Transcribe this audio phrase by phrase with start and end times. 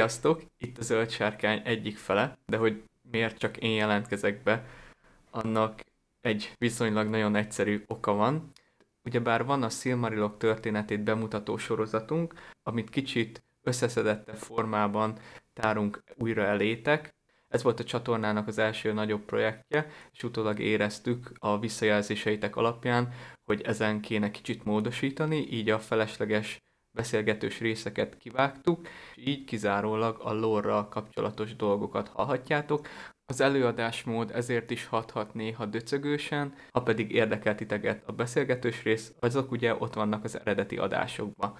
[0.00, 0.42] Sziasztok!
[0.58, 4.66] Itt a zöld sárkány egyik fele, de hogy miért csak én jelentkezek be,
[5.30, 5.80] annak
[6.20, 8.50] egy viszonylag nagyon egyszerű oka van.
[9.04, 15.18] Ugyebár van a Silmarilok történetét bemutató sorozatunk, amit kicsit összeszedettebb formában
[15.52, 17.14] tárunk újra elétek.
[17.48, 23.12] Ez volt a csatornának az első nagyobb projektje, és utólag éreztük a visszajelzéseitek alapján,
[23.44, 26.58] hogy ezen kéne kicsit módosítani, így a felesleges
[26.92, 32.88] beszélgetős részeket kivágtuk, és így kizárólag a lore kapcsolatos dolgokat hallhatjátok.
[33.26, 39.50] Az előadásmód ezért is hathat néha döcögősen, ha pedig érdekel titeket a beszélgetős rész, azok
[39.50, 41.58] ugye ott vannak az eredeti adásokban.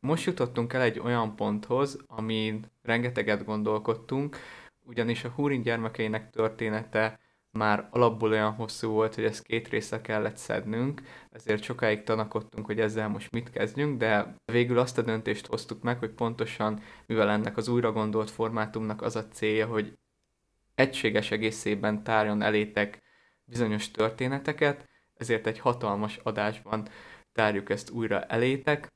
[0.00, 4.36] Most jutottunk el egy olyan ponthoz, amin rengeteget gondolkodtunk,
[4.84, 7.20] ugyanis a Húrin gyermekeinek története
[7.52, 12.80] már alapból olyan hosszú volt, hogy ezt két része kellett szednünk, ezért sokáig tanakodtunk, hogy
[12.80, 17.56] ezzel most mit kezdjünk, de végül azt a döntést hoztuk meg, hogy pontosan, mivel ennek
[17.56, 19.98] az újra gondolt formátumnak az a célja, hogy
[20.74, 23.02] egységes egészében tárjon elétek
[23.44, 26.88] bizonyos történeteket, ezért egy hatalmas adásban
[27.32, 28.92] tárjuk ezt újra elétek.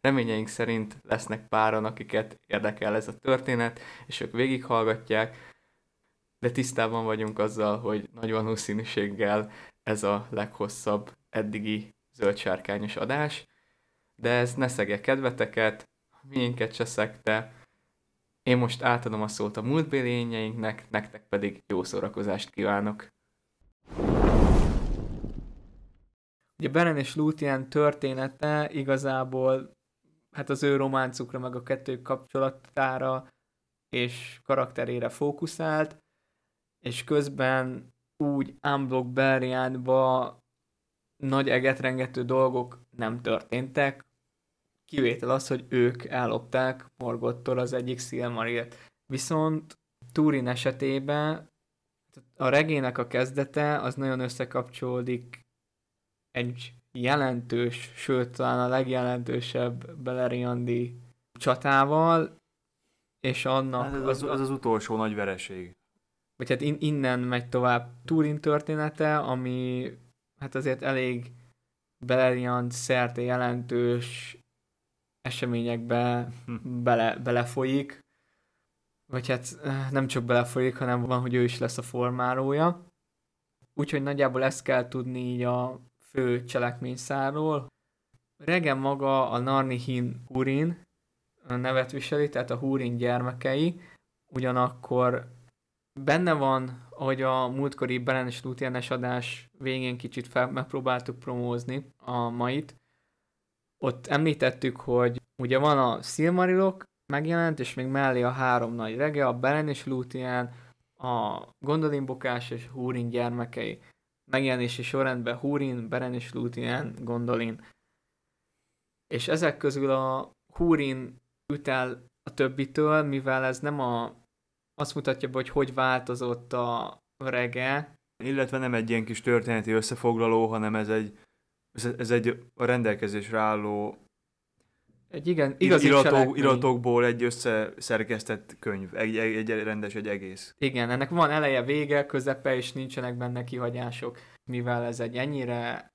[0.00, 5.49] Reményeink szerint lesznek páran, akiket érdekel ez a történet, és ők végighallgatják,
[6.40, 9.50] de tisztában vagyunk azzal, hogy nagy valószínűséggel
[9.82, 13.46] ez a leghosszabb eddigi zöldsárkányos adás,
[14.14, 15.88] de ez ne szegje kedveteket,
[16.22, 17.52] miénket se szegte.
[18.42, 20.48] Én most átadom a szót a múltbéli
[20.90, 23.08] nektek pedig jó szórakozást kívánok.
[26.58, 29.76] Ugye Beren és Lúthien története igazából
[30.30, 33.28] hát az ő románcukra, meg a kettő kapcsolatára
[33.88, 35.98] és karakterére fókuszált,
[36.80, 40.38] és közben úgy unblock Beriánba
[41.22, 44.04] nagy egetrengető dolgok nem történtek,
[44.84, 48.76] kivétel az, hogy ők ellopták Morgottól az egyik Silmarilt.
[49.06, 49.78] Viszont
[50.12, 51.50] Turin esetében
[52.36, 55.40] a regének a kezdete az nagyon összekapcsolódik
[56.30, 61.00] egy jelentős, sőt talán a legjelentősebb Beleriandi
[61.32, 62.36] csatával,
[63.20, 63.84] és annak...
[63.84, 65.74] Hát ez az, az, az utolsó nagy vereség
[66.40, 69.90] vagy hát in, innen megy tovább Turin története, ami
[70.40, 71.32] hát azért elég
[72.04, 74.38] Beleriand szerte jelentős
[75.20, 76.82] eseményekbe hm.
[76.82, 77.98] bele, belefolyik,
[79.12, 82.86] vagy hát eh, nem csak belefolyik, hanem van, hogy ő is lesz a formálója.
[83.74, 85.80] Úgyhogy nagyjából ezt kell tudni így a
[86.10, 87.66] fő cselekményszáról.
[88.44, 90.82] Regen maga a Narnihin Hurin
[91.48, 93.80] nevet viseli, tehát a Hurin gyermekei,
[94.32, 95.38] ugyanakkor
[96.04, 102.28] benne van, hogy a múltkori Belen és Lutienes adás végén kicsit fel, megpróbáltuk promózni a
[102.28, 102.74] mait.
[103.78, 109.26] Ott említettük, hogy ugye van a Silmarilok megjelent, és még mellé a három nagy rege,
[109.26, 110.54] a Belen és Lúthien,
[111.02, 113.82] a Gondolin Bokás és Húrin gyermekei.
[114.30, 117.64] Megjelenési sorrendben Húrin, Beren és Lúthien, Gondolin.
[119.06, 121.16] És ezek közül a Húrin
[121.52, 124.19] üt el a többitől, mivel ez nem a
[124.80, 127.98] azt mutatja be, hogy hogy változott a rege.
[128.24, 131.18] Illetve nem egy ilyen kis történeti összefoglaló, hanem ez egy,
[131.98, 133.96] ez, egy a rendelkezésre álló
[135.10, 140.54] egy igen, igazi iratok, iratokból egy összeszerkesztett könyv, egy, egy, egy rendes, egy egész.
[140.58, 145.92] Igen, ennek van eleje, vége, közepe, és nincsenek benne kihagyások, mivel ez egy ennyire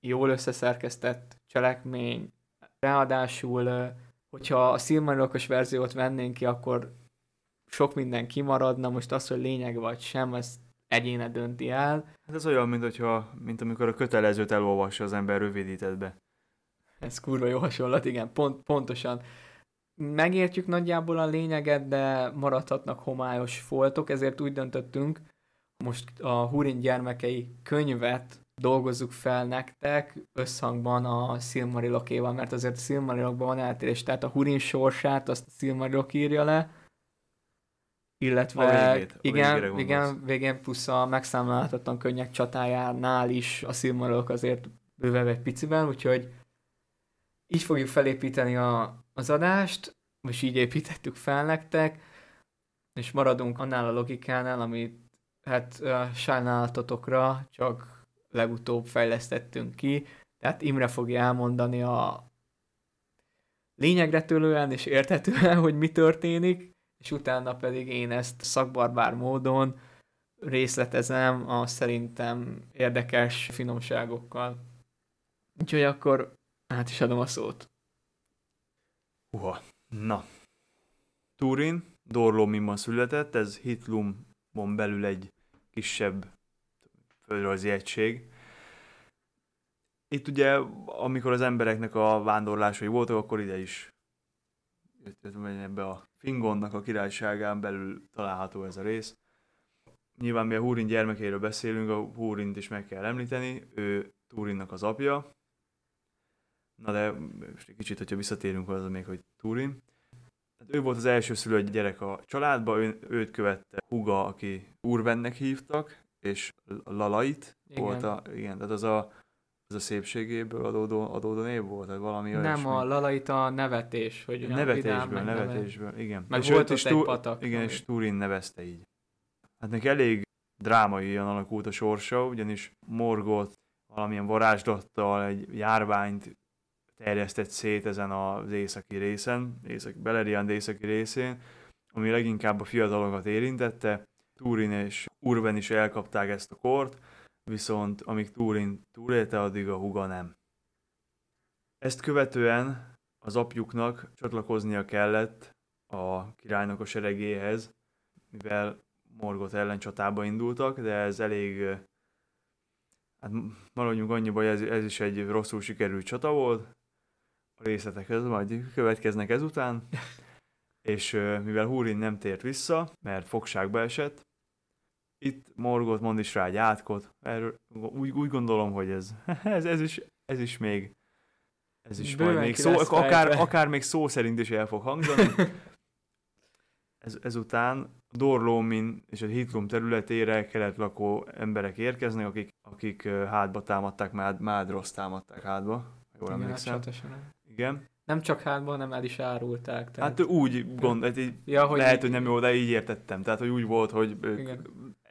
[0.00, 2.32] jól összeszerkesztett cselekmény,
[2.78, 3.92] ráadásul,
[4.30, 6.92] hogyha a Silmarilokos verziót vennénk ki, akkor
[7.72, 12.04] sok minden kimaradna, most az, hogy lényeg vagy sem, ez egyéne dönti el.
[12.26, 16.16] Hát ez olyan, mint, hogyha, mint amikor a kötelezőt elolvassa az ember rövidítetbe.
[16.98, 19.20] Ez kurva jó hasonlat, igen, pont, pontosan.
[20.00, 25.20] Megértjük nagyjából a lényeget, de maradhatnak homályos foltok, ezért úgy döntöttünk,
[25.84, 33.46] most a Hurin gyermekei könyvet dolgozzuk fel nektek összhangban a Silmarilokéval, mert azért a Silmarilokban
[33.46, 36.70] van eltérés, tehát a Hurin sorsát azt a Silmarilok írja le,
[38.22, 44.28] illetve a végét, a igen, igen, végén plusz a megszámlálhatatlan könnyek csatájánál is a Silmarok
[44.28, 46.32] azért bővebb egy piciben, úgyhogy
[47.46, 52.00] így fogjuk felépíteni a, az adást, most így építettük fel nektek,
[52.94, 55.00] és maradunk annál a logikánál, amit
[55.42, 60.06] hát uh, sajnálatotokra csak legutóbb fejlesztettünk ki,
[60.38, 62.30] tehát Imre fogja elmondani a
[63.74, 66.71] lényegre tőlően és értetően, hogy mi történik,
[67.02, 69.80] és utána pedig én ezt szakbarbár módon
[70.40, 74.58] részletezem a szerintem érdekes finomságokkal.
[75.60, 76.34] Úgyhogy akkor
[76.66, 77.70] át is adom a szót.
[79.30, 80.24] Uha, na.
[81.36, 85.32] Turin, Dorlómimban született, ez Hitlumon belül egy
[85.70, 86.26] kisebb
[87.22, 88.30] földrajzi egység.
[90.08, 90.54] Itt ugye,
[90.86, 93.90] amikor az embereknek a vándorlásai voltak, akkor ide is
[95.44, 99.16] ebbe a Fingonnak a királyságán belül található ez a rész.
[100.18, 104.82] Nyilván mi a Húrin gyermekéről beszélünk, a Húrint is meg kell említeni, ő Turinnak az
[104.82, 105.30] apja.
[106.82, 107.10] Na de
[107.50, 109.82] most egy kicsit, hogyha visszatérünk az még, hogy Turin.
[110.58, 115.34] Hát ő volt az első szülött gyerek a családba, ő, őt követte Huga, aki Urvennek
[115.34, 116.52] hívtak, és
[116.84, 117.82] Lalait igen.
[117.82, 119.12] volt a, igen, tehát az a,
[119.74, 122.66] az a szépségéből adódó, adódó név volt, tehát valami Nem, olyasmi.
[122.66, 124.74] a Lalait a nevetés, hogy nevetésből,
[125.08, 126.00] vidám, nevetésből, nevet.
[126.00, 126.24] igen.
[126.28, 127.44] Meg és volt ott egy patak.
[127.44, 128.82] Igen, és Turin nevezte így.
[129.58, 130.22] Hát neki elég
[130.62, 133.52] drámai alakult a sorsa, ugyanis Morgot
[133.94, 136.36] valamilyen varázslattal egy járványt
[136.96, 141.40] terjesztett szét ezen az északi részen, északi, Beleriand északi részén,
[141.92, 144.02] ami leginkább a fiatalokat érintette.
[144.34, 146.98] Turin és Urben is elkapták ezt a kort,
[147.44, 150.36] viszont amíg Turin túlélte, addig a huga nem.
[151.78, 152.94] Ezt követően
[153.24, 155.50] az apjuknak csatlakoznia kellett
[155.92, 157.70] a királynak a seregéhez,
[158.30, 158.80] mivel
[159.16, 161.78] Morgot ellen csatába indultak, de ez elég,
[163.18, 163.32] hát
[163.72, 166.70] maradjunk annyiba, hogy ez, ez is egy rosszul sikerült csata volt,
[167.60, 169.88] a részletekhez majd következnek ezután,
[170.94, 171.12] és
[171.44, 174.20] mivel Húrin nem tért vissza, mert fogságba esett,
[175.24, 179.80] itt Morgot mond is rá egy átkot, erről úgy, úgy gondolom, hogy ez, ez, ez,
[179.80, 180.92] is, ez is még
[181.82, 185.28] ez is Bőven majd még szó, akár, akár még szó szerint is el fog hangzani.
[187.04, 194.12] Ez, ezután Dorlómin és a Hitlum területére kelet lakó emberek érkeznek, akik, akik hátba támadták,
[194.12, 195.84] Mád, Mádrosz támadták hátba,
[196.18, 196.80] jól Igen, emlékszem.
[197.48, 197.88] Igen.
[198.04, 199.90] Nem csak hátban, hanem el is árulták.
[199.90, 200.18] Tehát...
[200.18, 202.00] Hát úgy gond, hát így, ja, hogy lehet, így...
[202.00, 203.22] hogy nem jó, de így értettem.
[203.22, 204.60] Tehát, hogy úgy volt, hogy ők egy,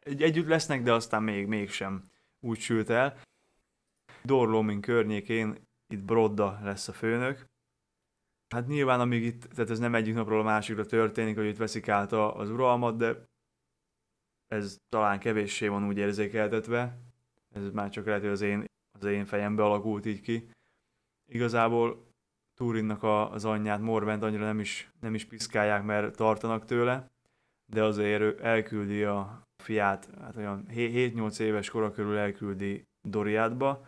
[0.05, 2.09] együtt lesznek, de aztán még mégsem
[2.39, 3.17] úgy sült el.
[4.23, 7.49] Dorlomin környékén itt Brodda lesz a főnök.
[8.53, 11.87] Hát nyilván, amíg itt, tehát ez nem egyik napról a másikra történik, hogy itt veszik
[11.87, 13.29] át az uralmat, de
[14.47, 16.97] ez talán kevéssé van úgy érzékeltetve.
[17.49, 18.65] Ez már csak lehet, hogy az én,
[18.99, 20.49] az én fejembe alakult így ki.
[21.27, 22.09] Igazából
[22.53, 27.11] Turinnak a, az anyját, Morvent annyira nem is, nem is piszkálják, mert tartanak tőle,
[27.65, 33.85] de azért elküldi a fiát, hát olyan 7-8 éves kora körül elküldi Doriátba.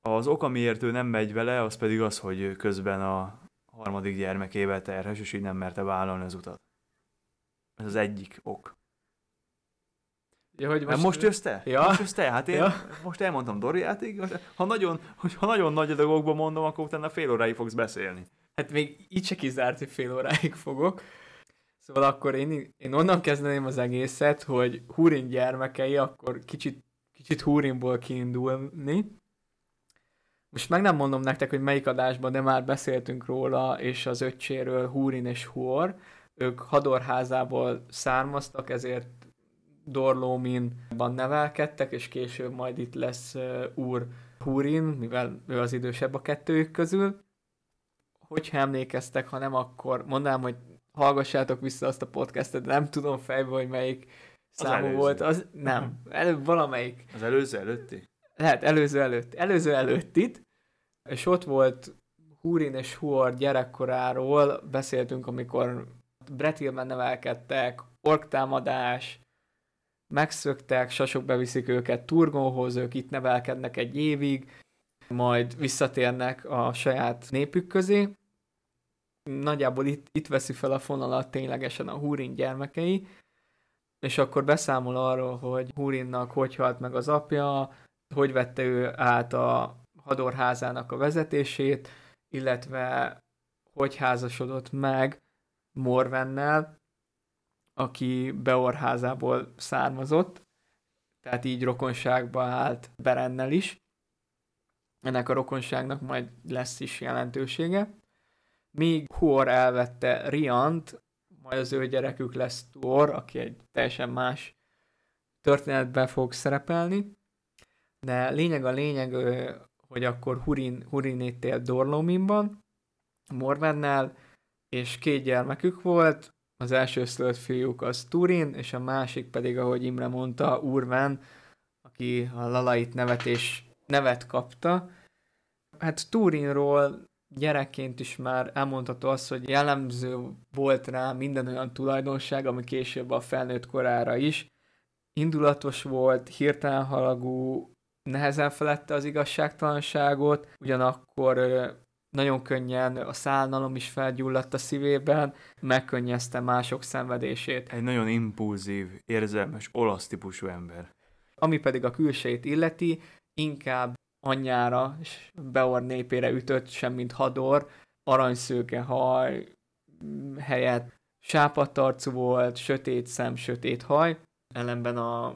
[0.00, 3.38] Az oka, miért ő nem megy vele, az pedig az, hogy közben a
[3.72, 6.56] harmadik gyermekével terhes, és így nem merte vállalni az utat.
[7.80, 8.76] Ez az egyik ok.
[10.56, 11.62] Ja, hogy most, most jössz te?
[11.64, 11.82] Ja.
[11.82, 12.30] Most jössz te?
[12.30, 12.72] Hát én ja.
[13.02, 14.22] most elmondtam Doriátig,
[14.54, 15.00] ha nagyon,
[15.36, 18.26] ha nagyon nagy adagokban mondom, akkor utána fél óráig fogsz beszélni.
[18.54, 21.02] Hát még így se kizárt, hogy fél óráig fogok.
[21.88, 27.98] Szóval akkor én, én onnan kezdeném az egészet, hogy Húrin gyermekei, akkor kicsit, kicsit Húrinból
[27.98, 29.20] kiindulni.
[30.50, 34.88] Most meg nem mondom nektek, hogy melyik adásban, de már beszéltünk róla, és az öccséről
[34.88, 35.96] Húrin és Huor.
[36.34, 39.08] Ők Hadorházából származtak, ezért
[39.84, 43.36] Dorlóminban nevelkedtek, és később majd itt lesz
[43.74, 44.06] Úr
[44.38, 47.24] Húrin, mivel ő az idősebb a kettőjük közül.
[48.18, 50.56] Hogyha emlékeztek, ha nem, akkor mondanám, hogy
[50.98, 54.96] hallgassátok vissza azt a podcastet, nem tudom fejbe, hogy melyik az számú előző.
[54.96, 55.20] volt.
[55.20, 57.04] Az, nem, előbb valamelyik.
[57.14, 58.08] Az előző előtti?
[58.36, 59.34] Lehet, előző előtt.
[59.34, 60.42] Előző előtt itt.
[61.10, 61.94] És ott volt
[62.40, 65.86] Húrin és Huor gyerekkoráról beszéltünk, amikor
[66.32, 69.20] Bretilben nevelkedtek, orktámadás,
[70.14, 74.50] megszöktek, sasok beviszik őket Turgóhoz, ők itt nevelkednek egy évig,
[75.08, 78.08] majd visszatérnek a saját népük közé.
[79.28, 83.06] Nagyjából itt, itt veszi fel a fonalat ténylegesen a Húrin gyermekei,
[83.98, 87.72] és akkor beszámol arról, hogy Húrinnak hogy halt meg az apja,
[88.14, 91.88] hogy vette ő át a hadorházának a vezetését,
[92.34, 93.18] illetve
[93.72, 95.18] hogy házasodott meg
[95.76, 96.76] Morvennel,
[97.72, 100.42] aki Beorházából származott,
[101.20, 103.76] tehát így rokonságba állt Berennel is.
[105.00, 107.98] Ennek a rokonságnak majd lesz is jelentősége.
[108.78, 111.02] Míg Huor elvette Riant,
[111.42, 114.56] majd az ő gyerekük lesz Tuor, aki egy teljesen más
[115.40, 117.16] történetben fog szerepelni.
[118.06, 119.14] De lényeg a lényeg,
[119.88, 122.64] hogy akkor Hurin, Hurin itt élt Dorlominban,
[123.32, 124.16] Morvennel,
[124.68, 129.84] és két gyermekük volt, az első szülött fiúk az Turin, és a másik pedig, ahogy
[129.84, 131.20] Imre mondta, Urven,
[131.80, 134.90] aki a Lalait nevet és nevet kapta.
[135.78, 140.18] Hát Turinról gyerekként is már elmondható az, hogy jellemző
[140.54, 144.46] volt rá minden olyan tulajdonság, ami később a felnőtt korára is.
[145.12, 147.70] Indulatos volt, hirtelen halagú,
[148.02, 151.38] nehezen felette az igazságtalanságot, ugyanakkor
[152.10, 157.72] nagyon könnyen a szálnalom is felgyulladt a szívében, megkönnyezte mások szenvedését.
[157.72, 160.90] Egy nagyon impulzív, érzelmes, olasz típusú ember.
[161.34, 163.00] Ami pedig a külsejét illeti,
[163.34, 167.68] inkább anyjára és Beor népére ütött, semmint Hador,
[168.02, 169.48] aranyszőke haj
[170.38, 174.20] helyett sápadtarcú volt, sötét szem, sötét haj,
[174.54, 175.34] ellenben a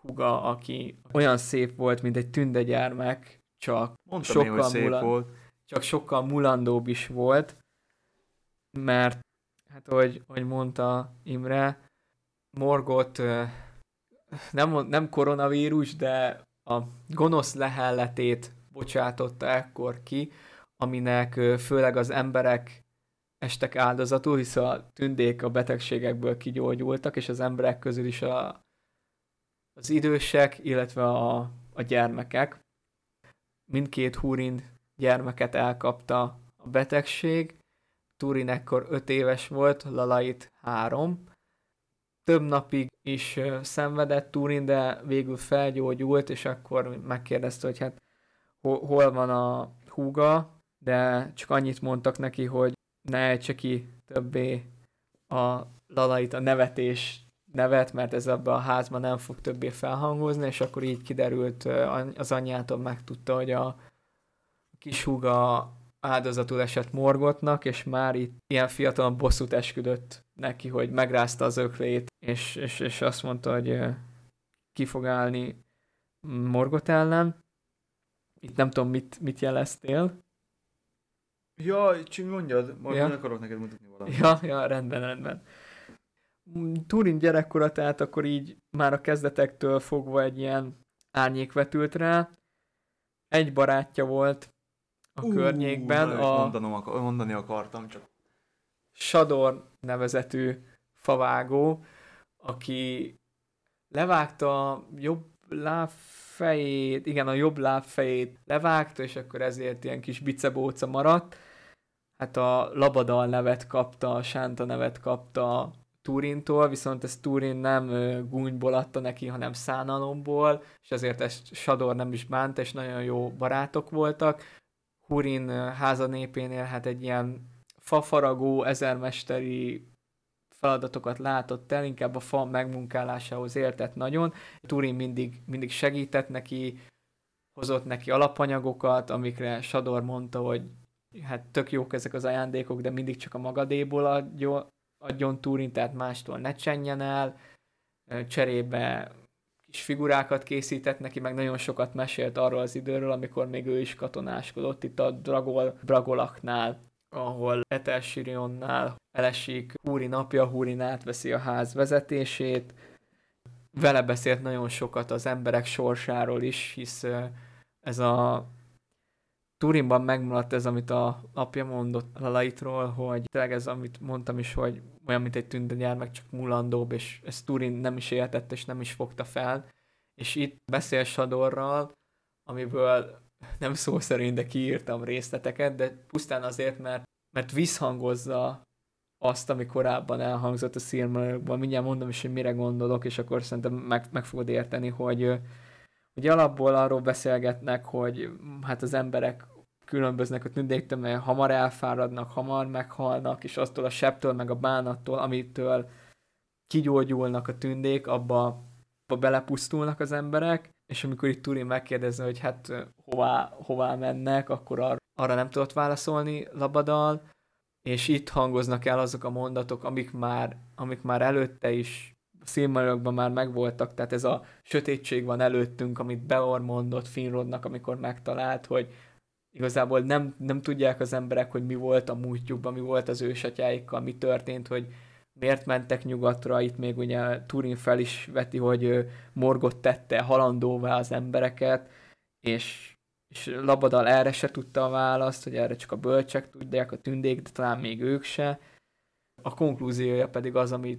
[0.00, 5.04] huga, aki olyan szép volt, mint egy tündegyermek, csak Mondtam sokkal én, hogy szép mulan-
[5.04, 5.28] volt.
[5.64, 7.56] csak sokkal mulandóbb is volt,
[8.78, 9.20] mert
[9.72, 11.88] hát ahogy, ahogy mondta Imre,
[12.56, 13.18] Morgot
[14.50, 20.32] nem, nem koronavírus, de a gonosz lehelletét bocsátotta ekkor ki,
[20.76, 22.84] aminek főleg az emberek
[23.38, 28.64] estek áldozatul, hisz a tündék a betegségekből kigyógyultak, és az emberek közül is a,
[29.72, 32.60] az idősek, illetve a, a gyermekek.
[33.72, 36.22] Mindkét húrin gyermeket elkapta
[36.56, 37.54] a betegség.
[38.16, 41.29] Turin ekkor 5 éves volt, Lalait 3.
[42.30, 48.02] Több napig is szenvedett Turin, de végül felgyógyult, és akkor megkérdezte, hogy hát
[48.60, 52.72] hol, van a húga, de csak annyit mondtak neki, hogy
[53.08, 54.64] ne ejtse ki többé
[55.28, 60.60] a Lalait a nevetés nevet, mert ez abban a házban nem fog többé felhangozni, és
[60.60, 61.64] akkor így kiderült,
[62.16, 63.76] az anyjától megtudta, hogy a
[64.78, 65.70] kis húga
[66.00, 72.09] áldozatul esett Morgotnak, és már itt ilyen fiatalon bosszút esküdött neki, hogy megrázta az öklét,
[72.20, 73.80] és, és, és azt mondta, hogy
[74.72, 75.64] ki fog állni
[76.26, 77.44] Morgot ellen.
[78.40, 80.22] Itt nem tudom, mit, mit jeleztél.
[81.62, 83.06] Ja, csak mondjad, majd Ja.
[83.06, 84.16] akarok neked mutatni valamit.
[84.16, 85.42] Ja, ja, rendben, rendben.
[86.58, 92.30] Mm, Turin gyerekkora, tehát akkor így már a kezdetektől fogva egy ilyen árnyék vetült rá.
[93.28, 94.54] Egy barátja volt
[95.14, 98.08] a Ú, környékben, na, a Mondanom, akar, mondani akartam, csak
[98.92, 101.84] Sador nevezetű favágó,
[102.42, 103.14] aki
[103.88, 111.36] levágta jobb lábfejét, igen, a jobb lábfejét levágta, és akkor ezért ilyen kis bicebóca maradt.
[112.16, 115.70] Hát a Labadal nevet kapta, a Sánta nevet kapta
[116.02, 117.88] Turintól, viszont ez Turin nem
[118.28, 123.30] gúnyból adta neki, hanem szánalomból, és ezért ezt Sador nem is bánt, és nagyon jó
[123.30, 124.42] barátok voltak.
[125.06, 129.89] Hurin ö, háza népénél hát egy ilyen fafaragó, ezermesteri
[130.60, 134.32] feladatokat látott el, inkább a fa megmunkálásához értett nagyon.
[134.60, 136.78] Turin mindig, mindig segített neki,
[137.52, 140.62] hozott neki alapanyagokat, amikre Sador mondta, hogy
[141.22, 144.66] hát tök jók ezek az ajándékok, de mindig csak a magadéból adjon,
[145.04, 147.36] adjon Turin, tehát mástól ne csenjen el.
[148.28, 149.12] Cserébe
[149.70, 153.94] kis figurákat készített neki, meg nagyon sokat mesélt arról az időről, amikor még ő is
[153.94, 162.74] katonáskodott itt a Dragol, Bragolaknál ahol Etelsirionnál elesik Húri napja, Húrin átveszi a ház vezetését.
[163.70, 167.06] Vele beszélt nagyon sokat az emberek sorsáról is, hisz
[167.80, 168.46] ez a
[169.56, 174.82] Turinban megmaradt ez, amit a apja mondott Lalaitról, hogy tényleg ez, amit mondtam is, hogy
[175.06, 178.92] olyan, mint egy tündegyermek, csak mulandóbb, és ezt Turin nem is értett, és nem is
[178.92, 179.68] fogta fel.
[180.14, 181.92] És itt beszél Sadorral,
[182.48, 183.18] amiből
[183.58, 187.02] nem szó szerint, de kiírtam részleteket, de pusztán azért, mert,
[187.36, 188.62] mert visszhangozza
[189.22, 191.58] azt, ami korábban elhangzott a Silmarillokban.
[191.58, 195.40] Mindjárt mondom is, hogy mire gondolok, és akkor szerintem meg, meg fogod érteni, hogy
[196.14, 198.30] ugye alapból arról beszélgetnek, hogy
[198.62, 199.46] hát az emberek
[199.84, 205.18] különböznek a tündéktől, mert hamar elfáradnak, hamar meghalnak, és aztól a sebtől, meg a bánattól,
[205.18, 205.88] amitől
[206.66, 208.64] kigyógyulnak a tündék, abba,
[209.06, 212.72] abba belepusztulnak az emberek, és amikor itt Turin megkérdezi, hogy hát
[213.04, 217.22] hová, hová mennek, akkor ar- arra nem tudott válaszolni Labadal,
[217.82, 222.12] és itt hangoznak el azok a mondatok, amik már, amik már előtte is
[222.44, 228.66] Silmarillokban már megvoltak, tehát ez a sötétség van előttünk, amit Beor mondott Finrodnak, amikor megtalált,
[228.66, 228.92] hogy
[229.52, 234.00] igazából nem, nem tudják az emberek, hogy mi volt a múltjukban, mi volt az ősatyáikkal,
[234.00, 234.86] mi történt, hogy
[235.40, 241.12] miért mentek nyugatra, itt még ugye Turin fel is veti, hogy Morgot tette halandóvá az
[241.12, 241.90] embereket,
[242.40, 242.96] és,
[243.34, 247.42] és Labadal erre se tudta a választ, hogy erre csak a bölcsek tudják, a tündék,
[247.42, 248.60] de talán még ők se.
[249.42, 250.98] A konklúziója pedig az, ami,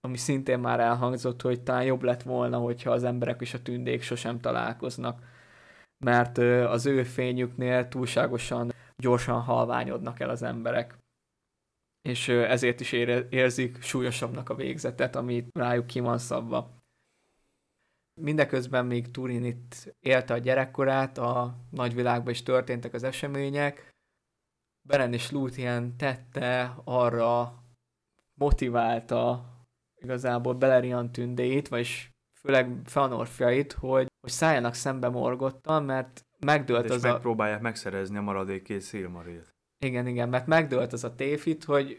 [0.00, 4.02] ami szintén már elhangzott, hogy talán jobb lett volna, hogyha az emberek és a tündék
[4.02, 5.30] sosem találkoznak
[6.04, 10.98] mert az ő fényüknél túlságosan gyorsan halványodnak el az emberek.
[12.02, 16.80] És ezért is érzik súlyosabbnak a végzetet, amit rájuk ki van szabva.
[18.20, 23.90] Mindeközben még Turin itt élte a gyerekkorát, a nagyvilágban is történtek az események.
[24.88, 27.62] Beren és Lúthien tette arra
[28.34, 29.52] motiválta
[29.94, 36.90] igazából Beleriand tündéit, vagyis főleg Feanor fiait, hogy, hogy szálljanak szembe Morgottal, mert megdőlt hát
[36.90, 37.62] az megpróbálják a...
[37.62, 39.51] megszerezni a maradék két Silmarilt.
[39.82, 41.98] Igen, igen, mert megdőlt az a téfit, hogy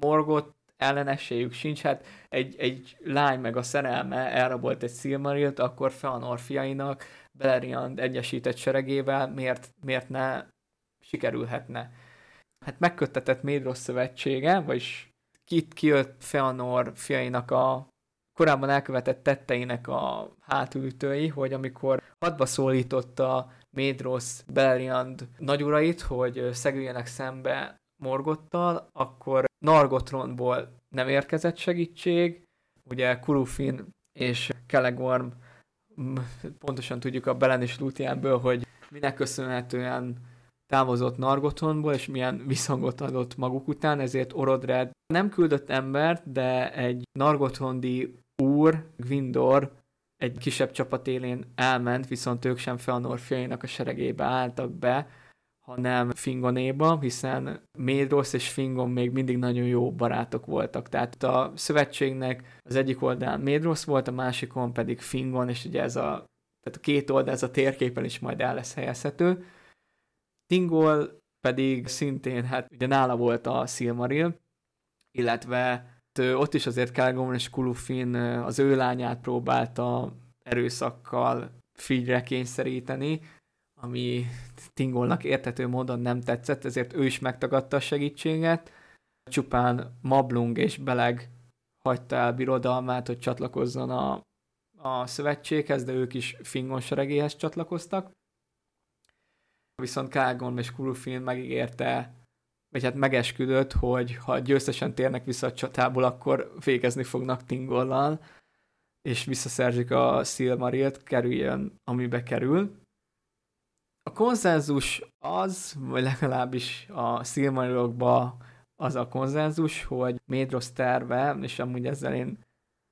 [0.00, 5.92] Morgot ellen esélyük sincs, hát egy, egy lány meg a szerelme elrabolt egy Silmarilt, akkor
[5.92, 7.04] Feanor fiainak
[7.38, 10.44] Beleriand egyesített seregével miért, miért ne
[11.00, 11.92] sikerülhetne.
[12.64, 15.10] Hát megköttetett Médros szövetsége, vagyis
[15.44, 17.88] kit kijött Feanor fiainak a
[18.38, 27.76] korábban elkövetett tetteinek a hátulütői, hogy amikor hadba szólította Médros Beleriand nagyurait, hogy szegüljenek szembe
[28.02, 32.42] Morgottal, akkor Nargotronból nem érkezett segítség,
[32.90, 33.84] ugye Kurufin
[34.18, 35.26] és Kelegorm
[36.58, 40.16] pontosan tudjuk a Belen és Lutiánből, hogy minek köszönhetően
[40.66, 47.02] távozott Nargotonból, és milyen visszhangot adott maguk után, ezért Orodred nem küldött embert, de egy
[47.18, 49.72] Nargotondi úr, Gwindor,
[50.16, 55.08] egy kisebb csapat élén elment, viszont ők sem Feanor fiainak a seregébe álltak be,
[55.66, 60.88] hanem Fingonéba, hiszen Médrosz és Fingon még mindig nagyon jó barátok voltak.
[60.88, 65.96] Tehát a szövetségnek az egyik oldalán Médrosz volt, a másikon pedig Fingon, és ugye ez
[65.96, 66.24] a,
[66.60, 69.46] tehát a két oldal, ez a térképen is majd el lesz helyezhető.
[70.46, 74.40] Tingol pedig szintén, hát ugye nála volt a Silmaril,
[75.10, 80.12] illetve ott is azért Kelgomon és Kulufin az ő lányát próbálta
[80.44, 83.20] erőszakkal figyre kényszeríteni,
[83.80, 84.26] ami
[84.74, 88.72] Tingolnak értető módon nem tetszett, ezért ő is megtagadta a segítséget.
[89.30, 91.30] Csupán Mablung és Beleg
[91.84, 94.20] hagyta el birodalmát, hogy csatlakozzon a,
[94.78, 98.10] a szövetséghez, de ők is Fingon seregéhez csatlakoztak
[99.82, 102.14] viszont Kágon és Kurufin megígérte,
[102.76, 108.20] vagy hát megesküdött, hogy ha győztesen térnek vissza a csatából, akkor végezni fognak Tingollal,
[109.02, 112.80] és visszaszerzik a Silmarilt, kerüljön, amibe kerül.
[114.02, 118.36] A konszenzus az, vagy legalábbis a Silmarilokban
[118.82, 122.38] az a konszenzus, hogy Médros terve, és amúgy ezzel én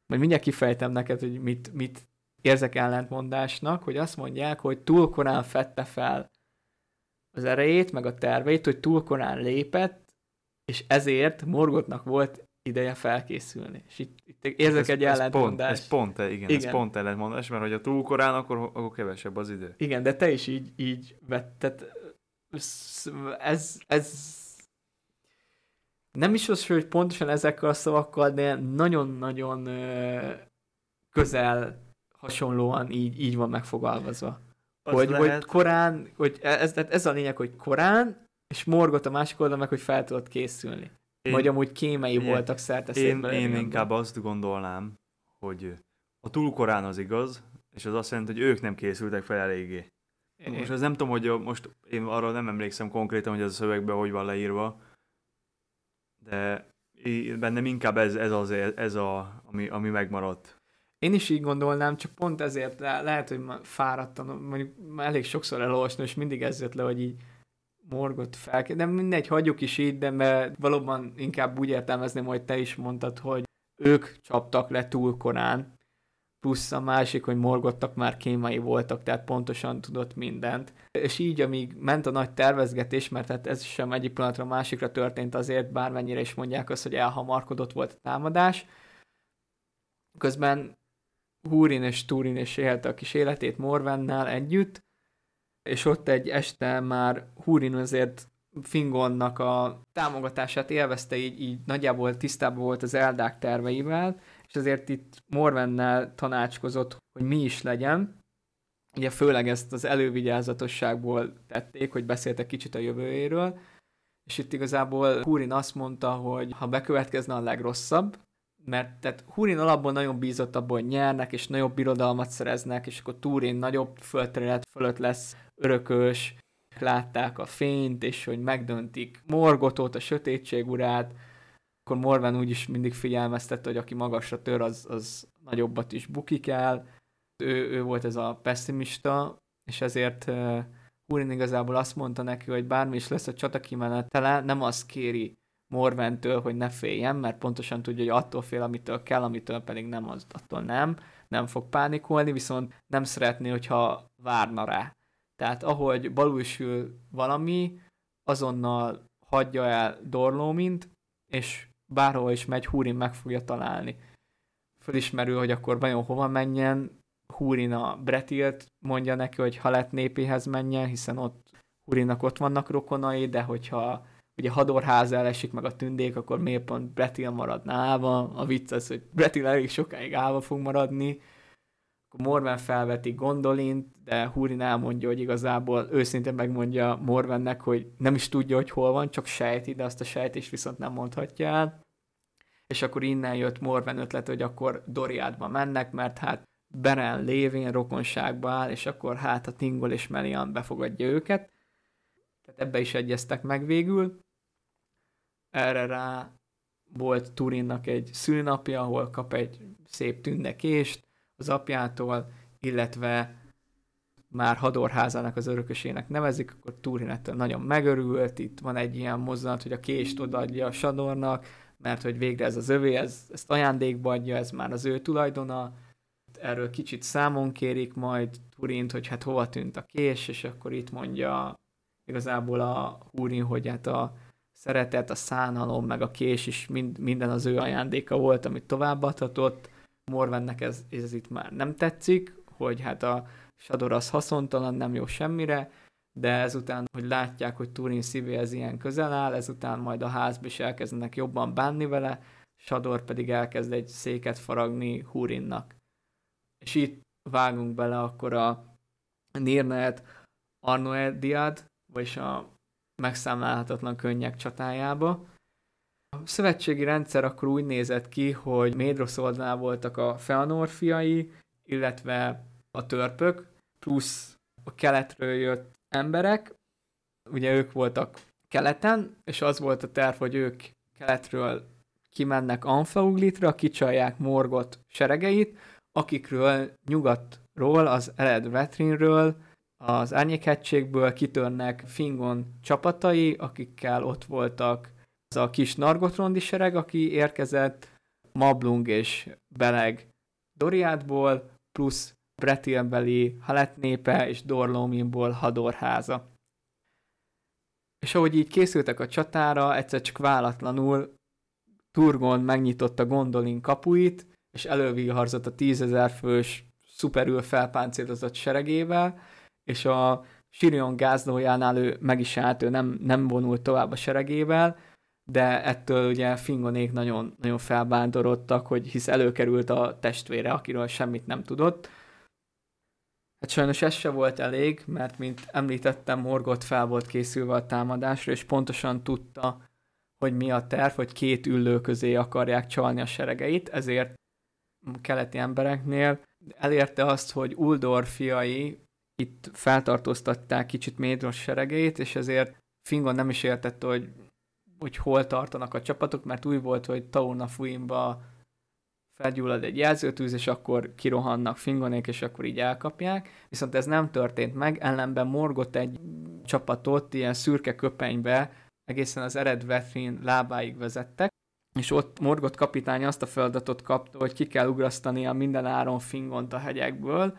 [0.06, 2.08] majd mindjárt kifejtem neked, hogy mit, mit
[2.42, 6.30] érzek ellentmondásnak, hogy azt mondják, hogy túl korán fette fel
[7.36, 10.14] az erejét, meg a terveit, hogy túl korán lépett,
[10.64, 13.82] és ezért Morgotnak volt ideje felkészülni.
[13.88, 15.88] És itt, itt érzek ez, egy ez ellentmondást.
[15.88, 19.36] Pont, ez pont, igen, igen, ez pont ellentmondás, mert ha túl korán, akkor, akkor kevesebb
[19.36, 19.74] az idő.
[19.78, 21.92] Igen, de te is így, így vetted.
[23.38, 24.36] Ez, ez
[26.18, 29.68] nem is az, hogy pontosan ezekkel a szavakkal, de nagyon-nagyon
[31.10, 31.82] közel
[32.18, 34.40] hasonlóan így, így van megfogalmazva
[34.90, 35.32] hogy, lehet...
[35.32, 39.68] hogy korán, hogy ez, ez a lényeg, hogy korán, és morgott a másik oldal meg,
[39.68, 40.90] hogy fel tudott készülni.
[41.22, 44.94] Én, Vagy amúgy kémei ugye, voltak szerte Én, én inkább azt gondolnám,
[45.38, 45.74] hogy
[46.20, 47.42] a túl korán az igaz,
[47.76, 49.86] és az azt jelenti, hogy ők nem készültek fel eléggé.
[50.36, 50.52] Én...
[50.52, 53.96] Most az nem tudom, hogy most én arra nem emlékszem konkrétan, hogy ez a szövegben
[53.96, 54.80] hogy van leírva,
[56.24, 56.66] de
[57.38, 60.62] bennem inkább ez, ez az, ez a, ami, ami megmaradt.
[61.04, 66.02] Én is így gondolnám, csak pont ezért le, lehet, hogy fáradtam, mondjuk elég sokszor elolvasni,
[66.02, 67.16] és mindig ez jött le, hogy így
[67.88, 72.58] morgott fel, de mindegy, hagyjuk is így, de mert valóban inkább úgy értelmezném, hogy te
[72.58, 73.44] is mondtad, hogy
[73.82, 75.78] ők csaptak le túl korán,
[76.40, 80.72] plusz a másik, hogy morgottak már kémai voltak, tehát pontosan tudott mindent.
[80.90, 85.34] És így, amíg ment a nagy tervezgetés, mert hát ez sem egyik pillanatra másikra történt
[85.34, 88.66] azért, bármennyire is mondják azt, hogy elhamarkodott volt a támadás,
[90.18, 90.82] közben
[91.48, 94.82] Húrin és Túrin is élte a kis életét Morvennel együtt,
[95.62, 98.28] és ott egy este már Húrin azért
[98.62, 105.22] Fingonnak a támogatását élvezte, így, így nagyjából tisztában volt az Eldák terveivel, és azért itt
[105.26, 108.18] Morvennel tanácskozott, hogy mi is legyen.
[108.96, 113.58] Ugye főleg ezt az elővigyázatosságból tették, hogy beszéltek kicsit a jövőjéről,
[114.26, 118.16] és itt igazából Húrin azt mondta, hogy ha bekövetkezne a legrosszabb,
[118.64, 123.16] mert tehát Hurin alapból nagyon bízott abból, hogy nyernek, és nagyobb birodalmat szereznek, és akkor
[123.16, 126.36] Túrin nagyobb földterület fölött lesz örökös,
[126.78, 131.14] látták a fényt, és hogy megdöntik Morgotot, a sötétség urát,
[131.84, 136.88] akkor Morven úgyis mindig figyelmeztette, hogy aki magasra tör, az, az nagyobbat is bukik el.
[137.42, 139.36] Ő, ő volt ez a pessimista,
[139.70, 140.30] és ezért
[141.06, 145.34] Húrin igazából azt mondta neki, hogy bármi is lesz a csata kimenetele, nem azt kéri
[145.74, 150.08] Morventől, hogy ne féljen, mert pontosan tudja, hogy attól fél, amitől kell, amitől pedig nem,
[150.08, 150.96] az, attól nem,
[151.28, 154.92] nem fog pánikolni, viszont nem szeretné, hogyha várna rá.
[155.36, 157.80] Tehát ahogy balulsül valami,
[158.24, 160.88] azonnal hagyja el Dorlómint,
[161.32, 163.96] és bárhol is megy, Húrin meg fogja találni.
[164.82, 166.98] Fölismerül, hogy akkor vajon hova menjen,
[167.34, 171.50] Húrin a Bretilt mondja neki, hogy ha lett népéhez menjen, hiszen ott
[171.84, 176.92] Húrinnak ott vannak rokonai, de hogyha ugye Hadorház elesik meg a tündék, akkor miért pont
[176.92, 178.18] Bretil marad állva?
[178.34, 181.20] A vicc az, hogy Bretil elég sokáig állva fog maradni,
[182.08, 188.28] akkor Morven felveti Gondolint, de Húrin elmondja, hogy igazából őszintén megmondja Morvennek, hogy nem is
[188.28, 191.80] tudja, hogy hol van, csak sejti, de azt a sejtést viszont nem mondhatja el.
[192.66, 196.42] És akkor innen jött Morven ötlet, hogy akkor Doriádba mennek, mert hát
[196.74, 201.50] Beren lévén rokonságba áll, és akkor hát a Tingol és Melian befogadja őket.
[202.44, 204.23] Tehát ebbe is egyeztek meg végül.
[205.54, 206.32] Erre rá
[206.92, 213.42] volt Turinnak egy szülnapja, ahol kap egy szép tündekést az apjától, illetve
[214.28, 219.62] már Hadorházának az örökösének nevezik, akkor Turin ettől nagyon megörült, itt van egy ilyen mozzanat,
[219.62, 224.12] hogy a kést odaadja a Sadornak, mert hogy végre ez az övé, ez, ezt ajándékba
[224.12, 225.72] adja, ez már az ő tulajdona,
[226.40, 230.90] erről kicsit számon kérik majd Turint, hogy hát hova tűnt a kés, és akkor itt
[230.90, 231.54] mondja
[232.04, 234.14] igazából a Húrin, hogy hát a
[234.56, 239.70] szeretet, a szánalom, meg a kés is mind, minden az ő ajándéka volt, amit továbbadhatott.
[240.10, 245.06] Morvennek ez, ez itt már nem tetszik, hogy hát a Sador az haszontalan, nem jó
[245.06, 245.70] semmire,
[246.18, 250.60] de ezután, hogy látják, hogy Turin szívéhez ilyen közel áll, ezután majd a házba is
[250.60, 252.22] elkezdenek jobban bánni vele,
[252.62, 255.74] Sador pedig elkezd egy széket faragni Húrinnak.
[256.64, 258.64] És itt vágunk bele akkor a
[259.38, 260.24] Nirnet
[260.66, 262.53] Arnoediad, vagyis a
[263.02, 265.26] megszámlálhatatlan könnyek csatájába.
[266.16, 271.32] A szövetségi rendszer akkor úgy nézett ki, hogy Médrosz oldalán voltak a Feanor fiai,
[271.64, 273.46] illetve a törpök,
[273.78, 276.54] plusz a keletről jött emberek,
[277.30, 280.62] ugye ők voltak keleten, és az volt a terv, hogy ők
[280.98, 281.68] keletről
[282.12, 285.58] kimennek Anfauglitra, kicsalják Morgot seregeit,
[285.92, 289.36] akikről nyugatról, az Ered Vetrinről
[289.76, 294.92] az Árnyékhegységből kitörnek Fingon csapatai, akikkel ott voltak
[295.28, 297.88] az a kis Nargotrondi sereg, aki érkezett,
[298.32, 300.08] Mablung és Beleg
[300.58, 306.32] Doriátból, plusz Bretilbeli Halet népe és Dorlominból Hadorháza.
[307.98, 311.14] És ahogy így készültek a csatára, egyszer csak váratlanul
[311.90, 319.18] Turgon megnyitotta Gondolin kapuit, és előviharzott a tízezer fős szuperül felpáncélozott seregével,
[319.64, 324.76] és a Sirion gázlójánál ő meg is állt, ő nem, nem vonult tovább a seregével,
[325.30, 331.42] de ettől ugye Fingonék nagyon, nagyon felbántorodtak, hogy hisz előkerült a testvére, akiről semmit nem
[331.42, 331.88] tudott.
[333.40, 338.32] Hát sajnos ez se volt elég, mert mint említettem, Morgot fel volt készülve a támadásra,
[338.32, 339.62] és pontosan tudta,
[340.18, 344.14] hogy mi a terv, hogy két üllő közé akarják csalni a seregeit, ezért
[345.00, 346.20] keleti embereknél
[346.56, 348.83] elérte azt, hogy Uldor fiai
[349.16, 354.12] itt feltartóztatták kicsit Médros seregeit, és ezért Fingon nem is értette, hogy,
[354.78, 358.22] hogy hol tartanak a csapatok, mert úgy volt, hogy Tauna Fuimba
[359.14, 363.46] felgyullad egy jelzőtűz, és akkor kirohannak Fingonék, és akkor így elkapják.
[363.48, 366.00] Viszont ez nem történt meg, ellenben morgott egy
[366.44, 368.52] csapatot ilyen szürke köpenybe,
[368.84, 371.32] egészen az Ered Vetrin lábáig vezettek,
[371.78, 375.98] és ott Morgott kapitány azt a feladatot kapta, hogy ki kell ugrasztani a minden áron
[375.98, 377.38] Fingont a hegyekből,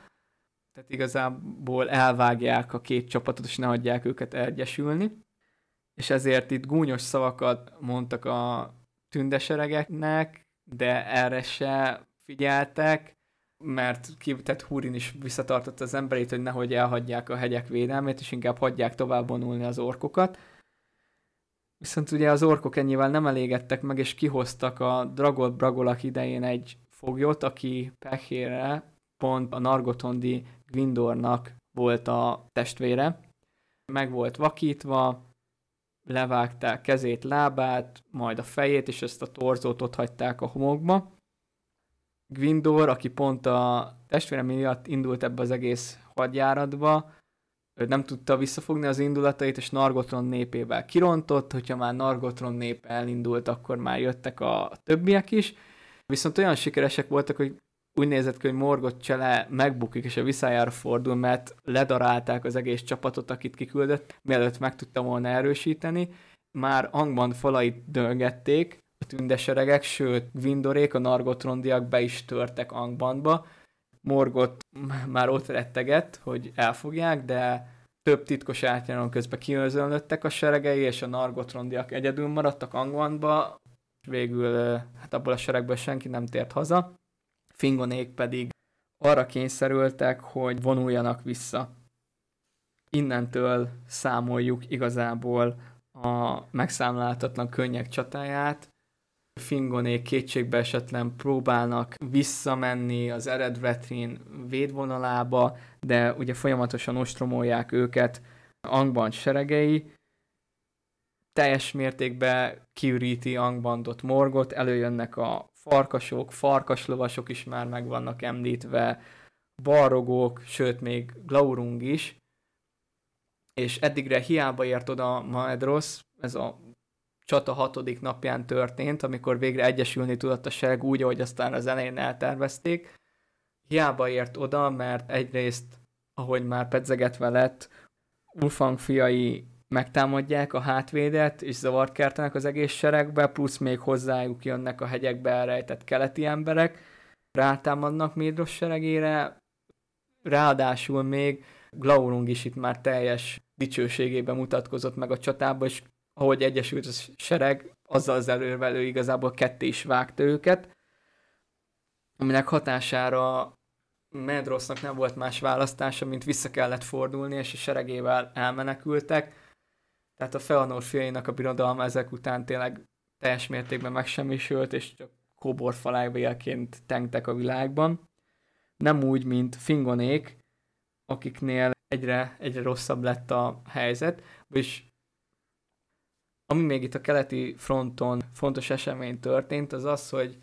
[0.75, 5.11] tehát igazából elvágják a két csapatot, és ne hagyják őket egyesülni.
[5.93, 8.73] És ezért itt gúnyos szavakat mondtak a
[9.09, 13.17] tündeseregeknek, de erre se figyeltek,
[13.63, 18.31] mert ki, tehát Húrin is visszatartotta az emberét, hogy nehogy elhagyják a hegyek védelmét, és
[18.31, 20.39] inkább hagyják tovább vonulni az orkokat.
[21.77, 26.77] Viszont ugye az orkok ennyivel nem elégedtek meg, és kihoztak a Dragol Bragolak idején egy
[26.89, 33.19] foglyot, aki pehére pont a Nargotondi Gwindornak volt a testvére.
[33.91, 35.29] Meg volt vakítva,
[36.07, 41.13] levágták kezét, lábát, majd a fejét, és ezt a torzót ott hagyták a homokba.
[42.33, 47.13] Gwindor, aki pont a testvére miatt indult ebbe az egész hadjáratba,
[47.79, 53.47] ő nem tudta visszafogni az indulatait, és Nargotron népével kirontott, hogyha már Nargotron nép elindult,
[53.47, 55.53] akkor már jöttek a többiek is,
[56.05, 57.55] viszont olyan sikeresek voltak, hogy
[57.99, 62.83] úgy nézett ki, hogy Morgot csele megbukik, és a viszájára fordul, mert ledarálták az egész
[62.83, 66.09] csapatot, akit kiküldött, mielőtt meg tudta volna erősíteni.
[66.57, 73.45] Már Angban falait döngették, a tündeseregek, sőt, Gvindorék, a Nargotrondiak be is törtek Angbanba.
[74.01, 74.63] Morgot
[75.07, 81.07] már ott rettegett, hogy elfogják, de több titkos átjáron közben kiözönlöttek a seregei, és a
[81.07, 83.55] Nargotrondiak egyedül maradtak Angbanba.
[84.07, 86.95] Végül hát abból a seregből senki nem tért haza.
[87.57, 88.49] Fingonék pedig
[88.97, 91.69] arra kényszerültek, hogy vonuljanak vissza.
[92.89, 95.59] Innentől számoljuk igazából
[95.91, 98.69] a megszámláltatlan könnyek csatáját.
[99.39, 108.21] Fingonék kétségbe esetlen próbálnak visszamenni az Eredretrin védvonalába, de ugye folyamatosan ostromolják őket
[108.67, 109.93] Angban seregei.
[111.33, 119.01] Teljes mértékben kiüríti Angbandot Morgot, előjönnek a farkasok, farkaslovasok is már meg vannak említve,
[119.63, 122.17] barogók, sőt még Glaurung is,
[123.53, 126.59] és eddigre hiába ért oda Maedros, ez a
[127.25, 131.97] csata hatodik napján történt, amikor végre egyesülni tudott a sereg úgy, ahogy aztán az elején
[131.97, 132.99] eltervezték.
[133.67, 135.79] Hiába ért oda, mert egyrészt,
[136.13, 137.69] ahogy már pedzegetve lett,
[138.33, 144.81] Ulfang fiai megtámadják a hátvédet, és zavart kertenek az egész seregbe, plusz még hozzájuk jönnek
[144.81, 146.83] a hegyekbe elrejtett keleti emberek,
[147.31, 149.37] rátámadnak Médros seregére,
[150.23, 155.81] ráadásul még Glaurung is itt már teljes dicsőségében mutatkozott meg a csatában, és
[156.13, 160.69] ahogy egyesült a sereg, azzal az elővelő igazából ketté is vágta őket,
[162.17, 163.53] aminek hatására
[164.09, 169.44] Medrosznak nem volt más választása, mint vissza kellett fordulni, és a seregével elmenekültek,
[170.15, 172.85] tehát a Feanor fiainak a birodalma ezek után tényleg
[173.17, 178.09] teljes mértékben megsemmisült, és csak kóborfalájbélként tengtek a világban.
[178.77, 180.37] Nem úgy, mint Fingonék,
[181.05, 184.83] akiknél egyre, egyre rosszabb lett a helyzet, és
[186.45, 190.39] ami még itt a keleti fronton fontos esemény történt, az az, hogy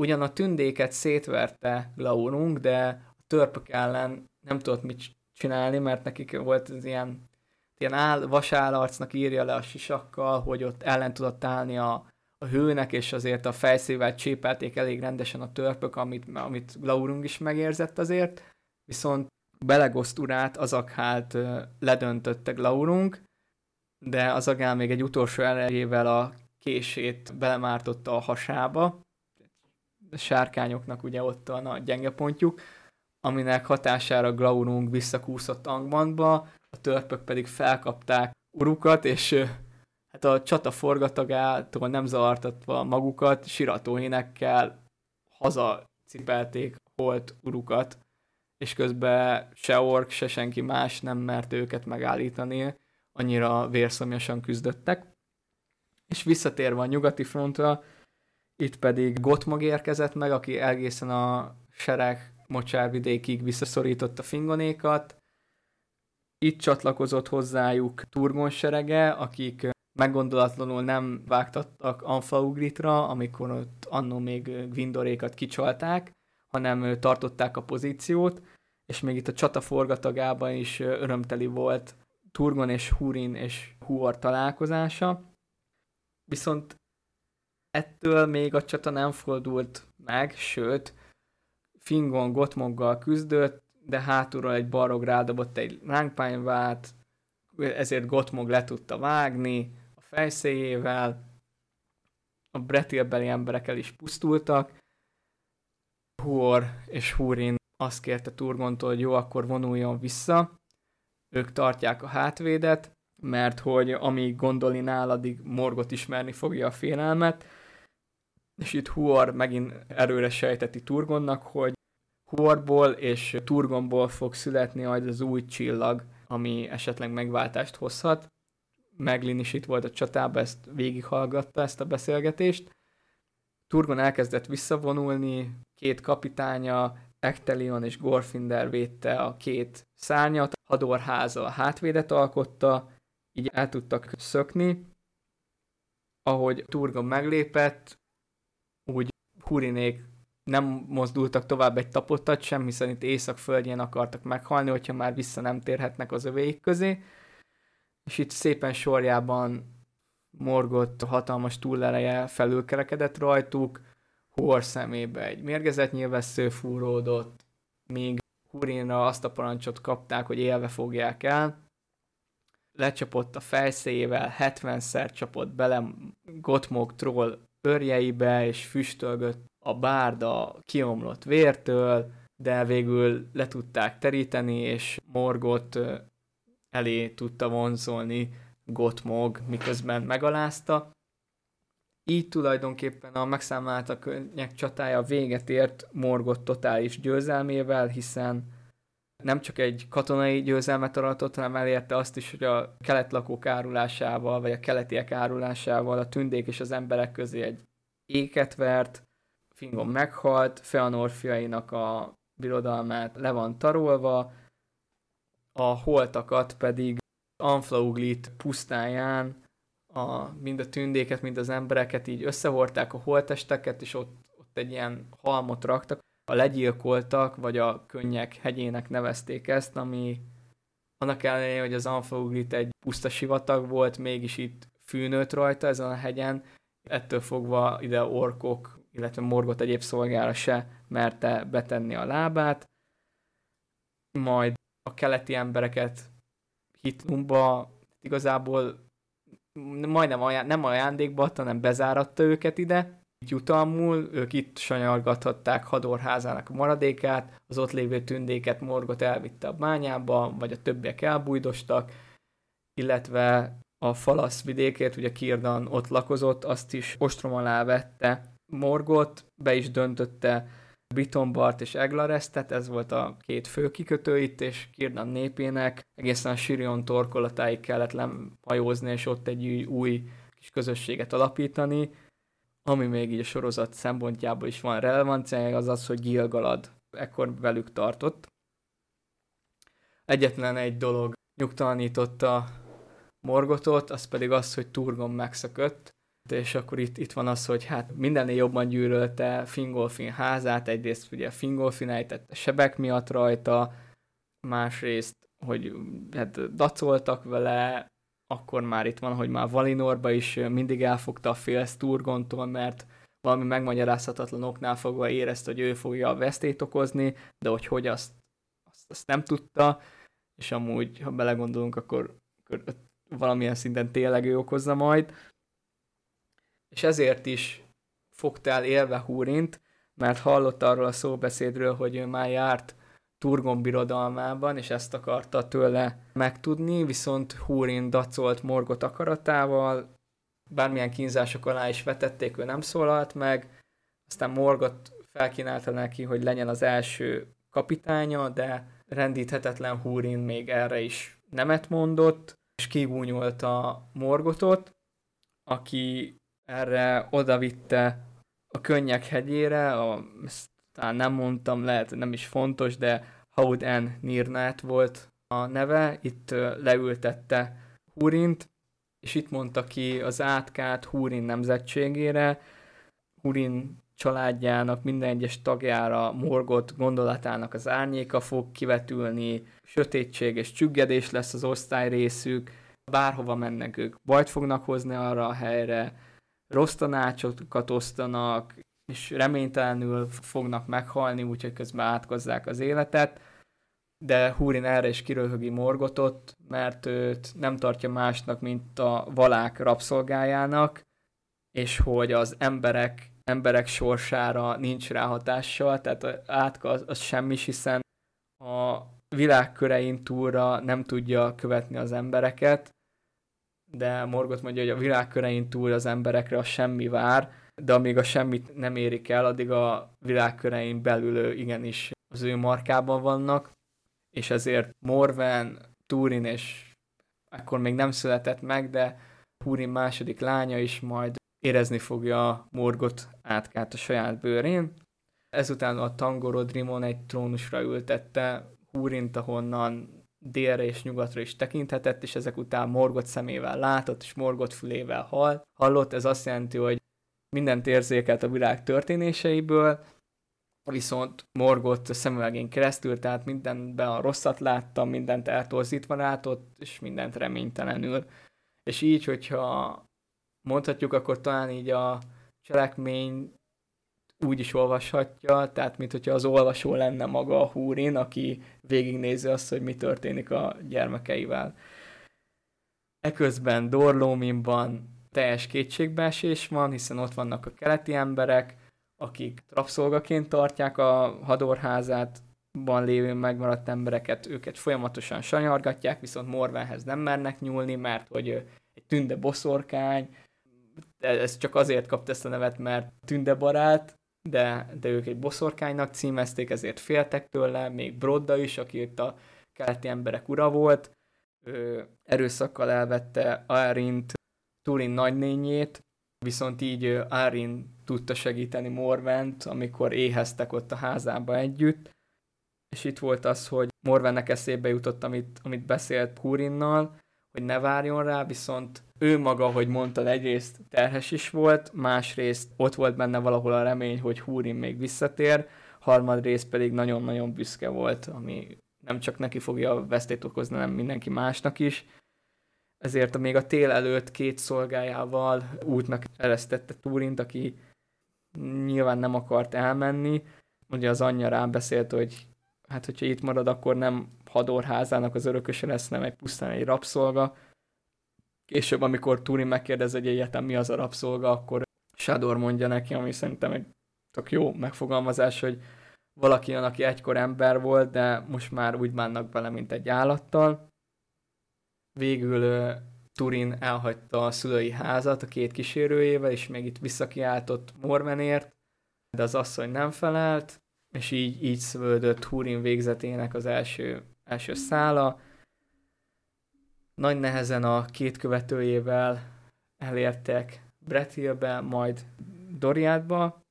[0.00, 2.86] ugyan a tündéket szétverte Laurung, de
[3.18, 7.27] a törpök ellen nem tudott mit csinálni, mert nekik volt az ilyen
[7.78, 12.06] ilyen áll, vasállarcnak írja le a sisakkal, hogy ott ellen tudott állni a,
[12.38, 17.38] a hőnek, és azért a fejszével csépelték elég rendesen a törpök, amit, amit Glaurung is
[17.38, 18.42] megérzett azért,
[18.84, 19.26] viszont
[19.66, 21.36] Belegoszt urát Azakhált
[21.78, 23.22] ledöntötte Glaurung,
[24.06, 29.00] de Azagál még egy utolsó erejével a kését belemártotta a hasába,
[30.10, 32.60] a sárkányoknak ugye ott a gyenge pontjuk,
[33.20, 39.44] aminek hatására Glaurung visszakúszott Angbandba, a törpök pedig felkapták urukat, és
[40.12, 44.82] hát a csata forgatagától nem zavartatva magukat, siratóénekkel
[45.38, 47.98] haza cipelték holt urukat,
[48.58, 52.74] és közben se ork, se senki más nem mert őket megállítani,
[53.12, 55.06] annyira vérszomjasan küzdöttek.
[56.06, 57.82] És visszatérve a nyugati frontra,
[58.56, 65.17] itt pedig Gotmog érkezett meg, aki egészen a sereg mocsárvidékig visszaszorította fingonékat,
[66.38, 75.34] itt csatlakozott hozzájuk Turgon serege, akik meggondolatlanul nem vágtattak Anfaugritra, amikor ott annó még Gvindorékat
[75.34, 76.12] kicsalták,
[76.48, 78.42] hanem tartották a pozíciót,
[78.86, 81.96] és még itt a csata forgatagában is örömteli volt
[82.32, 85.32] Turgon és Hurin és Huor találkozása.
[86.24, 86.76] Viszont
[87.70, 90.94] ettől még a csata nem fordult meg, sőt,
[91.78, 96.94] Fingon Gotmoggal küzdött, de hátulról egy barog rádobott egy lángpányvát,
[97.56, 101.26] ezért Gotmog le tudta vágni a fejszéjével,
[102.50, 104.78] a Bretilbeli emberekkel is pusztultak,
[106.22, 110.58] Huor és Hurin azt kérte Turgontól, hogy jó, akkor vonuljon vissza,
[111.34, 117.46] ők tartják a hátvédet, mert hogy amíg Gondolinál, addig Morgot ismerni fogja a félelmet,
[118.62, 121.76] és itt Huor megint erőre sejteti Turgonnak, hogy
[122.28, 128.26] Huorból és Turgonból fog születni majd az új csillag, ami esetleg megváltást hozhat.
[128.96, 132.76] Meglin is itt volt a csatában, ezt végighallgatta, ezt a beszélgetést.
[133.66, 142.10] Turgon elkezdett visszavonulni, két kapitánya, Ektelion és Gorfinder védte a két szárnyat, Hadorháza a hátvédet
[142.10, 142.90] alkotta,
[143.32, 144.86] így el tudtak szökni.
[146.22, 147.98] Ahogy Turgon meglépett,
[148.84, 149.08] úgy
[149.40, 150.07] Hurinék
[150.48, 153.38] nem mozdultak tovább egy tapottat sem, hiszen itt észak
[153.76, 157.02] akartak meghalni, hogyha már vissza nem térhetnek az övéik közé.
[158.04, 159.76] És itt szépen sorjában
[160.30, 163.80] morgott hatalmas túlereje felülkerekedett rajtuk,
[164.30, 167.46] Hor szemébe egy mérgezett nyilvessző fúródott,
[167.86, 168.18] míg
[168.50, 171.62] Hurinra azt a parancsot kapták, hogy élve fogják el.
[172.72, 175.84] Lecsapott a fejszéjével, 70-szer csapott bele
[176.24, 182.10] Gotmog troll örjeibe, és füstölgött a bárda kiomlott vértől,
[182.42, 185.78] de végül le tudták teríteni, és Morgot
[186.70, 188.30] elé tudta vonzolni
[188.64, 190.90] Gotmog, miközben megalázta.
[192.10, 198.56] Így tulajdonképpen a megszámlálta könnyek csatája véget ért Morgot totális győzelmével, hiszen
[199.24, 204.40] nem csak egy katonai győzelmet aratott, hanem elérte azt is, hogy a kelet lakók árulásával,
[204.40, 207.62] vagy a keletiek árulásával a tündék és az emberek közé egy
[208.06, 209.02] éket vert,
[209.58, 214.32] Fingon meghalt, Feanor fiainak a birodalmát le van tarolva,
[215.52, 216.98] a holtakat pedig
[217.42, 219.42] Anflauglit pusztáján
[219.94, 224.70] a, mind a tündéket, mind az embereket így összehordták a holtesteket, és ott, ott egy
[224.70, 225.98] ilyen halmot raktak.
[226.30, 230.20] A legyilkoltak, vagy a könnyek hegyének nevezték ezt, ami
[230.98, 235.94] annak ellenére, hogy az Anflauglit egy puszta sivatag volt, mégis itt fűnőtt rajta ezen a
[235.94, 236.44] hegyen,
[236.88, 242.64] ettől fogva ide orkok, illetve morgot egyéb szolgára se merte betenni a lábát.
[244.18, 246.10] Majd a keleti embereket
[246.80, 248.86] Hitlumba igazából
[249.86, 256.54] majdnem aján, nem ajándékba adta, hanem bezáratta őket ide, jutalmul, ők itt sanyargathatták Hadorházának a
[256.54, 261.92] maradékát, az ott lévő tündéket Morgot elvitte a bányába, vagy a többiek elbújdostak,
[262.74, 269.54] illetve a Falasz vidékét, ugye Kirdan ott lakozott, azt is ostrom alá vette Morgot, be
[269.54, 270.48] is döntötte
[270.94, 276.36] Bitombart és Eglarestet, ez volt a két fő kikötő itt, és Kirdan népének egészen a
[276.36, 277.96] Sirion torkolatáig kellett
[278.42, 281.90] hajózni, és ott egy új, kis közösséget alapítani.
[282.62, 287.72] Ami még így a sorozat szempontjából is van relevancia, az az, hogy Gilgalad ekkor velük
[287.72, 288.26] tartott.
[290.04, 292.44] Egyetlen egy dolog nyugtalanította
[293.26, 295.90] Morgotot, az pedig az, hogy Turgon megszökött,
[296.32, 301.30] és akkor itt, itt van az, hogy hát mindennél jobban gyűrölte Fingolfin házát, egyrészt ugye
[301.30, 303.72] Fingolfin ejtette sebek miatt rajta,
[304.46, 305.72] másrészt, hogy
[306.10, 307.86] hát dacoltak vele,
[308.26, 312.86] akkor már itt van, hogy már Valinorba is mindig elfogta a fél Turgontól, mert
[313.20, 318.12] valami megmagyarázhatatlan oknál fogva érezte, hogy ő fogja a vesztét okozni, de hogy hogy azt,
[318.70, 319.80] azt, azt nem tudta,
[320.40, 322.62] és amúgy, ha belegondolunk, akkor, akkor
[323.08, 325.14] valamilyen szinten tényleg ő okozza majd
[326.68, 327.62] és ezért is
[328.10, 329.60] fogtál élve Húrint,
[329.94, 332.74] mert hallott arról a szóbeszédről, hogy ő már járt
[333.18, 339.94] Turgon birodalmában, és ezt akarta tőle megtudni, viszont Húrin dacolt Morgot akaratával,
[340.50, 343.62] bármilyen kínzások alá is vetették, ő nem szólalt meg,
[344.10, 351.20] aztán Morgot felkínálta neki, hogy legyen az első kapitánya, de rendíthetetlen Húrin még erre is
[351.30, 354.76] nemet mondott, és kigúnyolta Morgotot,
[355.44, 356.16] aki
[356.48, 358.06] erre odavitte
[358.48, 360.04] a könnyek hegyére, a,
[360.72, 363.98] talán nem mondtam, lehet nem is fontos, de Haud N.
[364.00, 366.30] Nirnát volt a neve, itt
[366.62, 367.56] leültette
[367.94, 368.48] Hurint,
[369.00, 372.40] és itt mondta ki az átkát Hurin nemzetségére,
[373.22, 381.34] Hurin családjának minden egyes tagjára morgott gondolatának az árnyéka fog kivetülni, sötétség és csüggedés lesz
[381.34, 382.50] az osztály részük,
[382.90, 385.92] bárhova mennek ők bajt fognak hozni arra a helyre,
[386.48, 388.54] rossz tanácsokat osztanak,
[388.92, 393.20] és reménytelenül fognak meghalni, úgyhogy közben átkozzák az életet,
[394.04, 400.80] de Húrin erre is kiröhögi Morgotot, mert őt nem tartja másnak, mint a valák rabszolgájának,
[401.50, 407.80] és hogy az emberek, emberek sorsára nincs ráhatással, tehát a átka az, az semmi, hiszen
[408.44, 408.82] a
[409.16, 412.70] világkörein túlra nem tudja követni az embereket,
[413.70, 417.30] de Morgot mondja, hogy a világkörein túl az emberekre a semmi vár,
[417.62, 423.02] de amíg a semmit nem érik el, addig a világkörein belül igenis az ő markában
[423.02, 423.52] vannak,
[424.10, 426.72] és ezért Morven, Túrin és
[427.30, 428.98] akkor még nem született meg, de
[429.44, 434.72] Túrin második lánya is majd érezni fogja Morgot átkát a saját bőrén.
[435.28, 442.36] Ezután a Tangorodrimon egy trónusra ültette Húrint, ahonnan délre és nyugatra is tekinthetett, és ezek
[442.36, 445.92] után morgott szemével látott, és morgott fülével hall, hallott.
[445.92, 446.82] Ez azt jelenti, hogy
[447.36, 449.84] mindent érzékelt a világ történéseiből,
[450.70, 458.04] viszont morgott szemüvegén keresztül, tehát mindenben a rosszat láttam, mindent eltorzítva látott, és mindent reménytelenül.
[458.62, 459.82] És így, hogyha
[460.48, 462.00] mondhatjuk, akkor talán így a
[462.40, 463.34] cselekmény
[464.24, 469.48] úgy is olvashatja, tehát mint hogyha az olvasó lenne maga a Húrin, aki végignézi azt,
[469.48, 471.56] hogy mi történik a gyermekeivel.
[473.00, 478.56] Eközben Dorlóminban teljes kétségbeesés van, hiszen ott vannak a keleti emberek,
[479.00, 482.22] akik rabszolgaként tartják a hadorházát,
[482.64, 488.28] ban lévő megmaradt embereket, őket folyamatosan sanyargatják, viszont Morvenhez nem mernek nyúlni, mert hogy
[488.74, 490.16] egy tünde boszorkány,
[490.98, 495.94] ez csak azért kapta ezt a nevet, mert tünde barát, de, de ők egy boszorkánynak
[495.94, 499.16] címezték, ezért féltek tőle, még Brodda is, aki itt a
[499.52, 500.96] keleti emberek ura volt,
[501.46, 504.12] ő erőszakkal elvette Arint,
[504.62, 505.84] Turin nagynényét,
[506.24, 511.90] viszont így Arin tudta segíteni Morvent, amikor éheztek ott a házába együtt,
[512.68, 516.98] és itt volt az, hogy Morvennek eszébe jutott, amit, amit beszélt Kurinnal,
[517.30, 522.74] hogy ne várjon rá, viszont ő maga, hogy mondta, egyrészt terhes is volt, másrészt ott
[522.74, 525.48] volt benne valahol a remény, hogy Húrin még visszatér,
[525.80, 531.58] harmadrészt pedig nagyon-nagyon büszke volt, ami nem csak neki fogja vesztét okozni, hanem mindenki másnak
[531.58, 531.86] is.
[532.78, 537.58] Ezért még a tél előtt két szolgájával útnak eresztette Túrint, aki
[538.64, 540.22] nyilván nem akart elmenni.
[540.68, 542.26] Ugye az anyja rám beszélt, hogy
[542.68, 547.36] hát hogyha itt marad, akkor nem hadorházának az örököse lesz, nem egy pusztán egy rabszolga.
[548.48, 551.62] Később, amikor Turin megkérdez, hogy egyetem mi az a rabszolga, akkor
[551.96, 553.66] Sador mondja neki, ami szerintem egy
[554.10, 555.62] tök jó megfogalmazás, hogy
[556.20, 560.68] valaki olyan, aki egykor ember volt, de most már úgy bánnak vele, mint egy állattal.
[561.98, 562.74] Végül
[563.12, 568.56] Turin elhagyta a szülői házat a két kísérőjével, és még itt visszakiáltott Mormenért,
[569.16, 570.60] de az asszony nem felelt,
[570.94, 575.20] és így, így szövődött Húrin végzetének az első, első szála.
[576.98, 579.22] Nagy nehezen a két követőjével
[579.76, 582.00] elértek Brethilbe, majd
[582.58, 583.42] Doriátba,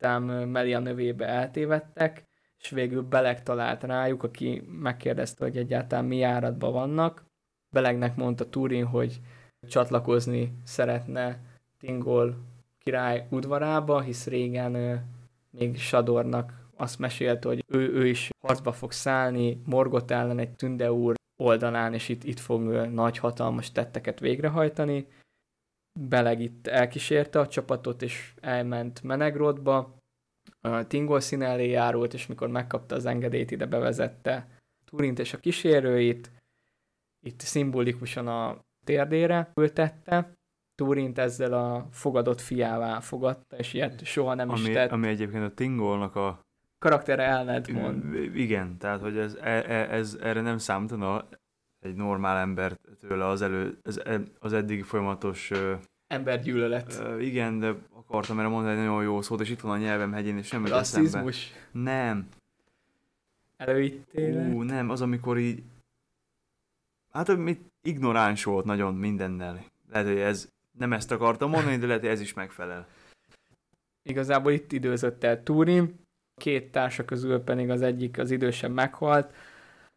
[0.00, 2.24] ám Melia növébe eltévedtek,
[2.58, 7.24] és végül Beleg talált rájuk, aki megkérdezte, hogy egyáltalán mi járatban vannak.
[7.72, 9.20] Belegnek mondta Turin, hogy
[9.68, 11.38] csatlakozni szeretne
[11.78, 12.36] Tingol
[12.78, 15.04] király udvarába, hisz régen
[15.50, 20.92] még Sadornak azt mesélt, hogy ő, ő is harcba fog szállni Morgot ellen egy tünde
[20.92, 25.06] úr oldalán, és itt, itt fog nagy hatalmas tetteket végrehajtani.
[26.00, 29.96] Beleg itt elkísérte a csapatot, és elment Menegrodba.
[30.60, 34.48] A Tingol szín elé járult, és mikor megkapta az engedélyt, ide bevezette
[34.84, 36.30] Turint és a kísérőit.
[37.26, 40.34] Itt szimbolikusan a térdére ültette.
[40.74, 44.90] Turint ezzel a fogadott fiává fogadta, és ilyet soha nem ami, is tett.
[44.90, 46.45] Ami egyébként a Tingolnak a
[46.86, 48.14] karaktere ellent mond.
[48.34, 51.28] Igen, tehát hogy ez, ez, ez erre nem számítana
[51.80, 55.52] egy normál ember tőle az, elő, az, e, az eddig folyamatos...
[56.06, 57.02] Embergyűlölet.
[57.20, 60.36] Igen, de akartam erre mondani egy nagyon jó szót, és itt van a nyelvem hegyén,
[60.36, 61.52] és nem Rasszizmus.
[61.72, 62.28] Nem.
[63.56, 64.54] Előítélet.
[64.54, 65.62] Ú, nem, az amikor így...
[67.12, 69.64] Hát, mit ignoráns volt nagyon mindennel.
[69.90, 72.86] Lehet, hogy ez nem ezt akartam mondani, de lehet, hogy ez is megfelel.
[74.02, 76.05] Igazából itt időzött el Turin,
[76.40, 79.34] két társa közül pedig az egyik az idősebb meghalt,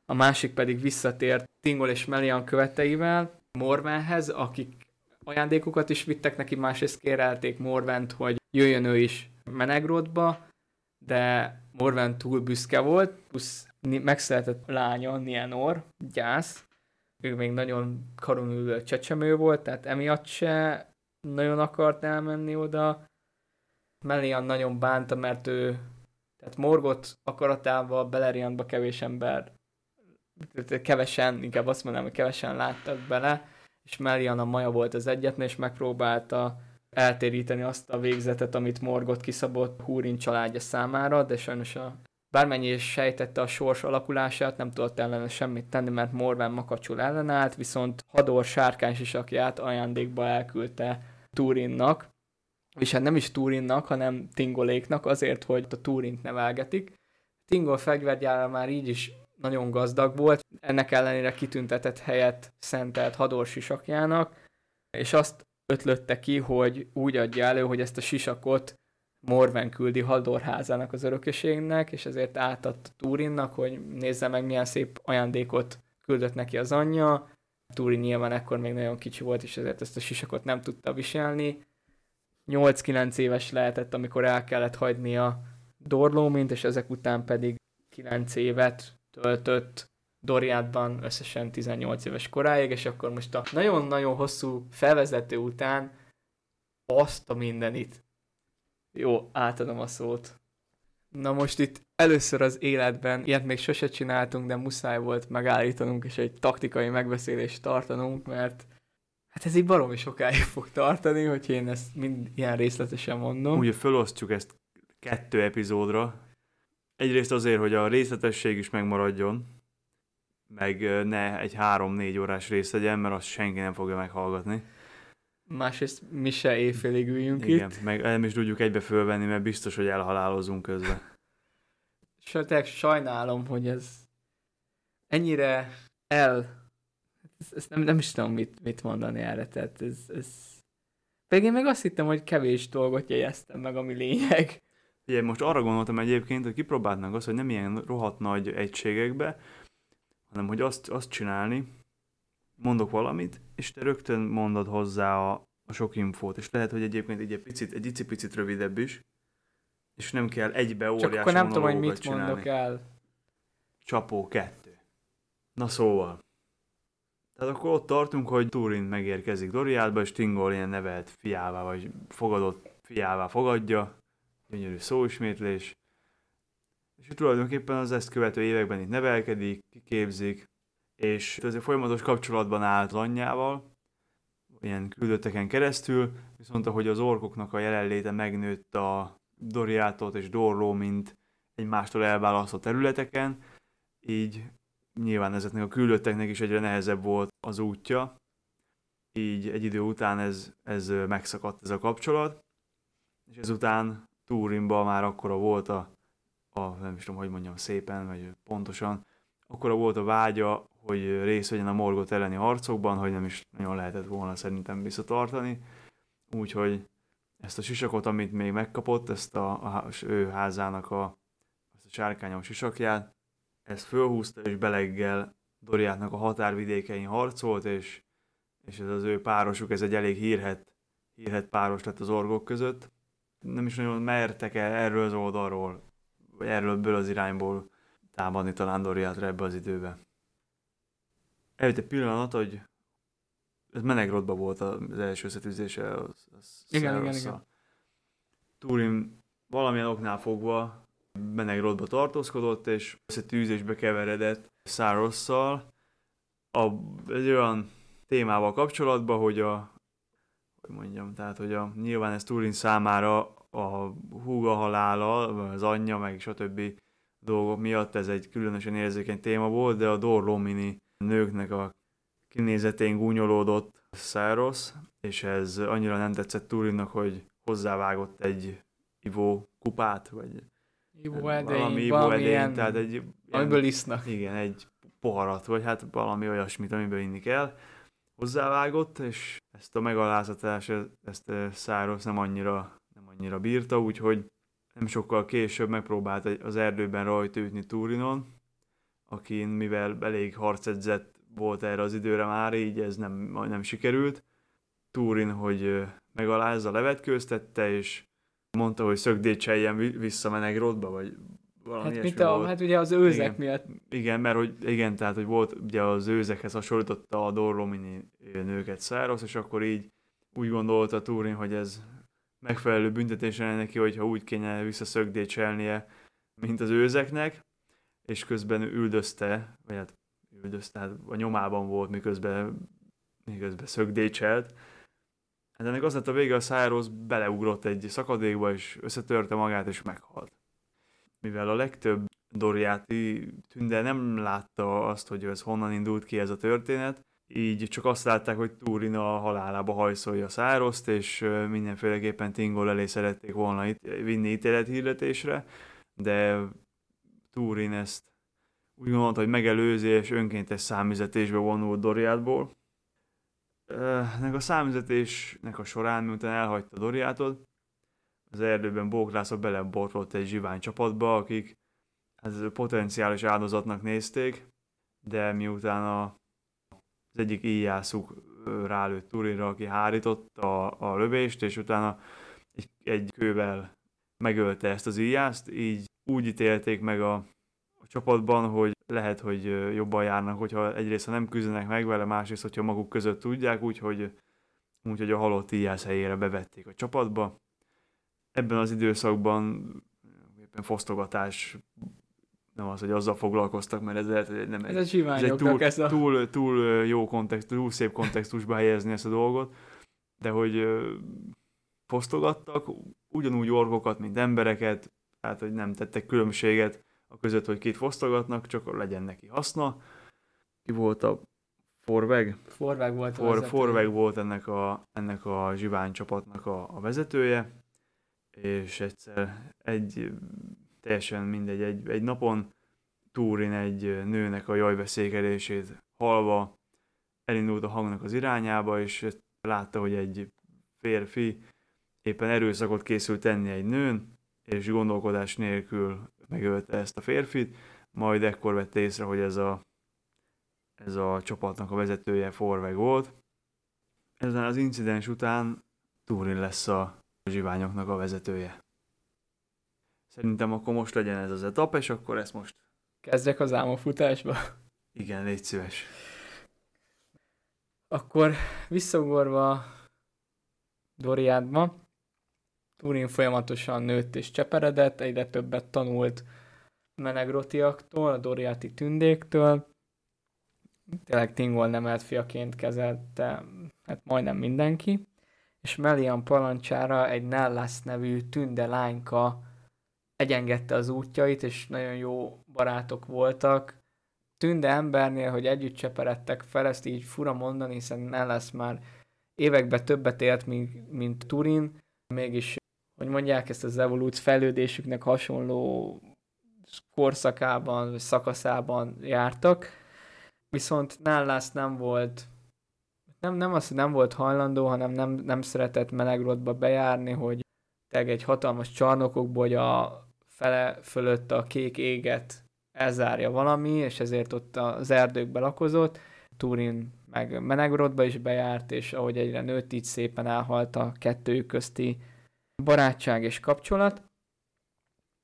[0.05, 4.87] a másik pedig visszatért Tingol és Melian követeivel Morvenhez, akik
[5.23, 10.47] ajándékokat is vittek neki, másrészt kérelték Morvent, hogy jöjjön ő is Menegrodba,
[11.05, 15.83] de Morven túl büszke volt, plusz megszületett lánya, Nienor,
[16.13, 16.65] gyász,
[17.23, 20.85] ő még nagyon karonülő csecsemő volt, tehát emiatt se
[21.27, 23.05] nagyon akart elmenni oda.
[24.05, 25.79] Melian nagyon bánta, mert ő
[26.39, 29.51] tehát Morgot akaratával Beleriandba kevés ember,
[30.83, 33.47] kevesen, inkább azt mondanám, hogy kevesen láttak bele,
[33.83, 36.59] és Melian a Maja volt az egyetlen, és megpróbálta
[36.89, 41.95] eltéríteni azt a végzetet, amit Morgot kiszabott Húrin családja számára, de sajnos a
[42.31, 47.55] bármennyi is sejtette a sors alakulását, nem tudott ellene semmit tenni, mert Morven makacsul ellenállt,
[47.55, 48.95] viszont Hador sárkány
[49.37, 51.01] át ajándékba elküldte
[51.35, 52.09] Turinnak,
[52.79, 56.93] és hát nem is Turinnak, hanem Tingoléknak azért, hogy a Turint nevelgetik.
[57.45, 64.47] Tingol fegyvergyára már így is nagyon gazdag volt, ennek ellenére kitüntetett helyet szentelt Hador sisakjának,
[64.97, 68.79] és azt ötlötte ki, hogy úgy adja elő, hogy ezt a sisakot
[69.19, 75.79] Morven küldi Hadorházának az örököségnek, és ezért átadta Turinnak, hogy nézze meg milyen szép ajándékot
[76.01, 77.29] küldött neki az anyja.
[77.73, 81.67] Turin nyilván ekkor még nagyon kicsi volt, és ezért ezt a sisakot nem tudta viselni,
[82.49, 85.41] 8-9 éves lehetett, amikor el kellett hagyni a
[85.77, 87.55] Dorlómint, és ezek után pedig
[87.89, 89.87] 9 évet töltött
[90.25, 95.91] Doriátban összesen 18 éves koráig, és akkor most a nagyon-nagyon hosszú felvezető után
[96.85, 98.03] azt a mindenit
[98.97, 100.35] Jó, átadom a szót.
[101.09, 106.17] Na most itt először az életben, ilyet még sose csináltunk, de muszáj volt megállítanunk és
[106.17, 108.65] egy taktikai megbeszélést tartanunk, mert
[109.39, 113.59] hát ez így baromi sokáig fog tartani, hogy én ezt mind ilyen részletesen mondom.
[113.59, 114.55] Ugye felosztjuk ezt
[114.99, 116.27] kettő epizódra.
[116.95, 119.45] Egyrészt azért, hogy a részletesség is megmaradjon,
[120.53, 124.63] meg ne egy három-négy órás rész legyen, mert azt senki nem fogja meghallgatni.
[125.49, 127.81] Másrészt mi se éjfélig üljünk Igen, itt.
[127.81, 131.01] meg nem is tudjuk egybe fölvenni, mert biztos, hogy elhalálozunk közben.
[132.23, 134.03] Sőt, sajnálom, hogy ez
[135.07, 135.73] ennyire
[136.07, 136.58] el...
[137.55, 140.27] Ezt, nem, nem is tudom, mit, mit mondani erre, tehát ez, ez...
[141.27, 144.61] Pedig én meg azt hittem, hogy kevés dolgot jegyeztem meg, ami lényeg.
[145.07, 149.39] Ugye most arra gondoltam egyébként, hogy kipróbálnánk azt, hogy nem ilyen rohadt nagy egységekbe,
[150.29, 151.67] hanem hogy azt, azt csinálni,
[152.55, 157.19] mondok valamit, és te rögtön mondod hozzá a, a sok infót, és lehet, hogy egyébként
[157.19, 159.01] egy picit, egy icipicit rövidebb is,
[159.95, 162.25] és nem kell egybe óriás Csak akkor nem tudom, hogy mit csinálni.
[162.25, 162.81] mondok el.
[163.83, 164.77] Csapó kettő.
[165.53, 166.19] Na szóval.
[167.39, 172.69] Tehát akkor ott tartunk, hogy Turin megérkezik Doriátba, és Tingol ilyen nevelt fiává, vagy fogadott
[172.81, 173.95] fiává fogadja.
[174.47, 175.73] Gyönyörű szóismétlés.
[177.01, 180.45] És tulajdonképpen az ezt követő években itt nevelkedik, kiképzik,
[180.95, 183.71] és ezért folyamatos kapcsolatban állt anyjával,
[184.59, 191.13] ilyen küldötteken keresztül, viszont ahogy az orkoknak a jelenléte megnőtt a Doriátot és Dorló, mint
[191.55, 193.37] egymástól elválasztott területeken,
[193.99, 194.43] így
[194.93, 198.15] nyilván ezeknek a küldötteknek is egyre nehezebb volt az útja,
[199.13, 202.39] így egy idő után ez, ez megszakadt ez a kapcsolat,
[203.31, 205.89] és ezután Turinban már akkora volt a,
[206.49, 209.05] a, nem is tudom, hogy mondjam szépen, vagy pontosan,
[209.47, 213.75] akkora volt a vágya, hogy részt vegyen a Morgot elleni harcokban, hogy nem is nagyon
[213.75, 215.61] lehetett volna szerintem visszatartani.
[216.31, 216.89] Úgyhogy
[217.39, 221.17] ezt a sisakot, amit még megkapott, ezt a, a ő házának a,
[221.75, 223.18] ezt a sárkányom sisakját,
[223.69, 228.03] ezt fölhúzta, és beleggel Doriátnak a határvidékein harcolt, és,
[228.65, 230.73] és ez az ő párosuk, ez egy elég hírhet,
[231.15, 232.91] hírhet páros lett az orgok között.
[233.39, 235.83] Nem is nagyon mertek el erről az oldalról,
[236.31, 237.69] vagy erről ebből az irányból
[238.11, 239.97] támadni talán Doriátra ebbe az időbe.
[241.55, 242.61] Eljött egy pillanat, hogy
[243.71, 245.93] ez Menegrodba volt az első összetűzése.
[245.93, 247.31] Az, az Igen, igen, Szárosszal.
[247.31, 247.47] igen.
[248.57, 250.88] Turin valamilyen oknál fogva
[251.19, 255.67] Menegrodba tartózkodott, és összetűzésbe keveredett Szárosszal.
[256.57, 256.69] A,
[257.07, 257.69] egy olyan
[258.07, 259.77] témával kapcsolatban, hogy a
[260.61, 263.93] hogy mondjam, tehát hogy a, nyilván ez Turin számára a
[264.23, 266.61] húga halála, az anyja, meg stb.
[267.25, 271.71] dolgok miatt ez egy különösen érzékeny téma volt, de a Dorlomini nőknek a
[272.27, 274.71] kinézetén gúnyolódott Száros,
[275.07, 278.61] és ez annyira nem tetszett Turinnak, hogy hozzávágott egy
[279.05, 280.43] ivó kupát, vagy
[281.03, 284.07] Valami edény, ivó valami edény, ilyen, tehát egy amiből isznak.
[284.07, 284.67] igen, egy
[284.99, 287.57] poharat, vagy hát valami olyasmit, amiből inni kell,
[288.19, 290.71] hozzávágott, és ezt a megalázatás,
[291.01, 294.25] ezt eh, Száros nem annyira, nem annyira bírta, úgyhogy
[294.73, 298.35] nem sokkal később megpróbált az erdőben rajtütni Túrinon,
[299.11, 304.23] akin mivel elég harcedzett volt erre az időre már, így ez nem, nem sikerült.
[304.91, 308.08] Túrin, hogy eh, megalázza, levetkőztette, és
[308.57, 311.15] mondta, hogy szögdécseljen vi- vissza Menegrodba, vagy
[311.63, 312.47] valami Hát, a, volt.
[312.47, 313.35] hát ugye az őzek Igen.
[313.37, 318.79] miatt Igen, mert hogy igen, tehát hogy volt ugye az őzekhez hasonlította a Dorlomini nőket
[318.79, 319.91] Száros, és akkor így
[320.33, 321.83] úgy gondolta Turin, hogy ez
[322.39, 325.87] megfelelő büntetés lenne neki, hogyha úgy kéne visszaszögdécselnie,
[326.41, 327.41] mint az őzeknek,
[328.07, 329.93] és közben üldözte, vagy hát
[330.43, 332.69] üldözte, hát a nyomában volt, miközben,
[333.25, 334.53] miközben szögdécselt.
[335.59, 339.81] Hát ennek az lett a vége, a Száros beleugrott egy szakadékba, és összetörte magát, és
[339.81, 340.31] meghalt.
[341.19, 342.05] Mivel a legtöbb
[342.35, 347.85] Doriáti tünde nem látta azt, hogy ez honnan indult ki ez a történet, így csak
[347.85, 353.81] azt látták, hogy Túrin a halálába hajszolja Szároszt, és mindenféleképpen Tingol elé szerették volna itt,
[353.81, 355.45] vinni ítélethirdetésre,
[356.01, 356.47] de
[357.31, 358.03] Túrin ezt
[358.75, 362.51] úgy gondolta, hogy megelőzi, és önkéntes számüzetésbe vonult Doriátból.
[363.69, 367.43] Ö, Ennek a számüzetésnek a során, miután elhagyta Doriátot,
[368.31, 371.57] az erdőben bóklászok belebotlolt egy zsivány csapatba, akik
[372.21, 374.47] hát potenciális áldozatnak nézték,
[375.07, 376.03] de miután a,
[377.13, 378.13] az egyik íjászuk
[378.45, 381.99] rálőtt Turinra, aki hárította a, a lövést, és utána
[382.51, 383.71] egy, egy kővel
[384.23, 387.25] megölte ezt az íjászt, így úgy ítélték meg a
[387.89, 389.43] csapatban, hogy lehet, hogy
[389.75, 394.11] jobban járnak, hogyha egyrészt ha nem küzdenek meg vele, másrészt, hogyha maguk között tudják, úgyhogy,
[394.83, 397.39] úgyhogy a halott íjász helyére bevették a csapatba,
[398.31, 399.73] ebben az időszakban
[400.41, 401.57] éppen fosztogatás
[402.53, 405.35] nem az, hogy azzal foglalkoztak, mert ez lehet, hogy nem Ez egy, a ez egy
[405.35, 405.87] túl, ez a...
[405.87, 409.55] túl, túl jó kontextus, túl szép kontextusba helyezni ezt a dolgot,
[410.21, 410.67] de hogy
[411.85, 412.67] fosztogattak
[413.07, 418.77] ugyanúgy orgokat, mint embereket, tehát hogy nem tettek különbséget a között, hogy két fosztogatnak, csak
[418.77, 419.81] legyen neki haszna.
[420.63, 421.21] Ki volt a
[421.79, 422.37] Forveg?
[422.43, 423.47] Forveg volt a For, vezető.
[423.47, 427.63] Forveg volt ennek a, ennek a zsivány csapatnak a, a vezetője,
[428.29, 430.11] és egyszer egy
[430.81, 432.53] teljesen mindegy, egy, egy napon
[433.11, 436.57] Túrin egy nőnek a jajveszékelését halva
[437.25, 439.07] elindult a hangnak az irányába, és
[439.41, 440.31] látta, hogy egy
[440.79, 441.41] férfi
[442.01, 447.57] éppen erőszakot készült tenni egy nőn, és gondolkodás nélkül megölte ezt a férfit,
[447.91, 449.61] majd ekkor vette észre, hogy ez a,
[450.75, 453.13] ez a csapatnak a vezetője Forveg volt.
[454.17, 455.63] Ezen az incidens után
[456.03, 456.99] Túrin lesz a
[457.29, 458.59] zsiványoknak a vezetője.
[460.07, 462.55] Szerintem akkor most legyen ez az etap, és akkor ezt most
[462.99, 464.35] Kezdjek az álmofutásba.
[464.99, 465.85] igen, légy szíves.
[467.87, 468.33] Akkor
[468.69, 469.63] visszagorva
[470.95, 471.88] Doriádba,
[472.79, 476.23] Turin folyamatosan nőtt és cseperedett, egyre többet tanult
[477.01, 479.67] menegrotiaktól, a Doriáti tündéktől.
[481.03, 483.43] Tényleg Tingol nemelt fiaként kezelte
[483.83, 485.07] hát majdnem mindenki.
[485.61, 489.41] És Melian parancsára egy Nellas nevű tünde lányka
[490.15, 493.77] egyengedte az útjait, és nagyon jó barátok voltak.
[494.37, 498.79] Tünde embernél, hogy együtt cseperedtek fel, ezt így fura mondani, hiszen Nellas már
[499.35, 501.79] években többet élt, mint, mint Turin,
[502.13, 502.57] mégis,
[502.99, 506.01] hogy mondják, ezt az evolút fejlődésüknek hasonló
[506.95, 509.67] korszakában, vagy szakaszában jártak,
[510.49, 512.27] viszont Nállász nem volt
[513.19, 517.45] nem, nem az, hogy nem volt hajlandó, hanem nem, nem szeretett melegrodba bejárni, hogy
[517.91, 522.43] tényleg egy hatalmas csarnokokból, hogy a fele fölött a kék éget
[522.77, 525.99] elzárja valami, és ezért ott az erdőkbe lakozott.
[526.37, 531.97] Turin meg Menegrodba is bejárt, és ahogy egyre nőtt, így szépen elhalt a kettőjük közti
[532.63, 534.03] barátság és kapcsolat.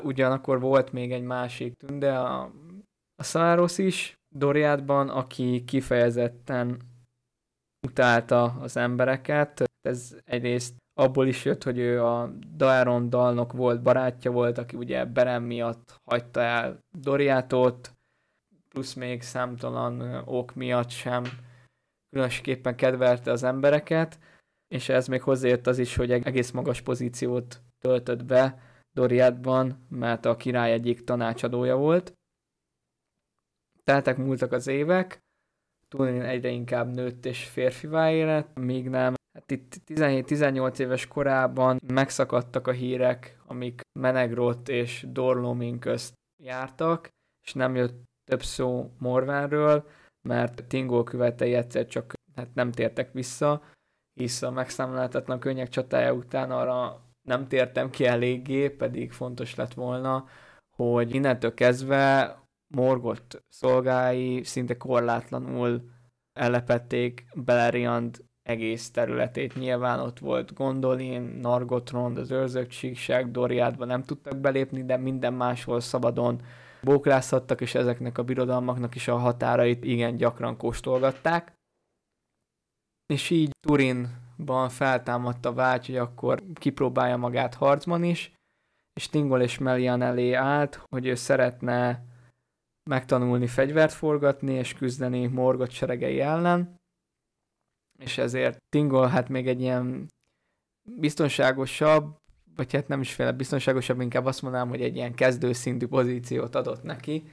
[0.03, 2.51] Ugyanakkor volt még egy másik tünde, a,
[3.15, 6.81] a Száros is, Doriátban, aki kifejezetten
[7.87, 9.63] utálta az embereket.
[9.81, 15.05] Ez egyrészt abból is jött, hogy ő a Daeron dalnok volt, barátja volt, aki ugye
[15.05, 17.93] Beren miatt hagyta el Doriátot,
[18.69, 21.23] plusz még számtalan ok miatt sem
[22.09, 24.19] különösképpen kedvelte az embereket,
[24.67, 28.59] és ez még hozzájött az is, hogy egész magas pozíciót töltött be
[28.91, 32.13] Doriátban, mert a király egyik tanácsadója volt.
[33.83, 35.19] Teltek múltak az évek,
[35.87, 39.13] Turin egyre inkább nőtt és férfivá élet, míg nem.
[39.33, 46.13] Hát itt 17-18 éves korában megszakadtak a hírek, amik Menegrot és Dorlomin közt
[46.43, 47.07] jártak,
[47.45, 49.87] és nem jött több szó Morvánről,
[50.27, 53.63] mert Tingol követei egyszer csak hát nem tértek vissza,
[54.15, 60.25] hisz a megszámláltatlan könnyek csatája után arra nem tértem ki eléggé, pedig fontos lett volna,
[60.75, 62.35] hogy innentől kezdve
[62.67, 65.81] Morgott szolgái szinte korlátlanul
[66.33, 69.55] ellepették Beleriand egész területét.
[69.55, 75.79] Nyilván ott volt Gondolin, Nargotrond, az őrzők síkság, Doriádba nem tudtak belépni, de minden máshol
[75.79, 76.41] szabadon
[76.81, 81.54] bóklászhattak, és ezeknek a birodalmaknak is a határait igen gyakran kóstolgatták.
[83.07, 88.31] És így Turinban feltámadt a vágy, hogy akkor kipróbálja magát harcban is,
[88.93, 92.03] és Tingol és Melian elé állt, hogy ő szeretne
[92.89, 96.79] megtanulni fegyvert forgatni és küzdeni Morgot seregei ellen,
[97.97, 100.07] és ezért Tingol hát még egy ilyen
[100.83, 102.17] biztonságosabb,
[102.55, 106.83] vagy hát nem is féle biztonságosabb, inkább azt mondanám, hogy egy ilyen kezdőszintű pozíciót adott
[106.83, 107.31] neki,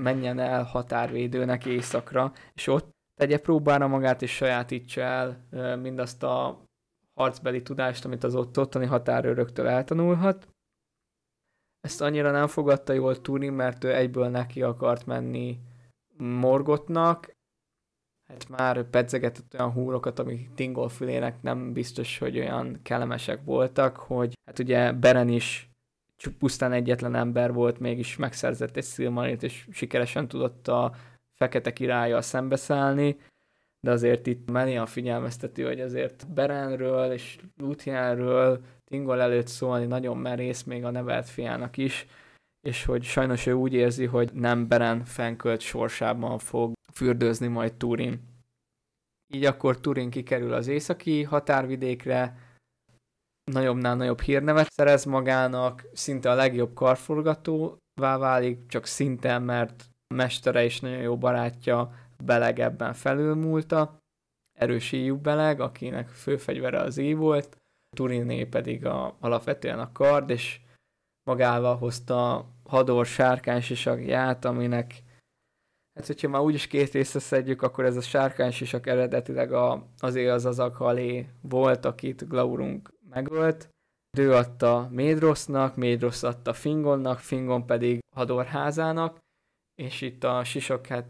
[0.00, 5.46] menjen el határvédőnek éjszakra, és ott tegye próbára magát, és sajátítsa el
[5.76, 6.64] mindazt a
[7.14, 10.48] harcbeli tudást, amit az ott ottani határőröktől eltanulhat.
[11.80, 15.58] Ezt annyira nem fogadta jól Turin, mert ő egyből neki akart menni
[16.16, 17.30] Morgotnak,
[18.28, 24.34] hát már pedzegetett olyan húrokat, amik Tingol fülének nem biztos, hogy olyan kellemesek voltak, hogy
[24.44, 25.70] hát ugye Beren is
[26.38, 30.94] pusztán egyetlen ember volt, mégis megszerzett egy Silmarint, és sikeresen tudott a
[31.42, 33.16] fekete királlyal szembeszállni,
[33.80, 40.62] de azért itt Melian figyelmeztető, hogy azért Berenről és Luthienről Tingol előtt szólni nagyon merész
[40.62, 42.06] még a nevelt fiának is,
[42.60, 48.20] és hogy sajnos ő úgy érzi, hogy nem Beren fenkölt sorsában fog fürdőzni majd Turin.
[49.34, 52.36] Így akkor Turin kikerül az északi határvidékre,
[53.52, 60.80] nagyobbnál nagyobb hírnevet szerez magának, szinte a legjobb karforgatóvá válik, csak szinte, mert mestere és
[60.80, 61.92] nagyon jó barátja
[62.24, 63.98] Beleg ebben felülmúlta,
[64.58, 67.56] erős íjú Beleg, akinek főfegyvere az íj volt,
[67.96, 70.60] Turiné pedig a, alapvetően a kard, és
[71.24, 75.02] magával hozta hador sárkánysisagját, aminek
[75.94, 80.44] Hát, hogyha már úgyis két részre szedjük, akkor ez a sárkánysisak eredetileg a, azért az
[80.44, 83.68] az Akhalé volt, akit Glaurung megölt.
[84.18, 89.18] Ő adta Médrosznak, Médrosz adta Fingonnak, Fingon pedig Hadorházának,
[89.74, 91.08] és itt a sisok, hát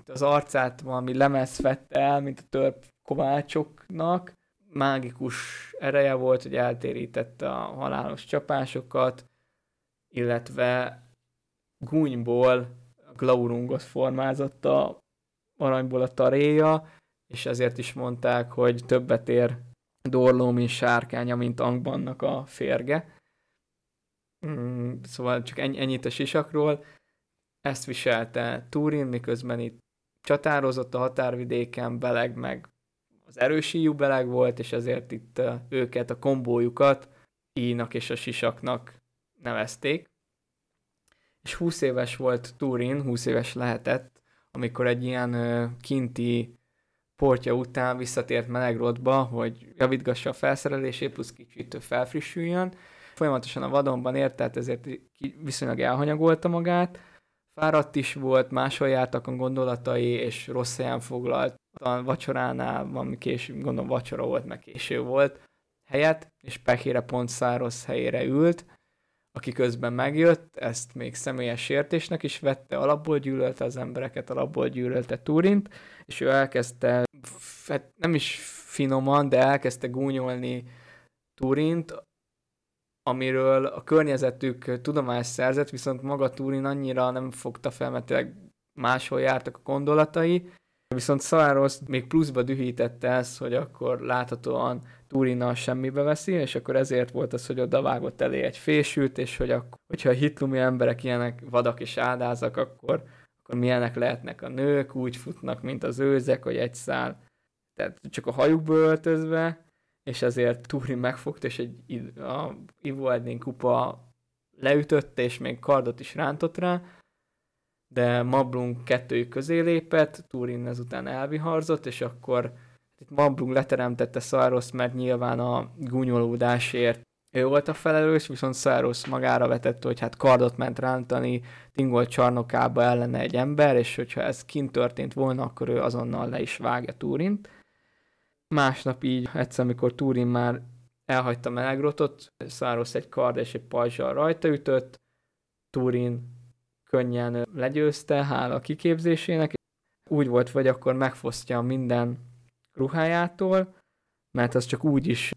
[0.00, 4.32] itt az arcát valami lemez vette el, mint a törp kovácsoknak.
[4.72, 5.36] Mágikus
[5.78, 9.26] ereje volt, hogy eltérítette a halálos csapásokat,
[10.14, 11.02] illetve
[11.78, 12.78] gúnyból
[13.16, 14.98] Glaurungot formázott a
[15.56, 16.88] aranyból a taréja,
[17.26, 19.58] és ezért is mondták, hogy többet ér
[20.02, 23.18] Dorló, mint sárkánya, mint Angbannak a férge.
[24.46, 26.84] Mm, szóval csak ennyit a sisakról.
[27.60, 29.78] Ezt viselte Turin, miközben itt
[30.20, 32.68] csatározott a határvidéken, Beleg meg
[33.26, 37.08] az erősíjú Beleg volt, és ezért itt őket, a kombójukat
[37.52, 39.02] Ínak és a sisaknak
[39.42, 40.10] nevezték
[41.42, 46.58] és 20 éves volt Turin, 20 éves lehetett, amikor egy ilyen kinti
[47.16, 52.74] portja után visszatért Melegrodba, hogy javítgassa a felszerelését, plusz kicsit felfrissüljön.
[53.14, 54.88] Folyamatosan a vadonban ért, tehát ezért
[55.44, 56.98] viszonylag elhanyagolta magát.
[57.60, 61.54] Fáradt is volt, máshol jártak a gondolatai, és rossz helyen foglalt.
[61.80, 65.40] A vacsoránál, valami késő, gondolom vacsora volt, meg késő volt
[65.90, 68.64] helyet, és pekére pont száraz helyére ült
[69.32, 75.22] aki közben megjött, ezt még személyes sértésnek is vette, alapból gyűlölte az embereket, alapból gyűlölte
[75.22, 75.68] Turint,
[76.04, 77.04] és ő elkezdte,
[77.66, 80.64] hát nem is finoman, de elkezdte gúnyolni
[81.34, 81.94] Turint,
[83.02, 88.26] amiről a környezetük tudomást szerzett, viszont maga Turin annyira nem fogta fel, mert
[88.78, 90.50] máshol jártak a gondolatai,
[90.94, 97.10] viszont Szaros még pluszba dühítette ezt, hogy akkor láthatóan Turinnal semmibe veszi, és akkor ezért
[97.10, 101.04] volt az, hogy oda vágott elé egy fésült, és hogy akkor, hogyha a hitlumi emberek
[101.04, 103.02] ilyenek vadak és áldázak, akkor,
[103.42, 107.22] akkor milyenek lehetnek a nők, úgy futnak, mint az őzek, hogy egy szál,
[107.74, 109.69] tehát csak a hajukba öltözve,
[110.02, 114.04] és ezért Turin megfogta, és egy a Ivo Edin kupa
[114.56, 116.82] leütötte, és még kardot is rántott rá,
[117.92, 122.52] de Mablung kettőjük közé lépett, Turin ezután elviharzott, és akkor
[122.98, 129.48] itt Mambrung leteremtette Szaros, mert nyilván a gúnyolódásért ő volt a felelős, viszont Szaros magára
[129.48, 131.42] vetette, hogy hát kardot ment rántani
[131.72, 136.40] Tingol csarnokába ellene egy ember, és hogyha ez kint történt volna, akkor ő azonnal le
[136.40, 137.48] is vágja Túrint.
[138.54, 140.62] Másnap így, egyszer, amikor Túrin már
[141.04, 145.00] elhagyta Melegrotot, Száros egy kard és egy pajzsal rajta ütött,
[145.70, 146.38] Túrin
[146.90, 149.52] könnyen legyőzte, hála a kiképzésének.
[150.10, 152.18] Úgy volt, vagy akkor megfosztja minden
[152.72, 153.76] ruhájától,
[154.30, 155.30] mert az csak úgy is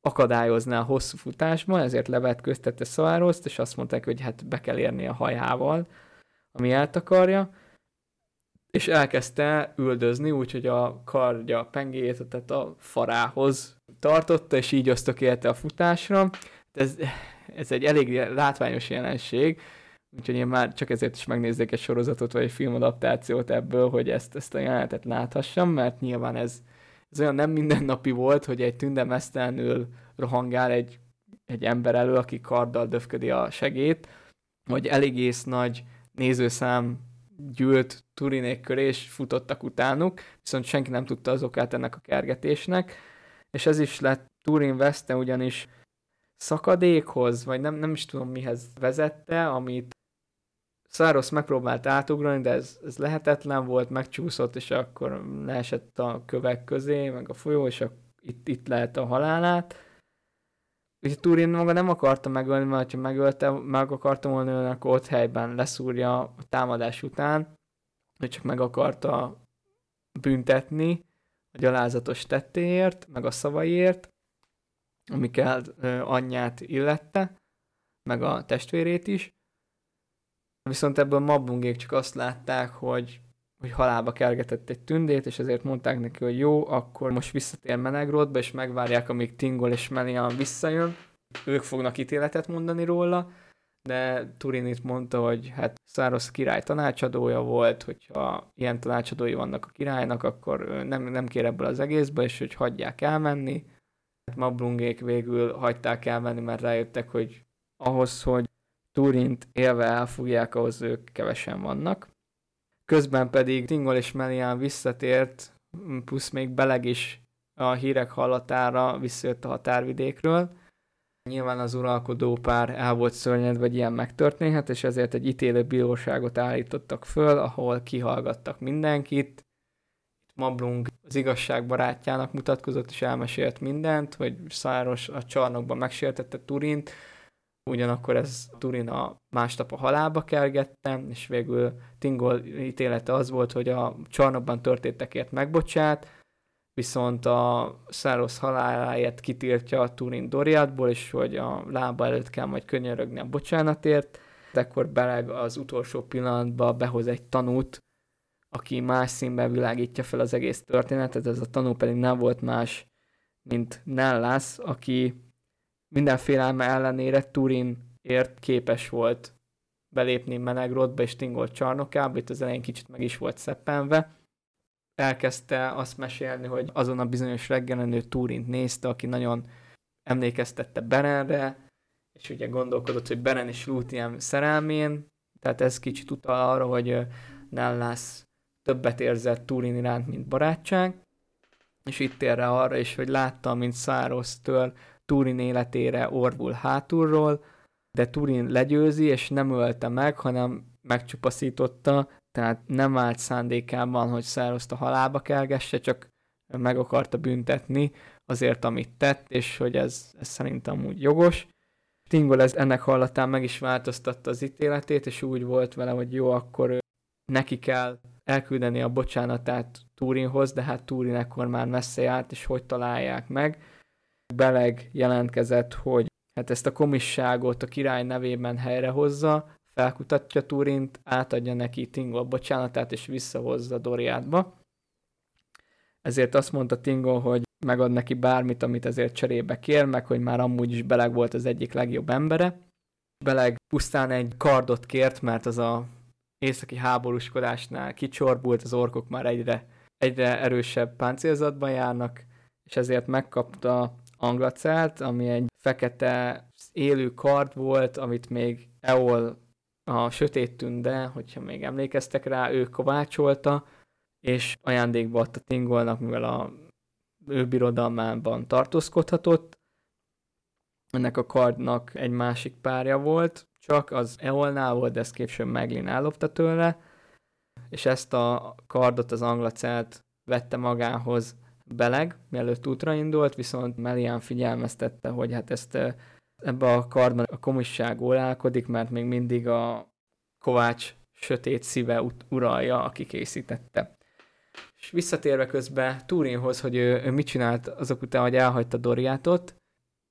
[0.00, 5.06] akadályozná a hosszú futásban, ezért levetköztette Szaroszt, és azt mondták, hogy hát be kell érni
[5.06, 5.86] a hajával,
[6.52, 7.54] ami eltakarja,
[8.72, 15.54] és elkezdte üldözni, úgyhogy a kardja pengéjét, tehát a farához tartotta, és így ösztökélte a
[15.54, 16.30] futásra.
[16.72, 16.96] Ez,
[17.56, 19.60] ez egy elég látványos jelenség,
[20.16, 24.36] úgyhogy én már csak ezért is megnézzék egy sorozatot, vagy egy filmadaptációt ebből, hogy ezt,
[24.36, 26.62] ezt a jelenetet láthassam, mert nyilván ez,
[27.10, 31.00] ez olyan nem mindennapi volt, hogy egy tünde mesztelenül rohangál egy,
[31.44, 34.08] egy ember elő, aki karddal döfködi a segét,
[34.70, 36.98] hogy eléggész nagy nézőszám
[37.50, 42.94] gyűlt Turinék köré, és futottak utánuk, viszont senki nem tudta az okát ennek a kergetésnek,
[43.50, 45.68] és ez is lett Turin veszte ugyanis
[46.36, 49.94] szakadékhoz, vagy nem, nem is tudom mihez vezette, amit
[50.88, 57.08] Száros megpróbált átugrani, de ez, ez lehetetlen volt, megcsúszott, és akkor leesett a kövek közé,
[57.08, 59.74] meg a folyó, és a, itt, itt lehet a halálát.
[61.04, 65.06] Úgyhogy Turin maga nem akarta megölni, mert ha megölte, meg akarta volna ölni, akkor ott
[65.06, 67.58] helyben leszúrja a támadás után,
[68.18, 69.40] hogy csak meg akarta
[70.20, 71.04] büntetni
[71.52, 74.08] a gyalázatos tettéért, meg a szavaiért,
[75.12, 75.60] amikkel
[76.04, 77.36] anyját illette,
[78.02, 79.30] meg a testvérét is.
[80.62, 83.20] Viszont ebből Mabungék csak azt látták, hogy,
[83.62, 88.38] hogy halálba kergetett egy tündét, és ezért mondták neki, hogy jó, akkor most visszatér Menegrodba,
[88.38, 90.96] és megvárják, amíg Tingol és Melian visszajön.
[91.46, 93.30] Ők fognak ítéletet mondani róla,
[93.88, 99.72] de Turin itt mondta, hogy hát Száros király tanácsadója volt, hogyha ilyen tanácsadói vannak a
[99.72, 103.64] királynak, akkor nem, nem kér ebből az egészbe, és hogy hagyják elmenni.
[104.36, 107.44] Mablungék végül hagyták elmenni, mert rájöttek, hogy
[107.76, 108.50] ahhoz, hogy
[108.92, 112.11] Turint élve elfogják, ahhoz ők kevesen vannak.
[112.92, 115.52] Közben pedig Tingol és Melian visszatért,
[116.04, 117.22] plusz még Beleg is
[117.60, 120.52] a hírek hallatára visszajött a határvidékről.
[121.30, 126.38] Nyilván az uralkodó pár el volt szörnyed, vagy ilyen megtörténhet, és ezért egy ítélő bíróságot
[126.38, 129.28] állítottak föl, ahol kihallgattak mindenkit.
[129.28, 136.90] Itt Mablung az igazság barátjának mutatkozott, és elmesélt mindent, hogy Száros a csarnokban megsértette Turint,
[137.70, 143.68] ugyanakkor ez Turin a másnap a halálba kergette, és végül Tingol ítélete az volt, hogy
[143.68, 146.06] a csarnokban történtekért megbocsát,
[146.74, 152.64] viszont a Száros haláláért kitiltja a Turin Doriátból, és hogy a lába előtt kell majd
[152.64, 154.18] könyörögni a bocsánatért,
[154.52, 157.78] de akkor Beleg az utolsó pillanatban behoz egy tanút,
[158.48, 162.86] aki más színben világítja fel az egész történetet, ez a tanú pedig nem volt más,
[163.42, 165.14] mint Nellas, aki
[165.92, 169.34] minden félelme ellenére Turinért képes volt
[169.94, 174.16] belépni Menegrodba és Tingolt csarnokába, itt az elején kicsit meg is volt szeppenve.
[174.94, 179.46] Elkezdte azt mesélni, hogy azon a bizonyos reggelen ő Turint nézte, aki nagyon
[180.02, 181.70] emlékeztette Berenre,
[182.12, 185.06] és ugye gondolkodott, hogy Beren és Lúthien szerelmén,
[185.40, 187.06] tehát ez kicsit utal arra, hogy
[187.50, 188.22] Nellas
[188.62, 191.04] többet érzett Turin iránt, mint barátság,
[191.84, 194.72] és itt ér rá arra is, hogy látta, mint Száros tör
[195.12, 197.44] Turin életére orvul hátulról,
[197.98, 204.72] de Turin legyőzi, és nem ölte meg, hanem megcsupaszította, tehát nem állt szándékában, hogy Szároszt
[204.72, 206.08] a halálba kelgesse, csak
[206.56, 207.92] meg akarta büntetni
[208.26, 211.46] azért, amit tett, és hogy ez, ez szerintem úgy jogos.
[212.10, 216.30] Tingol ez ennek hallatán meg is változtatta az ítéletét, és úgy volt vele, hogy jó,
[216.30, 216.78] akkor
[217.32, 222.64] neki kell elküldeni a bocsánatát Turinhoz, de hát Turin ekkor már messze járt, és hogy
[222.64, 223.62] találják meg.
[224.34, 231.86] Beleg jelentkezett, hogy hát ezt a komisságot a király nevében helyrehozza, felkutatja Turint, átadja neki
[231.86, 234.60] Tingol bocsánatát, és visszahozza Doriátba.
[236.00, 240.40] Ezért azt mondta Tingol, hogy megad neki bármit, amit ezért cserébe kér, meg hogy már
[240.40, 242.60] amúgy is Beleg volt az egyik legjobb embere.
[243.24, 245.86] Beleg pusztán egy kardot kért, mert az a
[246.38, 249.66] északi háborúskodásnál kicsorbult, az orkok már egyre,
[249.96, 252.24] egyre erősebb páncélzatban járnak,
[252.64, 259.38] és ezért megkapta anglacelt, ami egy fekete élő kard volt, amit még Eol
[259.84, 263.66] a sötét tünde, hogyha még emlékeztek rá, ő kovácsolta,
[264.20, 266.52] és ajándékba adta Tingolnak, mivel a
[267.26, 269.58] ő birodalmában tartózkodhatott.
[270.90, 275.88] Ennek a kardnak egy másik párja volt, csak az Eolnál volt, de ezt később Meglin
[275.88, 276.80] ellopta tőle,
[277.68, 280.00] és ezt a kardot az anglacelt
[280.30, 281.36] vette magához
[281.74, 285.78] Beleg, mielőtt útra indult, viszont Melian figyelmeztette, hogy hát ezt
[286.36, 289.92] ebbe a kardban a komisság ólálkodik, mert még mindig a
[290.38, 293.96] Kovács sötét szíve uralja, aki készítette.
[294.76, 299.54] És visszatérve közben Turinhoz, hogy ő, ő mit csinált azok után, hogy elhagyta Doriátot,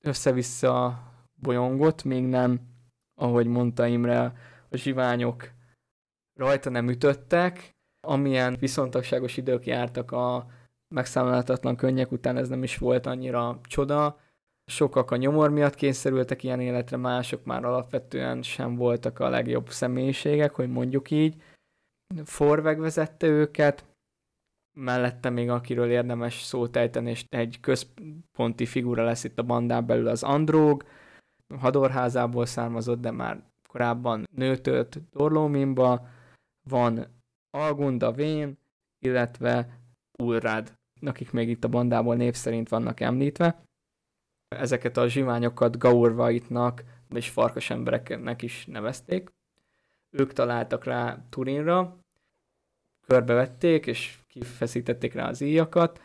[0.03, 1.03] össze-vissza
[1.35, 2.59] bolyongott, még nem,
[3.15, 4.33] ahogy mondta Imre,
[4.69, 5.51] a zsiványok
[6.33, 7.75] rajta nem ütöttek,
[8.07, 10.47] amilyen viszontagságos idők jártak a
[10.91, 14.19] megszámolhatatlan könnyek után ez nem is volt annyira csoda.
[14.65, 20.55] Sokak a nyomor miatt kényszerültek ilyen életre, mások már alapvetően sem voltak a legjobb személyiségek,
[20.55, 21.41] hogy mondjuk így.
[22.23, 23.85] Forveg vezette őket,
[24.79, 30.07] mellette még akiről érdemes szót ejteni, és egy központi figura lesz itt a bandán belül
[30.07, 30.83] az Andróg,
[31.59, 36.07] hadorházából származott, de már korábban nőtött Dorlóminba,
[36.69, 37.05] van
[37.49, 38.57] Algunda Vén,
[38.99, 39.79] illetve
[40.19, 43.63] Ulrád akik még itt a bandából név szerint vannak említve.
[44.47, 49.29] Ezeket a zsiványokat gaurvaitnak és farkas embereknek is nevezték.
[50.09, 51.99] Ők találtak rá Turinra,
[53.07, 56.01] körbevették, és kifeszítették rá az íjakat,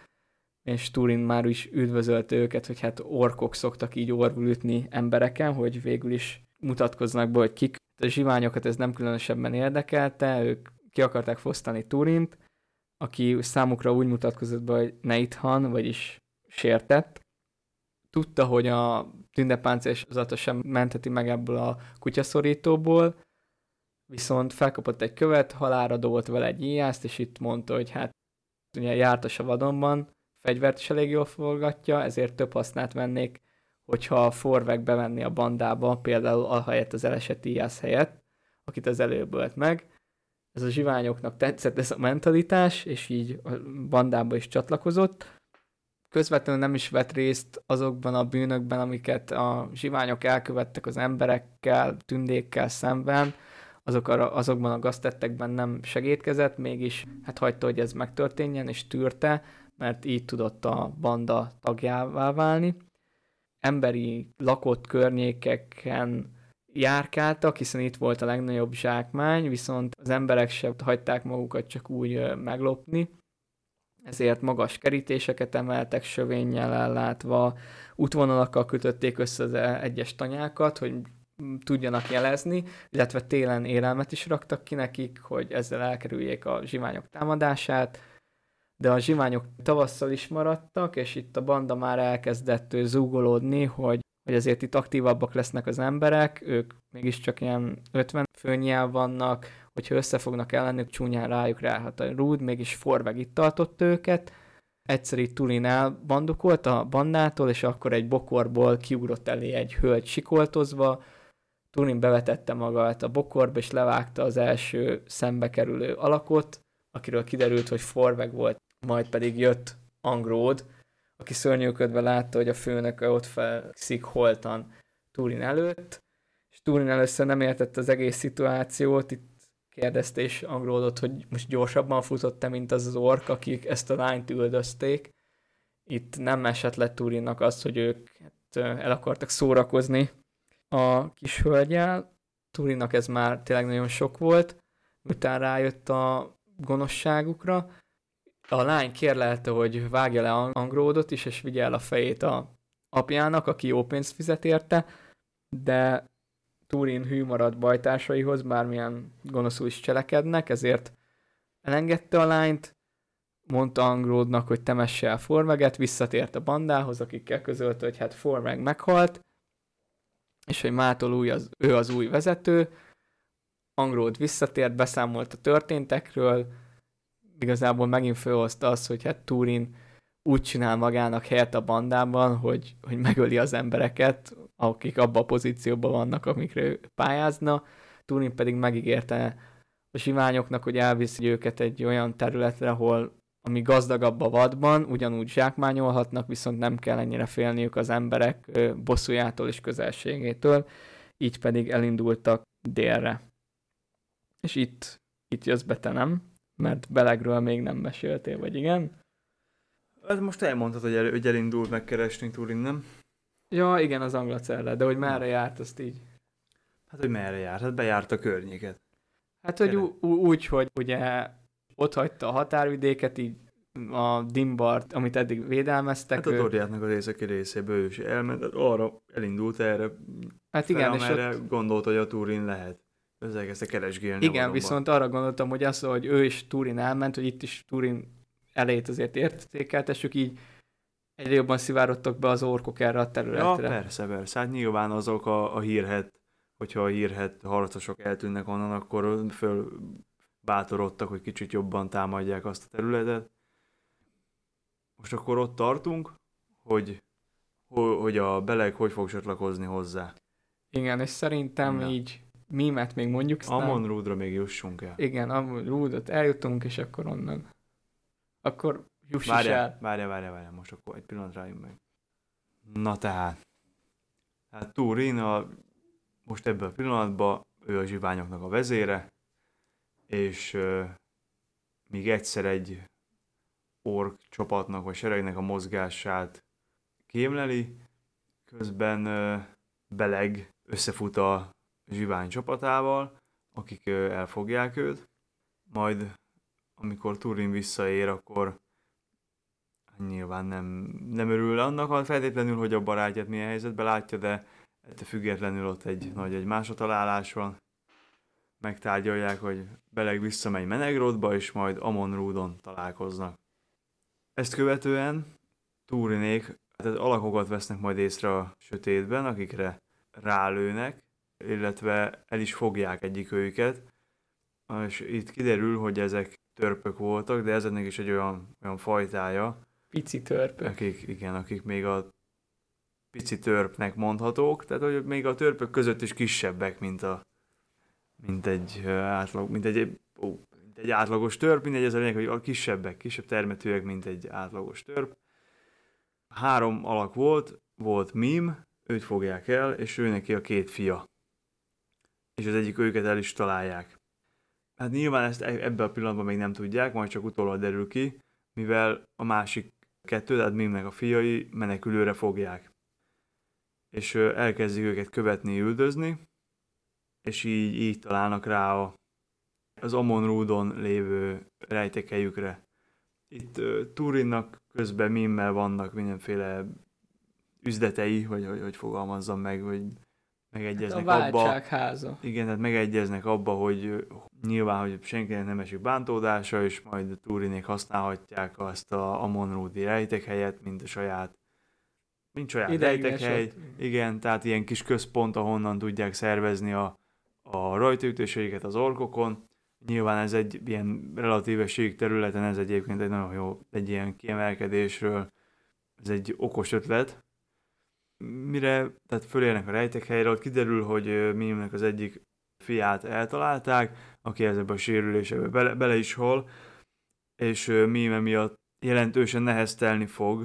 [0.62, 5.82] és Turin már is üdvözölte őket, hogy hát orkok szoktak így orvul ütni embereken, hogy
[5.82, 7.76] végül is mutatkoznak be, hogy kik.
[8.02, 12.38] A zsiványokat ez nem különösebben érdekelte, ők ki akarták fosztani Turint,
[12.96, 16.18] aki számukra úgy mutatkozott be, hogy Neithan, vagyis
[16.48, 17.20] sértett.
[18.10, 23.14] Tudta, hogy a tündepáncélzata sem mentheti meg ebből a kutyaszorítóból,
[24.06, 28.10] viszont felkapott egy követ, halára dobolt vele egy íjászt, és itt mondta, hogy hát
[28.78, 33.40] ugye jártas a vadonban, fegyvert is elég jól forgatja, ezért több hasznát vennék,
[33.84, 38.24] hogyha a Forvek bevenni a bandába, például ahelyett az elesett íjász helyett,
[38.64, 39.86] akit az előbb meg,
[40.56, 43.50] ez a zsiványoknak tetszett ez a mentalitás, és így a
[43.88, 45.34] bandába is csatlakozott.
[46.08, 52.68] közvetlenül nem is vett részt azokban a bűnökben, amiket a zsiványok elkövettek az emberekkel, tündékkel
[52.68, 53.34] szemben,
[53.82, 59.42] azok a, azokban a gaztettekben nem segítkezett, mégis hát hagyta, hogy ez megtörténjen, és tűrte,
[59.76, 62.76] mert így tudott a banda tagjává válni.
[63.60, 66.35] Emberi lakott környékeken
[66.78, 72.36] járkáltak, hiszen itt volt a legnagyobb zsákmány, viszont az emberek sem hagyták magukat csak úgy
[72.36, 73.10] meglopni,
[74.06, 77.58] ezért magas kerítéseket emeltek sövénnyel ellátva,
[77.94, 80.94] útvonalakkal kötötték össze az egyes tanyákat, hogy
[81.64, 87.98] tudjanak jelezni, illetve télen élelmet is raktak ki nekik, hogy ezzel elkerüljék a zsiványok támadását,
[88.76, 94.34] de a zsiványok tavasszal is maradtak, és itt a banda már elkezdett zúgolódni, hogy, hogy
[94.34, 100.90] azért itt aktívabbak lesznek az emberek, ők mégiscsak ilyen 50 főnyel vannak, hogyha összefognak ellenük,
[100.90, 104.32] csúnyán rájuk ráhat a rúd, mégis Forveg itt tartott őket,
[104.82, 111.02] egyszer itt Tulin elbandukolt a bandától, és akkor egy bokorból kiugrott elé egy hölgy sikoltozva,
[111.70, 116.60] Turin bevetette magát a bokorba, és levágta az első szembe kerülő alakot,
[116.90, 118.56] akiről kiderült, hogy Forveg volt,
[118.86, 120.64] majd pedig jött Angród,
[121.16, 124.72] aki szörnyűködve látta, hogy a főnöke ott fekszik holtan
[125.12, 126.02] Turin előtt,
[126.50, 129.36] és Turin először nem értette az egész szituációt, itt
[129.76, 134.30] kérdezte és Angródot, hogy most gyorsabban futott-e, mint az az ork, akik ezt a lányt
[134.30, 135.10] üldözték.
[135.84, 140.10] Itt nem esett le Turinnak az, hogy ők hát, el akartak szórakozni
[140.68, 142.18] a kis hölgyel.
[142.50, 144.56] Turinnak ez már tényleg nagyon sok volt,
[145.02, 147.70] utána rájött a gonoszságukra.
[148.48, 152.54] A lány kérlelte, hogy vágja le Angródot is, és vigye el a fejét a
[152.88, 154.86] apjának, aki jó pénzt fizet érte,
[155.48, 156.04] de
[156.66, 160.92] Turin hű maradt bajtársaihoz, bármilyen gonoszul is cselekednek, ezért
[161.60, 162.76] elengedte a lányt,
[163.46, 169.20] mondta Angródnak, hogy temesse el Formeget, visszatért a bandához, akikkel közölte, hogy hát Formeg meghalt,
[170.46, 172.68] és hogy mától új az, ő az új vezető.
[173.74, 176.52] Angród visszatért, beszámolt a történtekről,
[177.38, 179.74] igazából megint felhozta azt, hogy hát Turin
[180.22, 185.90] úgy csinál magának helyet a bandában, hogy, hogy megöli az embereket, akik abban a pozícióban
[185.90, 187.64] vannak, amikre ő pályázna.
[188.04, 189.36] Turin pedig megígérte
[189.90, 193.14] a zsiványoknak, hogy elviszi őket egy olyan területre, ahol
[193.46, 198.50] ami gazdagabb a vadban, ugyanúgy zsákmányolhatnak, viszont nem kell ennyire félniük az emberek
[198.84, 200.68] bosszújától és közelségétől,
[201.16, 203.22] így pedig elindultak délre.
[204.40, 206.22] És itt, itt jössz be te nem?
[206.56, 208.90] Mert Belegről még nem meséltél, vagy igen?
[210.08, 212.84] Hát most elmondtad, hogy, el, hogy elindult megkeresni Turin, nem?
[213.48, 216.00] Ja, igen, az Anglacerre, de hogy merre járt, azt így.
[216.86, 217.60] Hát, hogy merre járt?
[217.60, 218.80] Hát bejárt a környéket.
[219.42, 221.30] Hát, hogy úgy, hogy ugye
[221.74, 223.36] ott hagyta a határvidéket, így
[223.90, 226.16] a Dimbart, amit eddig védelmeztek.
[226.16, 229.90] Hát a Doriátnak az északi részéből ő is elment, hát arra elindult erre,
[230.50, 231.48] hát igen, fel, és ott...
[231.48, 232.85] gondolta, hogy a Turin lehet.
[233.18, 234.24] Ezzel elkezdte keresgélni.
[234.24, 238.24] Igen, viszont arra gondoltam, hogy az, hogy ő is Turin elment, hogy itt is Turin
[238.52, 240.38] elejét azért értékeltessük, így
[241.14, 243.62] egyre jobban szivárodtak be az orkok erre a területre.
[243.62, 244.38] Ja, persze, persze.
[244.38, 246.12] Hát nyilván azok a, a hírhet,
[246.56, 249.80] hogyha a hírhet harcosok eltűnnek onnan, akkor föl
[250.40, 253.30] bátorodtak, hogy kicsit jobban támadják azt a területet.
[254.96, 256.14] Most akkor ott tartunk,
[256.62, 257.02] hogy,
[257.74, 260.14] hogy a beleg hogy fog csatlakozni hozzá.
[260.70, 261.88] Igen, és szerintem Na.
[261.88, 263.42] így mímet még mondjuk.
[263.46, 264.94] Amon Rúdra még jussunk el.
[264.96, 267.48] Igen, Amon Rúdot eljutunk, és akkor onnan.
[268.40, 269.78] Akkor juss várja, is el.
[269.80, 271.76] Várja, várja, várja, most akkor egy pillanat rájunk meg.
[272.72, 273.46] Na tehát.
[274.50, 275.48] Tehát Turin a,
[276.22, 279.08] most ebben a pillanatban ő a zsiványoknak a vezére,
[280.06, 280.90] és uh,
[281.88, 282.82] még egyszer egy
[283.82, 286.44] ork csapatnak vagy seregnek a mozgását
[287.06, 287.76] kémleli,
[288.44, 289.44] közben uh,
[289.88, 291.50] Beleg összefut a
[291.86, 293.18] zsivány csapatával,
[293.54, 295.08] akik elfogják őt,
[295.72, 296.14] majd
[296.74, 298.60] amikor Turin visszaér, akkor
[299.98, 300.64] nyilván nem,
[301.10, 304.46] nem örül annak, ha feltétlenül, hogy a barátját milyen helyzetben látja, de
[304.80, 307.56] ettől függetlenül ott egy nagy egy másotalálás van.
[308.58, 313.34] Megtárgyalják, hogy Beleg visszamegy Menegrodba, és majd Amon Rúdon találkoznak.
[314.34, 315.34] Ezt követően
[315.84, 321.05] Túrinék tehát alakokat vesznek majd észre a sötétben, akikre rálőnek,
[321.44, 323.82] illetve el is fogják egyik őket,
[324.86, 329.66] és itt kiderül, hogy ezek törpök voltak, de ezeknek is egy olyan, olyan fajtája.
[329.88, 330.66] Pici törpök.
[330.66, 332.08] Akik, igen, akik még a
[333.10, 337.20] pici törpnek mondhatók, tehát hogy még a törpök között is kisebbek, mint, a,
[338.26, 340.28] mint egy átlag, mint egy, ó,
[340.64, 344.26] mint egy átlagos törp, mindegy, ez a lényeg, hogy a kisebbek, kisebb termetőek, mint egy
[344.26, 345.16] átlagos törp.
[346.28, 351.04] három alak volt, volt Mim, őt fogják el, és ő neki a két fia.
[352.40, 353.98] És az egyik őket el is találják.
[354.80, 358.18] Hát nyilván ezt e- ebben a pillanatban még nem tudják, majd csak utólag derül ki,
[358.52, 359.68] mivel a másik
[360.08, 362.70] kettő, tehát Mimnek a fiai menekülőre fogják.
[363.90, 366.26] És elkezdik őket követni, üldözni,
[367.26, 368.94] és így, így találnak rá a,
[369.80, 372.64] az Amon Rúdon lévő rejtekejükre.
[373.28, 376.66] Itt uh, Turinnak közben Mimmel vannak mindenféle
[377.62, 379.82] üzletei, vagy hogy, hogy fogalmazzam meg, hogy
[380.56, 381.60] megegyeznek hát a abba.
[381.68, 382.18] háza.
[382.20, 384.06] Igen, tehát megegyeznek abba, hogy
[384.42, 390.64] nyilván, hogy senkinek nem esik bántódása, és majd a Turinék használhatják azt a Amon-Rúdi rejtekhelyet,
[390.64, 391.38] mint a saját
[392.32, 393.52] mint saját rejtekhely.
[393.78, 396.98] Igen, tehát ilyen kis központ, ahonnan tudják szervezni a,
[397.42, 399.48] a rajtaütéseiket az orkokon.
[399.86, 405.32] Nyilván ez egy ilyen relatíve sík területen, ez egyébként egy nagyon jó, egy ilyen kiemelkedésről,
[406.02, 407.25] ez egy okos ötlet,
[408.24, 412.22] mire tehát fölérnek a rejtekhelyre, ott kiderül, hogy Mimnek az egyik
[412.64, 416.48] fiát eltalálták, aki ezekbe a sérülésekbe bele, bele is hol,
[417.42, 418.54] és Mime miatt
[418.84, 420.42] jelentősen neheztelni fog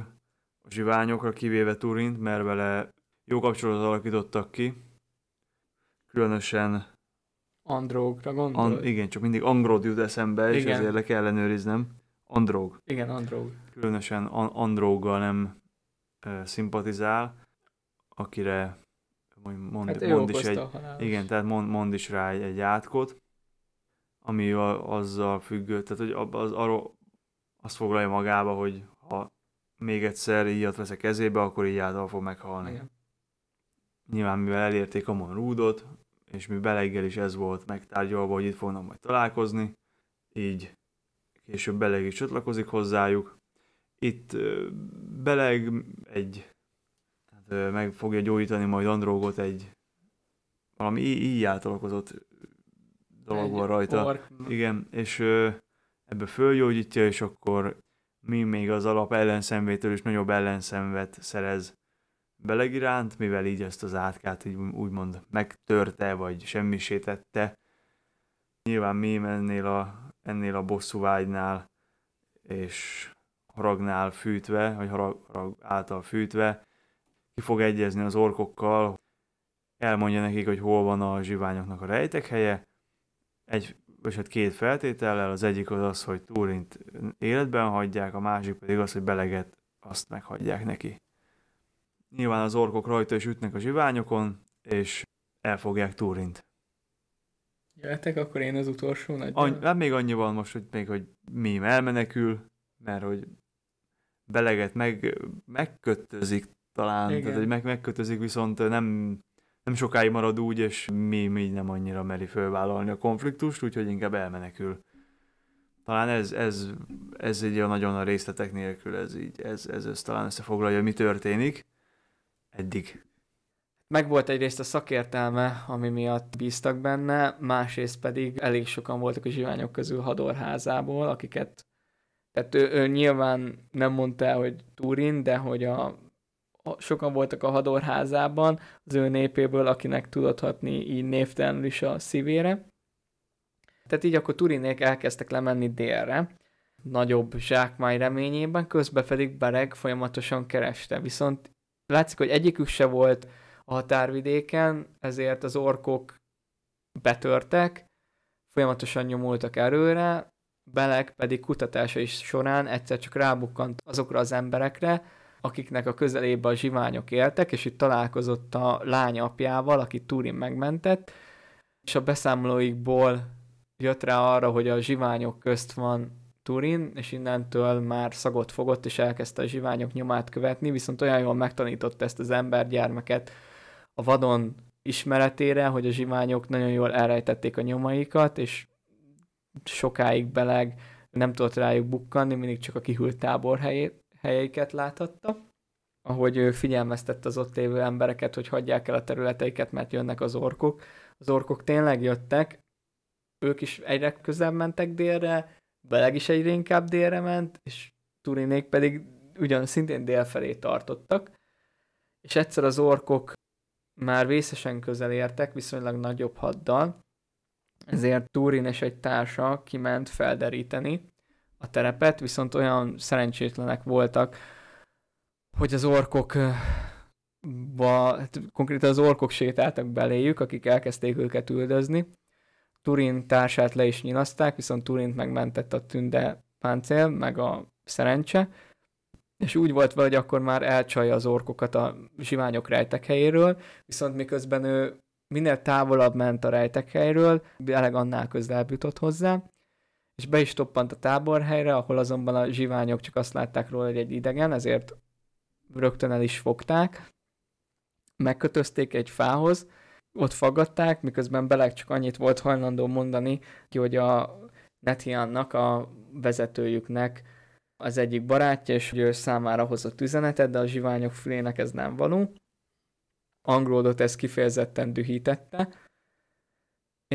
[0.67, 2.89] a zsiványokra, kivéve Turint, mert vele
[3.31, 4.73] jó kapcsolatot alakítottak ki.
[6.13, 6.85] Különösen
[7.69, 8.61] Andrógra gondol?
[8.63, 10.67] An, igen, csak mindig Angrod jut eszembe, igen.
[10.67, 11.87] és ezért le kell ellenőriznem.
[12.29, 12.77] Andróg.
[12.85, 13.51] Igen, Andróg.
[13.73, 15.61] Különösen An- Andróggal nem
[16.25, 17.40] uh, szimpatizál
[18.15, 18.79] akire
[19.43, 20.61] mond, hát mond is egy,
[20.99, 23.21] igen, tehát mond, mond is rá egy, egy átkot,
[24.19, 26.95] ami a, azzal függő, tehát hogy az, arról
[27.61, 29.31] azt foglalja magába, hogy ha
[29.77, 32.71] még egyszer íjat vesz a kezébe, akkor így által fog meghalni.
[32.71, 32.91] Igen.
[34.11, 35.85] Nyilván mivel elérték a Monrúdot,
[36.25, 39.73] és mi Beleggel is ez volt megtárgyalva, hogy itt fognak majd találkozni,
[40.33, 40.77] így
[41.45, 43.39] később Beleg is csatlakozik hozzájuk.
[43.99, 44.37] Itt
[45.23, 46.50] Beleg egy
[47.51, 49.71] meg fogja gyógyítani majd Andrógot egy
[50.77, 52.13] valami így átalakozott
[53.25, 54.05] dolog van rajta.
[54.05, 54.27] Ork.
[54.47, 55.19] Igen, és
[56.05, 57.77] ebbe fölgyógyítja, és akkor
[58.19, 61.79] mi még az alap ellenszenvétől is nagyobb ellenszenvet szerez
[62.43, 67.59] Beleg iránt, mivel így ezt az átkát így úgymond megtörte, vagy semmisítette.
[68.63, 71.65] Nyilván mi ennél a, ennél a bosszú vágynál
[72.41, 73.11] és
[73.53, 76.63] haragnál fűtve, vagy harag, harag által fűtve,
[77.33, 78.99] ki fog egyezni az orkokkal,
[79.77, 82.67] elmondja nekik, hogy hol van a zsiványoknak a rejtek helye,
[83.45, 86.79] egy, vagy hát két feltétellel, az egyik az az, hogy Túrint
[87.17, 91.01] életben hagyják, a másik pedig az, hogy beleget azt meghagyják neki.
[92.09, 95.03] Nyilván az orkok rajta is ütnek a zsiványokon, és
[95.41, 96.45] elfogják Túrint.
[97.73, 99.31] Jöhetek, akkor én az utolsó nagy.
[99.33, 102.45] Any- hát még annyi van most, hogy még, hogy mi elmenekül,
[102.83, 103.27] mert hogy
[104.25, 106.45] beleget meg, megkötözik
[106.81, 107.21] talán, Igen.
[107.21, 109.17] tehát hogy meg, megkötözik, viszont nem,
[109.63, 114.13] nem sokáig marad úgy, és mi, mi nem annyira meri fölvállalni a konfliktust, úgyhogy inkább
[114.13, 114.83] elmenekül.
[115.85, 116.67] Talán ez, ez,
[117.17, 121.65] ez egy nagyon a részletek nélkül, ez így, ez, ez, ez talán összefoglalja, mi történik
[122.49, 123.05] eddig.
[123.87, 129.29] Meg volt egyrészt a szakértelme, ami miatt bíztak benne, másrészt pedig elég sokan voltak a
[129.29, 131.65] zsiványok közül Hadorházából, akiket
[132.31, 135.97] tehát ő, ő nyilván nem mondta el, hogy Turin, de hogy a
[136.77, 142.69] sokan voltak a hadorházában az ő népéből, akinek tudathatni így névtelenül is a szívére.
[143.87, 146.35] Tehát így akkor Turinék elkezdtek lemenni délre,
[146.83, 150.99] nagyobb zsákmány reményében, közben pedig Bereg folyamatosan kereste.
[150.99, 151.51] Viszont
[151.85, 153.27] látszik, hogy egyikük se volt
[153.65, 156.15] a határvidéken, ezért az orkok
[157.01, 157.85] betörtek,
[158.53, 160.31] folyamatosan nyomultak erőre,
[160.63, 165.03] Beleg pedig kutatása is során egyszer csak rábukkant azokra az emberekre,
[165.41, 171.11] akiknek a közelébe a zsiványok éltek, és itt találkozott a lány apjával, aki Turin megmentett,
[171.83, 173.39] és a beszámolóikból
[173.83, 178.99] jött rá arra, hogy a zsiványok közt van Turin, és innentől már szagot fogott, és
[178.99, 183.31] elkezdte a zsiványok nyomát követni, viszont olyan jól megtanította ezt az embergyermeket
[183.93, 188.67] a vadon ismeretére, hogy a zsiványok nagyon jól elrejtették a nyomaikat, és
[189.63, 190.81] sokáig beleg
[191.11, 195.37] nem tudott rájuk bukkanni, mindig csak a kihűlt tábor helyét, helyeiket láthatta,
[196.01, 200.35] ahogy ő figyelmeztette az ott lévő embereket, hogy hagyják el a területeiket, mert jönnek az
[200.35, 200.83] orkok.
[201.17, 202.59] Az orkok tényleg jöttek,
[203.45, 207.91] ők is egyre közelebb mentek délre, Beleg is egyre inkább délre ment, és
[208.21, 209.03] Turinék pedig
[209.39, 211.31] ugyan szintén dél felé tartottak,
[212.21, 213.33] és egyszer az orkok
[213.99, 216.99] már vészesen közel értek, viszonylag nagyobb haddal,
[217.85, 221.09] ezért Turin és egy társa kiment felderíteni,
[221.61, 224.37] a terepet, viszont olyan szerencsétlenek voltak
[225.57, 226.33] hogy az orkok
[227.75, 232.07] ba, hát konkrétan az orkok sétáltak beléjük, akik elkezdték őket üldözni.
[232.81, 238.49] Turin társát le is nyilazták, viszont Turint megmentett a tünde páncél, meg a szerencse,
[239.37, 244.15] és úgy volt vele, hogy akkor már elcsalja az orkokat a zsiványok rejtek helyéről, viszont
[244.15, 249.43] miközben ő minél távolabb ment a rejtek helyről, eleg annál közelebb jutott hozzá,
[250.15, 253.97] és be is toppant a táborhelyre, ahol azonban a zsiványok csak azt látták róla, hogy
[253.97, 254.95] egy idegen, ezért
[255.73, 257.13] rögtön el is fogták,
[258.15, 259.67] megkötözték egy fához,
[260.13, 263.39] ott faggatták, miközben Beleg csak annyit volt hajlandó mondani,
[263.69, 264.39] hogy a
[264.79, 267.23] Netiannak, a vezetőjüknek
[267.83, 271.95] az egyik barátja, és hogy ő számára hozott üzenetet, de a zsiványok fülének ez nem
[271.95, 272.33] való.
[273.47, 275.67] Angródot ez kifejezetten dühítette,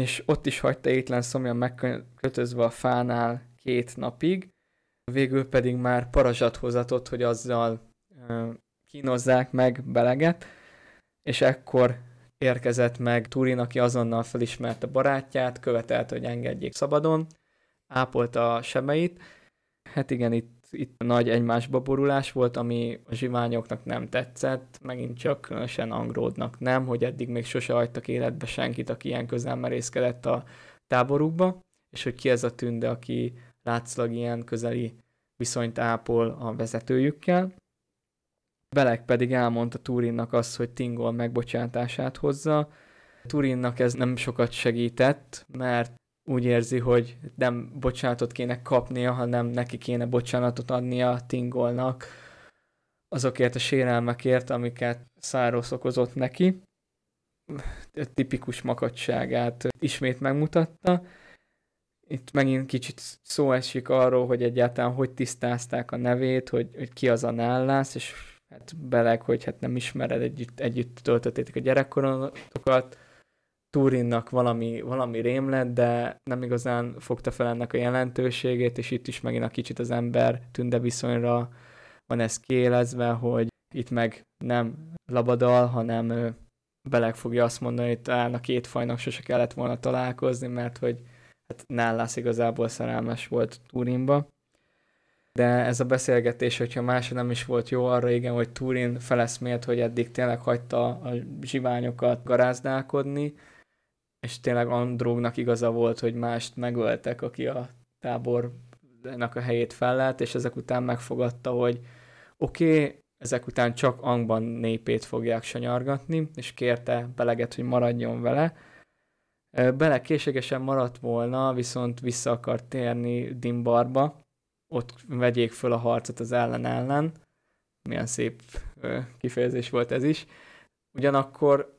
[0.01, 4.49] és ott is hagyta étlen szomjan megkötözve a fánál két napig,
[5.13, 7.81] végül pedig már parazsat hozatott, hogy azzal
[8.87, 10.45] kínozzák meg Beleget,
[11.23, 11.99] és ekkor
[12.39, 17.27] érkezett meg Turin, aki azonnal felismerte barátját, követelte, hogy engedjék szabadon,
[17.87, 19.23] ápolta a sebeit.
[19.91, 25.41] Hát igen, itt, itt nagy egymásba borulás volt, ami a zsiványoknak nem tetszett, megint csak
[25.41, 30.45] különösen Angródnak nem, hogy eddig még sose hagytak életbe senkit, aki ilyen közel merészkedett a
[30.87, 31.61] táborukba,
[31.93, 34.95] és hogy ki ez a tünde, aki látszlag ilyen közeli
[35.37, 37.55] viszonyt ápol a vezetőjükkel.
[38.75, 42.69] Belek pedig elmondta Turinnak azt, hogy Tingol megbocsátását hozza.
[43.27, 45.95] Turinnak ez nem sokat segített, mert
[46.29, 52.07] úgy érzi, hogy nem bocsánatot kéne kapnia, hanem neki kéne bocsánatot adnia Tingolnak
[53.09, 56.63] azokért a sérelmekért, amiket Száros okozott neki.
[57.95, 61.05] A tipikus makadságát ismét megmutatta.
[62.09, 67.09] Itt megint kicsit szó esik arról, hogy egyáltalán hogy tisztázták a nevét, hogy, hogy ki
[67.09, 68.15] az a Nállász, és
[68.49, 72.99] hát beleg, hogy hát nem ismered, együtt, együtt töltöttétek a gyerekkorotokat,
[73.71, 79.21] Turinnak valami, valami rém de nem igazán fogta fel ennek a jelentőségét, és itt is
[79.21, 81.49] megint a kicsit az ember tünde viszonyra
[82.07, 86.35] van ez kiélezve, hogy itt meg nem labadal, hanem
[86.89, 91.01] Beleg fogja azt mondani, hogy talán a két fajnak sose kellett volna találkozni, mert hogy
[91.49, 94.29] hát Nállász igazából szerelmes volt Turinba.
[95.33, 99.65] De ez a beszélgetés, hogyha más nem is volt jó, arra igen, hogy Turin feleszmélt,
[99.65, 101.13] hogy eddig tényleg hagyta a
[101.43, 103.35] zsiványokat garázdálkodni,
[104.21, 107.69] és tényleg Andrógnak igaza volt, hogy mást megöltek, aki a
[107.99, 111.81] tábornak a helyét fellelt, és ezek után megfogadta, hogy
[112.37, 118.57] oké, okay, ezek után csak Angban népét fogják sanyargatni, és kérte Beleget, hogy maradjon vele.
[119.77, 124.21] Bele készségesen maradt volna, viszont vissza akart térni Dimbarba,
[124.73, 127.13] ott vegyék föl a harcot az ellen ellen.
[127.89, 128.43] Milyen szép
[129.19, 130.27] kifejezés volt ez is.
[130.99, 131.76] Ugyanakkor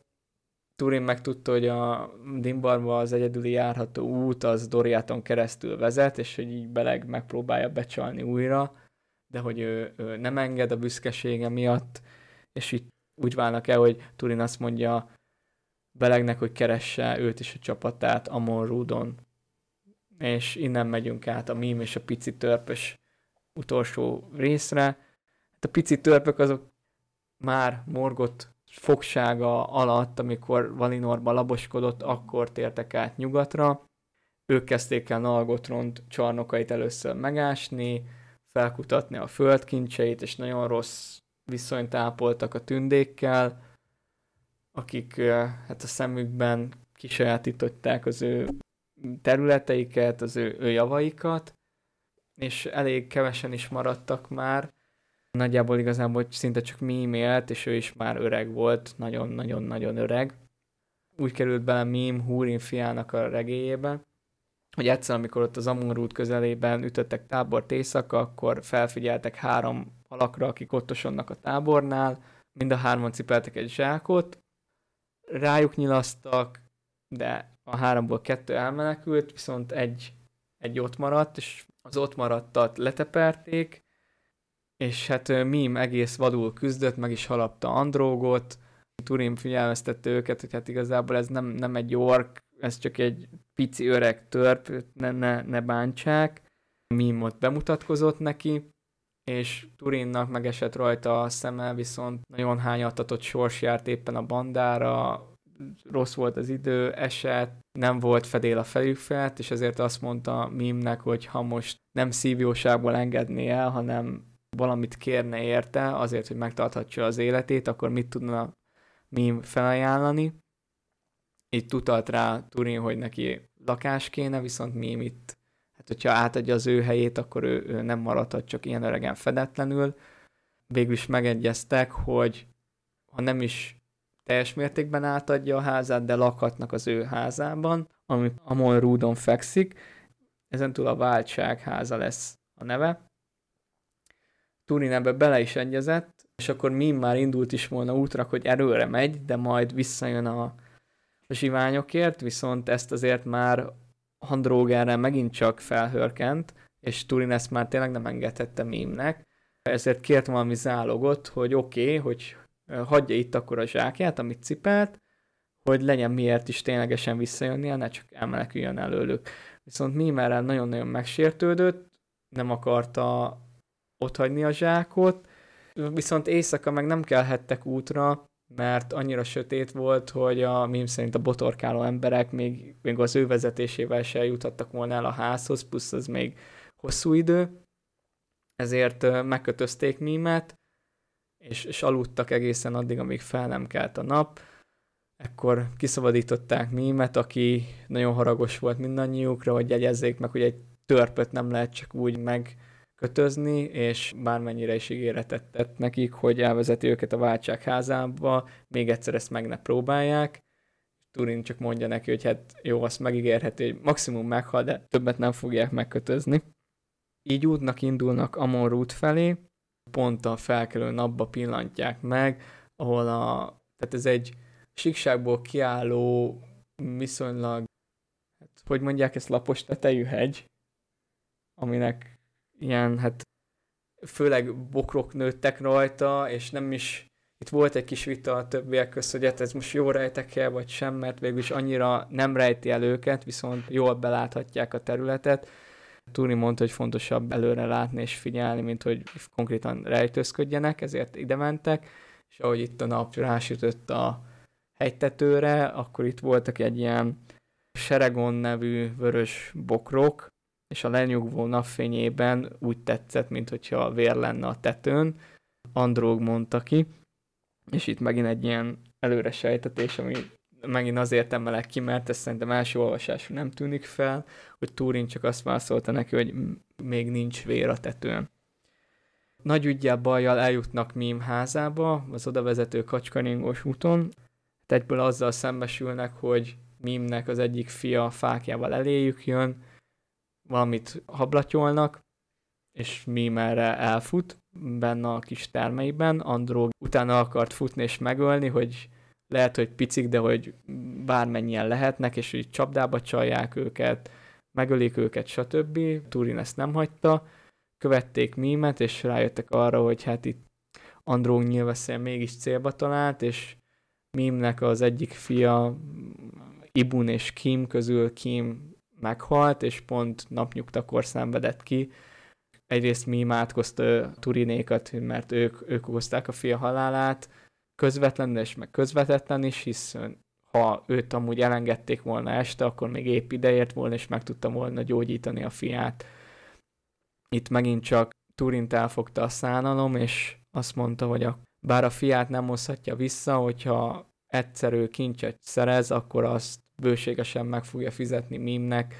[0.77, 6.51] Turin megtudta, hogy a Dimbarba az egyedüli járható út az Doriaton keresztül vezet, és hogy
[6.51, 8.75] így Beleg megpróbálja becsalni újra,
[9.31, 12.01] de hogy ő, ő nem enged a büszkesége miatt,
[12.53, 12.87] és így
[13.21, 15.09] úgy válnak el, hogy Turin azt mondja
[15.97, 19.27] Belegnek, hogy keresse őt és a csapatát Amon Rudon
[20.19, 22.95] és innen megyünk át a mím és a pici törpös
[23.59, 24.81] utolsó részre.
[25.53, 26.67] Hát a pici törpök azok
[27.43, 33.81] már morgott fogsága alatt, amikor Valinorban laboskodott, akkor tértek át nyugatra.
[34.45, 38.03] Ők kezdték el Nalgotront csarnokait először megásni,
[38.51, 43.63] felkutatni a földkincseit, és nagyon rossz viszonyt ápoltak a tündékkel,
[44.71, 45.21] akik
[45.67, 48.47] hát a szemükben kisajátították az ő
[49.21, 51.53] területeiket, az ő, ő javaikat,
[52.35, 54.73] és elég kevesen is maradtak már.
[55.37, 60.33] Nagyjából igazából szinte csak Mím élt, és ő is már öreg volt, nagyon-nagyon-nagyon öreg.
[61.17, 64.01] Úgy került bele Mím Húrin fiának a regéjébe,
[64.75, 70.73] hogy egyszer, amikor ott az Amurút közelében ütöttek tábort éjszaka, akkor felfigyeltek három alakra, akik
[70.73, 72.23] ottosonnak a tábornál,
[72.59, 74.39] mind a hárman cipeltek egy zsákot,
[75.27, 76.61] rájuk nyilasztak,
[77.15, 80.13] de a háromból kettő elmenekült, viszont egy,
[80.57, 83.86] egy ott maradt, és az ott maradtat leteperték,
[84.77, 88.57] és hát Mim egész vadul küzdött, meg is halapta Andrógot,
[89.03, 93.87] Turin figyelmeztette őket, hogy hát igazából ez nem, nem egy ork, ez csak egy pici
[93.87, 96.41] öreg törp, ne, ne, ne bántsák.
[96.95, 98.69] Mim ott bemutatkozott neki,
[99.31, 105.23] és Turinnak megesett rajta a szeme, viszont nagyon hányatatott sors járt éppen a bandára,
[105.91, 110.49] rossz volt az idő, esett, nem volt fedél a fejük felett, és ezért azt mondta
[110.49, 117.05] Mimnek, hogy ha most nem szívjóságból engedné el, hanem valamit kérne érte, azért, hogy megtarthatja
[117.05, 118.53] az életét, akkor mit tudna
[119.07, 120.33] mím felajánlani.
[121.49, 125.37] Itt utalt rá Turin, hogy neki lakás kéne, viszont mím itt,
[125.77, 129.95] hát hogyha átadja az ő helyét, akkor ő, ő nem maradhat csak ilyen öregen fedetlenül.
[130.73, 132.47] Végül is megegyeztek, hogy
[133.11, 133.77] ha nem is
[134.23, 139.79] teljes mértékben átadja a házát, de lakhatnak az ő házában, ami Amon Rúdon fekszik.
[140.47, 143.06] Ezentúl a váltság háza lesz a neve.
[144.67, 148.85] Turin ebbe bele is egyezett, és akkor mi már indult is volna útra, hogy erőre
[148.85, 150.55] megy, de majd visszajön a
[151.29, 153.73] zsiványokért, viszont ezt azért már
[154.25, 159.27] Handrógerre megint csak felhörkent, és Turin ezt már tényleg nem engedhette Mimnek,
[159.61, 162.35] ezért kért valami zálogot, hogy oké, okay, hogy
[162.85, 165.01] hagyja itt akkor a zsákját, amit cipelt,
[165.69, 169.29] hogy legyen miért is ténylegesen visszajönnie, ne csak elmeneküljön előlük.
[169.63, 171.91] Viszont Mim nagyon-nagyon megsértődött,
[172.29, 173.37] nem akarta
[173.97, 175.27] otthagyni a zsákot,
[175.73, 178.25] viszont éjszaka meg nem kelhettek útra,
[178.55, 183.27] mert annyira sötét volt, hogy a mím szerint a botorkáló emberek még, még az ő
[183.27, 186.37] vezetésével se juthattak volna el a házhoz, plusz az még
[186.81, 187.61] hosszú idő,
[188.55, 190.55] ezért megkötözték mímet,
[191.43, 194.39] és, és aludtak egészen addig, amíg fel nem kelt a nap.
[195.23, 200.55] Ekkor kiszabadították mímet, aki nagyon haragos volt mindannyiukra, hogy jegyezzék meg, hogy egy
[200.85, 202.17] törpöt nem lehet csak úgy
[202.99, 209.15] megkötözni, és bármennyire is ígéretet tett nekik, hogy elvezeti őket a váltság házába, még egyszer
[209.15, 210.39] ezt meg ne próbálják.
[211.11, 215.31] Turin csak mondja neki, hogy hát jó, azt megígérheti, hogy maximum meghal, de többet nem
[215.31, 216.41] fogják megkötözni.
[217.29, 219.35] Így útnak indulnak Amon Root felé,
[219.91, 222.41] pont a felkelő napba pillantják meg,
[222.75, 224.33] ahol a, tehát ez egy
[224.73, 226.37] síkságból kiálló,
[226.97, 227.63] viszonylag,
[228.39, 230.45] hát, hogy mondják ezt, lapos tetejű hegy,
[231.61, 232.16] aminek
[232.59, 233.21] ilyen, hát
[234.05, 237.05] főleg bokrok nőttek rajta, és nem is,
[237.37, 240.49] itt volt egy kis vita a többiek közt, hogy hát ez most jó rejtek el,
[240.49, 245.49] vagy sem, mert végül is annyira nem rejti el őket, viszont jól beláthatják a területet,
[246.11, 249.03] Turi mondta, hogy fontosabb előre látni és figyelni, mint hogy
[249.35, 251.87] konkrétan rejtőzködjenek, ezért ide mentek,
[252.29, 254.21] és ahogy itt a nap rásütött a
[254.79, 257.21] hegytetőre, akkor itt voltak egy ilyen
[257.79, 260.27] Seregon nevű vörös bokrok,
[260.67, 265.19] és a lenyugvó napfényében úgy tetszett, mint hogyha vér lenne a tetőn.
[265.73, 266.85] Andróg mondta ki,
[267.71, 270.13] és itt megint egy ilyen előre sejtetés, ami
[270.61, 274.25] megint azért emelek ki, mert ez szerintem első olvasású nem tűnik fel,
[274.59, 276.33] hogy Turin csak azt válaszolta neki, hogy
[276.83, 278.29] még nincs vér a tetőn.
[279.43, 284.11] Nagy ügyjel bajjal eljutnak Mím házába, az oda vezető kacskaringós úton.
[284.67, 289.63] Hát egyből azzal szembesülnek, hogy Mimnek az egyik fia fákjával eléjük jön,
[290.47, 291.99] valamit hablatyolnak,
[292.77, 296.19] és Mim erre elfut benne a kis termeiben.
[296.19, 298.89] Andró utána akart futni és megölni, hogy
[299.27, 300.53] lehet, hogy picik, de hogy
[301.05, 304.11] bármennyien lehetnek, és hogy csapdába csalják őket,
[304.57, 305.79] megölik őket, stb.
[306.09, 307.27] Turin ezt nem hagyta,
[307.77, 310.45] követték mímet, és rájöttek arra, hogy hát itt
[311.03, 313.55] Andró nyilveszél mégis célba talált, és
[314.17, 315.77] Mimnek az egyik fia,
[316.71, 318.66] Ibun és Kim közül Kim
[318.99, 321.91] meghalt, és pont napnyugtakor szenvedett ki.
[322.67, 327.29] Egyrészt Mim átkozta Turinékat, mert ők, ők okozták a fia halálát,
[327.75, 333.31] közvetlenül és meg közvetetlen is, hiszen ha őt amúgy elengedték volna este, akkor még épp
[333.31, 336.05] ideért volna, és meg tudta volna gyógyítani a fiát.
[337.29, 342.29] Itt megint csak Turint elfogta a szánalom, és azt mondta, hogy a, bár a fiát
[342.29, 348.95] nem hozhatja vissza, hogyha egyszerű kincset szerez, akkor azt bőségesen meg fogja fizetni Mimnek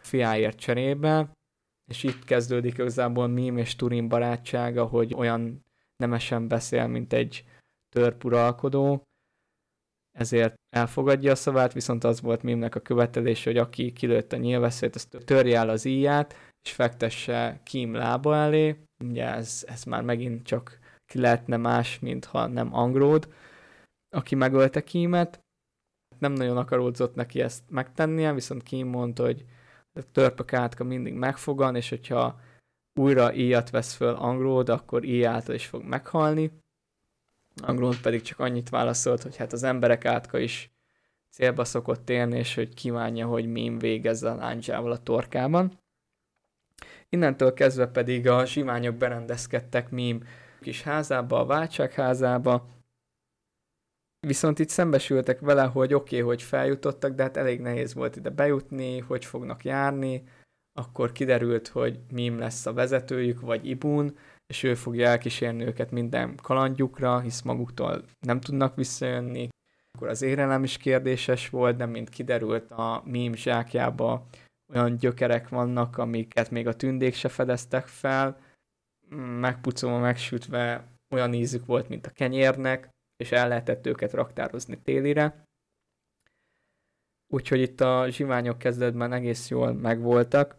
[0.00, 1.32] fiáért cserébe,
[1.90, 5.64] és itt kezdődik igazából Mim és Turin barátsága, hogy olyan
[5.96, 7.44] nemesen beszél, mint egy
[7.88, 9.02] törpuralkodó,
[10.18, 14.94] ezért elfogadja a szavát, viszont az volt Mimnek a követelés, hogy aki kilőtt a nyilvesszőt,
[14.94, 16.34] azt törje el az íját,
[16.66, 18.76] és fektesse Kim lába elé.
[19.04, 23.34] Ugye ez, ez már megint csak ki lehetne más, mintha nem Angród,
[24.16, 25.40] aki megölte Kimet.
[26.18, 29.44] Nem nagyon akaródzott neki ezt megtennie, viszont Kim mondta, hogy
[29.92, 32.40] a törpök átka mindig megfogan, és hogyha
[32.94, 36.50] újra íjat vesz föl Angród, akkor íj által is fog meghalni.
[37.62, 40.70] Anglund pedig csak annyit válaszolt, hogy hát az emberek átka is
[41.30, 45.78] célba szokott élni, és hogy kívánja, hogy Mim végezze a láncsával a torkában.
[47.08, 50.22] Innentől kezdve pedig a zsiványok berendezkedtek Mim
[50.60, 52.66] kis házába, a váltságházába,
[54.20, 58.30] Viszont itt szembesültek vele, hogy oké, okay, hogy feljutottak, de hát elég nehéz volt ide
[58.30, 60.24] bejutni, hogy fognak járni.
[60.72, 64.16] Akkor kiderült, hogy Mim lesz a vezetőjük, vagy Ibun,
[64.46, 69.48] és ő fogja elkísérni őket minden kalandjukra, hisz maguktól nem tudnak visszajönni.
[69.90, 74.26] Akkor az érelem is kérdéses volt, de mint kiderült a mím zsákjába
[74.72, 78.38] olyan gyökerek vannak, amiket még a tündék se fedeztek fel,
[79.40, 80.84] megpucolva, megsütve
[81.14, 85.44] olyan ízük volt, mint a kenyérnek, és el lehetett őket raktározni télire.
[87.32, 90.56] Úgyhogy itt a zsiványok kezdetben egész jól megvoltak.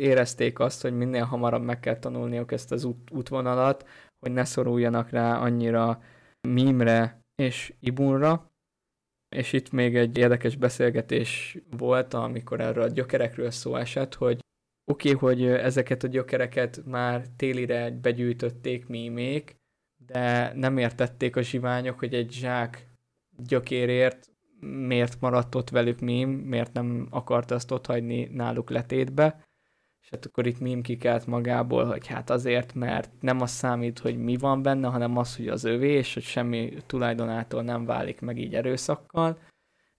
[0.00, 5.10] Érezték azt, hogy minél hamarabb meg kell tanulniuk ezt az út, útvonalat, hogy ne szoruljanak
[5.10, 6.02] rá annyira
[6.48, 8.50] mimre és ibunra.
[9.36, 14.40] És itt még egy érdekes beszélgetés volt, amikor erről a gyökerekről szó esett, hogy
[14.90, 19.56] oké, okay, hogy ezeket a gyökereket már télire begyűjtötték mímék,
[20.06, 22.88] de nem értették a zsiványok, hogy egy zsák
[23.36, 24.30] gyökérért
[24.60, 29.44] miért maradt ott velük mím, miért nem akart azt ott hagyni náluk letétbe,
[30.02, 34.18] és hát akkor itt mím kikelt magából, hogy hát azért, mert nem az számít, hogy
[34.18, 38.38] mi van benne, hanem az, hogy az övé, és hogy semmi tulajdonától nem válik meg
[38.38, 39.38] így erőszakkal,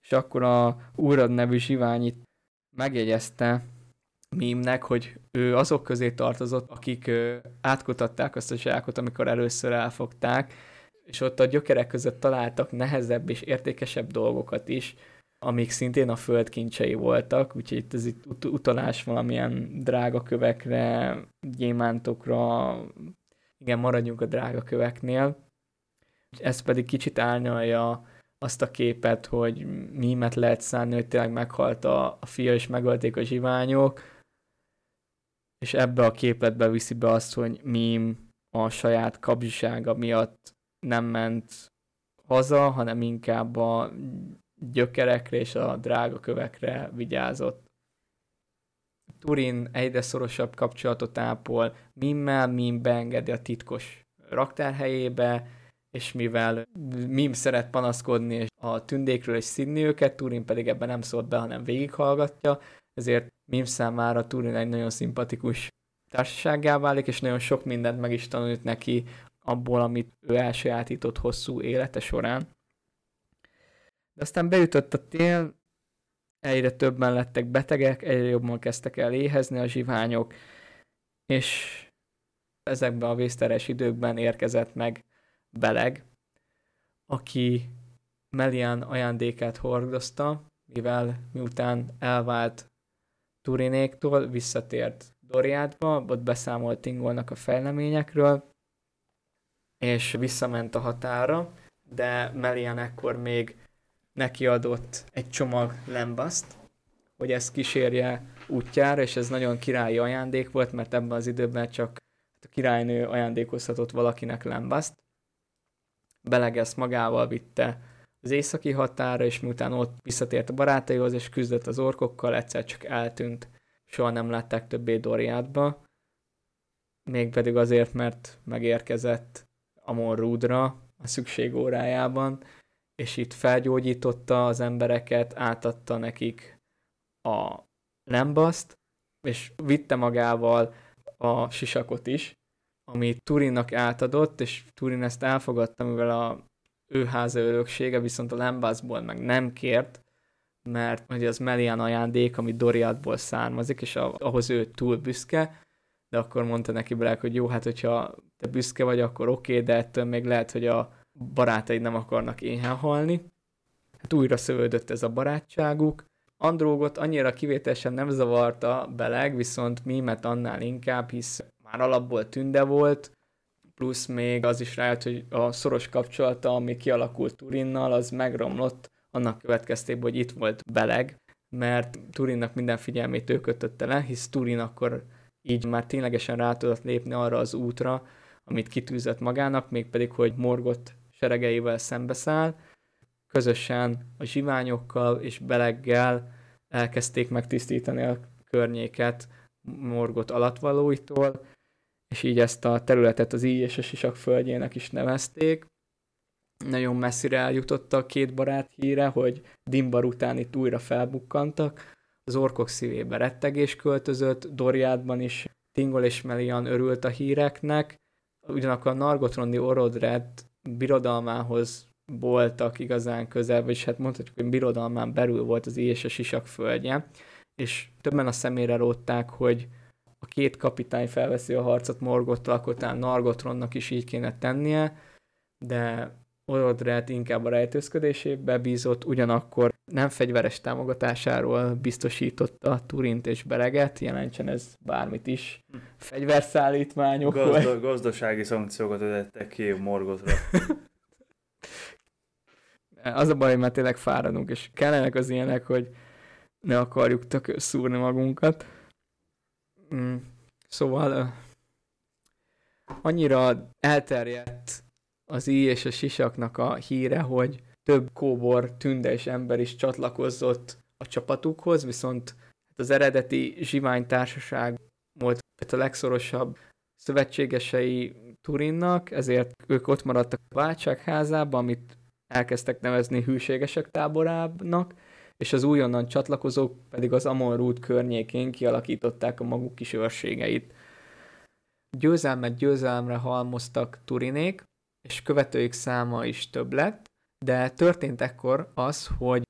[0.00, 2.22] és akkor a Úrad nevű zsivány itt
[2.76, 3.64] megjegyezte
[4.36, 7.10] mímnek, hogy ő azok közé tartozott, akik
[7.60, 10.54] átkutatták azt a zsákot, amikor először elfogták,
[11.04, 14.94] és ott a gyökerek között találtak nehezebb és értékesebb dolgokat is,
[15.38, 21.16] amik szintén a föld kincsei voltak, úgyhogy itt ez itt ut- utalás valamilyen drága kövekre,
[21.40, 22.76] gyémántokra,
[23.58, 25.36] igen, maradjunk a drága köveknél.
[26.38, 28.04] Ez pedig kicsit árnyalja
[28.38, 33.16] azt a képet, hogy mímet lehet szánni, hogy tényleg meghalt a, a fia, és megölték
[33.16, 34.00] a zsiványok,
[35.64, 40.52] és ebbe a képletbe viszi be azt, hogy mím a saját kapzsisága miatt
[40.86, 41.72] nem ment
[42.26, 43.92] haza, hanem inkább a
[44.72, 47.64] gyökerekre és a drága kövekre vigyázott.
[49.18, 55.46] Turin egyre szorosabb kapcsolatot ápol Mimmel, Mim beengedi a titkos raktárhelyébe,
[55.90, 56.64] és mivel
[57.08, 61.64] Mim szeret panaszkodni a tündékről és szidni őket, Turin pedig ebben nem szólt be, hanem
[61.64, 62.60] végighallgatja,
[62.94, 65.72] ezért Mim számára Turin egy nagyon szimpatikus
[66.08, 69.04] társasággá válik, és nagyon sok mindent meg is tanult neki
[69.40, 72.48] abból, amit ő elsajátított hosszú élete során.
[74.12, 75.54] De aztán beütött a tél,
[76.40, 80.34] egyre többen lettek betegek, egyre jobban kezdtek el éhezni a zsiványok,
[81.26, 81.78] és
[82.62, 85.04] ezekben a vészteres időkben érkezett meg
[85.50, 86.04] Beleg,
[87.06, 87.70] aki
[88.30, 92.72] Melian ajándékát hordozta, mivel miután elvált
[93.44, 98.44] Turinéktól, visszatért Doriátba, ott beszámolt Tingolnak a fejleményekről,
[99.78, 101.52] és visszament a határa,
[101.82, 103.56] de Melian ekkor még
[104.12, 106.56] neki adott egy csomag lembaszt,
[107.16, 111.96] hogy ezt kísérje útjára, és ez nagyon királyi ajándék volt, mert ebben az időben csak
[112.40, 114.94] a királynő ajándékozhatott valakinek lembaszt.
[116.20, 117.80] Beleg ezt magával vitte
[118.24, 122.84] az északi határa, és miután ott visszatért a barátaihoz, és küzdött az orkokkal, egyszer csak
[122.84, 123.48] eltűnt.
[123.84, 125.84] Soha nem látták többé Doriátba,
[127.10, 130.64] mégpedig azért, mert megérkezett Amon Rudra
[130.96, 132.44] a szükség órájában,
[132.94, 136.58] és itt felgyógyította az embereket, átadta nekik
[137.22, 137.58] a
[138.10, 138.78] lembaszt,
[139.26, 140.74] és vitte magával
[141.16, 142.34] a sisakot is,
[142.84, 146.52] amit Turinnak átadott, és Turin ezt elfogadta, mivel a
[146.94, 150.02] ő háza öröksége, viszont a lembászból meg nem kért,
[150.68, 155.60] mert ugye az Melian ajándék, ami Doriatból származik, és ahhoz ő túl büszke,
[156.08, 159.64] de akkor mondta neki Black, hogy jó, hát hogyha te büszke vagy, akkor oké, okay,
[159.64, 160.92] de ettől még lehet, hogy a
[161.34, 163.32] barátaid nem akarnak éhen halni.
[163.98, 166.04] Hát újra szövődött ez a barátságuk.
[166.36, 173.13] Andrógot annyira kivételesen nem zavarta Beleg, viszont Mimet annál inkább, hisz már alapból tünde volt,
[173.74, 179.38] plusz még az is rájött, hogy a szoros kapcsolata, ami kialakult Turinnal, az megromlott annak
[179.38, 181.16] következtében, hogy itt volt Beleg,
[181.56, 185.04] mert Turinnak minden figyelmét ő kötötte le, hisz Turin akkor
[185.42, 188.06] így már ténylegesen rá tudott lépni arra az útra,
[188.44, 192.54] amit kitűzött magának, mégpedig, hogy Morgot seregeivel szembeszáll,
[193.32, 196.32] közösen a zsiványokkal és beleggel
[196.68, 198.20] elkezdték megtisztítani a
[198.50, 199.28] környéket
[199.66, 201.46] Morgot alatvalóitól,
[202.14, 205.66] és így ezt a területet az íj és a sisak földjének is nevezték.
[206.64, 211.92] Nagyon messzire eljutott a két barát híre, hogy Dimbar után itt újra felbukkantak,
[212.24, 217.96] az orkok szívébe rettegés költözött, Doriádban is Tingol és Melian örült a híreknek,
[218.46, 220.28] ugyanakkor a Nargotrondi Orodred
[220.68, 226.46] birodalmához voltak igazán közel, vagyis hát mondhatjuk, hogy birodalmán belül volt az és a sisak
[226.46, 227.06] földje,
[227.54, 229.68] és többen a szemére rótták, hogy
[230.24, 234.96] a két kapitány felveszi a harcot Morgottal, akkor talán Nargotronnak is így kéne tennie,
[235.66, 236.12] de
[236.46, 244.74] Orodret inkább a rejtőzködésébe bízott, ugyanakkor nem fegyveres támogatásáról biztosította Turint és Beleget, jelentsen ez
[244.78, 245.60] bármit is.
[245.96, 250.32] Fegyverszállítmányok Gazda, Gazdasági szankciókat ödettek ki Morgotra.
[253.02, 255.88] az a baj, mert tényleg fáradunk, és kellenek az ilyenek, hogy
[256.60, 258.66] ne akarjuk tök szúrni magunkat.
[259.94, 260.16] Mm,
[260.68, 261.34] szóval
[263.02, 264.84] annyira elterjedt
[265.30, 271.06] az íj és a sisaknak a híre, hogy több kóbor, tünde ember is csatlakozott a
[271.06, 272.34] csapatukhoz, viszont
[272.76, 274.80] az eredeti zsivány társaság
[275.18, 275.40] volt
[275.72, 276.58] a legszorosabb
[276.96, 284.94] szövetségesei Turinnak, ezért ők ott maradtak a váltságházában, amit elkezdtek nevezni hűségesek táborának,
[285.36, 290.72] és az újonnan csatlakozók pedig az Amon Root környékén kialakították a maguk kis őrségeit.
[291.98, 294.62] Győzelmet győzelemre halmoztak Turinék,
[295.08, 297.04] és követőik száma is több lett,
[297.44, 299.42] de történt ekkor az, hogy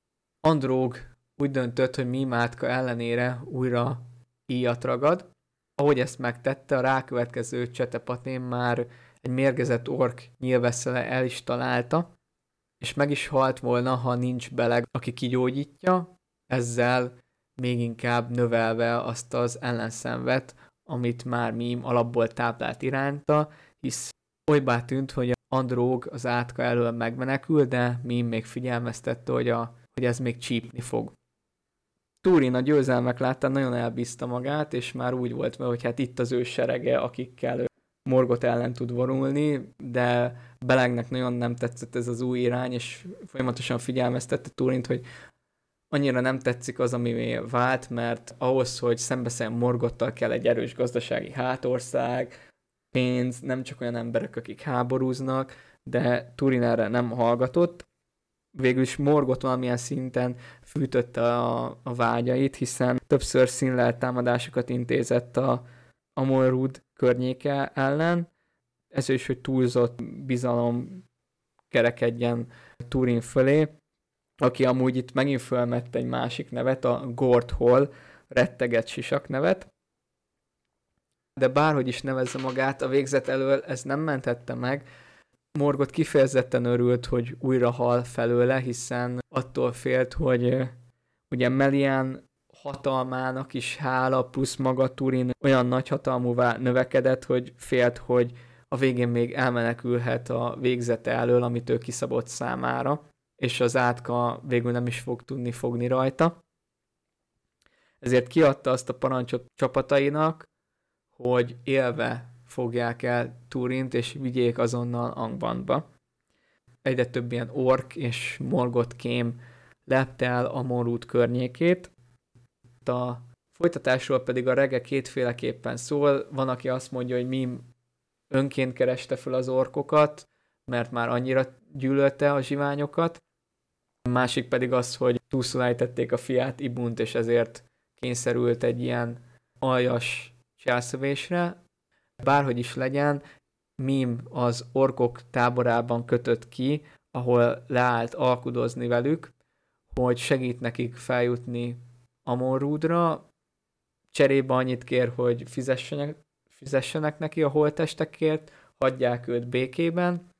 [0.47, 0.97] Andróg
[1.41, 4.01] úgy döntött, hogy Mimátka ellenére újra
[4.45, 5.29] íjat ragad.
[5.81, 8.87] Ahogy ezt megtette, a rákövetkező csetepatén már
[9.21, 12.14] egy mérgezett ork nyilveszele el is találta,
[12.77, 17.17] és meg is halt volna, ha nincs beleg, aki kigyógyítja, ezzel
[17.61, 20.55] még inkább növelve azt az ellenszenvet,
[20.89, 23.49] amit már mím alapból táplált iránta,
[23.79, 24.09] hisz
[24.51, 30.05] olybá tűnt, hogy Andróg az átka elől megmenekül, de Mim még figyelmeztette, hogy, a, hogy
[30.05, 31.11] ez még csípni fog.
[32.21, 36.19] Túrin a győzelmek láttán nagyon elbízta magát, és már úgy volt vele, hogy hát itt
[36.19, 37.65] az ő serege, akikkel
[38.09, 43.77] Morgot ellen tud vonulni, de Belegnek nagyon nem tetszett ez az új irány, és folyamatosan
[43.77, 45.05] figyelmeztette Túrint, hogy
[45.87, 51.31] annyira nem tetszik az, ami vált, mert ahhoz, hogy szembeszálljon Morgottal kell egy erős gazdasági
[51.31, 52.49] hátország,
[52.95, 57.83] pénz, nem csak olyan emberek, akik háborúznak, de Turin erre nem hallgatott.
[58.57, 65.65] Végül is Morgot valamilyen szinten fűtötte a, a vágyait, hiszen többször színlelt támadásokat intézett a
[66.19, 68.29] Amorud környéke ellen,
[68.93, 71.03] ez is, hogy túlzott bizalom
[71.67, 72.51] kerekedjen
[72.87, 73.69] Turin fölé,
[74.41, 77.93] aki amúgy itt megint fölmett egy másik nevet, a Gord Hall
[78.27, 79.73] retteget sisak nevet,
[81.39, 84.87] de bárhogy is nevezze magát, a végzet elől ez nem mentette meg.
[85.59, 90.69] Morgot kifejezetten örült, hogy újra hal felőle, hiszen attól félt, hogy
[91.29, 92.29] ugye Melian
[92.61, 98.31] hatalmának is hála, plusz maga Turin olyan nagy hatalmúvá növekedett, hogy félt, hogy
[98.67, 104.71] a végén még elmenekülhet a végzete elől, amit ő kiszabott számára, és az átka végül
[104.71, 106.43] nem is fog tudni fogni rajta.
[107.99, 110.43] Ezért kiadta azt a parancsot csapatainak,
[111.15, 115.89] hogy élve fogják el Turint, és vigyék azonnal Angbandba.
[116.81, 119.39] Egyre több ilyen ork és morgott kém
[119.85, 121.94] lepte el a Morút környékét.
[122.89, 123.21] A
[123.57, 126.27] folytatásról pedig a rege kétféleképpen szól.
[126.31, 127.75] Van, aki azt mondja, hogy Mim
[128.33, 130.27] önként kereste fel az orkokat,
[130.71, 133.17] mert már annyira gyűlölte a zsiványokat.
[134.01, 137.63] A másik pedig az, hogy túlszulejtették a fiát Ibunt, és ezért
[137.93, 139.23] kényszerült egy ilyen
[139.59, 141.63] aljas cselszövésre.
[142.23, 143.23] Bárhogy is legyen,
[143.83, 149.33] Mim az orkok táborában kötött ki, ahol leállt alkudozni velük,
[149.95, 151.77] hogy segít nekik feljutni
[152.27, 153.29] Amorrúdra,
[154.11, 156.17] cserébe annyit kér, hogy fizessenek,
[156.49, 160.33] fizessenek neki a holtestekért, hagyják őt békében,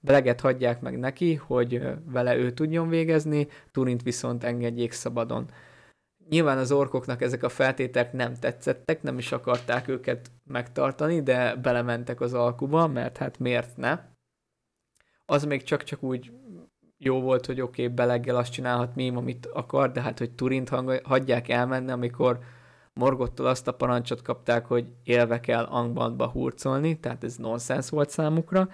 [0.00, 5.50] Beleget hagyják meg neki, hogy vele ő tudjon végezni, Turint viszont engedjék szabadon.
[6.28, 12.20] Nyilván az orkoknak ezek a feltételek nem tetszettek, nem is akarták őket megtartani, de belementek
[12.20, 14.00] az alkuba, mert hát miért ne?
[15.26, 16.32] Az még csak-csak úgy
[16.98, 20.68] jó volt, hogy oké, okay, beleggel azt csinálhat mém, amit akar, de hát, hogy Turint
[21.02, 22.38] hagyják elmenni, amikor
[22.92, 28.68] Morgottól azt a parancsot kapták, hogy élve kell Angbandba hurcolni, tehát ez nonsens volt számukra,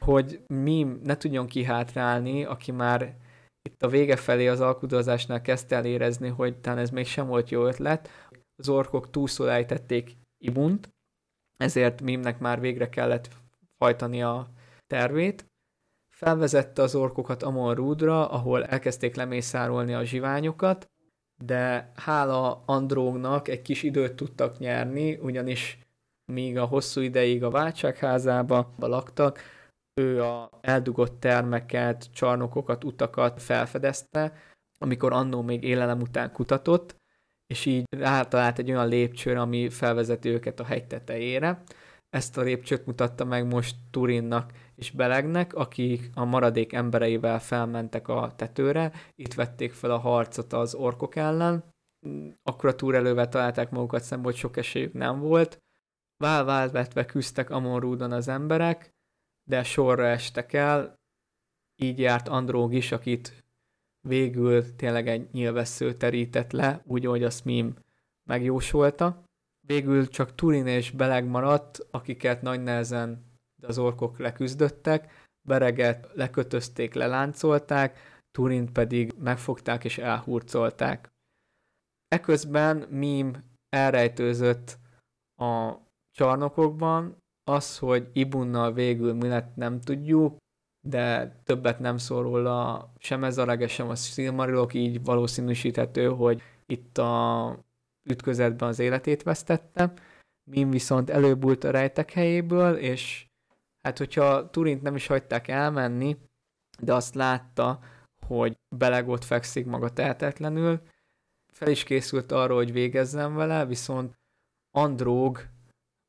[0.00, 3.16] hogy Mim ne tudjon kihátrálni, aki már
[3.62, 7.50] itt a vége felé az alkudozásnál kezdte el érezni, hogy talán ez még sem volt
[7.50, 8.08] jó ötlet.
[8.56, 10.88] Az orkok túlszól ejtették Ibunt,
[11.56, 13.28] ezért Mimnek már végre kellett
[13.78, 14.48] hajtani a
[14.86, 15.46] tervét.
[16.16, 20.90] Felvezette az orkokat Amon Rúdra, ahol elkezdték lemészárolni a zsiványokat,
[21.44, 25.78] de hála Andrógnak egy kis időt tudtak nyerni, ugyanis
[26.32, 29.40] míg a hosszú ideig a váltságházába laktak,
[30.00, 34.32] ő a eldugott termeket, csarnokokat, utakat felfedezte,
[34.78, 36.96] amikor annó még élelem után kutatott,
[37.46, 41.62] és így rátalált egy olyan lépcsőre, ami felvezeti őket a hegy tetejére.
[42.08, 48.32] Ezt a lépcsőt mutatta meg most Turinnak és Belegnek, akik a maradék embereivel felmentek a
[48.36, 51.64] tetőre, itt vették fel a harcot az orkok ellen,
[52.42, 55.62] akkor a túrelővel találták magukat szembe, hogy sok esélyük nem volt.
[56.16, 58.94] Vál-vál vetve küzdtek Amon az emberek,
[59.48, 60.98] de sorra estek el,
[61.76, 63.44] így járt Andróg is, akit
[64.00, 67.74] végül tényleg egy nyilvessző terített le, úgy, ahogy azt Mim
[68.28, 69.24] megjósolta.
[69.66, 77.98] Végül csak Turin és Beleg maradt, akiket nagy nehezen az orkok leküzdöttek, Bereget lekötözték, leláncolták,
[78.30, 81.08] Turint pedig megfogták és elhurcolták.
[82.08, 84.78] Eközben Mim elrejtőzött
[85.40, 85.72] a
[86.10, 87.16] csarnokokban,
[87.50, 90.36] az, hogy Ibunnal végül mi lett, nem tudjuk,
[90.86, 96.42] de többet nem szól róla sem ez a rege, sem a Silmarilok, így valószínűsíthető, hogy
[96.66, 97.58] itt a
[98.08, 99.92] ütközetben az életét vesztette.
[100.50, 103.25] Mim viszont előbújt a rejtek helyéből, és
[103.86, 106.16] hát hogyha Turint nem is hagyták elmenni,
[106.78, 107.80] de azt látta,
[108.26, 110.82] hogy belegott fekszik maga tehetetlenül,
[111.52, 114.14] fel is készült arra, hogy végezzen vele, viszont
[114.70, 115.46] Andróg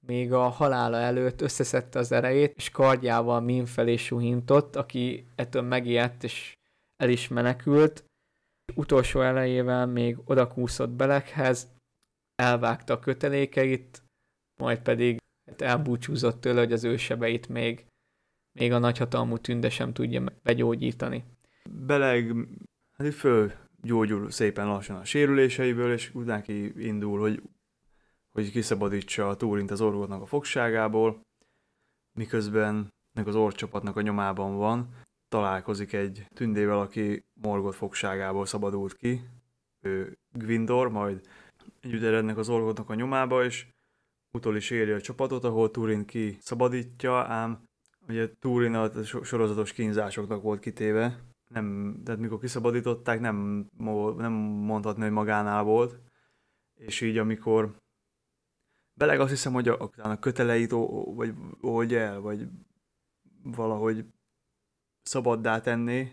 [0.06, 6.24] még a halála előtt összeszedte az erejét, és kardjával Min felé suhintott, aki ettől megijedt,
[6.24, 6.58] és
[6.96, 8.04] el is menekült.
[8.76, 11.72] Utolsó elejével még odakúszott Belekhez,
[12.36, 14.04] elvágta a kötelékeit,
[14.60, 15.20] majd pedig
[15.58, 16.98] elbúcsúzott tőle, hogy az ő
[17.50, 17.86] még,
[18.60, 21.24] még a nagyhatalmú tünde sem tudja begyógyítani.
[21.70, 22.36] Beleg
[22.98, 23.52] hát föl
[23.82, 26.26] gyógyul szépen lassan a sérüléseiből, és úgy
[26.78, 27.42] indul, hogy
[28.32, 31.22] hogy kiszabadítsa a Túrint az orvotnak a fogságából,
[32.18, 32.94] miközben
[33.28, 34.90] az orcsapatnak a nyomában van,
[35.28, 39.22] találkozik egy tündével, aki Morgot fogságából szabadult ki,
[39.82, 41.28] ő Gwindor, majd
[41.80, 43.68] együtt erednek az orvotnak a nyomába, és
[44.38, 47.64] utol is éri a csapatot, ahol Turin ki szabadítja, ám
[48.08, 53.68] ugye Turin a sorozatos kínzásoknak volt kitéve, nem, tehát mikor kiszabadították, nem,
[54.18, 56.00] nem mondhatni, hogy magánál volt,
[56.76, 57.76] és így amikor
[58.98, 60.72] Beleg azt hiszem, hogy a, a köteleit
[61.16, 62.48] vagy oldja el, vagy
[63.44, 64.06] valahogy
[65.02, 66.12] szabaddá tenni,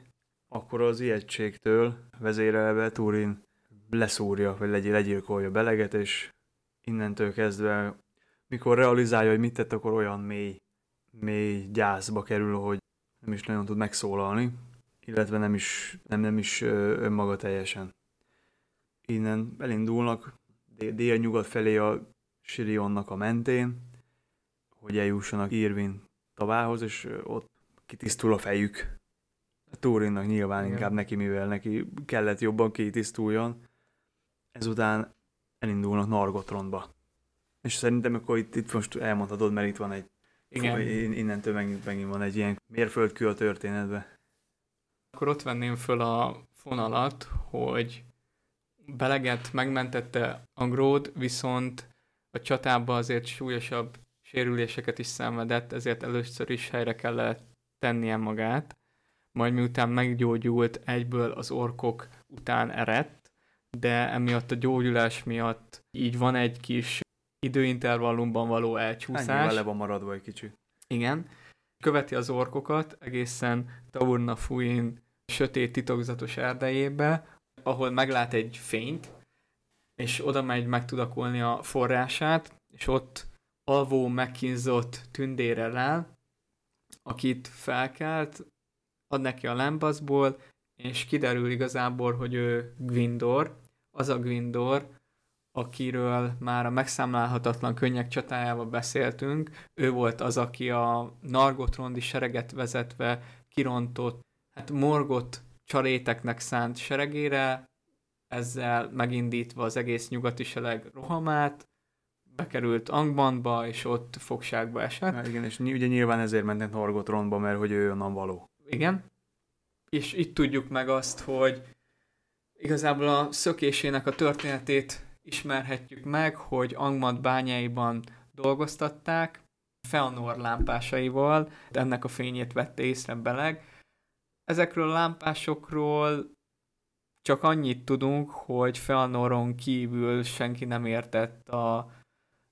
[0.48, 3.42] akkor az ijegységtől vezérelve Turin
[3.90, 6.30] leszúrja, vagy legy, legyilkolja Beleget, és
[6.86, 7.96] innentől kezdve,
[8.54, 10.56] mikor realizálja, hogy mit tett, akkor olyan mély,
[11.10, 12.78] mély gyászba kerül, hogy
[13.24, 14.52] nem is nagyon tud megszólalni,
[15.04, 17.94] illetve nem is, nem, nem is önmaga teljesen.
[19.06, 20.34] Innen elindulnak
[20.76, 22.08] dél-nyugat felé a
[22.40, 23.80] Sirionnak a mentén,
[24.76, 26.02] hogy eljussanak Irvin
[26.34, 27.46] tavához, és ott
[27.86, 28.96] kitisztul a fejük.
[29.70, 30.76] A Turinnak nyilván Igen.
[30.76, 33.66] inkább neki, mivel neki kellett jobban kitisztuljon.
[34.52, 35.14] Ezután
[35.58, 36.93] elindulnak Nargotronba.
[37.64, 40.04] És szerintem akkor itt, itt most elmondhatod, mert itt van egy
[40.48, 40.80] igen.
[41.12, 44.06] Innentől megint, megint van egy ilyen mérföldkő a történetben.
[45.10, 48.04] Akkor ott venném föl a fonalat, hogy
[48.86, 51.88] Beleget megmentette Angród, viszont
[52.30, 57.44] a csatában azért súlyosabb sérüléseket is szenvedett, ezért először is helyre kellett
[57.78, 58.76] tennie magát,
[59.32, 63.32] majd miután meggyógyult, egyből az orkok után erett,
[63.78, 67.00] de emiatt a gyógyulás miatt így van egy kis
[67.44, 69.28] időintervallumban való elcsúszás.
[69.28, 70.52] Ennyi le van maradva egy kicsi.
[70.86, 71.28] Igen.
[71.82, 75.02] Követi az orkokat egészen Taurna Fuin
[75.32, 79.12] sötét titokzatos erdejébe, ahol meglát egy fényt,
[79.94, 83.26] és oda megy megtudakolni a forrását, és ott
[83.64, 86.06] alvó, megkínzott tündére áll,
[87.02, 88.46] akit felkelt,
[89.08, 90.40] ad neki a lámbaszból,
[90.82, 93.60] és kiderül igazából, hogy ő Gwindor,
[93.96, 94.88] az a Gwindor,
[95.56, 103.22] akiről már a megszámlálhatatlan könnyek csatájával beszéltünk, ő volt az, aki a Nargotrondi sereget vezetve
[103.48, 104.20] kirontott,
[104.54, 107.68] hát Morgot csaréteknek szánt seregére,
[108.28, 111.68] ezzel megindítva az egész nyugati seleg rohamát,
[112.36, 115.14] bekerült Angbandba, és ott fogságba esett.
[115.14, 118.50] Ja, igen, és ugye nyilván ezért mentek Norgotronba, mert hogy ő onnan való.
[118.66, 119.04] Igen.
[119.88, 121.62] És itt tudjuk meg azt, hogy
[122.58, 129.42] igazából a szökésének a történetét ismerhetjük meg, hogy Angmad bányáiban dolgoztatták,
[129.88, 133.64] Feanor lámpásaival, ennek a fényét vette észre Beleg.
[134.44, 136.32] Ezekről a lámpásokról
[137.22, 141.90] csak annyit tudunk, hogy Feanoron kívül senki nem értett a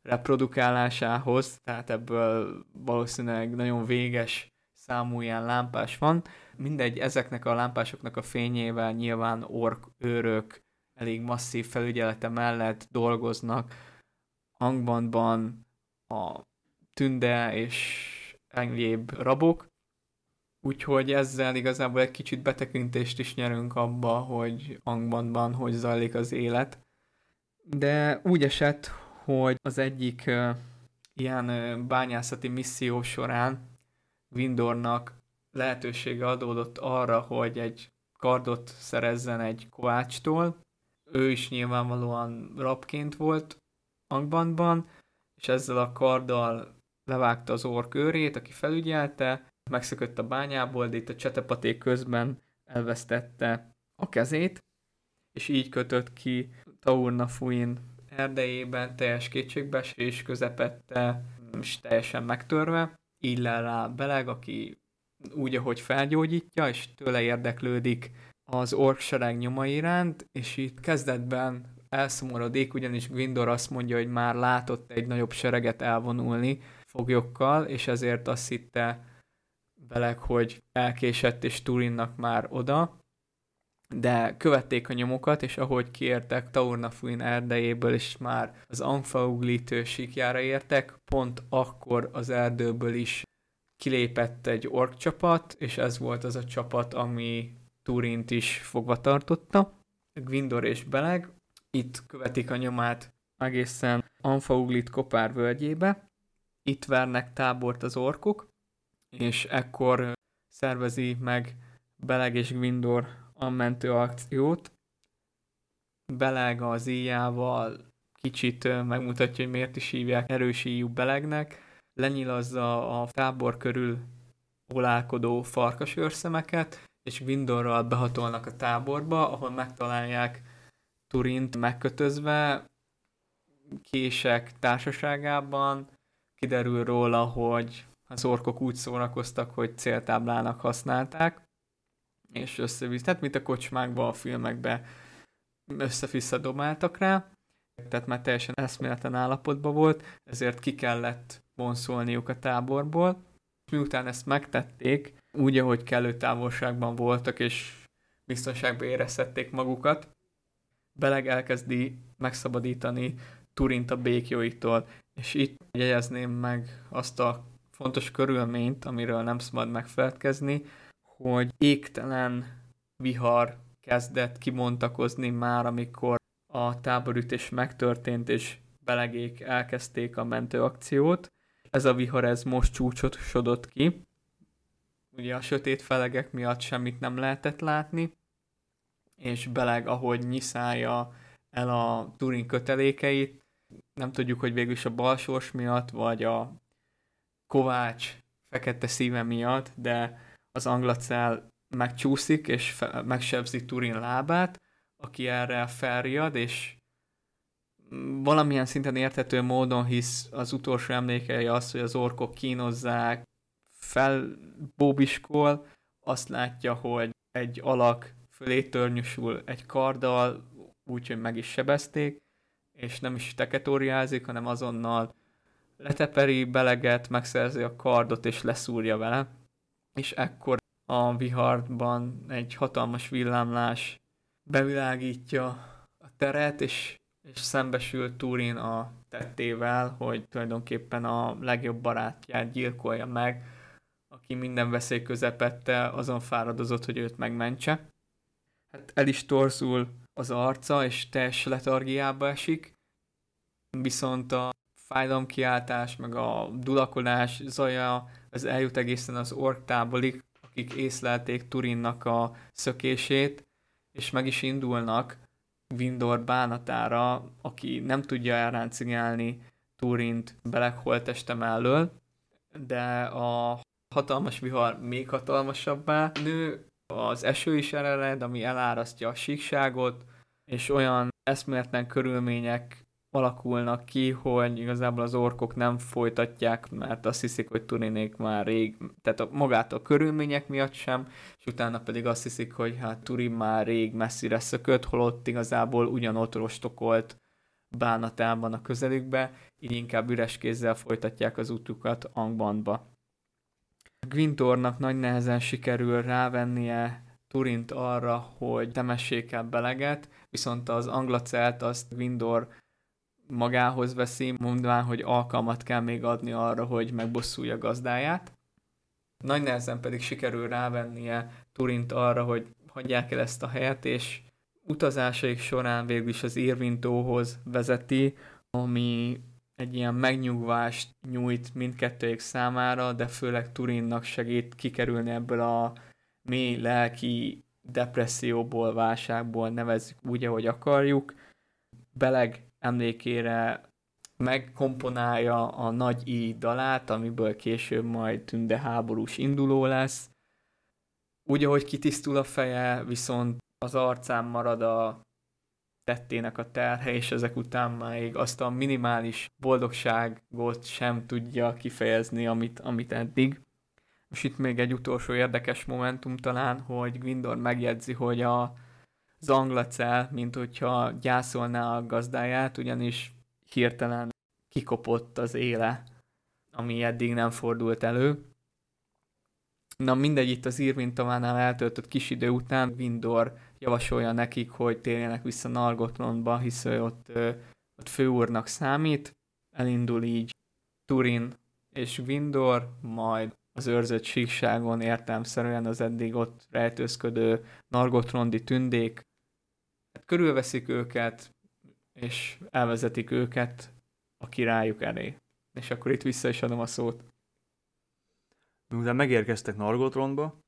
[0.03, 6.23] reprodukálásához, tehát ebből valószínűleg nagyon véges számú ilyen lámpás van.
[6.57, 10.62] Mindegy, ezeknek a lámpásoknak a fényével nyilván ork, őrök,
[11.03, 13.75] elég masszív felügyelete mellett dolgoznak
[14.59, 15.67] Angbandban
[16.09, 16.41] a
[16.95, 19.69] tünde és egyéb rabok,
[20.61, 26.79] úgyhogy ezzel igazából egy kicsit betekintést is nyerünk abba, hogy Angbandban hogy zajlik az élet.
[27.65, 28.87] De úgy esett,
[29.25, 30.31] hogy az egyik
[31.15, 31.47] ilyen
[31.89, 33.79] bányászati misszió során
[34.35, 35.13] Windornak
[35.51, 37.93] lehetősége adódott arra, hogy egy
[38.23, 40.57] kardot szerezzen egy kovácstól.
[41.13, 43.57] Ő is nyilvánvalóan rabként volt
[44.07, 44.89] Angbandban,
[45.41, 46.75] és ezzel a karddal
[47.05, 53.71] levágta az ork őrét, aki felügyelte, megszökött a bányából, de itt a csetepaték közben elvesztette
[54.03, 54.59] a kezét,
[55.33, 57.79] és így kötött ki Taurna Fuin
[58.09, 61.25] erdejében teljes kétségbeesés közepette,
[61.61, 62.95] és teljesen megtörve.
[63.25, 64.81] Így le rá Beleg, aki
[65.35, 68.11] úgy, ahogy felgyógyítja, és tőle érdeklődik
[68.53, 74.35] az ork sereg nyoma iránt, és itt kezdetben elszomorodik, ugyanis Gwindor azt mondja, hogy már
[74.35, 79.11] látott egy nagyobb sereget elvonulni foglyokkal, és ezért azt hitte
[79.89, 82.99] Beleg, hogy elkésett, és Turinnak már oda,
[83.95, 90.95] de követték a nyomokat, és ahogy kiértek Taurnafuin erdejéből, és már az Anfauglitő síkjára értek,
[91.05, 93.23] pont akkor az erdőből is
[93.77, 99.73] kilépett egy ork csapat, és ez volt az a csapat, ami Turint is fogva tartotta.
[100.21, 101.29] Gwindor és Beleg
[101.71, 106.11] itt követik a nyomát egészen Anfauglit kopár völgyébe.
[106.63, 108.49] Itt vernek tábort az orkok,
[109.11, 110.13] és ekkor
[110.49, 111.57] szervezi meg
[111.97, 114.73] Beleg és Gwindor a mentő akciót.
[116.13, 121.63] Beleg az íjával kicsit megmutatja, hogy miért is hívják erős íjú Belegnek,
[121.95, 123.99] lenyilazza a tábor körül
[124.75, 130.43] olálkodó farkasőrszemeket, és Gwindorral behatolnak a táborba, ahol megtalálják
[131.07, 132.65] Turint megkötözve,
[133.91, 135.89] kések társaságában,
[136.35, 141.41] kiderül róla, hogy az orkok úgy szórakoztak, hogy céltáblának használták,
[142.33, 144.85] és összevisz, tehát mint a kocsmákban, a filmekben
[145.77, 147.31] össze-vissza dobáltak rá,
[147.89, 153.23] tehát már teljesen eszméletlen állapotban volt, ezért ki kellett vonszolniuk a táborból.
[153.71, 157.73] Miután ezt megtették, úgy, ahogy kellő távolságban voltak, és
[158.25, 160.09] biztonságban érezhették magukat,
[160.93, 163.15] Beleg elkezdi megszabadítani
[163.55, 170.63] Turint a békjóitól, és itt jegyezném meg azt a fontos körülményt, amiről nem szabad megfelelkezni,
[171.03, 172.61] hogy égtelen
[172.97, 176.17] vihar kezdett kibontakozni már, amikor
[176.53, 181.33] a táborütés megtörtént, és belegék elkezdték a mentőakciót.
[181.71, 184.03] Ez a vihar ez most csúcsosodott ki.
[185.17, 188.13] Ugye a sötét felegek miatt semmit nem lehetett látni,
[189.17, 191.15] és beleg, ahogy nyiszálja
[191.51, 193.43] el a Turing kötelékeit,
[193.95, 196.53] nem tudjuk, hogy végül is a balsors miatt, vagy a
[197.47, 198.17] Kovács
[198.49, 200.21] fekete szíve miatt, de
[200.53, 204.61] az anglacel megcsúszik, és fe, megsebzi Turin lábát,
[205.03, 206.77] aki erre felriad, és
[208.23, 213.25] valamilyen szinten érthető módon hisz az utolsó emlékei az, hogy az orkok kínozzák,
[213.93, 215.67] felbóbiskol,
[216.05, 220.51] azt látja, hogy egy alak fölé törnyösul egy karddal,
[220.85, 222.19] úgyhogy meg is sebezték,
[222.79, 225.15] és nem is teketóriázik, hanem azonnal
[225.77, 229.29] leteperi beleget, megszerzi a kardot és leszúrja vele,
[229.95, 234.01] és ekkor a viharban egy hatalmas villámlás
[234.43, 235.47] bevilágítja
[235.99, 236.97] a teret, és,
[237.29, 243.61] és szembesül Turin a tettével, hogy tulajdonképpen a legjobb barátját gyilkolja meg,
[244.23, 247.89] aki minden veszély közepette azon fáradozott, hogy őt megmentse.
[248.71, 252.75] Hát el is torzul az arca, és teljes letargiába esik,
[253.79, 262.05] viszont a fájdalomkiáltás, meg a dulakolás zaja, az eljut egészen az orktábolig, akik észlelték Turinnak
[262.05, 263.47] a szökését,
[263.93, 265.19] és meg is indulnak
[265.77, 269.43] Windor bánatára, aki nem tudja elráncigálni
[269.77, 271.93] Turint Beleg holteste mellől,
[272.67, 273.62] de a
[273.93, 280.05] hatalmas vihar még hatalmasabbá nő, az eső is ered, ami elárasztja a síkságot,
[280.51, 282.83] és olyan eszméletlen körülmények
[283.15, 288.77] alakulnak ki, hogy igazából az orkok nem folytatják, mert azt hiszik, hogy Turinék már rég,
[289.03, 291.09] tehát a, magát a körülmények miatt sem,
[291.39, 296.35] és utána pedig azt hiszik, hogy hát Turin már rég messzire szökött, holott igazából ugyanott
[296.35, 297.17] rostokolt
[297.77, 302.92] bánatában a közelükbe, így inkább üres kézzel folytatják az útukat Angbandba.
[304.09, 311.93] Gwintornak nagy nehezen sikerül rávennie Turint arra, hogy temessék el beleget, viszont az anglacelt azt
[311.93, 312.49] Windor
[313.27, 318.33] magához veszi, mondván, hogy alkalmat kell még adni arra, hogy megbosszulja gazdáját.
[319.25, 324.23] Nagy nehezen pedig sikerül rávennie Turint arra, hogy hagyják el ezt a helyet, és
[324.63, 328.17] utazásaik során végül is az Irvintóhoz vezeti,
[328.51, 329.21] ami
[329.55, 335.73] egy ilyen megnyugvást nyújt mindkettőjük számára, de főleg Turinnak segít kikerülni ebből a
[336.29, 341.15] mély lelki depresszióból, válságból, nevezzük úgy, ahogy akarjuk.
[341.93, 343.69] Beleg emlékére
[344.17, 350.11] megkomponálja a nagy I dalát, amiből később majd tünde háborús induló lesz.
[351.25, 355.02] Úgy, ahogy kitisztul a feje, viszont az arcán marad a
[355.93, 362.61] tettének a terhe, és ezek után még azt a minimális boldogságot sem tudja kifejezni, amit,
[362.61, 363.41] amit eddig.
[364.11, 368.55] És itt még egy utolsó érdekes momentum talán, hogy Gwindor megjegyzi, hogy a,
[369.21, 373.15] az anglacel, mint hogyha gyászolná a gazdáját, ugyanis
[373.53, 374.11] hirtelen
[374.49, 375.83] kikopott az éle,
[376.57, 378.27] ami eddig nem fordult elő.
[379.77, 385.49] Na mindegy, itt az Irvintavánál eltöltött kis idő után Windor javasolja nekik, hogy térjenek vissza
[385.49, 387.09] Nargothrondba, hisz ő ott,
[387.79, 389.13] ott főúrnak számít.
[389.57, 390.31] Elindul így
[390.85, 391.35] Turin
[391.75, 399.01] és Windor, majd az őrzött síkságon értelmszerűen az eddig ott rejtőzködő Nargothrondi tündék
[399.93, 401.35] hát körülveszik őket,
[401.93, 403.73] és elvezetik őket
[404.25, 405.17] a királyuk elé.
[405.59, 407.05] És akkor itt vissza is adom a szót.
[408.75, 410.41] Miután megérkeztek Nargothrondba,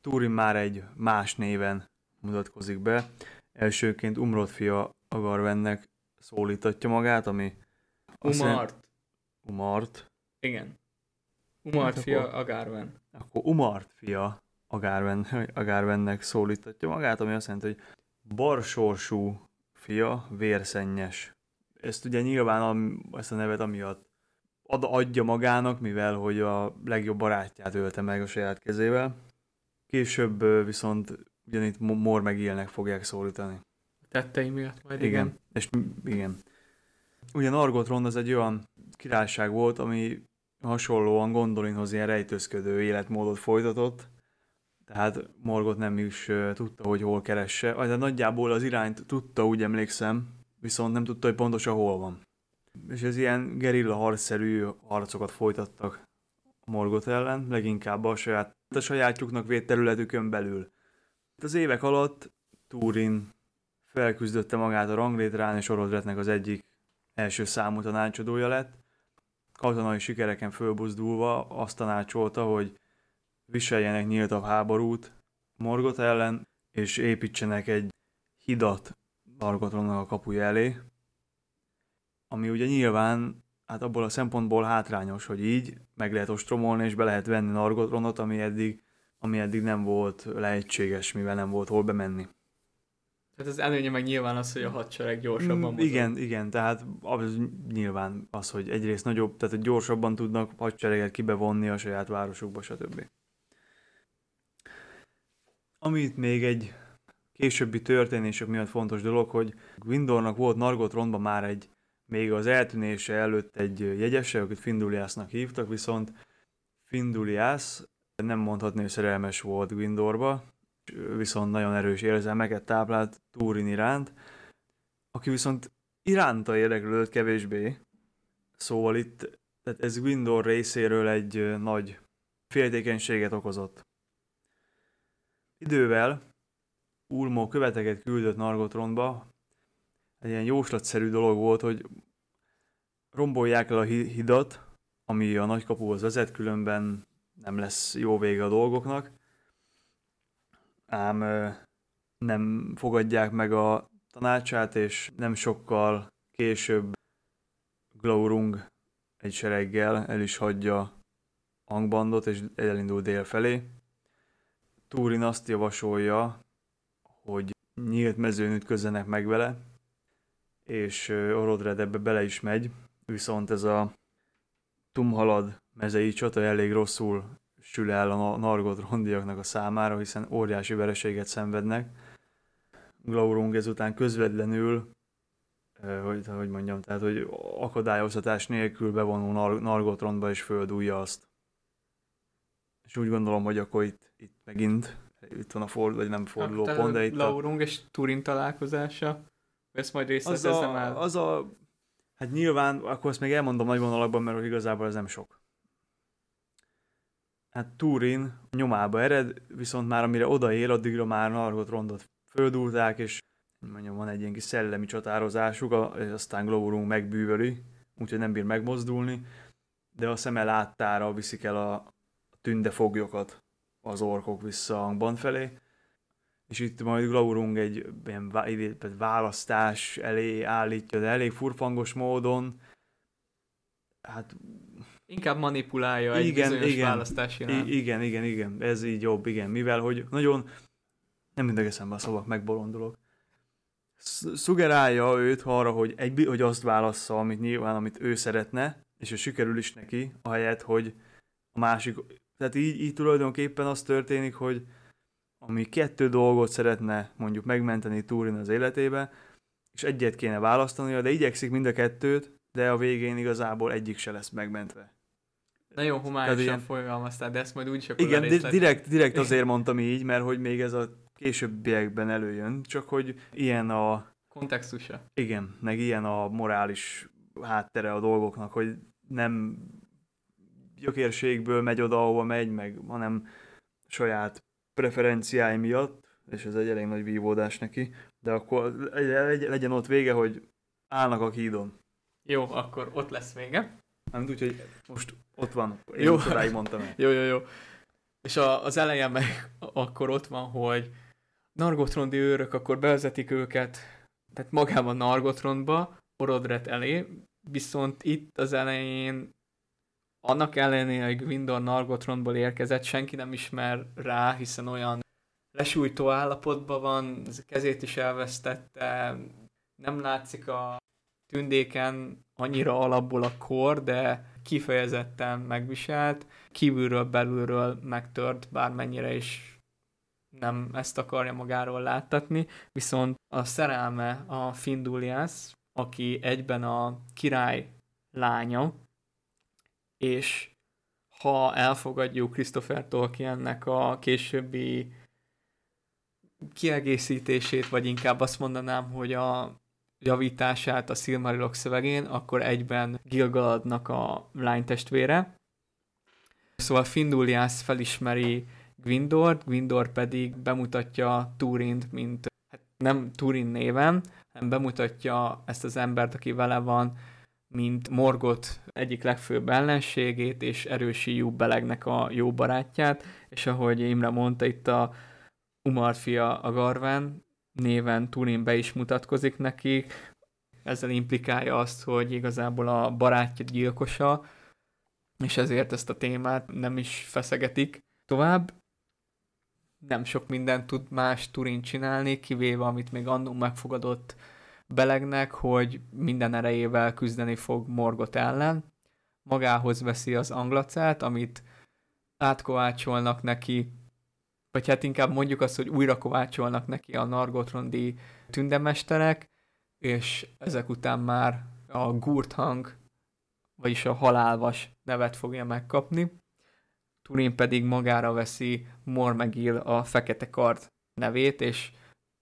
[0.00, 1.90] Túrin már egy más néven
[2.22, 3.10] mutatkozik be.
[3.52, 7.52] Elsőként Umrod fia Agarvennek szólítatja magát, ami...
[8.20, 8.88] Umart.
[9.48, 10.12] Umart.
[10.40, 10.78] Igen.
[11.62, 13.00] Umart hát fia Agárven.
[13.10, 17.80] Akkor Umart fia Agárven, Agárvennek szólítatja magát, ami azt jelenti, hogy
[18.34, 21.34] barsorsú fia, vérszennyes.
[21.80, 24.10] Ezt ugye nyilván ezt a nevet amiatt
[24.62, 29.16] ad, adja magának, mivel hogy a legjobb barátját ölte meg a saját kezével.
[29.86, 33.60] Később viszont ugyanitt Mor meg Ilnek fogják szólítani.
[34.08, 35.26] Tettei miatt majd igen.
[35.26, 35.38] igen.
[35.52, 35.68] És
[36.04, 36.36] igen.
[37.34, 40.22] Ugye Nargothrond az egy olyan királyság volt, ami
[40.62, 44.06] hasonlóan Gondolinhoz ilyen rejtőzködő életmódot folytatott,
[44.84, 50.28] tehát Morgot nem is tudta, hogy hol keresse, de nagyjából az irányt tudta, úgy emlékszem,
[50.60, 52.20] viszont nem tudta, hogy pontosan hol van.
[52.88, 56.02] És ez ilyen gerilla harcszerű harcokat folytattak
[56.66, 60.68] Morgot ellen, leginkább a saját, a sajátjuknak védt területükön belül.
[61.42, 62.32] Az évek alatt
[62.68, 63.30] Turin
[63.84, 66.60] felküzdötte magát a ranglétrán, és Orodretnek az egyik
[67.14, 68.78] első számú tanácsadója lett.
[69.52, 72.78] Katonai sikereken fölbuzdulva azt tanácsolta, hogy
[73.44, 75.12] viseljenek nyíltabb háborút
[75.56, 77.90] Morgot ellen, és építsenek egy
[78.44, 78.92] hidat
[79.38, 80.76] Nargothrondnak a kapuja elé,
[82.28, 87.04] ami ugye nyilván hát abból a szempontból hátrányos, hogy így meg lehet ostromolni, és be
[87.04, 88.82] lehet venni Nargothronot, ami eddig,
[89.22, 92.28] ami eddig nem volt lehetséges, mivel nem volt hol bemenni.
[93.36, 95.80] Tehát az előnye meg nyilván az, hogy a hadsereg gyorsabban mm, mozog.
[95.80, 97.38] Igen, igen, tehát az
[97.72, 103.06] nyilván az, hogy egyrészt nagyobb, tehát hogy gyorsabban tudnak hadsereget kibevonni a saját városukba, stb.
[105.78, 106.74] Amit még egy
[107.32, 109.54] későbbi történések miatt fontos dolog, hogy
[109.84, 111.70] Windornak volt Nargothrondban már egy,
[112.04, 116.12] még az eltűnése előtt egy jegyese, akit Finduliásznak hívtak, viszont
[116.84, 117.86] Finduliász
[118.24, 120.44] nem mondhatni, hogy szerelmes volt Windorba,
[121.16, 124.12] viszont nagyon erős érzelmeket táplált Túrin iránt,
[125.10, 125.72] aki viszont
[126.02, 127.78] iránta érdeklődött kevésbé.
[128.56, 131.98] Szóval itt tehát ez Windor részéről egy nagy
[132.48, 133.86] féltékenységet okozott.
[135.58, 136.30] Idővel
[137.06, 139.26] Ulmo követeket küldött Nargotronba.
[140.18, 141.86] Egy ilyen jóslatszerű dolog volt, hogy
[143.10, 144.60] rombolják el a hidat,
[145.04, 147.06] ami a nagykapuhoz vezet, különben
[147.42, 149.10] nem lesz jó vége a dolgoknak.
[150.86, 151.18] Ám
[152.18, 156.92] nem fogadják meg a tanácsát, és nem sokkal később
[158.00, 158.66] Glaurung
[159.16, 160.92] egy sereggel el is hagyja
[161.64, 163.70] Angbandot, és elindul dél felé.
[164.88, 166.40] Túrin azt javasolja,
[167.02, 169.56] hogy nyílt mezőn ütközzenek meg vele,
[170.64, 172.70] és Orodred ebbe bele is megy,
[173.04, 173.92] viszont ez a
[174.92, 181.26] Tumhalad mezei csata elég rosszul sül el a Nargot rondiaknak a számára, hiszen óriási vereséget
[181.26, 181.88] szenvednek.
[182.96, 184.90] Glaurung ezután közvetlenül,
[186.02, 187.28] hogy, hogy mondjam, tehát hogy
[187.58, 191.30] akadályoztatás nélkül bevonul Nar- Nargotrondba és földújja azt.
[192.84, 194.96] És úgy gondolom, hogy akkor itt, itt megint
[195.30, 198.22] itt van a forduló, vagy nem forduló Hát, pont, de itt a, Laurung és Turin
[198.22, 199.24] találkozása.
[199.72, 200.96] Ezt majd az, részletezem a, el.
[200.96, 201.52] az a,
[202.14, 205.41] hát nyilván, akkor ezt még elmondom nagy vonalakban, mert igazából ez nem sok.
[207.52, 213.20] Hát Turin nyomába ered, viszont már amire odaér, addigra már Nargot rondot földúlták, és
[213.58, 217.62] mondjam, van egy ilyen kis szellemi csatározásuk, aztán Glaurung megbűvöli,
[218.00, 219.26] úgyhogy nem bír megmozdulni,
[219.96, 221.94] de a szeme láttára viszik el a
[222.40, 223.42] tündefoglyokat
[223.80, 225.58] az orkok vissza Angban felé,
[226.48, 228.32] és itt majd Glaurung egy ilyen
[228.98, 232.60] választás elé állítja, de elég furfangos módon,
[234.02, 234.36] hát
[235.12, 236.88] Inkább manipulálja egy Igen, bizonyos igen.
[236.88, 237.68] választás iránt.
[237.68, 240.48] I- igen, igen, igen, ez így jobb, igen, mivel hogy nagyon,
[241.34, 242.98] nem mindegy eszembe a szavak, megbolondulok.
[243.96, 249.08] Sz- Szugerálja őt arra, hogy, egy, hogy azt válassza, amit nyilván, amit ő szeretne, és
[249.08, 250.94] hogy sikerül is neki, ahelyett, hogy
[251.52, 251.96] a másik,
[252.36, 254.66] tehát így, így tulajdonképpen az történik, hogy
[255.38, 259.12] ami kettő dolgot szeretne mondjuk megmenteni Turin az életébe,
[259.74, 264.10] és egyet kéne választania, de igyekszik mind a kettőt, de a végén igazából egyik se
[264.10, 264.94] lesz megmentve.
[265.74, 269.44] Nagyon Tehát homályosan ilyen- fogalmaztál, de ezt majd úgyis akkor Igen, di- direkt, direkt azért
[269.44, 275.00] mondtam így, mert hogy még ez a későbbiekben előjön, csak hogy ilyen a, Kontextusa.
[275.14, 277.08] igen, meg ilyen a morális
[277.42, 278.76] háttere a dolgoknak, hogy
[279.08, 279.58] nem
[280.76, 283.26] gyökérségből megy oda, ahova megy, meg, hanem
[283.86, 284.42] saját
[284.74, 286.00] preferenciái miatt,
[286.30, 287.94] és ez egy elég nagy vívódás neki,
[288.24, 290.48] de akkor legy- legyen ott vége, hogy
[290.88, 291.78] állnak a hídon.
[292.28, 293.78] Jó, akkor ott lesz vége.
[294.12, 295.80] Nem úgy, hogy most ott van.
[295.96, 296.14] Én Jó.
[296.14, 296.94] Odáig mondtam el.
[296.96, 297.38] Jó, jó, jó.
[298.20, 299.24] És a, az elején meg
[299.72, 300.90] akkor ott van, hogy
[301.58, 303.78] Nargotrondi őrök akkor bevezetik őket,
[304.34, 307.06] tehát magában Nargotrondba, Orodret elé,
[307.50, 309.30] viszont itt az elején
[310.20, 315.00] annak ellenére, hogy Gwindor Nargotrondból érkezett, senki nem ismer rá, hiszen olyan
[315.58, 319.16] lesújtó állapotban van, kezét is elvesztette,
[319.82, 320.76] nem látszik a
[321.32, 329.52] tündéken annyira alapból a kor, de kifejezetten megviselt, kívülről, belülről megtört, bármennyire is
[330.38, 337.72] nem ezt akarja magáról láttatni, viszont a szerelme a Findulias, aki egyben a király
[338.10, 338.74] lánya,
[339.96, 340.50] és
[341.18, 344.92] ha elfogadjuk Christopher Tolkiennek a későbbi
[346.52, 349.60] kiegészítését, vagy inkább azt mondanám, hogy a
[350.02, 355.34] javítását a Silmarilok szövegén, akkor egyben Gilgaladnak a lánytestvére.
[356.56, 358.46] Szóval Findulias felismeri
[358.76, 364.02] Gwindort, Gwindor pedig bemutatja Turint, mint hát nem Turin néven,
[364.32, 366.92] hanem bemutatja ezt az embert, aki vele van,
[367.48, 374.44] mint Morgot egyik legfőbb ellenségét, és erősi Belegnek a jó barátját, és ahogy Imre mondta,
[374.44, 374.92] itt a
[375.68, 379.86] Umar fia a Garven néven Turin be is mutatkozik neki,
[380.62, 384.24] ezzel implikálja azt, hogy igazából a barátja gyilkosa,
[385.24, 388.52] és ezért ezt a témát nem is feszegetik tovább.
[389.86, 394.16] Nem sok mindent tud más Turin csinálni, kivéve amit még annó megfogadott
[394.66, 398.64] Belegnek, hogy minden erejével küzdeni fog Morgot ellen.
[399.22, 401.42] Magához veszi az anglacát, amit
[402.16, 403.72] átkovácsolnak neki,
[404.52, 407.98] vagy hát inkább mondjuk azt, hogy újra kovácsolnak neki a Nargotrondi
[408.30, 409.30] tündemesterek,
[409.78, 412.76] és ezek után már a Gurthang,
[413.62, 416.20] vagyis a halálvas nevet fogja megkapni.
[417.02, 421.72] Turin pedig magára veszi Mormegil a fekete kard nevét, és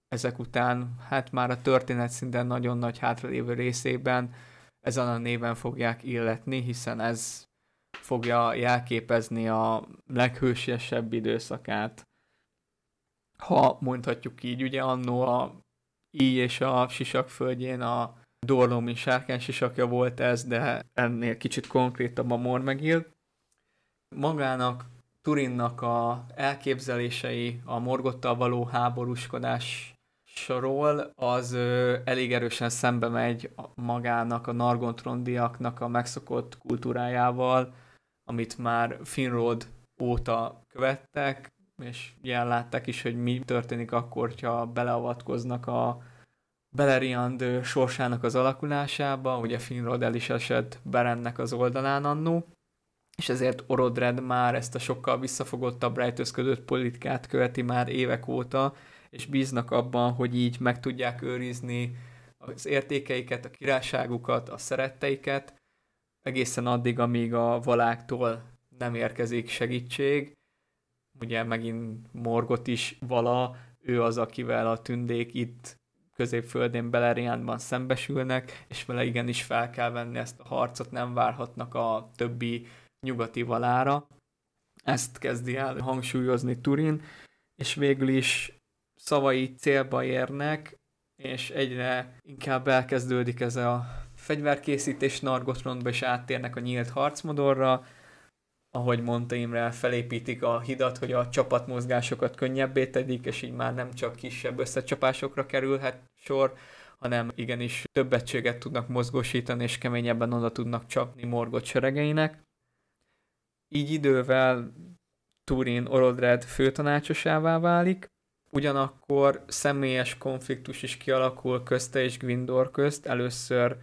[0.08, 4.34] ezek után, hát már a történet szinten nagyon nagy hátralévő részében
[4.80, 7.44] ezen a néven fogják illetni, hiszen ez
[7.90, 12.09] fogja jelképezni a leghősiesebb időszakát.
[13.40, 15.60] Ha mondhatjuk így, ugye annó a
[16.10, 18.14] így és a sisak földjén a
[18.46, 23.06] Dorlomi sárkány sisakja volt ez, de ennél kicsit konkrétabb a Mormegil.
[24.16, 24.84] Magának
[25.22, 29.94] Turinnak a elképzelései a Morgottal való háborúskodás
[30.24, 37.74] sorol, az ö, elég erősen szembe megy magának, a Nargontrondiaknak a megszokott kultúrájával,
[38.24, 39.66] amit már Finrod
[40.02, 46.02] óta követtek, és ilyen látták is, hogy mi történik akkor, ha beleavatkoznak a
[46.76, 52.46] Beleriand sorsának az alakulásába, ugye Finrod el is esett Berennek az oldalán annó,
[53.16, 58.74] és ezért Orodred már ezt a sokkal visszafogottabb rejtőzködött politikát követi már évek óta,
[59.10, 61.96] és bíznak abban, hogy így meg tudják őrizni
[62.38, 65.54] az értékeiket, a királyságukat, a szeretteiket,
[66.22, 68.42] egészen addig, amíg a valáktól
[68.78, 70.36] nem érkezik segítség.
[71.20, 75.78] Ugye megint Morgot is vala, ő az, akivel a tündék itt
[76.14, 82.10] középföldén Beleriandban szembesülnek, és vele igenis fel kell venni ezt a harcot, nem várhatnak a
[82.16, 82.66] többi
[83.06, 84.06] nyugati valára.
[84.84, 87.02] Ezt kezdi el hangsúlyozni Turin,
[87.56, 88.52] és végül is
[88.94, 90.76] szavai célba érnek,
[91.22, 97.84] és egyre inkább elkezdődik ez a fegyverkészítés Nargothrondba, és áttérnek a nyílt harcmodorra,
[98.70, 103.92] ahogy mondta Imre, felépítik a hidat, hogy a csapatmozgásokat könnyebbé tedik, és így már nem
[103.92, 106.54] csak kisebb összecsapásokra kerülhet sor,
[106.98, 112.42] hanem igenis több egységet tudnak mozgósítani, és keményebben oda tudnak csapni Morgot seregeinek.
[113.68, 114.72] Így idővel
[115.44, 118.06] Turin Orodred főtanácsosává válik,
[118.50, 123.76] ugyanakkor személyes konfliktus is kialakul közte és Gwindor közt, először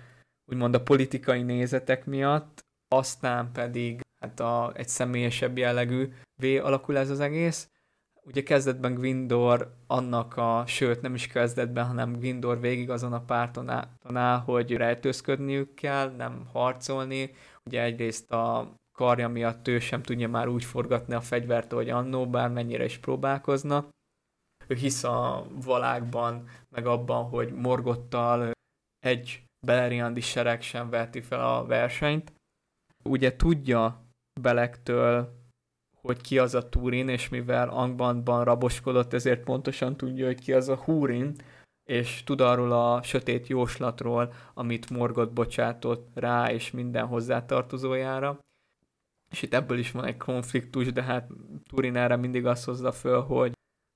[0.45, 6.09] úgymond a politikai nézetek miatt, aztán pedig hát a, egy személyesebb jellegű
[6.41, 7.69] V alakul ez az egész.
[8.23, 13.69] Ugye kezdetben Gwindor annak a, sőt nem is kezdetben, hanem Gwindor végig azon a párton
[14.15, 17.33] áll, hogy rejtőzködniük kell, nem harcolni.
[17.65, 22.29] Ugye egyrészt a karja miatt ő sem tudja már úgy forgatni a fegyvert, hogy annó,
[22.29, 23.87] bármennyire is próbálkozna.
[24.67, 28.51] Ő hisz a valákban, meg abban, hogy Morgottal
[28.99, 32.33] egy Beleriandi sereg sem veti fel a versenyt.
[33.03, 34.06] Ugye tudja
[34.41, 35.35] Belektől,
[36.01, 40.69] hogy ki az a Turin, és mivel Angbandban raboskodott, ezért pontosan tudja, hogy ki az
[40.69, 41.35] a Húrin,
[41.83, 48.39] és tud arról a sötét jóslatról, amit Morgot bocsátott rá és minden hozzátartozójára.
[49.31, 51.29] És itt ebből is van egy konfliktus, de hát
[51.69, 53.51] Turin erre mindig azt hozza föl, hogy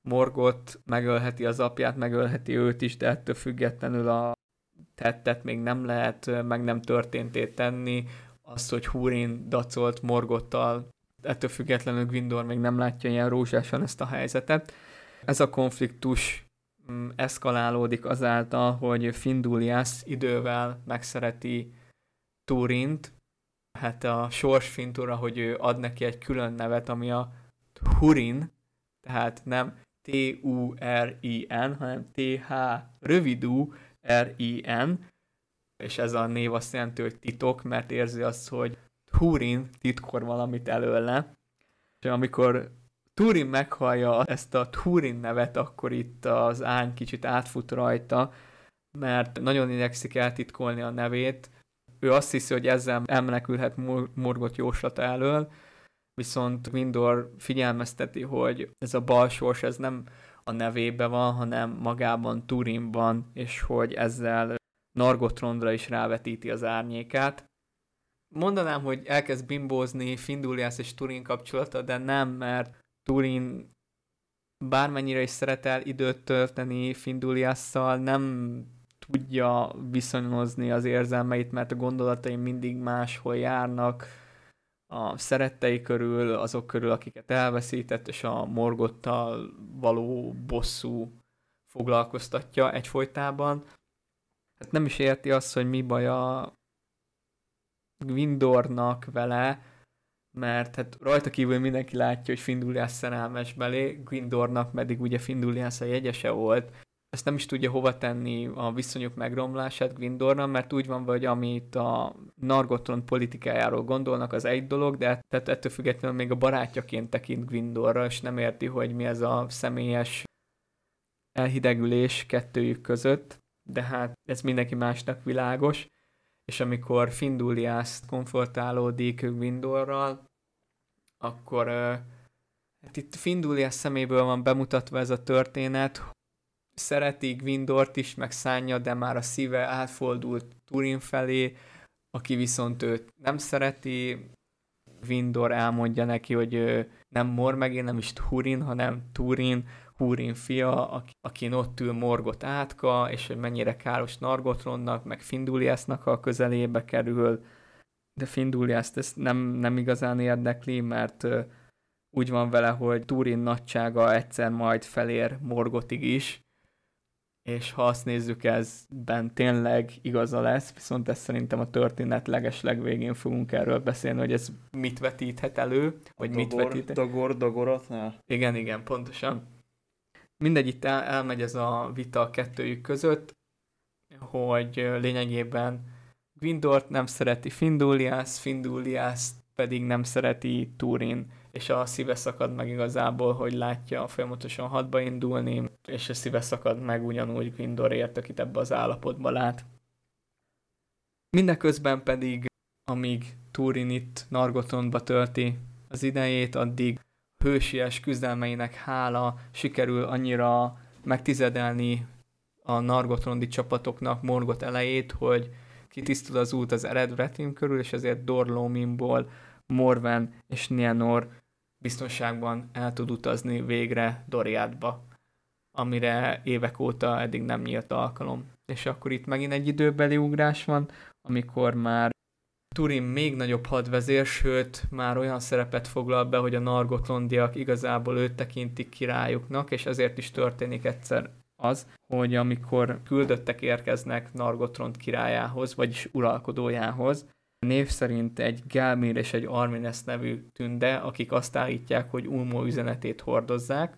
[0.07, 4.33] Morgot megölheti az apját, megölheti őt is, de ettől függetlenül a
[4.95, 8.05] tettet még nem lehet, meg nem történtét tenni,
[8.51, 10.87] azt, hogy Húrin dacolt Morgottal,
[11.21, 14.73] ettől függetlenül Gwindor még nem látja ilyen rózsásan ezt a helyzetet.
[15.25, 16.45] Ez a konfliktus
[16.91, 21.73] mm, eszkalálódik azáltal, hogy Findulias idővel megszereti
[22.43, 23.13] Turint,
[23.79, 27.31] hát a sors Fintura, hogy ő ad neki egy külön nevet, ami a
[27.99, 28.51] Hurin,
[29.07, 32.53] tehát nem T-U-R-I-N, hanem T-H
[32.99, 33.73] rövidú
[34.07, 35.09] R-I-N,
[35.81, 38.77] és ez a név azt jelenti, hogy titok, mert érzi azt, hogy
[39.11, 41.33] Turin titkor valamit előle.
[42.05, 42.71] És amikor
[43.13, 48.33] Turin meghallja ezt a Turin nevet, akkor itt az ány kicsit átfut rajta,
[48.97, 51.49] mert nagyon igyekszik eltitkolni a nevét.
[51.99, 53.75] Ő azt hiszi, hogy ezzel elmenekülhet
[54.15, 55.51] Morgot jóslata elől,
[56.13, 60.03] viszont Windor figyelmezteti, hogy ez a balsors, ez nem
[60.43, 64.55] a nevébe van, hanem magában Turinban, és hogy ezzel
[64.91, 67.45] Nargotrondra is rávetíti az árnyékát.
[68.33, 73.71] Mondanám, hogy elkezd bimbózni Findulias és Turin kapcsolata, de nem, mert Turin
[74.65, 78.65] bármennyire is szeret el időt tölteni Finduliasszal, nem
[78.99, 84.07] tudja viszonyozni az érzelmeit, mert a gondolatai mindig máshol járnak,
[84.93, 91.11] a szerettei körül, azok körül, akiket elveszített, és a morgottal való bosszú
[91.71, 93.63] foglalkoztatja egyfolytában
[94.61, 96.53] hát nem is érti azt, hogy mi baj a
[98.05, 99.61] Gwindornak vele,
[100.37, 105.85] mert hát rajta kívül mindenki látja, hogy Findulias szerelmes belé, Gwindornak pedig ugye Findulias a
[105.85, 106.75] jegyese volt.
[107.09, 111.75] Ezt nem is tudja hova tenni a viszonyok megromlását Gwindornak, mert úgy van, hogy amit
[111.75, 117.45] a Nargotron politikájáról gondolnak, az egy dolog, de tehát ettől függetlenül még a barátjaként tekint
[117.45, 120.23] Gwindorra, és nem érti, hogy mi ez a személyes
[121.31, 123.40] elhidegülés kettőjük között
[123.71, 125.87] de hát ez mindenki másnak világos,
[126.45, 130.23] és amikor Findulias konfrontálódik Gwindorral,
[131.17, 131.67] akkor
[132.85, 136.01] hát itt Findulias szeméből van bemutatva ez a történet,
[136.73, 141.57] szereti Gwindort is, meg szánja, de már a szíve átfordult Turin felé,
[142.09, 144.29] aki viszont őt nem szereti,
[145.01, 149.67] Gwindor elmondja neki, hogy nem Mormegén, nem is Turin, hanem Turin,
[150.01, 156.05] Húrin fia, aki, akin ott ül Morgot átka, és hogy mennyire káros Nargotronnak, meg Finduliasnak
[156.05, 157.43] a közelébe kerül,
[158.19, 161.27] de Finduliaszt ezt nem, nem igazán érdekli, mert
[162.17, 166.41] úgy van vele, hogy Turin nagysága egyszer majd felér Morgotig is,
[167.49, 173.13] és ha azt nézzük, ezben tényleg igaza lesz, viszont ezt szerintem a történet leges legvégén
[173.13, 176.93] fogunk erről beszélni, hogy ez mit vetíthet elő, vagy a mit dogor, vetít.
[176.93, 178.19] Dagor, Dagoratnál?
[178.25, 179.59] Igen, igen, pontosan
[180.41, 183.35] mindegy, itt el, elmegy ez a vita a kettőjük között,
[184.19, 185.83] hogy lényegében
[186.39, 193.33] Gwindort nem szereti Findulias, Findulias pedig nem szereti Turin, és a szíve szakad meg igazából,
[193.33, 198.71] hogy látja folyamatosan hadba indulni, és a szíve szakad meg ugyanúgy Gwyndorért, akit ebbe az
[198.71, 199.65] állapotba lát.
[201.37, 202.45] Mindeközben pedig,
[202.91, 206.99] amíg Turin itt Nargotondba tölti az idejét, addig
[207.41, 212.05] hősies küzdelmeinek hála sikerül annyira megtizedelni
[212.63, 215.49] a Nargotrondi csapatoknak Morgot elejét, hogy
[215.89, 219.29] kitisztul az út az Ered körül, és ezért Dorlóminból
[219.65, 221.29] Morven és Nienor
[221.83, 225.03] biztonságban el tud utazni végre Doriádba,
[225.77, 228.51] amire évek óta eddig nem nyílt alkalom.
[228.65, 230.89] És akkor itt megint egy időbeli ugrás van,
[231.27, 232.11] amikor már
[232.75, 238.33] Turin még nagyobb hadvezér, sőt már olyan szerepet foglal be, hogy a nargotlondiak igazából őt
[238.33, 246.09] tekintik királyuknak, és ezért is történik egyszer az, hogy amikor küldöttek érkeznek Nargotrond királyához, vagyis
[246.11, 247.25] uralkodójához,
[247.65, 253.21] név szerint egy Gelmir és egy Armines nevű tünde, akik azt állítják, hogy Ulmo üzenetét
[253.21, 253.95] hordozzák,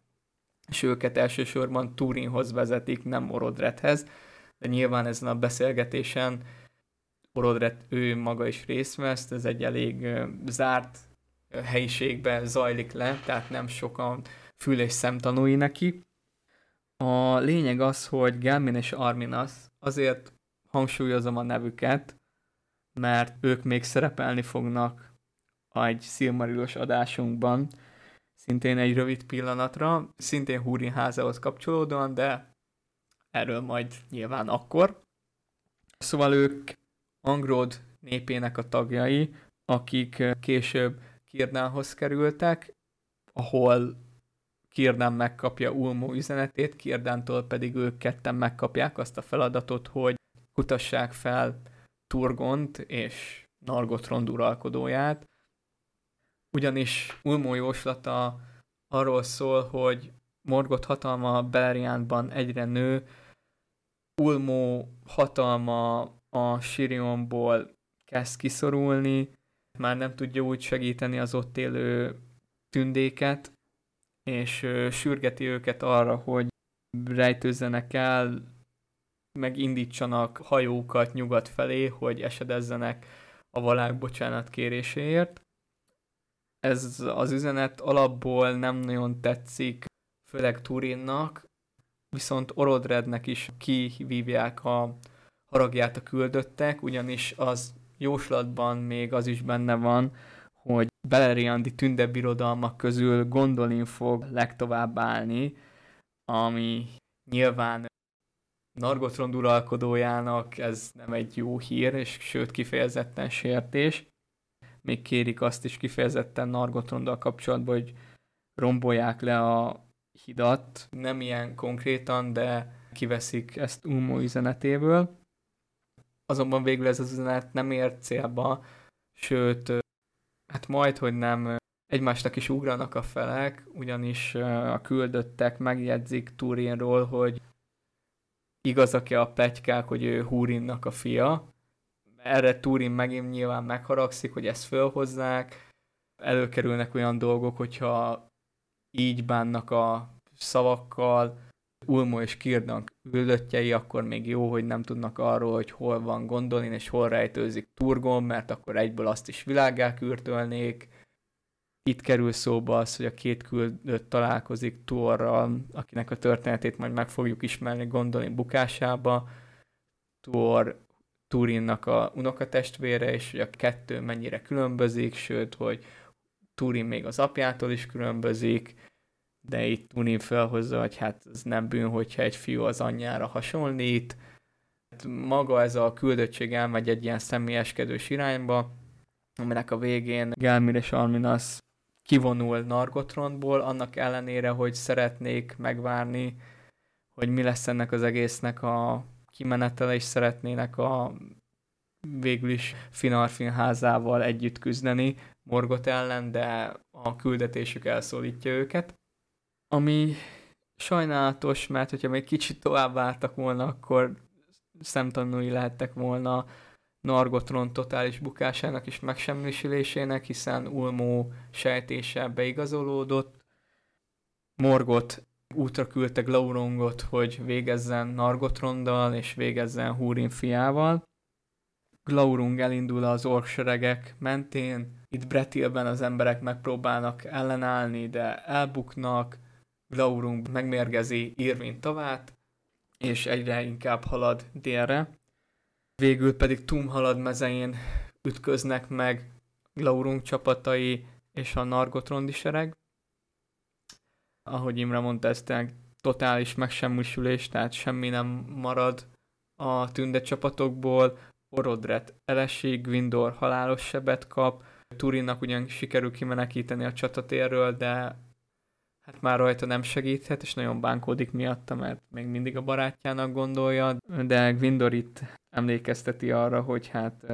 [0.68, 4.06] és őket elsősorban Turinhoz vezetik, nem Orodrethez,
[4.60, 6.42] de nyilván ezen a beszélgetésen
[7.34, 10.08] Orodret ő maga is részt vesz, ez egy elég
[10.46, 11.00] zárt
[11.64, 14.22] helyiségben zajlik le, tehát nem sokan
[14.58, 16.06] fül és szemtanúi neki.
[16.98, 20.34] A lényeg az, hogy Gelmin és Arminas azért
[20.68, 22.16] hangsúlyozom a nevüket,
[22.94, 25.14] mert ők még szerepelni fognak
[25.74, 27.68] egy Silmarilos adásunkban,
[28.36, 32.56] szintén egy rövid pillanatra, szintén Húrin házához kapcsolódóan, de
[33.32, 35.04] erről majd nyilván akkor.
[35.98, 36.72] Szóval ők
[37.26, 39.36] Angrod népének a tagjai,
[39.66, 42.74] akik később Kirnához kerültek,
[43.34, 43.98] ahol
[44.70, 50.16] Kirdán megkapja Ulmo üzenetét, Kirdántól pedig ők ketten megkapják azt a feladatot, hogy
[50.54, 51.62] kutassák fel
[52.08, 55.28] Turgont és Nargotrond uralkodóját,
[56.52, 58.40] ugyanis Ulmo jóslata
[58.88, 63.08] arról szól, hogy Morgot hatalma Beleriandban egyre nő,
[64.22, 67.76] Ulmo hatalma a Sirionból
[68.12, 69.34] kezd kiszorulni,
[69.80, 72.20] már nem tudja úgy segíteni az ott élő
[72.70, 73.52] tündéket,
[74.24, 76.48] és sürgeti őket arra, hogy
[77.06, 78.44] rejtőzzenek el,
[79.40, 83.06] meg indítsanak hajókat nyugat felé, hogy esedezzenek
[83.50, 85.42] a valák bocsánat kéréséért.
[86.60, 89.86] Ez az üzenet alapból nem nagyon tetszik,
[90.32, 91.46] főleg Turinnak,
[92.10, 94.98] viszont Orodrednek is kivívják a
[95.54, 100.12] haragját a küldöttek, ugyanis az jóslatban még az is benne van,
[100.54, 105.58] hogy Beleriandi tündebirodalmak közül Gondolin fog legtovább állni,
[106.26, 106.86] ami
[107.32, 107.86] nyilván
[108.80, 114.08] Nargotrond uralkodójának ez nem egy jó hír, és sőt kifejezetten sértés.
[114.82, 117.94] Még kérik azt is kifejezetten Nargotronddal kapcsolatban, hogy
[118.56, 119.86] rombolják le a
[120.26, 120.88] hidat.
[120.90, 125.22] Nem ilyen konkrétan, de kiveszik ezt Ulmo üzenetéből.
[126.26, 128.66] Azonban végül ez az üzenet nem ért célba,
[129.14, 129.72] sőt,
[130.52, 137.42] hát majd, hogy nem egymásnak is ugranak a felek, ugyanis a küldöttek megjegyzik Turinról, hogy
[138.62, 141.54] igazak-e a plegykák, hogy ő Húrinnak a fia.
[142.18, 145.70] Erre Turin megint nyilván megharagszik, hogy ezt fölhozzák.
[146.22, 148.28] Előkerülnek olyan dolgok, hogyha
[148.98, 151.40] így bánnak a szavakkal,
[151.86, 156.74] Ulmo és Kirdan küldöttjei, akkor még jó, hogy nem tudnak arról, hogy hol van Gondolin
[156.74, 160.88] és hol rejtőzik Turgon, mert akkor egyből azt is világá kürtölnék.
[161.90, 167.10] Itt kerül szóba az, hogy a két küldött találkozik Tuorral, akinek a történetét majd meg
[167.10, 169.30] fogjuk ismerni Gondolin bukásába.
[170.22, 170.82] Tuor
[171.28, 175.86] Turinnak a unokatestvére, és hogy a kettő mennyire különbözik, sőt, hogy
[176.56, 178.92] Turin még az apjától is különbözik,
[179.50, 184.18] de itt Tunin felhozza, hogy hát ez nem bűn, hogyha egy fiú az anyjára hasonlít.
[184.90, 188.72] Hát maga ez a küldöttség elmegy egy ilyen személyeskedős irányba,
[189.42, 191.58] aminek a végén Gelmir és Arminas
[192.04, 196.36] kivonul Nargotrondból, annak ellenére, hogy szeretnék megvárni,
[197.14, 201.14] hogy mi lesz ennek az egésznek a kimenetele, és szeretnének a
[202.20, 208.94] végül is Finarfin házával együtt küzdeni Morgot ellen, de a küldetésük elszólítja őket
[209.74, 210.16] ami
[210.76, 214.14] sajnálatos, mert hogyha még kicsit tovább vártak volna, akkor
[214.80, 216.46] szemtanúi lehettek volna
[217.02, 223.36] Nargotron totális bukásának és megsemmisülésének, hiszen Ulmó sejtése beigazolódott.
[224.56, 225.24] Morgot
[225.56, 231.04] útra küldte Glaurongot, hogy végezzen Nargotrondal és végezzen Húrin fiával.
[232.04, 239.38] Glaurung elindul az orkseregek mentén, itt Bretilben az emberek megpróbálnak ellenállni, de elbuknak,
[239.94, 242.34] Glaurung megmérgezi Irvin tavát,
[242.98, 245.18] és egyre inkább halad délre.
[245.96, 247.76] Végül pedig Tum halad mezején
[248.22, 249.32] ütköznek meg
[249.74, 252.76] Glaurung csapatai és a Nargotrondi sereg.
[254.44, 255.44] Ahogy Imre mondta, ez
[256.02, 259.08] totális megsemmisülés, tehát semmi nem marad
[259.56, 261.18] a tünde csapatokból.
[261.56, 264.64] Orodret elesik, Gwindor halálos sebet kap,
[264.98, 268.18] Turinnak ugyan sikerül kimenekíteni a csatatérről, de
[269.06, 273.98] hát már rajta nem segíthet, és nagyon bánkódik miatta, mert még mindig a barátjának gondolja,
[274.26, 277.26] de Gwindor itt emlékezteti arra, hogy hát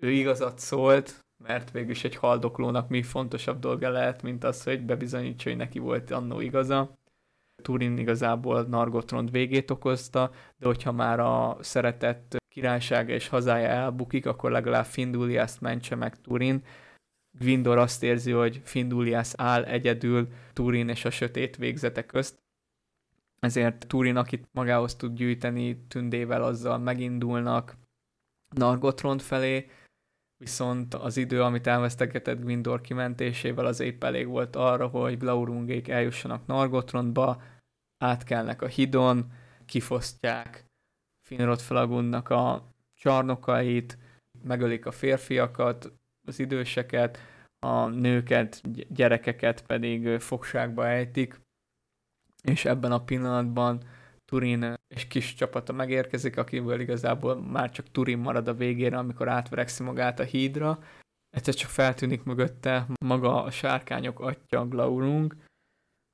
[0.00, 5.48] ő igazat szólt, mert végülis egy haldoklónak mi fontosabb dolga lehet, mint az, hogy bebizonyítsa,
[5.48, 6.98] hogy neki volt annó igaza.
[7.62, 14.50] Turin igazából Nargotrond végét okozta, de hogyha már a szeretett királysága és hazája elbukik, akkor
[14.50, 16.62] legalább Findulias mentse meg Turin.
[17.38, 22.38] Gwindor azt érzi, hogy Findulias áll egyedül Turin és a sötét végzete közt,
[23.40, 27.76] ezért Turin, akit magához tud gyűjteni, tündével azzal megindulnak
[28.56, 29.70] Nargotrond felé,
[30.36, 36.46] viszont az idő, amit elvesztegetett Gwindor kimentésével, az épp elég volt arra, hogy Glaurungék eljussanak
[36.46, 37.42] Nargotrondba,
[38.04, 39.32] átkelnek a hidon,
[39.66, 40.64] kifosztják
[41.26, 43.98] Finrod Flagunnak a csarnokait,
[44.42, 45.92] megölik a férfiakat,
[46.28, 47.18] az időseket,
[47.66, 48.62] a nőket,
[48.94, 51.40] gyerekeket pedig fogságba ejtik,
[52.42, 53.82] és ebben a pillanatban
[54.24, 59.82] Turin és kis csapata megérkezik, akiből igazából már csak Turin marad a végére, amikor átverekszi
[59.82, 60.78] magát a hídra.
[61.30, 65.36] Egyszer csak feltűnik mögötte maga a sárkányok atya Glaurung,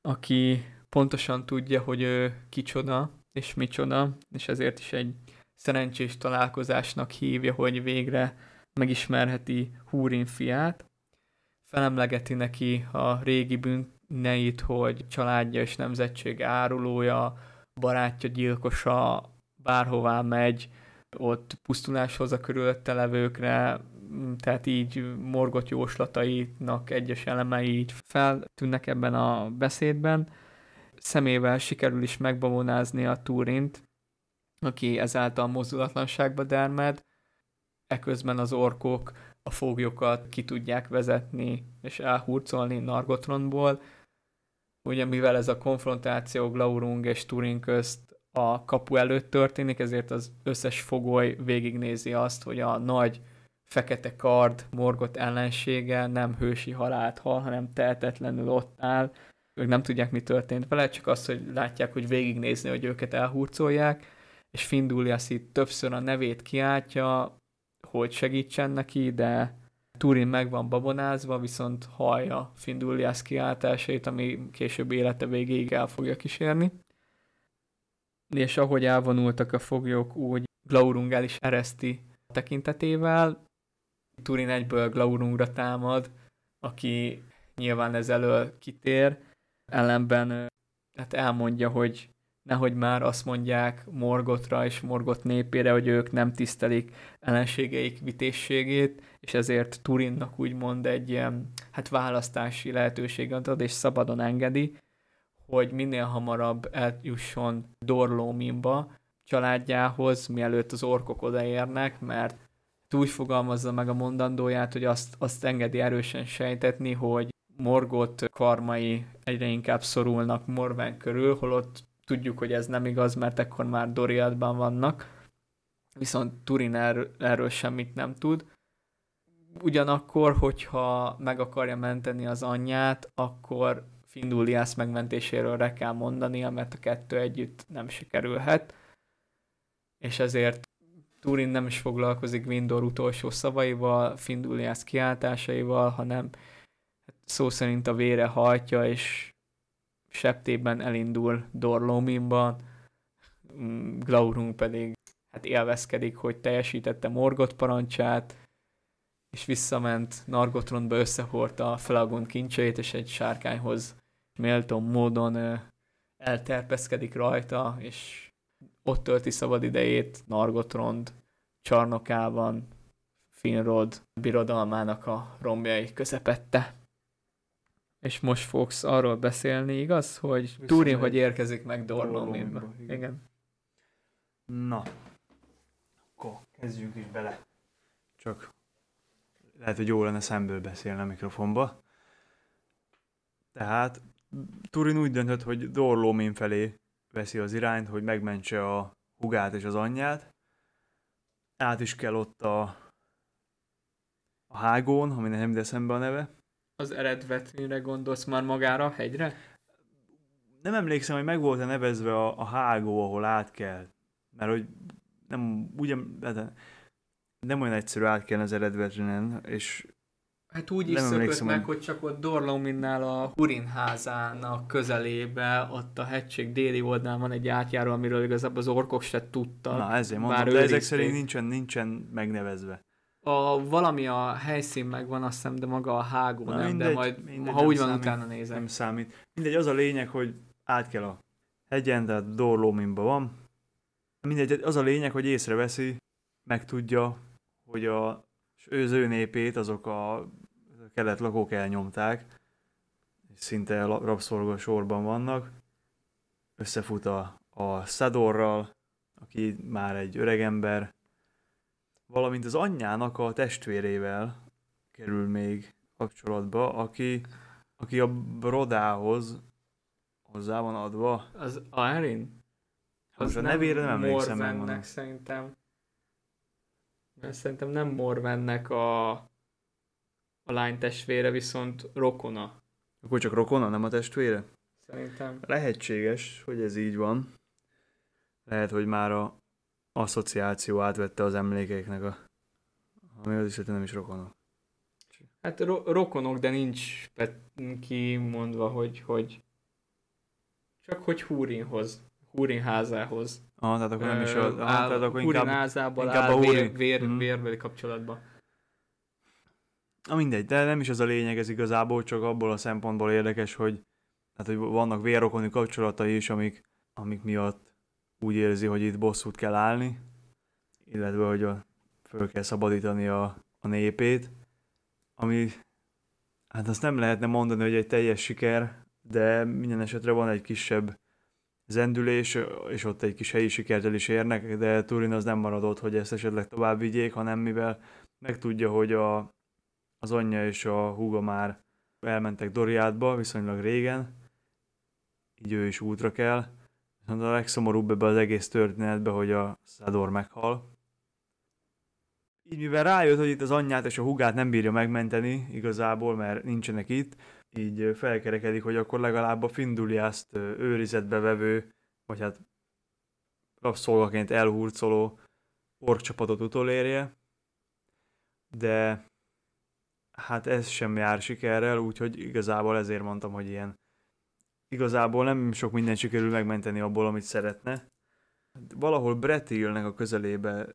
[0.08, 5.14] aki pontosan tudja, hogy ő kicsoda és micsoda, és ezért is egy
[5.54, 8.36] szerencsés találkozásnak hívja, hogy végre
[8.80, 10.84] megismerheti Húrin fiát.
[11.70, 17.38] Felemlegeti neki a régi bűneit, hogy családja és nemzetség árulója,
[17.80, 19.30] barátja gyilkosa,
[19.62, 20.68] bárhová megy,
[21.16, 23.80] ott pusztuláshoz a körülötte levőkre,
[24.38, 30.28] tehát így morgott jóslatainak egyes elemei így feltűnnek ebben a beszédben.
[30.96, 33.82] Szemével sikerül is megbabonázni a Túrint,
[34.66, 37.04] aki ezáltal mozdulatlanságba dermed,
[37.94, 39.12] eközben az orkok
[39.42, 43.80] a foglyokat ki tudják vezetni és elhurcolni Nargotronból,
[44.88, 50.32] ugye mivel ez a konfrontáció Glaurung és Turin közt a kapu előtt történik, ezért az
[50.42, 53.20] összes fogoly végignézi azt, hogy a nagy
[53.70, 59.12] fekete kard morgott ellensége nem hősi halált hal, hanem tehetetlenül ott áll.
[59.60, 64.12] Ők nem tudják, mi történt vele, csak azt, hogy látják, hogy végignézni, hogy őket elhurcolják,
[64.50, 67.38] és Findulias itt többször a nevét kiáltja,
[67.84, 69.58] hogy segítsen neki, de
[69.98, 76.72] Turin meg van babonázva, viszont hallja Findulias kiáltásait, ami később élete végéig el fogja kísérni.
[78.34, 82.02] És ahogy elvonultak a foglyok, úgy Glaurung el is ereszti
[82.32, 83.44] tekintetével.
[84.22, 86.10] Turin egyből Glaurungra támad,
[86.60, 87.22] aki
[87.56, 89.18] nyilván ez elől kitér,
[89.72, 90.48] ellenben
[90.98, 92.13] hát elmondja, hogy
[92.44, 99.34] nehogy már azt mondják Morgotra és Morgot népére, hogy ők nem tisztelik ellenségeik vitészségét, és
[99.34, 104.76] ezért Turinnak úgymond egy ilyen hát választási lehetőséget ad, és szabadon engedi,
[105.46, 108.92] hogy minél hamarabb eljusson Dorlóminba
[109.24, 112.36] családjához, mielőtt az orkok odaérnek, mert
[112.94, 119.46] úgy fogalmazza meg a mondandóját, hogy azt, azt engedi erősen sejtetni, hogy Morgot karmai egyre
[119.46, 125.26] inkább szorulnak Morven körül, holott tudjuk, hogy ez nem igaz, mert ekkor már Doriadban vannak,
[125.98, 128.52] viszont Turin erről, erről semmit nem tud.
[129.62, 136.78] Ugyanakkor, hogyha meg akarja menteni az anyját, akkor Findulias megmentéséről re kell mondania, mert a
[136.78, 138.74] kettő együtt nem sikerülhet,
[139.98, 140.68] és ezért
[141.20, 146.30] Turin nem is foglalkozik Windor utolsó szavaival, Findulias kiáltásaival, hanem
[147.24, 149.33] szó szerint a vére hajtja, és
[150.14, 152.58] septében elindul Dorlominba,
[153.52, 154.92] mm, Glaurung pedig
[155.36, 158.36] hát élvezkedik, hogy teljesítette Morgot parancsát,
[159.30, 163.96] és visszament Nargotrondba összehordta a Felagon kincseit, és egy sárkányhoz
[164.38, 165.60] méltó módon
[166.22, 168.28] elterpeszkedik rajta, és
[168.82, 171.12] ott tölti szabad idejét Nargotrond
[171.60, 172.68] csarnokában,
[173.36, 176.83] Finrod birodalmának a romjai közepette.
[178.04, 182.74] És most fogsz arról beszélni, igaz, hogy Turin, hogy érkezik meg Dorlominba.
[182.88, 183.22] Igen.
[184.44, 184.82] Na,
[186.14, 187.46] akkor kezdjünk is bele.
[188.16, 188.54] Csak
[189.58, 191.82] lehet, hogy jó lenne szemből beszélni a mikrofonba.
[193.52, 194.02] Tehát
[194.70, 196.74] Turin úgy döntött, hogy Dorlómin felé
[197.10, 200.34] veszi az irányt, hogy megmentse a hugát és az anyját.
[201.56, 202.62] Át is kell ott a,
[204.46, 206.42] a hágón, ami nem eszembe a neve.
[206.76, 209.34] Az eredvetmire gondolsz már magára a hegyre?
[210.62, 213.86] Nem emlékszem, hogy meg volt-e nevezve a, a hágó, ahol át kell.
[214.36, 214.66] Mert hogy
[215.28, 216.52] nem, ugyan, hát
[217.46, 219.86] nem olyan egyszerű átkelni az eredvetrinen, és
[220.54, 225.98] Hát úgy is Nem szökött meg, hogy- csak ott Dorlominnál a Hurin házának közelébe, ott
[225.98, 229.78] a hegység déli oldalán van egy átjáró, amiről igazából az orkok se tudtak.
[229.78, 232.80] na ezért mondom, de ezek szerint nincsen, nincsen megnevezve.
[233.24, 236.94] A, valami a helyszín megvan, azt hiszem, de maga a hágó Na, nem, de mindegy,
[236.94, 238.02] majd, mindegy, ha úgy van, számít.
[238.02, 238.56] utána nézem.
[238.56, 239.26] Nem számít.
[239.34, 240.34] Mindegy, az a lényeg, hogy
[240.64, 241.18] át kell a
[241.68, 243.32] hegyen, tehát Dorlóminba van.
[244.20, 245.96] Mindegy, az a lényeg, hogy észreveszi,
[246.48, 247.16] megtudja,
[247.70, 248.08] hogy a,
[248.70, 250.28] az ő népét azok a
[250.94, 252.24] kelet lakók elnyomták,
[253.34, 255.50] és szinte rabszolga sorban vannak.
[256.56, 258.70] Összefut a, a Szadorral,
[259.20, 260.94] aki már egy öregember,
[262.14, 264.42] valamint az anyjának a testvérével
[264.90, 267.20] kerül még kapcsolatba, aki,
[267.76, 268.08] aki a
[268.38, 269.42] Brodához
[270.22, 271.24] hozzá van adva.
[271.32, 272.42] Az Aerin?
[273.16, 274.82] Most a nevére nem emlékszem, megmondom.
[274.82, 275.56] Szerintem.
[277.20, 279.10] Mert szerintem nem Morvennek a,
[280.42, 282.62] a lány testvére, viszont rokona.
[283.00, 284.44] Akkor csak rokona, nem a testvére?
[284.86, 285.38] Szerintem.
[285.46, 287.34] Lehetséges, hogy ez így van.
[288.44, 289.42] Lehet, hogy már a
[289.96, 292.16] asszociáció átvette az emlékeiknek a...
[293.24, 294.34] Ami az is, hogy nem is rokona.
[295.42, 297.10] Hát ro- rokonok, de nincs
[297.80, 299.42] kimondva, hogy, hogy
[300.80, 303.42] csak hogy Húrinhoz, Húrin házához.
[303.56, 304.44] Ah, tehát akkor nem is Ö, a...
[304.46, 305.46] Ah, áll, tehát akkor Húrin inkább...
[305.56, 306.72] házából inkább áll a vér, Húrin.
[306.72, 307.16] vér, Mhm.
[307.16, 308.18] vérbeli kapcsolatba.
[310.08, 313.54] Na mindegy, de nem is az a lényeg ez igazából, csak abból a szempontból érdekes,
[313.54, 313.82] hogy,
[314.36, 316.62] hát, hogy vannak vérrokoni kapcsolatai is, amik,
[316.94, 317.63] amik miatt
[318.24, 319.98] úgy érzi, hogy itt bosszút kell állni,
[320.86, 321.66] illetve hogy a,
[322.08, 324.30] föl kell szabadítani a, a népét,
[325.14, 325.48] ami
[326.48, 330.98] hát azt nem lehetne mondani, hogy egy teljes siker, de minden esetre van egy kisebb
[331.66, 332.38] zendülés,
[332.68, 335.96] és ott egy kis helyi sikert el is érnek, de Turin az nem maradott, hogy
[335.96, 337.80] ezt esetleg tovább vigyék, hanem mivel
[338.18, 339.30] megtudja, hogy a,
[339.98, 341.62] az anyja és a húga már
[342.00, 344.14] elmentek Doriátba viszonylag régen,
[345.44, 346.44] így ő is útra kell.
[347.06, 350.72] Viszont a legszomorúbb ebbe az egész történetbe, hogy a Szador meghal.
[352.50, 356.44] Így mivel rájött, hogy itt az anyját és a hugát nem bírja megmenteni igazából, mert
[356.44, 357.16] nincsenek itt,
[357.56, 361.70] így felkerekedik, hogy akkor legalább a Finduliászt őrizetbe vevő,
[362.06, 362.40] vagy hát
[363.60, 365.20] rabszolgaként elhurcoló
[365.82, 367.16] orkcsapatot utolérje.
[368.56, 369.06] De
[370.12, 373.74] hát ez sem jár sikerrel, úgyhogy igazából ezért mondtam, hogy ilyen
[374.74, 377.86] igazából nem sok minden sikerül megmenteni abból, amit szeretne.
[378.74, 380.74] Valahol Bretilnek a közelébe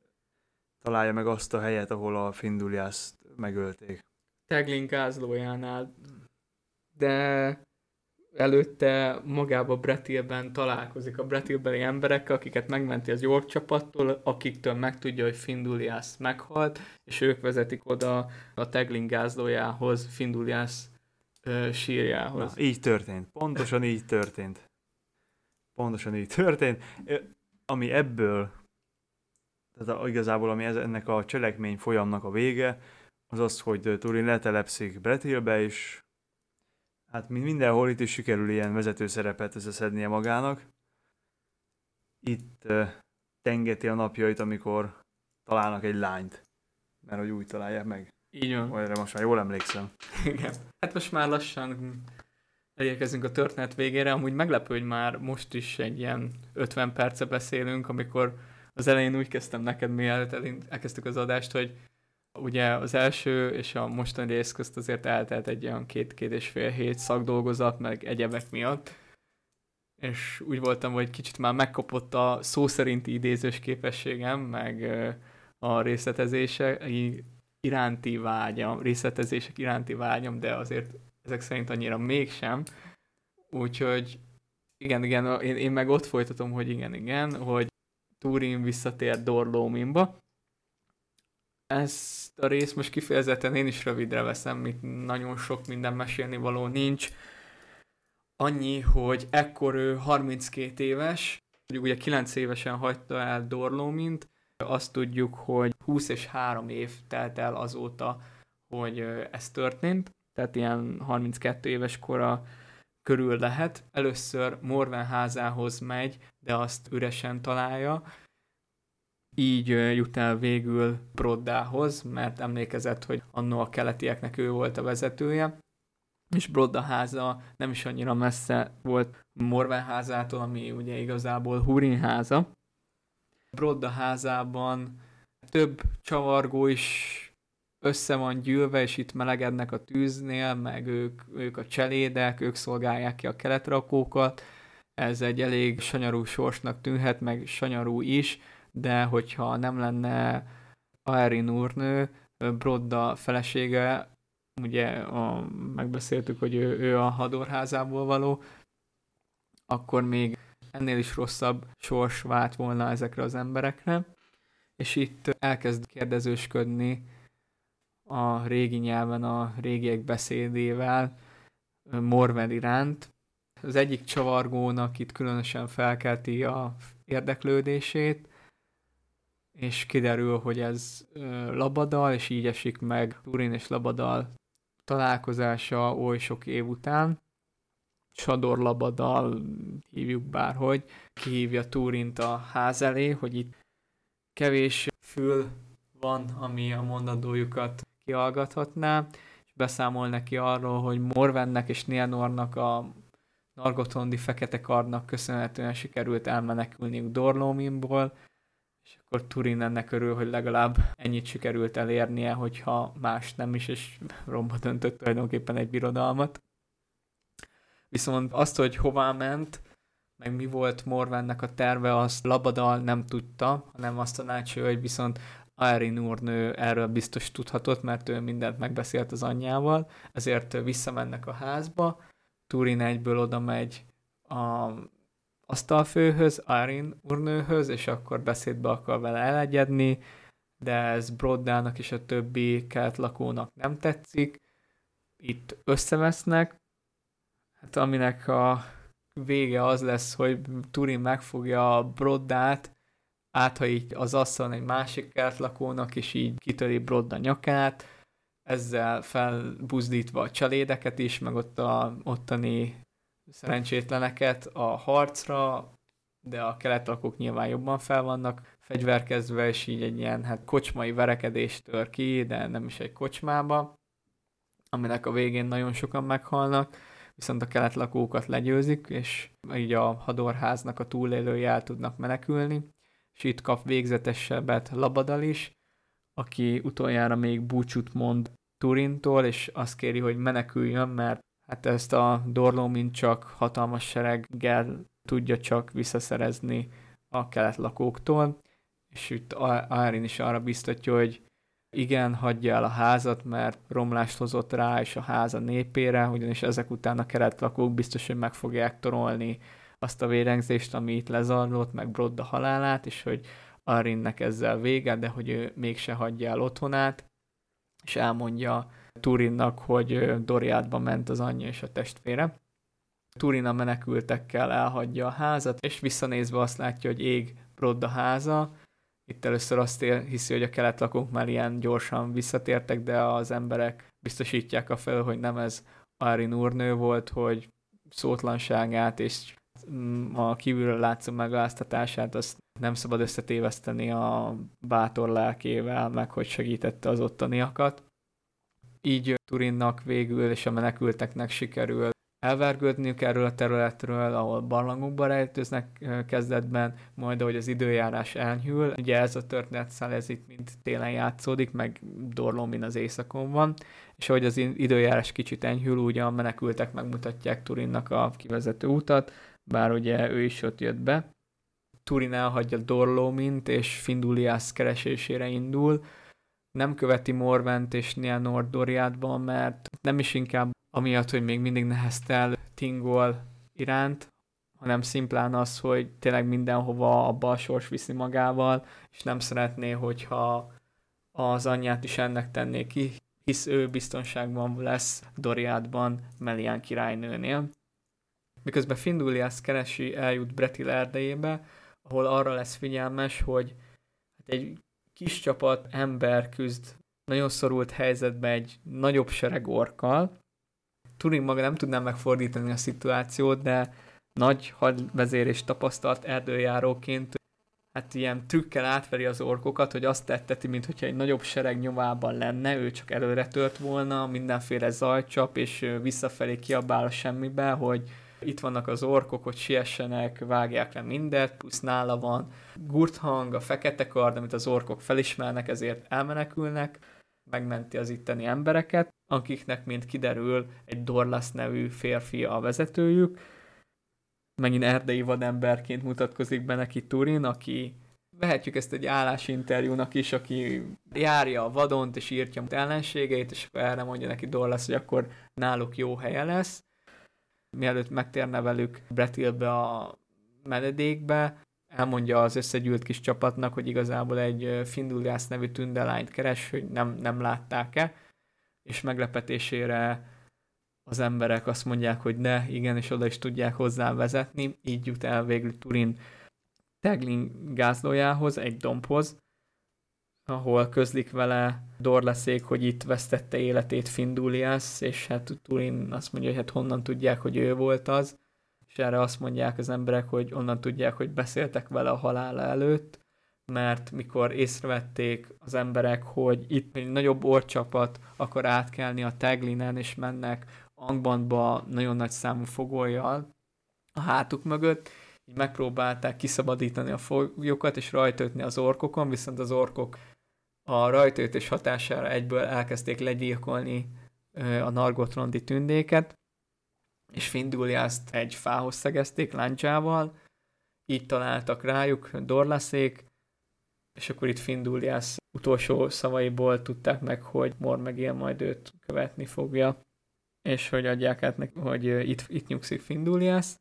[0.81, 3.99] találja meg azt a helyet, ahol a Finduliászt megölték.
[4.47, 5.93] Teglin gázlójánál,
[6.97, 7.61] de
[8.35, 15.35] előtte magába Bretilben találkozik a Bretilbeli emberekkel, akiket megmenti az York csapattól, akiktől megtudja, hogy
[15.35, 20.89] Finduliász meghalt, és ők vezetik oda a Teglin gázlójához, Finduliász
[21.73, 22.55] sírjához.
[22.55, 23.27] Na, így történt.
[23.31, 24.69] Pontosan így történt.
[25.73, 26.83] Pontosan így történt.
[27.65, 28.51] Ami ebből,
[29.77, 32.81] tehát igazából ami ez, ennek a cselekmény folyamnak a vége,
[33.31, 36.03] az az, hogy Turin letelepszik Bretilbe, és
[37.11, 40.67] hát mint mindenhol itt is sikerül ilyen vezető szerepet összeszednie magának.
[42.25, 42.67] Itt
[43.41, 45.01] tengeti a napjait, amikor
[45.43, 46.43] találnak egy lányt.
[47.05, 48.09] Mert hogy úgy találják meg.
[48.31, 48.69] Így van.
[48.69, 49.91] Vagy most már jól emlékszem.
[50.25, 50.53] Igen.
[50.79, 52.03] Hát most már lassan
[52.79, 57.89] elérkezünk a történet végére, amúgy meglepő, hogy már most is egy ilyen 50 perce beszélünk,
[57.89, 58.37] amikor
[58.73, 60.33] az elején úgy kezdtem neked, mielőtt
[60.69, 61.77] elkezdtük az adást, hogy
[62.39, 66.69] ugye az első és a mostani rész közt azért eltelt egy olyan két-két és fél
[66.69, 68.93] hét szakdolgozat, meg egyebek miatt,
[70.01, 74.83] és úgy voltam, hogy kicsit már megkapott a szó szerinti idézős képességem, meg
[75.59, 76.77] a részletezése
[77.61, 82.63] iránti vágyam, részletezések iránti vágyam, de azért ezek szerint annyira mégsem.
[83.49, 84.19] Úgyhogy
[84.77, 87.67] igen, igen, én, én meg ott folytatom, hogy igen, igen, hogy
[88.17, 90.17] Turin visszatér Dorlóminba.
[91.67, 96.67] Ezt a részt most kifejezetten én is rövidre veszem, itt nagyon sok minden mesélni való
[96.67, 97.09] nincs.
[98.35, 104.29] Annyi, hogy ekkor ő 32 éves, ugye 9 évesen hagyta el Dorlómint,
[104.63, 108.21] Azt tudjuk, hogy 20 és 3 év telt el azóta,
[108.73, 108.99] hogy
[109.31, 112.43] ez történt, tehát ilyen 32 éves kora
[113.01, 113.83] körül lehet.
[113.91, 118.03] Először Morven házához megy, de azt üresen találja,
[119.35, 125.59] így jut el végül Broddához, mert emlékezett, hogy annó a keletieknek ő volt a vezetője,
[126.35, 132.51] és Brodda háza nem is annyira messze volt Morven házától, ami ugye igazából Hurin háza.
[133.57, 134.99] Brodda házában
[135.49, 137.15] több csavargó is
[137.85, 143.15] össze van gyűlve, és itt melegednek a tűznél, meg ők, ők a cselédek, ők szolgálják
[143.15, 144.41] ki a keletrakókat.
[144.93, 148.39] Ez egy elég sanyarú sorsnak tűnhet, meg sanyarú is,
[148.71, 150.47] de hogyha nem lenne
[151.03, 152.09] Aerin úrnő,
[152.57, 154.09] Brodda felesége,
[154.61, 158.43] ugye a, megbeszéltük, hogy ő, ő a hadorházából való,
[159.65, 160.37] akkor még
[160.71, 164.15] ennél is rosszabb sors vált volna ezekre az emberekre,
[164.75, 167.03] és itt elkezd kérdezősködni
[168.03, 171.17] a régi nyelven, a régiek beszédével
[171.91, 173.13] Morven iránt.
[173.61, 176.75] Az egyik csavargónak itt különösen felkelti a
[177.05, 178.27] érdeklődését,
[179.51, 181.07] és kiderül, hogy ez
[181.51, 184.33] Labadal, és így esik meg Turin és Labadal
[184.83, 187.19] találkozása oly sok év után.
[188.19, 189.41] Sador Labadal
[189.91, 190.83] hívjuk bárhogy,
[191.13, 193.53] kihívja Turint a ház elé, hogy itt
[194.33, 195.47] kevés fül
[195.99, 199.07] van, ami a mondandójukat kihallgathatná,
[199.45, 202.93] és beszámol neki arról, hogy Morvennek és Nianornak a
[203.53, 208.17] Nargotondi fekete kardnak köszönhetően sikerült elmenekülniük Dorlominból,
[208.83, 213.99] és akkor Turin ennek örül, hogy legalább ennyit sikerült elérnie, hogyha más nem is, és
[214.25, 216.41] romba döntött tulajdonképpen egy birodalmat.
[217.89, 219.61] Viszont azt, hogy hová ment,
[220.15, 225.19] meg mi volt Morvennek a terve, azt Labadal nem tudta, hanem azt tanácsolja, hogy viszont
[225.55, 232.01] Aerin úrnő erről biztos tudhatott, mert ő mindent megbeszélt az anyjával, ezért visszamennek a házba,
[232.47, 233.85] Turin egyből oda megy
[234.21, 234.71] a
[235.45, 239.99] asztalfőhöz, Aerin úrnőhöz, és akkor beszédbe akar vele elegyedni,
[240.57, 244.41] de ez Broddának és a többi kelt lakónak nem tetszik.
[245.17, 246.58] Itt összevesznek,
[247.61, 248.65] hát aminek a
[249.25, 250.39] vége az lesz, hogy
[250.71, 252.77] Turin megfogja Broddát,
[253.31, 257.85] áthajít az asztalon egy másik kertlakónak, és így kitöri Brodda nyakát,
[258.43, 262.81] ezzel felbuzdítva a csalédeket is, meg ott a ottani
[263.31, 265.71] szerencsétleneket a harcra,
[266.21, 271.61] de a keletlakók nyilván jobban fel vannak fegyverkezve, és így egy ilyen hát kocsmai verekedés
[271.61, 273.73] tör ki, de nem is egy kocsmába,
[274.69, 276.77] aminek a végén nagyon sokan meghalnak,
[277.19, 282.69] viszont a keletlakókat legyőzik, és így a hadorháznak a túlélői el tudnak menekülni.
[283.15, 285.51] És itt kap végzetesebbet Labadal is,
[286.13, 292.23] aki utoljára még búcsút mond Turintól, és azt kéri, hogy meneküljön, mert hát ezt a
[292.71, 296.69] mint csak hatalmas sereggel tudja csak visszaszerezni
[297.15, 298.39] a kelet lakóktól,
[298.89, 299.33] és itt
[299.67, 301.21] Árin is arra biztatja, hogy
[301.69, 306.71] igen, hagyja el a házat, mert romlást hozott rá és a háza népére, ugyanis ezek
[306.71, 309.39] után a kelet lakók biztos, hogy meg fogják torolni
[309.79, 313.25] azt a vérengzést, ami itt lezarlott, meg Brodda halálát, és hogy
[313.63, 317.05] Arinnek ezzel vége, de hogy ő mégse hagyja el otthonát,
[317.83, 318.69] és elmondja
[318.99, 322.39] Turinnak, hogy Doriátba ment az anyja és a testvére.
[323.17, 328.51] Turin a menekültekkel elhagyja a házat, és visszanézve azt látja, hogy ég Brodda háza.
[329.09, 334.69] Itt először azt hiszi, hogy a keletlakók már ilyen gyorsan visszatértek, de az emberek biztosítják
[334.69, 335.65] a fel, hogy nem ez
[335.97, 337.49] Arin úrnő volt, hogy
[337.89, 339.35] szótlanságát és
[340.13, 344.37] a kívülről látszó megaláztatását, azt nem szabad összetéveszteni a
[344.67, 347.83] bátor lelkével, meg hogy segítette az ottaniakat.
[348.81, 356.75] Így Turinnak végül és a menekülteknek sikerül elvergődniük erről a területről, ahol barlangokba rejtőznek kezdetben,
[356.93, 358.73] majd ahogy az időjárás elnyúl.
[358.77, 361.79] Ugye ez a történetszál, ez itt mind télen játszódik, meg
[362.13, 363.53] Dorlón, az éjszakon van,
[363.97, 369.11] és ahogy az időjárás kicsit enyhül, ugye a menekültek megmutatják Turinnak a kivezető utat,
[369.51, 371.09] bár ugye ő is ott jött be.
[371.83, 375.83] Turin elhagyja Dorlómint, és Finduliász keresésére indul.
[376.59, 382.37] Nem követi Morvent és Nianor Doriátban, mert nem is inkább amiatt, hogy még mindig neheztel
[382.53, 384.07] Tingol iránt,
[384.57, 390.53] hanem szimplán az, hogy tényleg mindenhova a balsors viszi magával, és nem szeretné, hogyha
[391.17, 392.91] az anyját is ennek tenné ki,
[393.23, 397.49] hisz ő biztonságban lesz Doriátban Melian királynőnél.
[398.43, 401.45] Miközben Findulias keresi, eljut Bretil erdejébe,
[401.81, 403.55] ahol arra lesz figyelmes, hogy
[404.17, 404.59] hát Egy
[404.99, 406.75] kis csapat ember küzd
[407.11, 410.19] nagyon szorult helyzetben egy nagyobb sereg orkkal.
[410.97, 413.73] Turing maga nem tudná megfordítani a szituációt, de
[414.19, 417.15] nagy hadvezér és tapasztalt erdőjáróként
[417.77, 422.55] hát ilyen trükkel átveri az orkokat, hogy azt tetteti, mintha egy nagyobb sereg nyomában lenne,
[422.55, 427.89] ő csak előre tört volna, mindenféle zajcsap, és visszafelé kiabál a semmibe, hogy
[428.21, 433.87] itt vannak az orkok, hogy siessenek, vágják le mindet, plusz nála van gurthang, a fekete
[433.87, 436.79] kard, amit az orkok felismernek, ezért elmenekülnek,
[437.31, 443.19] megmenti az itteni embereket, akiknek, mint kiderül, egy Dorlas nevű férfi a vezetőjük,
[444.41, 447.75] megint erdei vademberként mutatkozik be neki Turin, aki
[448.17, 450.63] vehetjük ezt egy állásinterjúnak is, aki
[450.93, 455.77] járja a vadont és írtja ellenségeit, és akkor erre mondja neki Dorlas, hogy akkor náluk
[455.77, 456.63] jó helye lesz.
[457.57, 459.99] Mielőtt megtérne velük Bretilbe a
[460.43, 466.95] menedékbe, elmondja az összegyűlt kis csapatnak, hogy igazából egy Finduliász nevű tündelányt keres, hogy nem,
[466.95, 467.93] nem látták-e,
[468.63, 470.07] és meglepetésére
[470.83, 475.03] az emberek azt mondják, hogy ne, igen, és oda is tudják hozzá vezetni, így jut
[475.03, 475.99] el végül Turin
[476.79, 479.17] Teglin gázlójához, egy dombhoz,
[480.29, 486.39] ahol közlik vele Dorleszék, hogy itt vesztette életét Findulias, és hát Turin azt mondja, hogy
[486.39, 488.17] hát honnan tudják, hogy ő volt az,
[488.67, 492.99] és erre azt mondják az emberek, hogy onnan tudják, hogy beszéltek vele a halála előtt,
[493.51, 499.95] mert mikor észrevették az emberek, hogy itt egy nagyobb orcsapat akar átkelni a Teglinen, és
[499.95, 503.29] mennek Angbandba nagyon nagy számú fogolyjal
[503.93, 504.89] a hátuk mögött,
[505.25, 509.97] így megpróbálták kiszabadítani a foglyokat és rajtőtni az orkokon, viszont az orkok
[510.69, 513.89] a rajtőtés hatására egyből elkezdték legyilkolni
[514.37, 516.13] a Nargotrondi tündéket,
[517.13, 520.17] és Finduliászt egy fához szegezték láncsával,
[520.85, 523.05] így találtak rájuk Dorlaszék,
[523.99, 529.81] és akkor itt Finduliász utolsó szavaiból tudták meg, hogy Mor megél majd őt követni fogja
[530.41, 533.55] és hogy adják át neki, hogy itt, itt nyugszik Finduliász.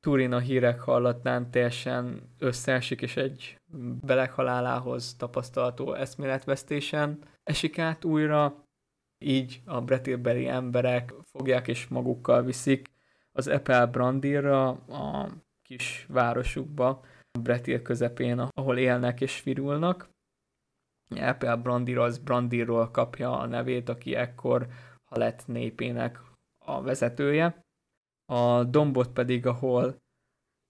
[0.00, 3.58] Turin a hírek hallatán teljesen összeesik, és egy
[4.00, 8.64] beleghalálához tapasztalható eszméletvesztésen esik át újra,
[9.24, 12.90] így a Bretilbeli emberek fogják és magukkal viszik
[13.32, 15.28] az Epel Brandirra, a
[15.62, 17.04] kis városukba,
[17.38, 20.08] Bretil közepén, ahol élnek és virulnak.
[21.14, 24.66] Epel Brandir az Brandirról kapja a nevét, aki ekkor
[25.04, 26.20] Halett népének
[26.58, 27.64] a vezetője.
[28.30, 30.02] A dombot pedig, ahol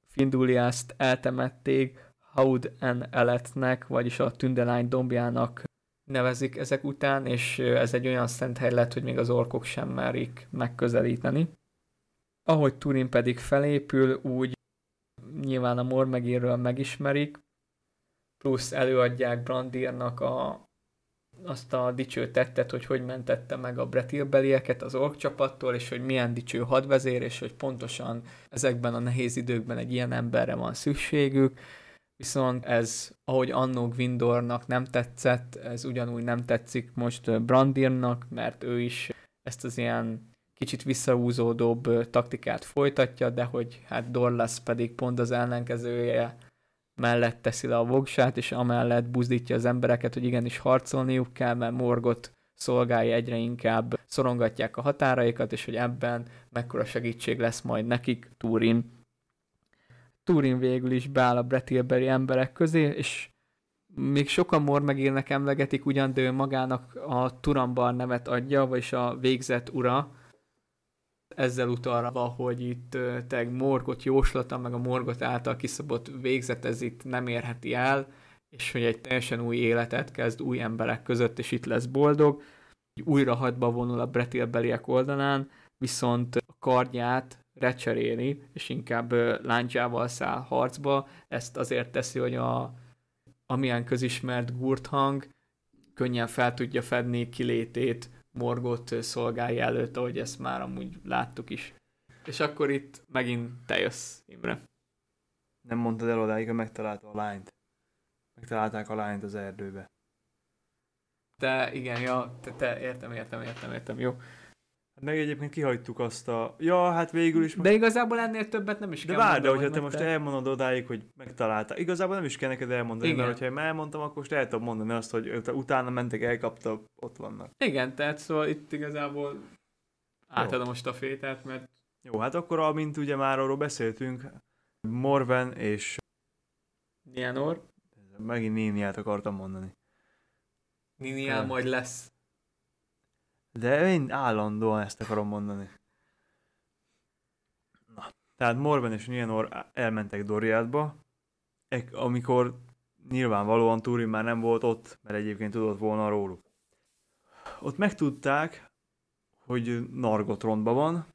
[0.09, 5.63] Finduliászt eltemették, Haud en Eletnek, vagyis a Tündelány dombjának
[6.05, 9.89] nevezik ezek után, és ez egy olyan szent hely lett, hogy még az orkok sem
[9.89, 11.53] merik megközelíteni.
[12.43, 14.53] Ahogy Turin pedig felépül, úgy
[15.41, 17.39] nyilván a Mormegéről megismerik,
[18.39, 20.69] plusz előadják Brandirnak a
[21.45, 26.05] azt a dicső tettet, hogy hogy mentette meg a Bretilbelieket az ork csapattól, és hogy
[26.05, 31.59] milyen dicső hadvezér, és hogy pontosan ezekben a nehéz időkben egy ilyen emberre van szükségük.
[32.17, 38.81] Viszont ez, ahogy annó Gwindornak nem tetszett, ez ugyanúgy nem tetszik most Brandirnak, mert ő
[38.81, 39.11] is
[39.43, 46.37] ezt az ilyen kicsit visszahúzódóbb taktikát folytatja, de hogy hát Dorlas pedig pont az ellenkezője,
[47.01, 51.73] mellett teszi le a vogsát, és amellett buzdítja az embereket, hogy igenis harcolniuk kell, mert
[51.73, 58.31] Morgot szolgálja egyre inkább, szorongatják a határaikat, és hogy ebben mekkora segítség lesz majd nekik
[58.37, 58.99] Turin.
[60.25, 63.31] Turin végül is beáll a Bretilberi emberek közé, és
[63.95, 69.17] még sokan mor megírnek emlegetik, ugyan de ő magának a Turambar nevet adja, vagyis a
[69.21, 70.13] végzett ura,
[71.37, 77.05] ezzel utalva, hogy itt teg morgot jóslata, meg a morgot által kiszabott végzet ez itt
[77.05, 78.13] nem érheti el,
[78.51, 82.43] és hogy egy teljesen új életet kezd új emberek között, és itt lesz boldog.
[83.05, 89.13] Újra hadba vonul a Bretilbeliek oldalán, viszont a kardját recseréli, és inkább
[89.45, 91.09] láncsával száll harcba.
[91.29, 92.75] Ezt azért teszi, hogy a
[93.47, 95.29] amilyen közismert Gurthang
[95.95, 101.75] könnyen fel tudja fedni kilétét morgót szolgálja előtt, ahogy ezt már amúgy láttuk is.
[102.25, 104.63] És akkor itt megint te jössz, Imre.
[105.69, 107.55] Nem mondtad el odáig, hogy megtalálta a lányt.
[108.41, 109.87] Megtalálták a lányt az erdőbe.
[111.41, 114.17] Te, igen, ja, te, te értem, értem, értem, értem, jó.
[115.01, 116.55] Meg egyébként kihagytuk azt a...
[116.59, 117.55] Ja, hát végül is...
[117.55, 117.69] Most...
[117.69, 120.05] De igazából ennél többet nem is de kell várj, de hogyha te most te...
[120.05, 121.77] elmondod odáig, hogy megtalálta.
[121.77, 123.25] Igazából nem is kell neked elmondani, Igen.
[123.25, 127.17] mert hogyha én elmondtam, akkor most el tudom mondani azt, hogy utána mentek, elkapta, ott
[127.17, 127.51] vannak.
[127.65, 129.41] Igen, tehát szóval itt igazából
[130.29, 131.69] átadom most a fétát, mert...
[132.03, 134.25] Jó, hát akkor amint ugye már arról beszéltünk,
[134.89, 135.97] Morven és...
[137.13, 137.69] Nienor.
[138.17, 139.73] Megint Níniát akartam mondani.
[140.97, 141.47] Nem.
[141.47, 142.13] majd lesz.
[143.53, 145.71] De én állandóan ezt akarom mondani.
[147.95, 150.97] Na, tehát Morven és Nienor elmentek Doriátba,
[151.93, 152.59] amikor
[153.09, 156.51] nyilvánvalóan Turin már nem volt ott, mert egyébként tudott volna róluk.
[157.61, 158.71] Ott megtudták,
[159.39, 161.07] hogy Nargotrontban van,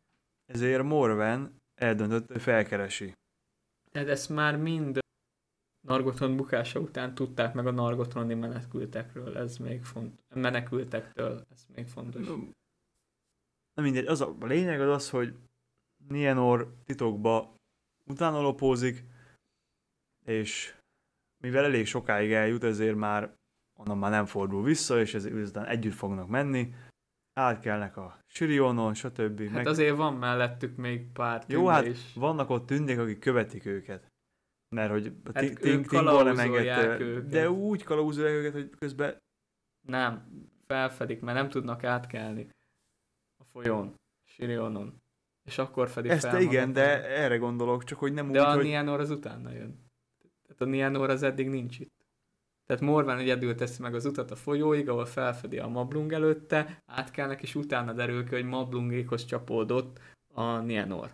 [0.45, 3.13] ezért Morven eldöntött, hogy felkeresi.
[3.91, 4.99] Tehát ezt már mind
[5.85, 12.27] Nargotron bukása után tudták meg a Nargotroni menekültekről, ez még font, menekültektől, ez még fontos.
[13.73, 15.35] Na mindegy, az a, a lényeg az az, hogy
[16.07, 17.55] Nienor titokba
[18.09, 19.03] utána lopózik,
[20.25, 20.75] és
[21.43, 23.35] mivel elég sokáig eljut, ezért már
[23.79, 26.73] onnan már nem fordul vissza, és ezért aztán együtt fognak menni,
[27.33, 29.41] átkelnek a Sirionon, stb.
[29.41, 33.65] Hát meg azért van mellettük még pár Jó, tünde hát vannak ott tündék, akik követik
[33.65, 34.13] őket.
[34.75, 37.29] Mert hogy Hát Ti- ők Ting- Tingol nem engedte, őket.
[37.29, 39.17] de úgy kalauzolják őket, hogy közben
[39.87, 40.27] Nem,
[40.67, 42.49] felfedik, mert nem tudnak átkelni
[43.37, 45.01] a folyón, Sirionon.
[45.43, 46.73] És akkor fedik ezt fel igen, magukat.
[46.73, 49.83] de erre gondolok, csak hogy nem De úgy, a hogy Nianor az utána jön.
[50.47, 51.93] Tehát a Nianor az eddig nincs itt.
[52.65, 57.41] Tehát Morvan egyedül teszi meg az utat a folyóig, ahol felfedi a Mablung előtte, átkelnek,
[57.41, 59.99] és utána derül ki, hogy Mablungékhoz csapódott
[60.33, 61.13] a Nianor.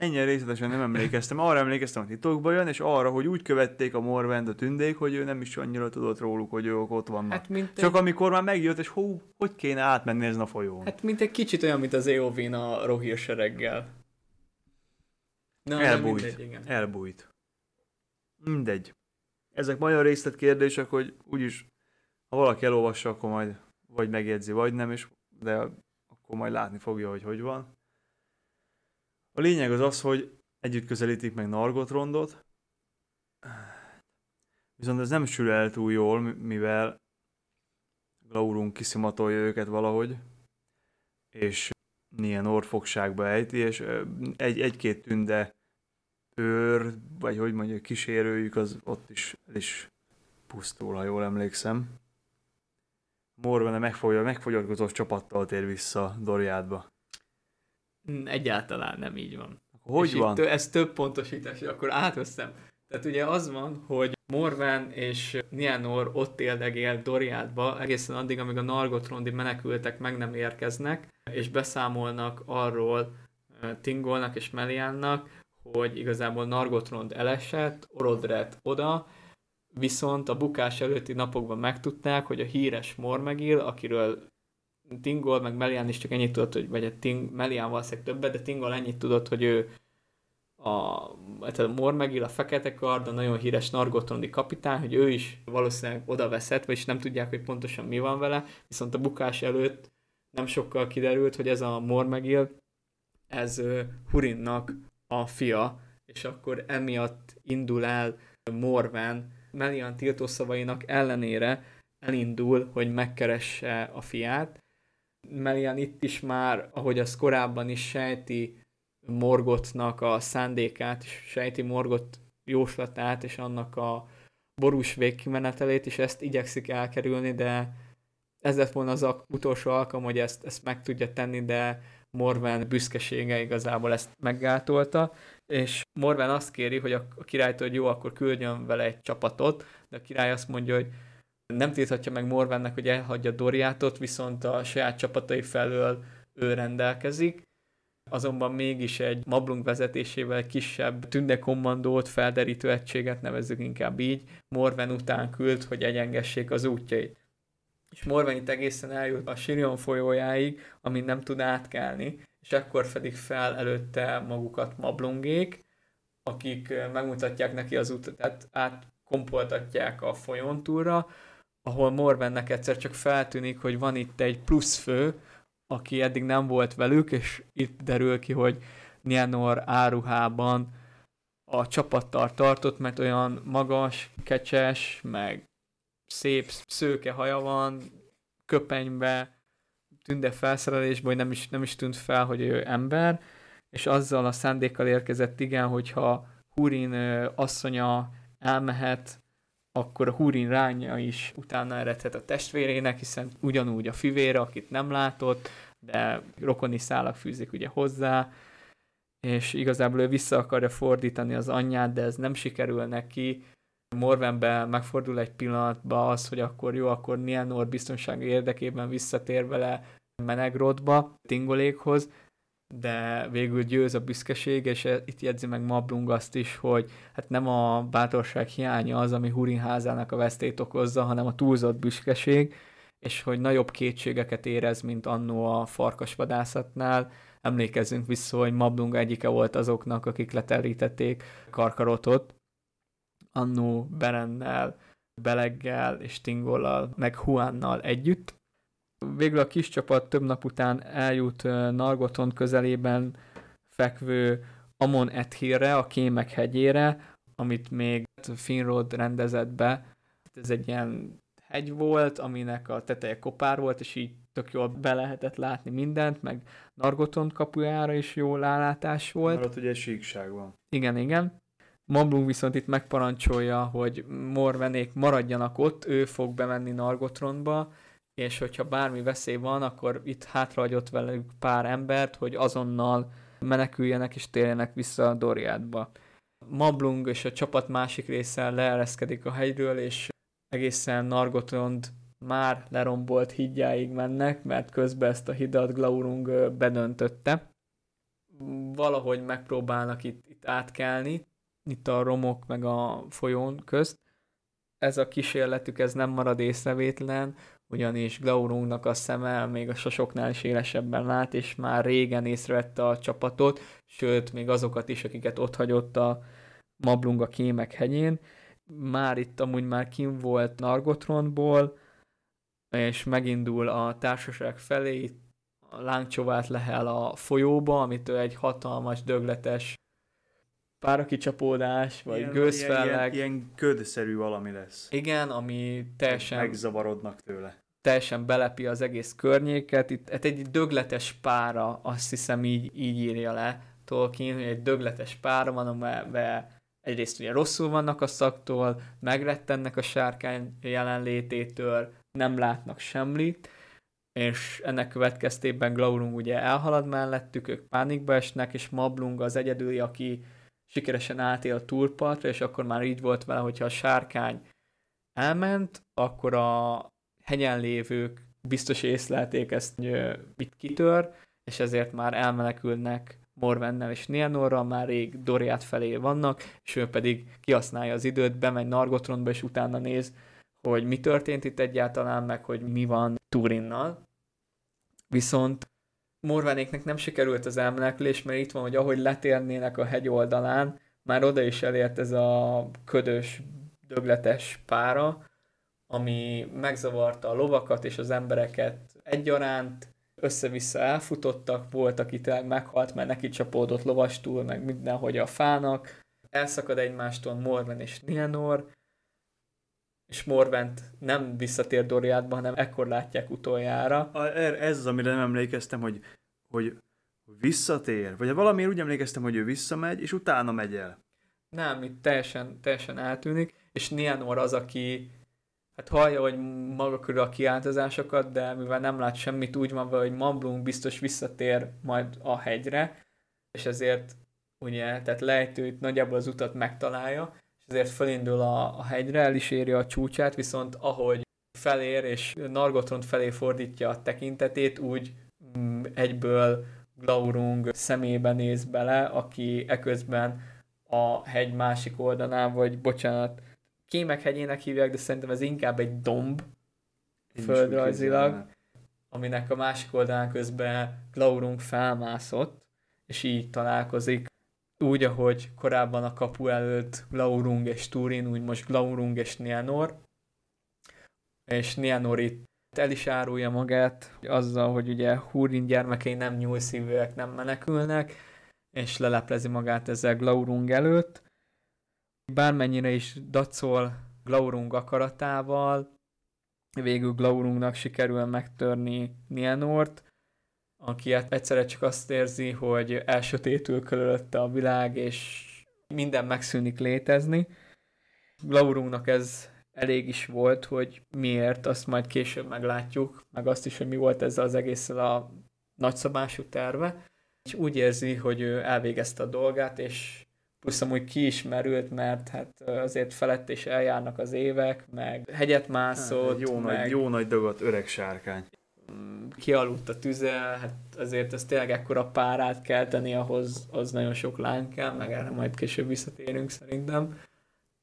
[0.00, 1.38] Ennyire részletesen nem emlékeztem.
[1.38, 5.14] Arra emlékeztem, hogy titokba jön, és arra, hogy úgy követték a Morvend a tündék, hogy
[5.14, 7.32] ő nem is annyira tudott róluk, hogy ők ott vannak.
[7.32, 10.84] Hát mint, Csak egy, amikor már megjött, és hú, hogy kéne átmenni ezen a folyón.
[10.84, 13.88] hát mint egy kicsit olyan, mint az EOV-n a Rohir sereggel.
[15.62, 16.14] Na, Elbújt.
[16.22, 16.62] mindegy, igen.
[16.66, 17.28] Elbújt.
[18.44, 18.94] Mindegy.
[19.54, 21.66] Ezek nagyon részletkérdések, hogy úgyis,
[22.28, 23.56] ha valaki elolvassa, akkor majd
[23.88, 25.06] vagy megjegyzi, vagy nem, és
[25.40, 25.54] de
[26.08, 27.78] akkor majd látni fogja, hogy hogy van.
[29.40, 32.44] A lényeg az az, hogy együtt közelítik meg Nargotrondot,
[34.76, 36.96] viszont ez nem sül el túl jól, mi- mivel
[38.28, 40.16] Glaurung kiszimatolja őket valahogy,
[41.34, 41.70] és
[42.16, 43.80] ilyen orfogságba ejti, és
[44.36, 45.50] egy-két tünde
[46.34, 49.88] őr, vagy hogy mondjuk kísérőjük, az ott is, is
[50.46, 51.98] pusztul, ha jól emlékszem.
[53.42, 56.88] Morvene megfogja, megfogyatkozott csapattal tér vissza Doriádba.
[58.24, 59.62] Egyáltalán nem így van.
[59.82, 60.36] Hogy és van?
[60.36, 62.52] Itt, ez több pontosítás, akkor átveszem.
[62.88, 68.62] Tehát ugye az van, hogy Morven és Nianor ott éldegél Doriádba egészen addig, amíg a
[68.62, 73.12] Nargotrondi menekültek meg nem érkeznek, és beszámolnak arról
[73.80, 75.28] Tingolnak és Meliánnak,
[75.62, 79.06] hogy igazából Nargotrond elesett, Orodret oda,
[79.74, 84.28] viszont a bukás előtti napokban megtudták, hogy a híres Mormegil, akiről
[85.02, 88.42] Tingol meg Melian is csak ennyit tudott, hogy, vagy a Ting, Melian valószínűleg többet, de
[88.42, 89.70] Tingol ennyit tudott, hogy ő
[90.62, 91.08] a,
[91.40, 96.02] tehát a Mormegil, a Fekete Kard, a nagyon híres Nargotrondi kapitány, hogy ő is valószínűleg
[96.06, 99.90] oda veszett, vagyis nem tudják, hogy pontosan mi van vele, viszont a bukás előtt
[100.36, 102.56] nem sokkal kiderült, hogy ez a Mormegil,
[103.28, 103.62] ez
[104.10, 104.72] Hurinnak
[105.06, 105.80] a fia,
[106.12, 108.18] és akkor emiatt indul el
[108.52, 111.64] Morven Melian tiltószavainak ellenére
[112.06, 114.58] elindul, hogy megkeresse a fiát.
[115.28, 118.60] Melian itt is már, ahogy az korábban is sejti
[119.06, 124.08] Morgotnak a szándékát, sejti Morgot jóslatát, és annak a
[124.60, 127.74] borús végkimenetelét, és ezt igyekszik elkerülni, de
[128.38, 133.40] ez lett volna az utolsó alkalom, hogy ezt, ezt meg tudja tenni, de Morven büszkesége
[133.40, 135.12] igazából ezt meggátolta,
[135.46, 139.96] és Morven azt kéri, hogy a királytól, hogy jó, akkor küldjön vele egy csapatot, de
[139.96, 140.88] a király azt mondja, hogy
[141.52, 146.04] nem tilthatja meg Morvennek, hogy elhagyja Doriátot, viszont a saját csapatai felől
[146.34, 147.48] ő rendelkezik.
[148.10, 155.62] Azonban mégis egy Mablung vezetésével kisebb tündekommandót, felderítő egységet nevezzük inkább így, Morven után küld,
[155.64, 157.18] hogy egyengessék az útjait.
[157.90, 163.14] És Morven itt egészen eljut a Sirion folyójáig, amin nem tud átkelni, és ekkor fedik
[163.14, 165.64] fel előtte magukat Mablungék,
[166.22, 171.06] akik megmutatják neki az utat, tehát átkompoltatják a folyón túlra,
[171.62, 175.20] ahol Morvennek egyszer csak feltűnik, hogy van itt egy pluszfő,
[175.66, 178.62] aki eddig nem volt velük, és itt derül ki, hogy
[179.02, 180.68] Nianor áruhában
[181.44, 185.44] a csapattal tartott, mert olyan magas, kecses, meg
[186.06, 187.82] szép szőke haja van,
[188.46, 189.38] köpenybe,
[190.04, 193.20] tünde felszerelésbe, hogy nem is, nem is tűnt fel, hogy ő ember,
[193.70, 199.19] és azzal a szándékkal érkezett, igen, hogyha Hurin ö, asszonya elmehet,
[199.80, 204.90] akkor a Hurin ránya is utána eredhet a testvérének, hiszen ugyanúgy a fivére, akit nem
[204.90, 205.48] látott,
[205.86, 208.32] de rokoni szálak fűzik ugye hozzá,
[209.26, 213.44] és igazából ő vissza akarja fordítani az anyját, de ez nem sikerül neki.
[213.96, 219.84] Morvenbe megfordul egy pillanatba az, hogy akkor jó, akkor Nienor biztonsági érdekében visszatér vele
[220.22, 222.10] Menegrodba, Tingolékhoz,
[222.74, 227.28] de végül győz a büszkeség, és e- itt jegyzi meg Mablung azt is, hogy hát
[227.28, 232.54] nem a bátorság hiánya az, ami Hurin házának a vesztét okozza, hanem a túlzott büszkeség,
[232.98, 237.10] és hogy nagyobb kétségeket érez, mint annó a farkasvadászatnál.
[237.40, 242.34] Emlékezzünk vissza, hogy Mablung egyike volt azoknak, akik leterítették Karkarotot,
[243.32, 244.78] annó Berennel,
[245.22, 248.39] Beleggel és Tingollal, meg Huánnal együtt.
[249.16, 253.16] Végül a kis csapat több nap után eljut Nargoton közelében
[253.76, 254.44] fekvő
[254.76, 258.04] Amon Ethirre, a Kémek hegyére, amit még
[258.34, 259.86] Finrod rendezett be.
[260.34, 264.94] Ez egy ilyen hegy volt, aminek a teteje kopár volt, és így tök jól be
[264.94, 266.42] lehetett látni mindent, meg
[266.74, 269.34] Nargoton kapujára is jó rálátás volt.
[269.34, 270.54] Mert ott ugye síkság van.
[270.68, 271.38] Igen, igen.
[271.84, 277.72] Mamblung viszont itt megparancsolja, hogy Morvenék maradjanak ott, ő fog bemenni Nargotronba,
[278.20, 284.30] és hogyha bármi veszély van, akkor itt hátrahagyott velük pár embert, hogy azonnal meneküljenek és
[284.30, 285.90] térjenek vissza a Doriádba.
[286.46, 290.08] Mablung és a csapat másik része leereszkedik a hegyről, és
[290.48, 291.88] egészen Nargotrond
[292.24, 297.52] már lerombolt hídjáig mennek, mert közben ezt a hidat Glaurung bedöntötte.
[298.72, 301.26] Valahogy megpróbálnak itt, itt átkelni,
[301.70, 303.98] itt a romok meg a folyón közt.
[304.78, 307.36] Ez a kísérletük, ez nem marad észrevétlen,
[307.70, 312.98] ugyanis Glaurungnak a szeme még a sosoknál is élesebben lát, és már régen észrevette a
[312.98, 316.22] csapatot, sőt, még azokat is, akiket ott hagyott a
[316.84, 318.18] Mablung a Kémek hegyén.
[318.66, 321.78] Már itt amúgy már kim volt Nargotronból,
[322.76, 325.10] és megindul a társaság felé,
[325.70, 329.74] a lángcsovát lehel a folyóba, amitől egy hatalmas, dögletes
[330.80, 333.14] párakicsapódás, vagy ilyen, gőzfelleg.
[333.14, 334.88] Ilyen, ilyen ködszerű valami lesz.
[334.90, 336.38] Igen, ami teljesen...
[336.38, 337.59] Megzavarodnak tőle.
[337.80, 339.90] Teljesen belepi az egész környéket.
[339.90, 345.14] Itt hát egy dögletes pára, azt hiszem így, így írja le Tolkien, hogy egy dögletes
[345.14, 346.46] pára van, amiben
[346.80, 353.48] egyrészt ugye rosszul vannak a szaktól, megrettennek a sárkány jelenlététől, nem látnak semmit,
[354.12, 360.24] és ennek következtében Glaurung ugye elhalad mellettük, ők pánikba esnek, és Mablung az egyedüli, aki
[360.66, 364.46] sikeresen átél a túlpartra, és akkor már így volt vele, hogyha a sárkány
[365.12, 366.86] elment, akkor a
[367.30, 371.10] hegyen lévők biztos észlelték ezt, hogy itt kitör,
[371.44, 377.38] és ezért már elmenekülnek Morvennel és Nianorral, már rég Doriát felé vannak, és ő pedig
[377.40, 380.12] kihasználja az időt, bemegy Nargotronba, és utána néz,
[380.68, 384.02] hogy mi történt itt egyáltalán, meg hogy mi van Turinnal.
[385.08, 385.68] Viszont
[386.26, 391.24] Morvánéknek nem sikerült az elmenekülés, mert itt van, hogy ahogy letérnének a hegy oldalán, már
[391.24, 393.42] oda is elért ez a ködös,
[393.86, 395.28] dögletes pára,
[395.92, 403.08] ami megzavarta a lovakat és az embereket egyaránt, össze-vissza elfutottak, volt, aki tényleg meghalt, mert
[403.08, 408.70] neki csapódott lovastúl, meg mindenhogy a fának, elszakad egymástól Morven és Nienor,
[410.06, 414.10] és Morvent nem visszatér Doriátba, hanem ekkor látják utoljára.
[414.14, 416.00] Er, ez az, amire nem emlékeztem, hogy,
[416.52, 416.76] hogy
[417.38, 420.98] visszatér, vagy valamiért úgy emlékeztem, hogy ő visszamegy, és utána megy el.
[421.48, 425.10] Nem, itt teljesen, teljesen eltűnik, és Nianor az, aki
[425.80, 426.38] hát hallja, hogy
[426.76, 431.70] maga körül a kiáltozásokat, de mivel nem lát semmit, úgy van hogy Mamblung biztos visszatér
[431.82, 433.04] majd a hegyre,
[433.50, 434.16] és ezért
[434.64, 437.34] ugye, tehát lejtőt nagyjából az utat megtalálja,
[437.66, 441.22] ezért felindul a, a hegyre, el is éri a csúcsát, viszont ahogy
[441.58, 445.12] felér és Nargotront felé fordítja a tekintetét, úgy
[445.58, 450.40] mm, egyből Glaurung szemébe néz bele, aki eközben
[450.88, 453.40] a hegy másik oldalán, vagy bocsánat,
[453.90, 456.42] Kémek hegyének hívják, de szerintem ez inkább egy domb
[457.34, 458.46] Én földrajzilag,
[459.08, 462.60] aminek a másik oldalán közben Glaurung felmászott,
[463.06, 464.26] és így találkozik.
[464.84, 470.00] Úgy, ahogy korábban a kapu előtt Glaurung és Turin, úgy most Glaurung és Nianor,
[471.44, 472.44] és Nianor itt
[472.76, 478.12] el is árulja magát azzal, hogy ugye Húrin gyermekei nem nyúlszívűek, nem menekülnek,
[478.76, 481.22] és leleplezi magát ezzel Glaurung előtt.
[482.34, 483.92] Bármennyire is dacol
[484.24, 485.98] Glaurung akaratával,
[486.82, 490.02] végül Glaurungnak sikerül megtörni Nianort,
[490.76, 495.46] aki egyszerre csak azt érzi, hogy elsötétül körülötte a világ, és
[495.94, 497.46] minden megszűnik létezni.
[498.48, 503.88] Laurungnak ez elég is volt, hogy miért, azt majd később meglátjuk, meg azt is, hogy
[503.88, 505.30] mi volt ezzel az egésszel a
[505.74, 507.04] nagyszabású terve.
[507.42, 510.26] és úgy érzi, hogy ő elvégezte a dolgát, és
[510.60, 516.48] plusz amúgy kiismerült, mert hát azért felett is eljárnak az évek, meg hegyet mászott, Hát,
[516.48, 518.44] jó, meg nagy, jó nagy dagat, öreg sárkány.
[518.92, 524.14] mm, kialudt a tüze, hát azért ez tényleg ekkora párát kell tenni, ahhoz az nagyon
[524.14, 527.18] sok láng kell, meg erre majd később visszatérünk szerintem.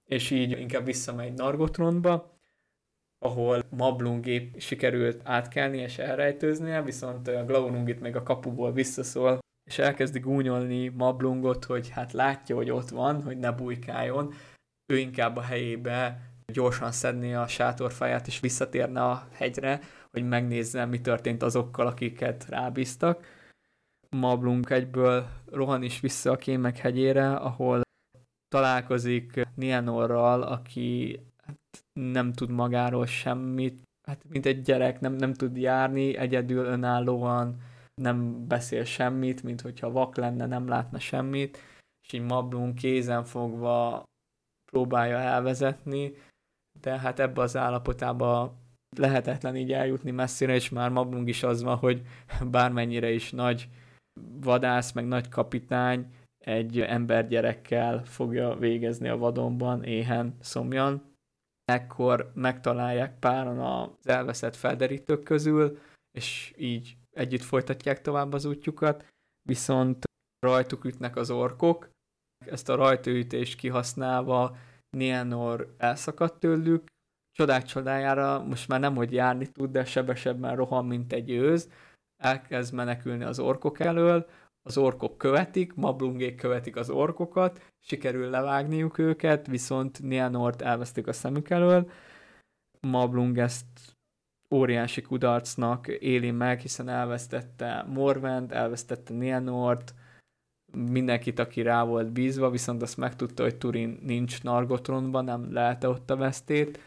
[0.06, 2.36] És így inkább visszamegy Nargothrondba,
[3.20, 10.20] ahol Mablungép sikerült átkelni és elrejtőznie, viszont a Glaurungit meg a kapuból visszaszól, és elkezdi
[10.20, 14.34] gúnyolni Mablungot, hogy hát látja, hogy ott van, hogy ne bujkáljon.
[14.94, 16.22] Ő inkább a helyébe
[16.54, 19.80] gyorsan szedné a sátorfáját, és visszatérne a hegyre,
[20.12, 23.26] hogy megnézze, mi történt azokkal, akiket rábíztak.
[24.10, 27.82] Mablung egyből rohan is vissza a Kémek hegyére, ahol
[28.48, 31.58] találkozik Nianorral, aki hát
[31.94, 37.62] nem tud magáról semmit, hát mint egy gyerek, nem, nem tud járni, egyedül önállóan
[38.02, 41.58] nem beszél semmit, mint hogyha vak lenne, nem látna semmit,
[42.06, 44.04] és így Mablung kézen fogva
[44.72, 46.14] próbálja elvezetni,
[46.82, 48.56] de hát ebbe az állapotába
[48.98, 52.02] lehetetlen így eljutni messzire, és már Mablung is az van, hogy
[52.52, 53.70] bármennyire is nagy
[54.40, 61.16] vadász, meg nagy kapitány, egy embergyerekkel fogja végezni a vadonban, éhen, szomjan.
[61.66, 65.80] Ekkor megtalálják páran az elveszett felderítők közül,
[66.12, 69.06] és így együtt folytatják tovább az útjukat,
[69.50, 70.04] viszont
[70.40, 71.90] rajtuk ütnek az orkok,
[72.46, 74.58] ezt a rajtaütést kihasználva
[74.90, 76.86] Nienor elszakadt tőlük,
[77.32, 81.70] csodák csodájára most már nem, hogy járni tud, de sebesebben rohan, mint egy őz,
[82.24, 84.30] elkezd menekülni az orkok elől,
[84.62, 91.50] az orkok követik, Mablungék követik az orkokat, sikerül levágniuk őket, viszont Nienort elvesztik a szemük
[91.50, 91.92] elől.
[92.80, 93.97] Mablung ezt
[94.52, 99.94] óriási kudarcnak éli meg, hiszen elvesztette Morvent, elvesztette Nienort,
[100.74, 106.10] mindenkit, aki rá volt bízva, viszont azt megtudta, hogy Turin nincs Nargotronban, nem lelte ott
[106.10, 106.80] a vesztét.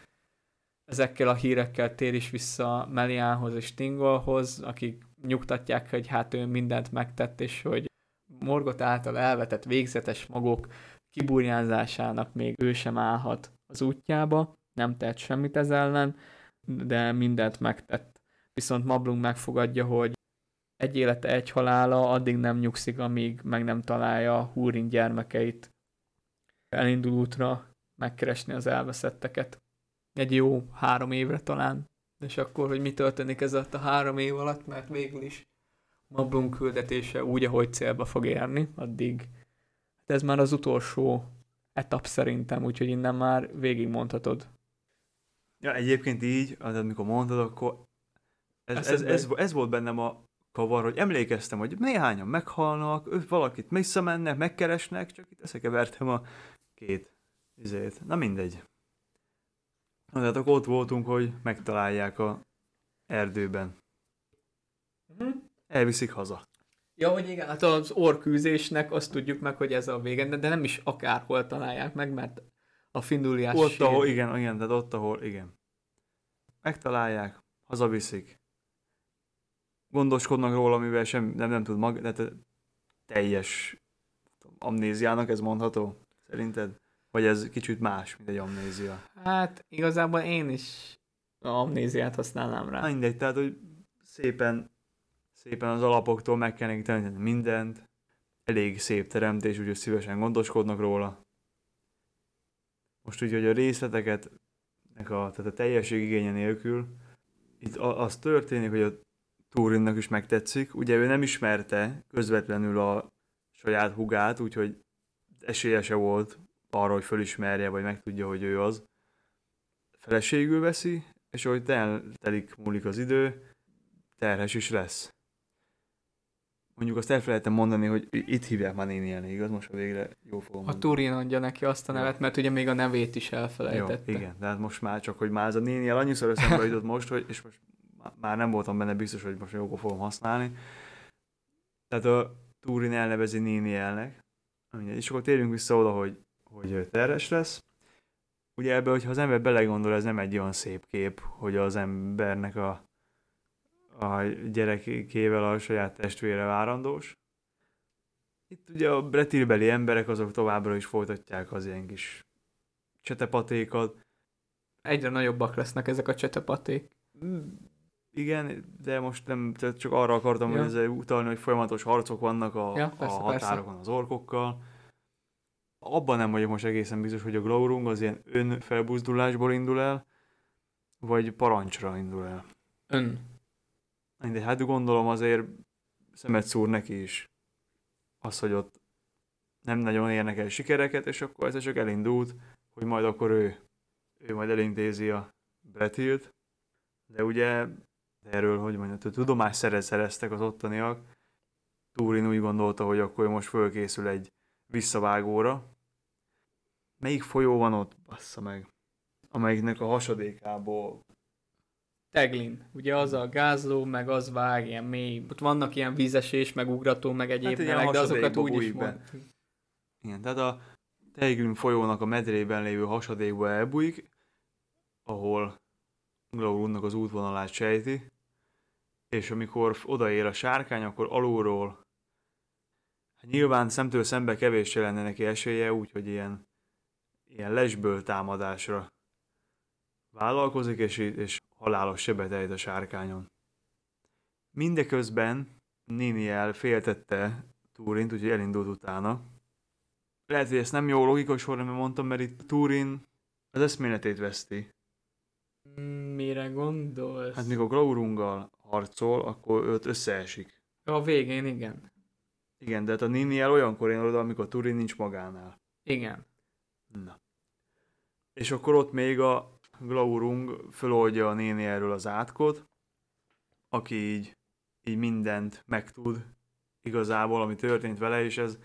[0.85, 6.91] Ezekkel a hírekkel tér is vissza Meliánhoz és Tingolhoz, akik nyugtatják, hogy hát ő mindent
[6.91, 7.85] megtett, és hogy
[8.39, 10.67] Morgot által elvetett végzetes magok
[11.09, 16.15] kiburjánzásának még ő sem állhat az útjába, nem tett semmit ez ellen,
[16.67, 18.21] de mindent megtett.
[18.53, 20.13] Viszont Mablung megfogadja, hogy
[20.75, 25.73] egy élete, egy halála, addig nem nyugszik, amíg meg nem találja Húrin gyermekeit.
[26.69, 29.57] Elindul útra megkeresni az elveszetteket.
[30.13, 31.89] Egy jó három évre talán.
[32.25, 35.45] És akkor, hogy mi történik ez a három év alatt, mert végül is
[36.07, 41.23] Mablung küldetése úgy, ahogy célba fog érni, addig hát ez már az utolsó
[41.73, 44.47] etap szerintem, úgyhogy innen már végigmondhatod.
[45.61, 47.83] Ja, egyébként így, az, amikor mondtad, akkor
[48.63, 54.37] ez, ez, ez, ez, volt bennem a kavar, hogy emlékeztem, hogy néhányan meghalnak, valakit visszamennek,
[54.37, 56.21] megkeresnek, csak itt összekevertem a
[56.73, 57.11] két
[57.55, 58.05] izét.
[58.05, 58.63] Na mindegy.
[60.13, 62.41] Na, tehát akkor ott voltunk, hogy megtalálják a
[63.05, 63.77] erdőben.
[65.67, 66.43] Elviszik haza.
[66.95, 70.63] Ja, hogy igen, hát az orkűzésnek azt tudjuk meg, hogy ez a vége, de nem
[70.63, 72.41] is akárhol találják meg, mert
[72.91, 75.59] a finduliás Ott, sír- ahol, igen, igen, tehát ott, ahol, igen.
[76.61, 78.39] Megtalálják, hazaviszik.
[79.87, 82.33] Gondoskodnak róla, mivel sem, nem, nem tud mag, tehát
[83.05, 83.81] teljes
[84.57, 85.97] amnéziának ez mondható,
[86.27, 86.79] szerinted?
[87.11, 89.03] Vagy ez kicsit más, mint egy amnézia?
[89.23, 90.99] Hát igazából én is
[91.39, 92.87] amnéziát használnám rá.
[92.87, 93.57] Mindegy, tehát, hogy
[94.03, 94.71] szépen,
[95.31, 97.89] szépen az alapoktól meg kell mindent,
[98.43, 101.25] elég szép teremtés, úgyhogy szívesen gondoskodnak róla.
[103.01, 104.31] Most úgy, hogy a részleteket,
[104.95, 106.87] a, tehát a teljesség igénye nélkül,
[107.59, 108.99] itt az történik, hogy a
[109.49, 110.75] Turinnak is megtetszik.
[110.75, 113.07] Ugye ő nem ismerte közvetlenül a
[113.51, 114.81] saját hugát, úgyhogy
[115.39, 116.39] esélye se volt
[116.69, 118.83] arra, hogy fölismerje, vagy megtudja, hogy ő az.
[119.97, 123.51] Feleségül veszi, és ahogy tel, telik, múlik az idő,
[124.15, 125.09] terhes is lesz.
[126.81, 129.49] Mondjuk azt elfelejtem mondani, hogy itt hívják már néni igaz?
[129.49, 130.79] Most a végre jó fogom A mondani.
[130.79, 134.11] Turin adja neki azt a nevet, mert ugye még a nevét is Jó, elfelejtette.
[134.11, 136.83] igen, de hát most már csak, hogy már ez a néni el annyiszor eszembe jutott
[136.83, 137.59] most, hogy, és most
[138.03, 140.51] má- már nem voltam benne biztos, hogy most jókor fogom használni.
[141.87, 144.19] Tehát a Turin elnevezi néni elnek.
[144.85, 147.63] És akkor térjünk vissza oda, hogy, hogy terhes lesz.
[148.61, 152.55] Ugye ebbe, hogyha az ember belegondol, ez nem egy olyan szép kép, hogy az embernek
[152.55, 152.83] a,
[153.99, 154.21] a
[154.51, 157.19] gyerekével a saját testvére várandós.
[158.47, 162.25] Itt ugye a bretilbeli emberek azok továbbra is folytatják az ilyen kis
[163.01, 163.99] csetepatékat.
[164.81, 166.89] Egyre nagyobbak lesznek ezek a csetepaték.
[168.13, 170.57] igen, de most nem, tehát csak arra akartam Ja.
[170.57, 174.61] hogy ezzel utalni, hogy folyamatos harcok vannak a, Ja, a persze, határokon az orkokkal.
[175.79, 180.05] Abban nem vagyok most egészen biztos, hogy a Glaurung az ilyen önfelbuzdulásból indul el,
[180.99, 182.45] vagy parancsra indul el.
[182.87, 183.19] Ön.
[184.21, 185.47] De hát gondolom azért
[186.13, 187.25] szemet szúr neki is
[188.23, 188.81] az, hogy ott
[189.65, 192.35] nem nagyon érnek el sikereket, és akkor ez csak elindult,
[192.73, 193.59] hogy majd akkor ő,
[194.17, 195.29] ő majd elintézi a
[195.67, 196.29] Bretilt.
[197.13, 197.67] De ugye
[198.25, 201.13] erről, hogy mondjam, tudomást szerez, szereztek az ottaniak.
[201.91, 204.27] Túrin úgy gondolta, hogy akkor most fölkészül egy
[204.71, 205.69] visszavágóra.
[207.01, 208.67] Melyik folyó van ott, bassza meg?
[209.29, 211.01] Amelyiknek a hasadékából
[212.11, 212.69] Teglin.
[212.73, 215.25] Ugye az a gázló, meg az vág ilyen mély.
[215.29, 218.61] Ott vannak ilyen vízesés, meg ugrató, meg egyéb Hát egy hát, ilyen de azokat úgy
[218.61, 219.01] is mond.
[220.03, 220.61] Igen, tehát a
[221.13, 224.09] Teigrim folyónak a medrében lévő hasadékba elbújik,
[225.03, 225.55] ahol
[226.29, 228.07] Glaurunnak az útvonalát sejti,
[229.09, 231.85] és amikor odaér a sárkány, akkor alulról
[233.21, 236.47] hát nyilván szemtől szembe kevés lenne neki esélye, úgyhogy ilyen,
[237.29, 238.87] ilyen lesből támadásra
[240.13, 243.31] vállalkozik, és, és halálos sebet ejt a sárkányon.
[244.51, 249.21] Mindeközben Niniel féltette Túrint, úgyhogy elindult utána,
[250.25, 253.07] lehet, hogy ezt nem jó logikus sorrendben mondtam, mert itt Turin
[253.51, 254.69] az eszméletét veszti.
[256.15, 257.35] Mire gondolsz?
[257.35, 260.61] Hát mikor Glaurunggal harcol, akkor őt összeesik.
[260.83, 261.91] A végén, igen.
[262.57, 265.61] Igen, de hát a Niniel olyankor jön oda, amikor Turin nincs magánál.
[265.83, 266.25] Igen.
[266.87, 267.19] Na.
[268.33, 272.69] És akkor ott még a Glaurung föloldja a Ninielről az átkot,
[273.69, 274.37] aki így,
[274.83, 276.25] így mindent megtud
[276.81, 278.57] igazából, ami történt vele, és ez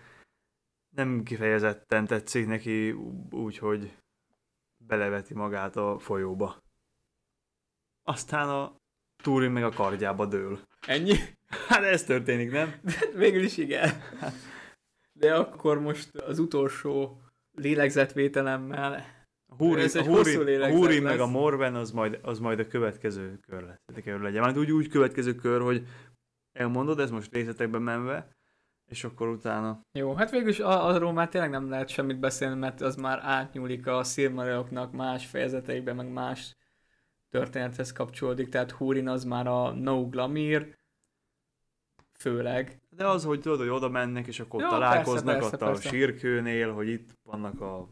[0.89, 2.91] nem kifejezetten tetszik neki
[3.31, 3.97] úgy, hogy
[4.77, 6.63] beleveti magát a folyóba.
[8.03, 8.75] Aztán a
[9.23, 10.59] Túrin meg a kardjába dől.
[10.81, 11.15] Ennyi?
[11.67, 12.81] Hát ez történik, nem?
[13.15, 14.01] Végül is igen.
[15.11, 17.21] De akkor most az utolsó
[17.51, 19.16] lélegzetvételemmel
[19.57, 23.39] Húri, Ez a Húri, a Húri meg a Morven az majd, az majd a következő
[23.47, 23.81] kör lesz.
[23.93, 24.41] De kell legyen.
[24.41, 25.87] Majd úgy, úgy következő kör, hogy
[26.51, 28.37] elmondod, ez most részletekben menve,
[28.85, 32.81] és akkor utána Jó, hát végül is arról már tényleg nem lehet semmit beszélni, mert
[32.81, 36.55] az már átnyúlik a Silmariloknak más fejezeteikben, meg más
[37.29, 40.77] történethez kapcsolódik, tehát Húrin az már a No Glamir,
[42.19, 42.81] főleg.
[42.89, 45.69] De az, hogy tudod, hogy oda mennek, és akkor Jó, találkoznak persze, ott persze, a
[45.69, 45.89] persze.
[45.89, 47.87] sírkőnél, hogy itt vannak a...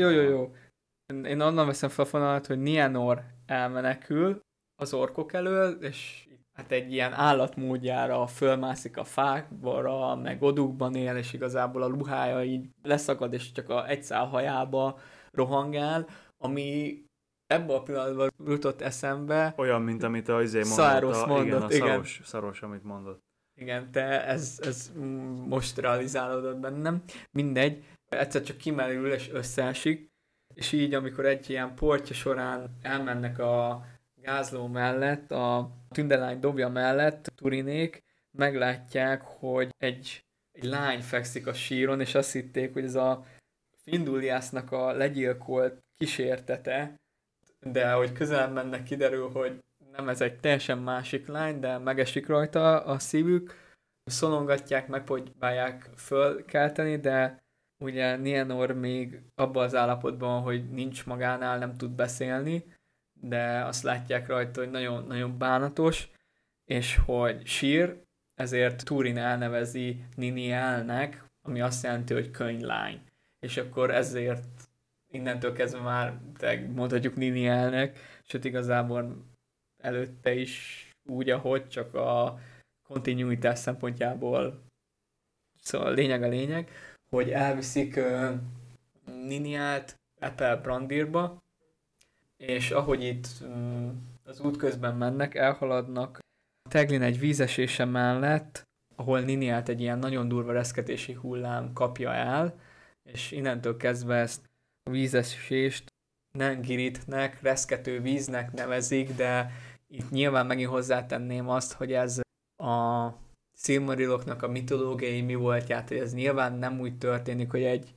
[0.00, 0.54] Jó, jó, jó.
[1.24, 4.40] Én onnan veszem fel a fonalat, hogy Nienor elmenekül
[4.74, 11.32] az orkok elől, és hát egy ilyen állatmódjára fölmászik a fákba, meg odukban él, és
[11.32, 14.98] igazából a ruhája így leszakad, és csak a egy szál hajába
[15.30, 16.08] rohangál,
[16.38, 17.00] ami
[17.46, 19.54] ebben a pillanatban jutott eszembe.
[19.56, 20.78] Olyan, mint amit a izé mondott.
[20.78, 21.88] Száros a, mondott, igen, a igen.
[21.88, 23.24] szaros, szaros, amit mondott.
[23.60, 24.92] Igen, te ez, ez
[25.46, 27.02] most realizálódott bennem.
[27.30, 30.10] Mindegy, egyszer csak kimerül és összeesik,
[30.54, 37.32] és így, amikor egy ilyen portja során elmennek a gázló mellett, a tündelány dobja mellett,
[37.36, 43.24] Turinék, meglátják, hogy egy, egy lány fekszik a síron, és azt hitték, hogy ez a
[43.82, 46.94] Finduliásznak a legyilkolt kísértete,
[47.60, 52.84] de hogy közel mennek, kiderül, hogy nem ez egy teljesen másik lány, de megesik rajta
[52.84, 53.54] a szívük,
[54.04, 57.44] szolongatják, megpróbálják fölkelteni, de
[57.78, 62.64] ugye Nienor még abban az állapotban, hogy nincs magánál, nem tud beszélni,
[63.20, 66.10] de azt látják rajta, hogy nagyon, nagyon bánatos,
[66.64, 68.02] és hogy sír,
[68.34, 73.00] ezért Turin elnevezi Ninielnek, ami azt jelenti, hogy könyvlány.
[73.40, 74.68] És akkor ezért
[75.12, 76.18] innentől kezdve már
[76.74, 79.24] mondhatjuk Ninielnek, sőt igazából
[79.82, 82.38] előtte is úgy, ahogy csak a
[82.82, 84.64] kontinuitás szempontjából
[85.66, 86.70] szóval a lényeg a lényeg,
[87.10, 88.30] hogy elviszik uh,
[89.04, 91.42] Niniát Apple Brandirba,
[92.36, 96.18] és ahogy itt um, az út közben mennek, elhaladnak.
[96.70, 98.62] Teglin egy vízesése mellett,
[98.96, 102.60] ahol Niniát egy ilyen nagyon durva reszketési hullám kapja el,
[103.02, 104.44] és innentől kezdve ezt
[104.82, 105.94] a vízesést
[106.38, 109.50] Nengiritnek, reszkető víznek nevezik, de
[109.86, 112.20] itt nyilván megint hozzátenném azt, hogy ez
[112.56, 113.08] a
[113.58, 117.94] Silmariloknak a mitológiai mi voltját, hogy ez nyilván nem úgy történik, hogy egy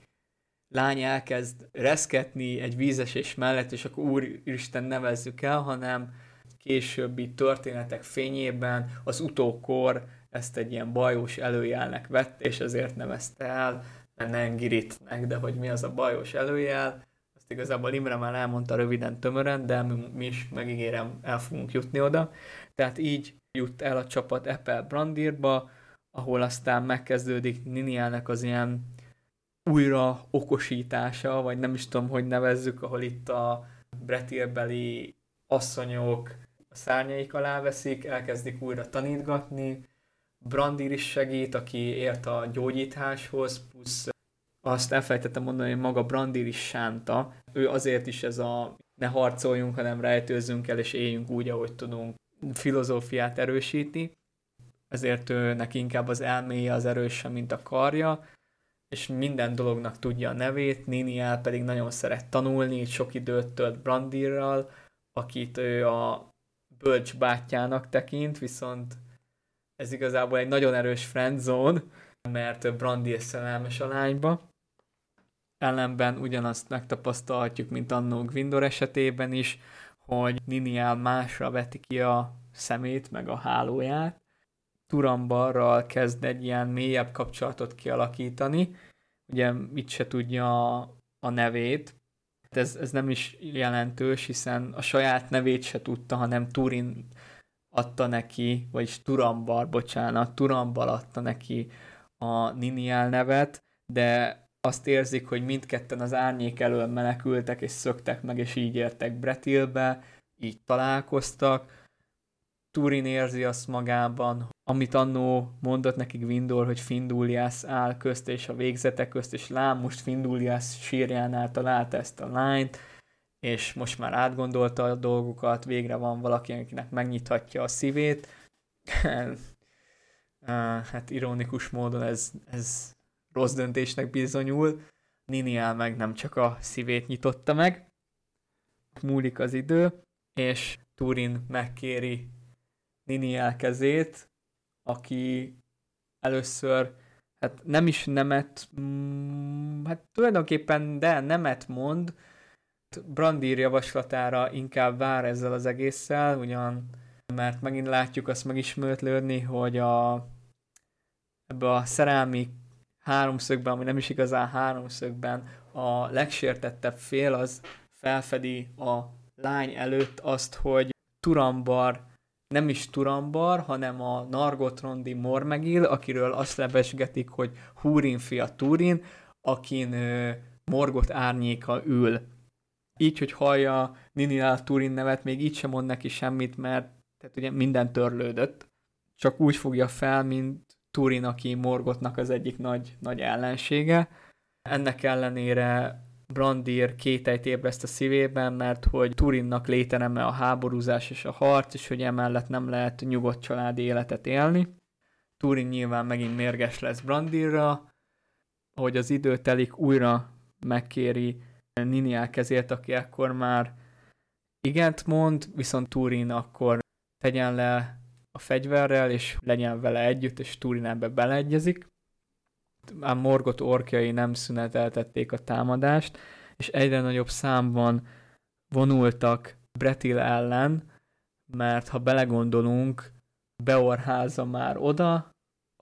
[0.68, 6.14] lány elkezd reszketni egy vízesés mellett, és akkor úristen nevezzük el, hanem
[6.58, 13.84] későbbi történetek fényében az utókor ezt egy ilyen bajós előjelnek vett, és ezért nevezte el
[14.16, 19.66] Nengiritnek, de hogy mi az a bajós előjel, azt Igazából Imre már elmondta röviden, tömören,
[19.66, 22.32] de mi, mi is megígérem, el fogunk jutni oda.
[22.76, 25.69] Tehát így jut el a csapat Apple Brandirba,
[26.11, 28.86] ahol aztán megkezdődik Niniának az ilyen
[29.64, 33.66] újra okosítása, vagy nem is tudom, hogy nevezzük, ahol itt a
[34.06, 35.16] bretilbeli
[35.48, 36.36] asszonyok
[36.69, 39.88] a szárnyaik alá veszik, elkezdik újra tanítgatni,
[40.45, 44.10] Brandir is segít, aki ért a gyógyításhoz, plusz
[44.61, 47.34] azt elfelejtettem mondani, hogy maga Brandir is sánta.
[47.53, 52.16] Ő azért is ez a ne harcoljunk, hanem rejtőzzünk el, és éljünk úgy, ahogy tudunk
[52.53, 54.18] filozófiát erősíti.
[54.88, 58.26] Ezért ő neki inkább az elméje az erősebb, mint a karja,
[58.90, 64.69] és minden dolognak tudja a nevét, Niniel pedig nagyon szeret tanulni, sok időt tölt Brandirral,
[65.14, 66.34] akit ő a
[66.77, 68.98] bölcs bátyjának tekint, viszont
[69.76, 71.84] ez igazából egy nagyon erős friendzone,
[72.30, 74.50] mert Brandir szerelmes a lányba.
[75.58, 79.59] Ellenben ugyanazt megtapasztalhatjuk, mint annó Gwindor esetében is,
[80.10, 84.18] hogy Niniel másra veti ki a szemét, meg a hálóját.
[84.88, 88.76] Turambarral kezd egy ilyen mélyebb kapcsolatot kialakítani.
[89.32, 90.80] Ugye itt se tudja
[91.20, 92.00] a nevét,
[92.50, 97.08] ez, ez nem is jelentős, hiszen a saját nevét se tudta, hanem Turin
[97.76, 101.72] adta neki, vagyis Turambar, bocsánat, Turambar adta neki
[102.18, 103.64] a Niniel nevet,
[103.94, 109.20] de azt érzik, hogy mindketten az árnyék elől menekültek, és szöktek meg, és így értek
[109.20, 110.04] Bretilbe,
[110.38, 111.88] így találkoztak.
[112.72, 118.56] Turin érzi azt magában, amit annó mondott nekik Vindor, hogy Findulias áll közt és a
[118.56, 122.80] végzete közt, és lám most Findulias sírjánál találta ezt a lányt,
[123.40, 128.28] és most már átgondolta a dolgokat, végre van valaki, akinek megnyithatja a szívét.
[130.92, 132.98] hát ironikus módon ez, ez
[133.33, 134.82] rossz döntésnek bizonyul.
[135.32, 137.88] Niniel meg nem csak a szívét nyitotta meg.
[139.01, 140.01] Múlik az idő,
[140.33, 142.30] és Turin megkéri
[143.03, 144.30] Niniel kezét,
[144.83, 145.53] aki
[146.19, 146.95] először
[147.40, 152.14] hát nem is nemet, mm, hát tulajdonképpen de nemet mond,
[153.06, 156.90] Brandir javaslatára inkább vár ezzel az egésszel, ugyan
[157.33, 160.27] mert megint látjuk azt megismertlődni, hogy a,
[161.45, 162.49] ebbe a szerelmi
[163.10, 169.00] háromszögben, ami nem is igazán háromszögben, a legsértettebb fél az felfedi a
[169.36, 170.90] lány előtt azt, hogy
[171.20, 172.08] Turambar
[172.54, 179.04] nem is Turambar, hanem a Nargotrondi Mormegil, akiről azt lebesgetik, hogy Húrin fia Turin,
[179.42, 180.32] akin ö,
[180.72, 182.20] Morgot árnyéka ül.
[183.00, 187.52] Így, hogy hallja Ninilál Turin nevet, még így sem mond neki semmit, mert tehát ugye
[187.52, 188.68] minden törlődött.
[189.16, 194.09] Csak úgy fogja fel, mint Turin, aki Morgotnak az egyik nagy, nagy ellensége.
[194.61, 196.00] Ennek ellenére
[196.34, 201.88] Brandir kételyt ébreszt a szívében, mert hogy Turinnak létereme a háborúzás és a harc, és
[201.88, 204.76] hogy emellett nem lehet nyugodt családi életet élni.
[205.38, 207.90] Turin nyilván megint mérges lesz Brandirra,
[208.77, 210.34] ahogy az idő telik, újra
[210.66, 211.42] megkéri
[211.74, 213.74] Niniel kezét, aki akkor már
[214.68, 216.80] igent mond, viszont Turin akkor
[217.18, 217.99] tegyen le
[218.40, 221.88] a fegyverrel, és legyen vele együtt, és Turin ebbe beleegyezik.
[223.01, 226.18] Ám Morgot orkjai nem szüneteltették a támadást,
[226.58, 228.08] és egyre nagyobb számban
[228.74, 230.84] vonultak Bretil ellen,
[231.53, 233.11] mert ha belegondolunk,
[233.64, 235.30] Beorháza már oda,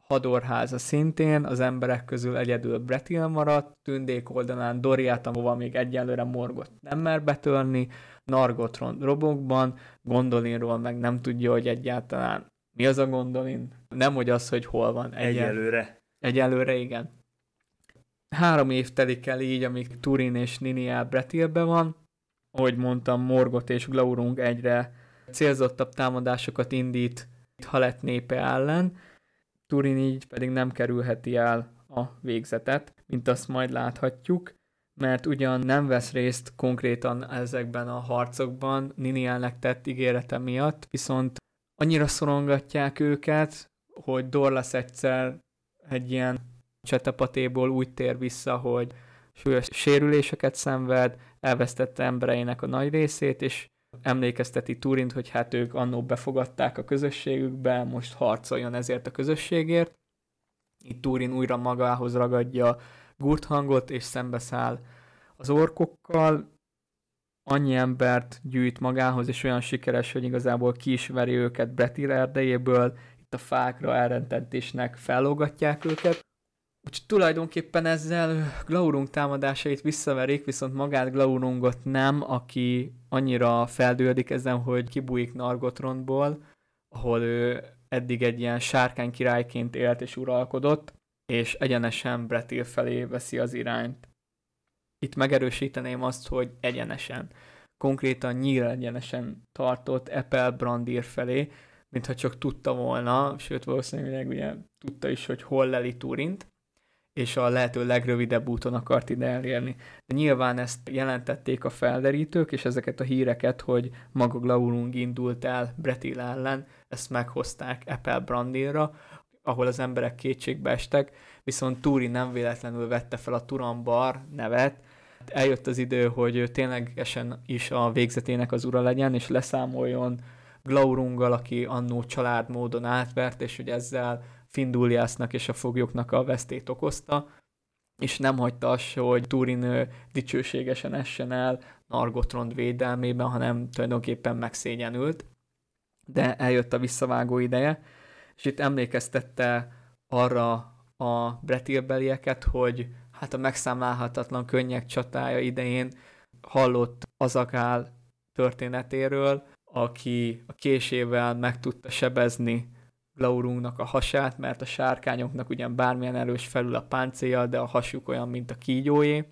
[0.01, 6.71] Hadorháza szintén, az emberek közül egyedül Bretil maradt, tündék oldalán Doriát, ahova még egyelőre Morgot
[6.79, 7.87] nem mer betörni,
[8.27, 13.73] Nargotron robokban, Gondolinról meg nem tudja, hogy egyáltalán mi az a Gondolin.
[13.89, 15.13] Nem, hogy az, hogy hol van.
[15.13, 15.27] Egyel...
[15.27, 16.01] Egyelőre.
[16.19, 17.09] Egyelőre, igen.
[18.35, 21.95] Három év telik el így, amíg Turin és Niniel Bretilbe van.
[22.51, 24.93] Ahogy mondtam, Morgot és Glaurung egyre
[25.31, 27.27] célzottabb támadásokat indít
[27.65, 28.97] Halet népe ellen.
[29.67, 34.53] Turin így pedig nem kerülheti el a végzetet, mint azt majd láthatjuk
[34.97, 41.37] mert ugyan nem vesz részt konkrétan ezekben a harcokban Ninielnek tett ígérete miatt, viszont
[41.75, 45.39] annyira szorongatják őket, hogy Dorlas egyszer
[45.89, 46.39] egy ilyen
[46.81, 48.93] csetapatéból úgy tér vissza, hogy
[49.33, 53.67] súlyos sérüléseket szenved, elvesztette embereinek a nagy részét, és
[54.01, 59.93] emlékezteti Turint, hogy hát ők annó befogadták a közösségükbe, most harcoljon ezért a közösségért.
[60.83, 62.77] Itt Turin újra magához ragadja
[63.17, 64.79] Gurthangot, és szembeszáll
[65.35, 66.55] az orkokkal,
[67.49, 72.97] annyi embert gyűjt magához, és olyan sikeres, hogy igazából ki is veri őket Bretil erdejéből,
[73.19, 76.25] itt a fákra elrentetésnek fellógatják őket.
[76.87, 84.89] Úgyhogy tulajdonképpen ezzel Glaurung támadásait visszaverik, viszont magát Glaurungot nem, aki annyira feldődik ezen, hogy
[84.89, 86.43] kibújik Nargothrondból,
[86.95, 90.93] ahol ő eddig egy ilyen sárkány királyként élt és uralkodott,
[91.33, 94.07] és egyenesen Bretil felé veszi az irányt.
[94.99, 97.29] Itt megerősíteném azt, hogy egyenesen.
[97.77, 101.51] Konkrétan nyíl egyenesen tartott Epel Brandir felé,
[101.89, 106.47] mintha csak tudta volna, sőt valószínűleg ugye tudta is, hogy hol leli Turint,
[107.13, 109.75] és a lehető legrövidebb úton akart ide elérni.
[110.05, 115.73] De nyilván ezt jelentették a felderítők, és ezeket a híreket, hogy maga Glaurung indult el
[115.77, 118.93] Bretil ellen, ezt meghozták Apple Brandilra,
[119.47, 121.11] ahol az emberek kétségbe estek,
[121.43, 124.79] viszont Túri nem véletlenül vette fel a Turambar nevet,
[125.25, 130.19] eljött az idő, hogy ténylegesen is a végzetének az ura legyen, és leszámoljon
[130.63, 137.27] Glaurunggal, aki annó családmódon átvert, és hogy ezzel Finduliasnak és a foglyoknak a vesztét okozta,
[138.01, 145.25] és nem hagyta azt, hogy Turin dicsőségesen essen el Nargotrond védelmében, hanem tulajdonképpen megszégyenült.
[146.05, 147.81] De eljött a visszavágó ideje,
[148.37, 149.71] és itt emlékeztette
[150.07, 150.51] arra
[150.97, 155.91] a bretilbelieket, hogy hát a megszámlálhatatlan könnyek csatája idején
[156.41, 157.95] hallott Azagál
[158.33, 162.71] történetéről, aki a késével meg tudta sebezni
[163.17, 168.07] Glaurungnak a hasát, mert a sárkányoknak ugyan bármilyen erős felül a páncélja, de a hasuk
[168.09, 169.25] olyan, mint a kígyóé.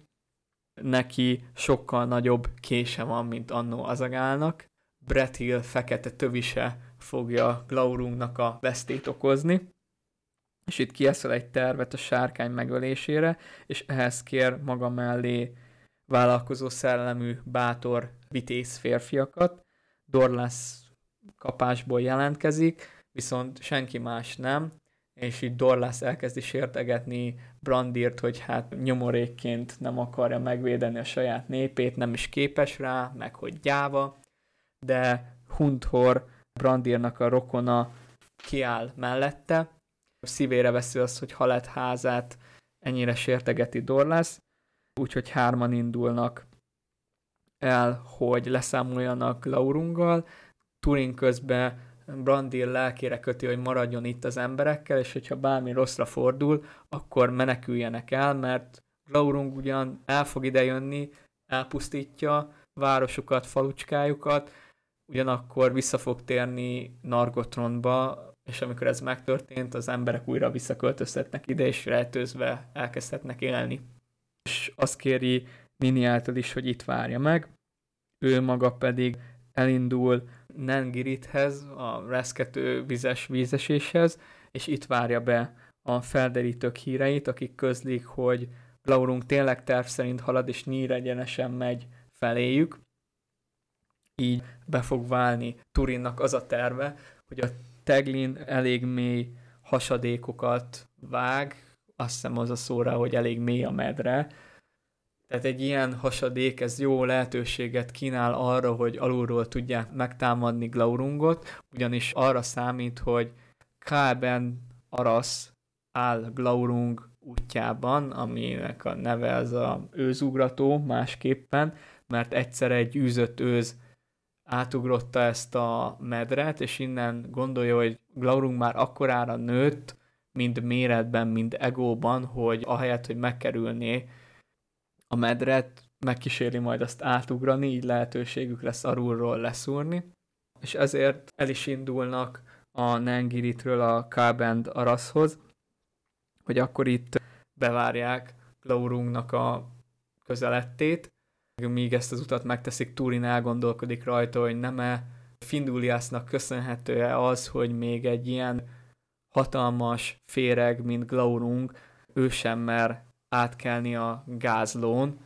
[0.82, 4.66] Neki sokkal nagyobb kése van, mint annó Azagálnak.
[5.06, 9.74] Brett Hill fekete tövise fogja Glaurungnak a vesztét okozni,
[10.66, 15.54] és itt kieszel egy tervet a sárkány megölésére, és ehhez kér maga mellé
[16.06, 19.66] vállalkozó szellemű, bátor, vitéz férfiakat.
[20.06, 20.84] Dorlász
[21.38, 24.74] kapásból jelentkezik, viszont senki más nem,
[25.14, 31.96] és így Dorlász elkezdi sértegetni Brandirt, hogy hát nyomorékként nem akarja megvédeni a saját népét,
[31.96, 34.20] nem is képes rá, meg hogy gyáva,
[34.86, 36.26] de Hunthor
[36.60, 37.90] Brandirnak a rokona
[38.36, 39.70] kiáll mellette,
[40.22, 42.38] szívére veszi azt, hogy halett házát
[42.86, 44.40] ennyire sértegeti Dorlász,
[45.00, 46.46] úgyhogy hárman indulnak
[47.58, 50.28] el, hogy leszámoljanak Laurunggal,
[50.80, 56.66] Turin közben Brandir lelkére köti, hogy maradjon itt az emberekkel, és hogyha bármi rosszra fordul,
[56.90, 61.10] akkor meneküljenek el, mert Glaurung ugyan el fog idejönni,
[61.52, 64.52] elpusztítja városukat, falucskájukat,
[65.06, 71.86] ugyanakkor vissza fog térni Nargotronba, és amikor ez megtörtént, az emberek újra visszaköltözhetnek ide, és
[71.86, 73.82] rejtőzve elkezdhetnek élni.
[74.50, 77.50] És azt kéri Nini által is, hogy itt várja meg,
[78.26, 79.18] ő maga pedig
[79.52, 80.24] elindul
[80.56, 84.20] Nengirithez, a reszkető vizes vízeséshez,
[84.52, 88.50] és itt várja be a felderítők híreit, akik közlik, hogy
[88.82, 92.80] Laurunk tényleg terv szerint halad, és nyír egyenesen megy feléjük.
[94.16, 96.96] Így be fog válni Turinnak az a terve,
[97.28, 97.48] hogy a
[97.84, 104.28] Teglin elég mély hasadékokat vág, azt hiszem az a szóra, hogy elég mély a medre,
[105.28, 112.12] tehát egy ilyen hasadék, ez jó lehetőséget kínál arra, hogy alulról tudják megtámadni Glaurungot, ugyanis
[112.12, 113.32] arra számít, hogy
[113.80, 115.52] Kálben Arasz
[115.92, 121.74] áll Glaurung útjában, aminek a neve az a őzugrató másképpen,
[122.08, 123.76] mert egyszer egy űzött őz
[124.46, 129.98] átugrotta ezt a medret, és innen gondolja, hogy Glaurung már akkorára nőtt,
[130.32, 134.10] mind méretben, mind egóban, hogy ahelyett, hogy megkerülné
[135.08, 140.12] a medret, megkíséri majd azt átugrani, így lehetőségük lesz arulról leszúrni,
[140.62, 142.42] és ezért el is indulnak
[142.72, 145.40] a Nengiritről a Kábend Araszhoz,
[146.44, 147.22] hogy akkor itt
[147.60, 149.68] bevárják Glaurungnak a
[150.26, 151.15] közelettét,
[151.62, 155.04] míg ezt az utat megteszik, Turin elgondolkodik rajta, hogy nem-e
[155.46, 158.64] Finduliasnak köszönhető-e az, hogy még egy ilyen
[159.36, 161.72] hatalmas féreg, mint Glaurung,
[162.14, 163.04] ő sem mer
[163.36, 165.20] átkelni a gázlón.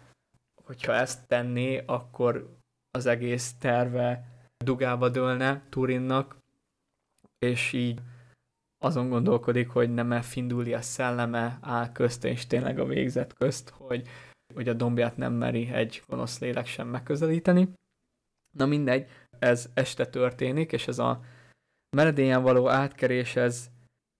[0.64, 2.58] Hogyha ezt tenné, akkor
[2.92, 4.26] az egész terve
[4.58, 6.38] dugába dőlne Turinnak,
[7.46, 8.02] és így
[8.78, 10.22] azon gondolkodik, hogy nem-e
[10.74, 14.08] a szelleme áll közt, és tényleg a végzet közt, hogy,
[14.54, 17.70] hogy a dombját nem meri egy gonosz lélek sem megközelíteni.
[18.58, 21.22] Na mindegy, ez este történik, és ez a
[21.96, 23.70] meredélyen való átkerés, ez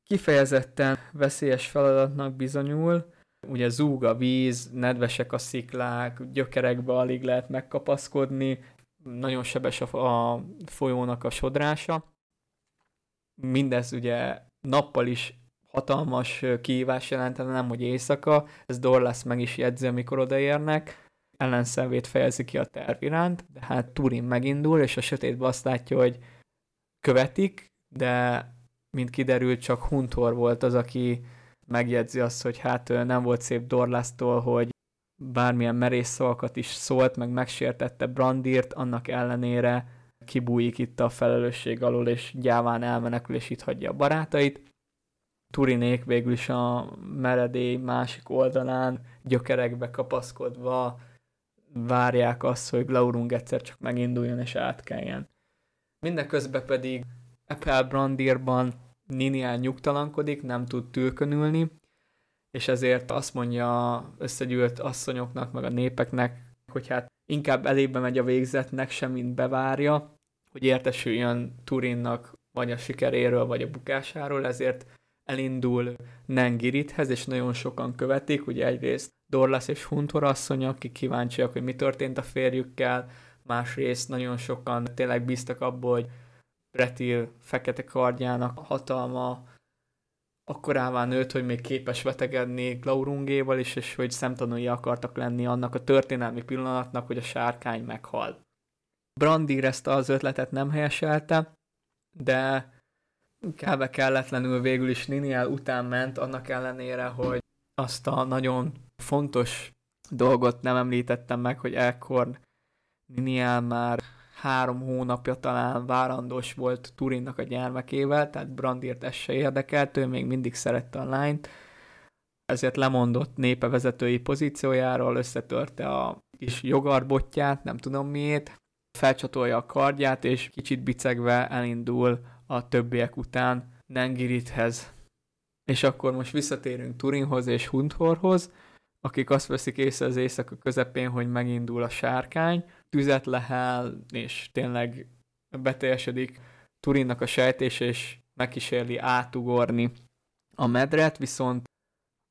[0.04, 3.14] kifejezetten veszélyes feladatnak bizonyul,
[3.48, 8.64] ugye zúg a víz, nedvesek a sziklák, gyökerekbe alig lehet megkapaszkodni,
[9.04, 12.04] nagyon sebes a, a folyónak a sodrása.
[13.42, 15.39] Mindez ugye nappal is
[15.72, 21.08] hatalmas kihívás jelentene, nem hogy éjszaka, ez Dorlas meg is jegyzi, amikor odaérnek,
[21.38, 25.98] ellenszenvét fejezi ki a terv iránt, de hát Turin megindul, és a sötétben azt látja,
[25.98, 26.18] hogy
[27.00, 27.66] követik,
[27.96, 28.46] de
[28.98, 31.26] mint kiderült, csak Huntor volt az, aki
[31.68, 34.70] megjegyzi azt, hogy hát nem volt szép Dorlasztól, hogy
[35.22, 39.88] bármilyen merész szavakat is szólt, meg megsértette Brandírt, annak ellenére
[40.26, 44.69] kibújik itt a felelősség alól, és gyáván elmenekül, és itt hagyja a barátait.
[45.54, 51.00] Turinék végül is a meredély másik oldalán, gyökerekbe kapaszkodva
[51.74, 55.30] várják azt, hogy Glaurung egyszer csak meginduljon és átkeljen.
[56.00, 57.06] Mindeközben pedig
[57.48, 58.74] Apple Brandírban
[59.08, 61.72] Niniel nyugtalankodik, nem tud tülkönülni,
[62.52, 68.24] és ezért azt mondja összegyűlt asszonyoknak, meg a népeknek, hogy hát inkább elébe megy a
[68.24, 70.14] végzetnek, semmint bevárja,
[70.52, 74.86] hogy értesüljön Turinnak vagy a sikeréről, vagy a bukásáról, ezért
[75.30, 81.64] elindul Nengirithez, és nagyon sokan követik, ugye egyrészt Dorlas és Huntor asszony, akik kíváncsiak, hogy
[81.64, 83.10] mi történt a férjükkel,
[83.44, 86.10] másrészt nagyon sokan tényleg bíztak abból, hogy
[86.72, 89.44] Bretil fekete kardjának hatalma
[90.44, 95.84] akkorává nőtt, hogy még képes vetegedni Glaurungéval is, és hogy szemtanúi akartak lenni annak a
[95.84, 98.42] történelmi pillanatnak, hogy a sárkány meghal.
[99.20, 101.54] Brandir ezt az ötletet nem helyeselte,
[102.18, 102.70] de
[103.40, 103.90] kb.
[103.90, 107.40] kelletlenül végül is Niniel után ment, annak ellenére, hogy
[107.74, 108.72] azt a nagyon
[109.04, 109.72] fontos
[110.10, 112.40] dolgot nem említettem meg, hogy ekkor
[113.14, 114.00] Niniel már
[114.36, 120.26] három hónapja talán várandós volt Turinnak a gyermekével, tehát Brandirt ez se érdekelt, ő még
[120.26, 121.50] mindig szerette a lányt,
[122.46, 128.56] ezért lemondott népevezetői pozíciójáról, összetörte a kis jogarbotját, nem tudom miért,
[128.98, 132.20] felcsatolja a kardját, és kicsit bicegve elindul
[132.50, 134.94] a többiek után Nengirithez.
[135.72, 138.52] És akkor most visszatérünk Turinhoz és Hunthorhoz,
[139.02, 145.08] akik azt veszik észre az éjszaka közepén, hogy megindul a sárkány, tüzet lehel, és tényleg
[145.62, 146.40] beteljesedik
[146.80, 149.92] Turinnak a sejtés, és megkísérli átugorni
[150.56, 151.64] a medret, viszont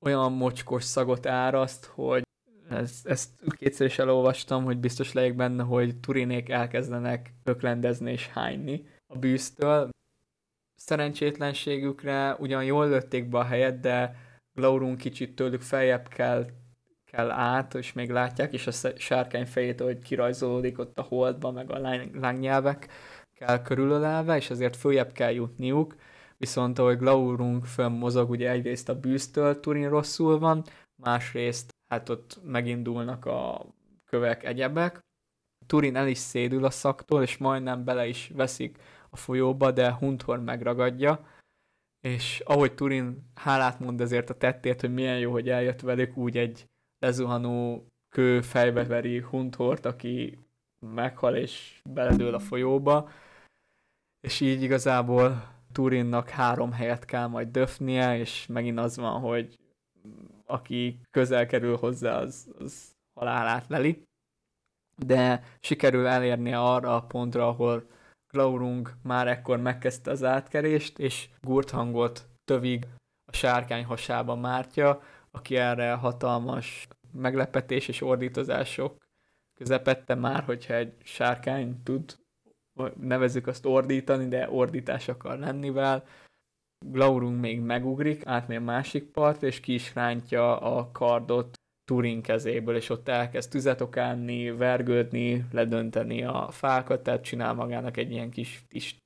[0.04, 2.22] olyan mocskos szagot áraszt, hogy
[2.68, 8.86] ez, ezt kétszer is elolvastam, hogy biztos legyek benne, hogy Turinék elkezdenek öklendezni és hányni
[9.06, 9.90] a bűztől.
[10.78, 14.16] Szerencsétlenségükre ugyan jól lőtték be a helyet, de
[14.54, 16.46] Glaurun kicsit tőlük feljebb kell
[17.10, 21.70] kell át, és még látják, és a sárkány fejét, hogy kirajzolódik ott a holdba, meg
[21.70, 21.78] a
[22.12, 22.88] lángnyelvek
[23.38, 25.96] kell körülölelve, és azért följebb kell jutniuk,
[26.36, 30.64] viszont ahogy Glaurung fönn mozog, ugye egyrészt a bűztől Turin rosszul van,
[30.96, 33.66] másrészt hát ott megindulnak a
[34.06, 35.00] kövek egyebek.
[35.66, 38.78] Turin el is szédül a szaktól, és majdnem bele is veszik
[39.10, 41.26] a folyóba, de Hunthor megragadja,
[42.00, 46.38] és ahogy Turin hálát mond ezért a tettért, hogy milyen jó, hogy eljött velük, úgy
[46.38, 50.38] egy lezuhanó kő fejbe veri Hunthort, aki
[50.80, 53.10] meghal és beledől a folyóba,
[54.20, 59.58] és így igazából Turinnak három helyet kell majd döfnie, és megint az van, hogy
[60.46, 64.02] aki közel kerül hozzá, az, az halálát leli.
[64.96, 67.86] De sikerül elérnie arra a pontra, ahol
[68.38, 72.86] Glaurung már ekkor megkezdte az átkerést, és Gurthangot tövig
[73.32, 78.96] a sárkány hasába mártja, aki erre hatalmas meglepetés és ordítozások
[79.54, 82.18] közepette már, hogyha egy sárkány tud,
[83.00, 86.04] nevezzük azt ordítani, de ordítás akar lennivel.
[86.86, 91.57] Glaurung még megugrik, átmegy másik part, és ki is rántja a kardot
[91.88, 98.10] Turin kezéből, és ott elkezd tüzet okánni, vergődni, ledönteni a fákat, tehát csinál magának egy
[98.10, 98.64] ilyen kis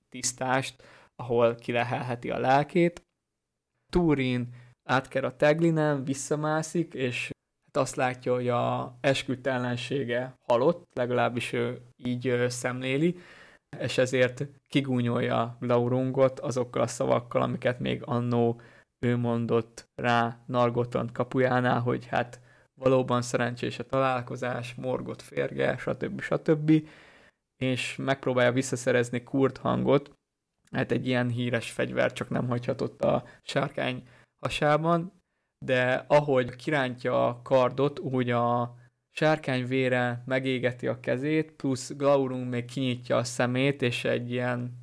[0.09, 0.83] tisztást,
[1.17, 3.03] ahol kilehelheti a lelkét.
[3.93, 4.55] Turin
[4.89, 7.31] átker a teglinen, visszamászik, és
[7.65, 13.17] hát azt látja, hogy a esküdt ellensége halott, legalábbis ő így szemléli,
[13.79, 18.61] és ezért kigúnyolja Laurungot azokkal a szavakkal, amiket még annó
[18.99, 22.42] ő mondott rá Nargoton kapujánál, hogy hát
[22.83, 26.21] valóban szerencsés a találkozás, morgot férge, stb.
[26.21, 26.89] stb.
[27.57, 30.11] És megpróbálja visszaszerezni Kurt hangot,
[30.71, 35.13] hát egy ilyen híres fegyver csak nem hagyhatott a sárkány hasában,
[35.65, 38.75] de ahogy kirántja a kardot, úgy a
[39.11, 44.81] sárkány vére megégeti a kezét, plusz Glaurung még kinyitja a szemét, és egy ilyen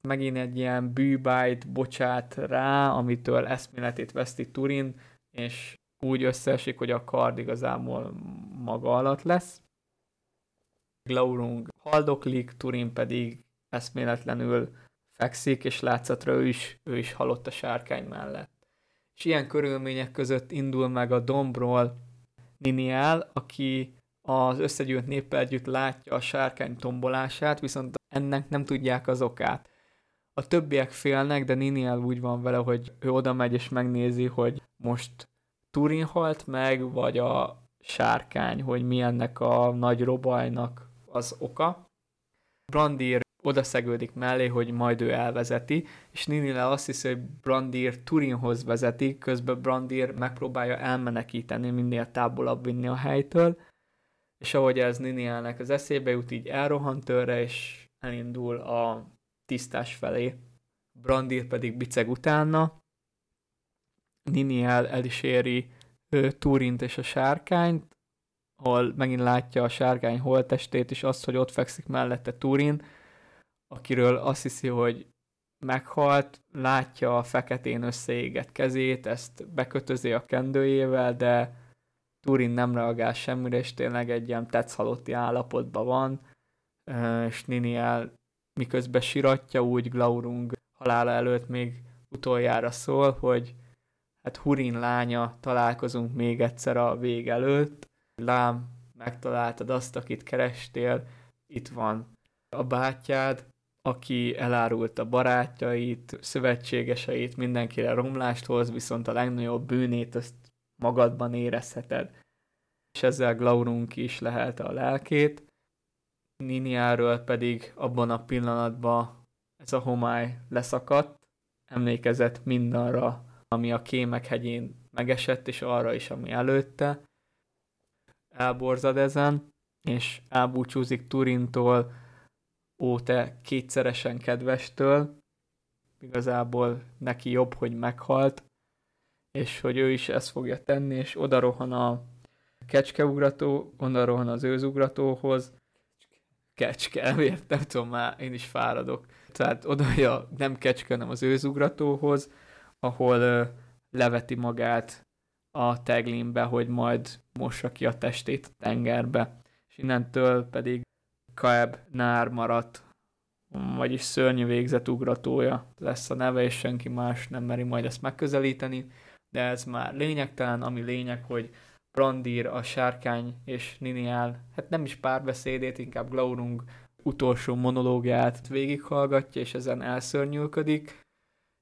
[0.00, 7.04] megint egy ilyen bűbájt bocsát rá, amitől eszméletét veszti Turin, és úgy összeesik, hogy a
[7.04, 8.12] kard igazából
[8.58, 9.62] maga alatt lesz.
[11.08, 14.76] Glaurung haldoklik, Turin pedig eszméletlenül
[15.12, 18.68] fekszik, és látszatra ő is, ő is halott a sárkány mellett.
[19.16, 21.96] És ilyen körülmények között indul meg a dombról
[22.58, 23.94] Niniel, aki
[24.28, 29.70] az összegyűlt néppel együtt látja a sárkány tombolását, viszont ennek nem tudják az okát.
[30.32, 34.62] A többiek félnek, de Niniel úgy van vele, hogy ő oda megy és megnézi, hogy
[34.76, 35.29] most
[35.70, 41.86] Turin halt meg, vagy a sárkány, hogy mi ennek a nagy robajnak az oka.
[42.72, 49.18] Brandir odaszegődik mellé, hogy majd ő elvezeti, és Ninile azt hiszi, hogy Brandir Turinhoz vezeti,
[49.18, 53.60] közben Brandir megpróbálja elmenekíteni, minél távolabb vinni a helytől,
[54.38, 59.10] és ahogy ez Ninielnek az eszébe jut, így elrohan tőle, és elindul a
[59.44, 60.34] tisztás felé.
[60.98, 62.79] Brandir pedig biceg utána,
[64.30, 65.04] Niniel el
[66.38, 67.96] Turint és a sárkányt,
[68.62, 72.82] ahol megint látja a sárkány holtestét, és azt, hogy ott fekszik mellette Turin,
[73.68, 75.06] akiről azt hiszi, hogy
[75.64, 81.58] meghalt, látja a feketén összeégett kezét, ezt bekötözi a kendőjével, de
[82.26, 86.20] Turin nem reagál semmire, és tényleg egy ilyen tetszhalotti állapotban van,
[87.26, 88.12] és Niniel
[88.60, 93.54] miközben siratja, úgy Glaurung halála előtt még utoljára szól, hogy
[94.22, 97.86] hát Hurin lánya, találkozunk még egyszer a vég előtt,
[98.22, 98.68] lám,
[98.98, 101.06] megtaláltad azt, akit kerestél,
[101.52, 102.12] itt van
[102.56, 103.46] a bátyád,
[103.82, 110.34] aki elárult a barátjait, szövetségeseit, mindenkire romlást hoz, viszont a legnagyobb bűnét azt
[110.82, 112.16] magadban érezheted.
[112.92, 115.44] És ezzel Glaurunk is lehelte a lelkét.
[116.36, 119.24] Niniáról pedig abban a pillanatban
[119.62, 121.16] ez a homály leszakadt,
[121.70, 127.02] emlékezett mindarra, ami a Kémek hegyén megesett, és arra is, ami előtte.
[128.28, 131.92] Elborzad ezen, és elbúcsúzik Turintól,
[132.78, 135.18] ó, te kétszeresen kedvestől,
[135.98, 138.42] igazából neki jobb, hogy meghalt,
[139.30, 142.02] és hogy ő is ezt fogja tenni, és oda rohan a
[142.66, 145.52] kecskeugrató, oda rohan az őzugratóhoz,
[146.54, 149.06] kecske, miért nem tudom már, én is fáradok.
[149.32, 149.84] Tehát oda,
[150.36, 152.30] nem kecske, hanem az őzugratóhoz,
[152.80, 153.52] ahol
[153.90, 155.02] leveti magát
[155.50, 159.40] a teglinbe, hogy majd mossa ki a testét a tengerbe.
[159.68, 160.82] És innentől pedig
[161.34, 162.82] Kaeb Nár maradt,
[163.76, 168.86] vagyis szörnyű végzet ugratója lesz a neve, és senki más nem meri majd ezt megközelíteni,
[169.30, 171.50] de ez már lényegtelen, ami lényeg, hogy
[171.92, 176.64] Brandir, a sárkány és Niniel, hát nem is párbeszédét, inkább Glaurung
[177.02, 181.00] utolsó monológiát végighallgatja, és ezen elszörnyülködik,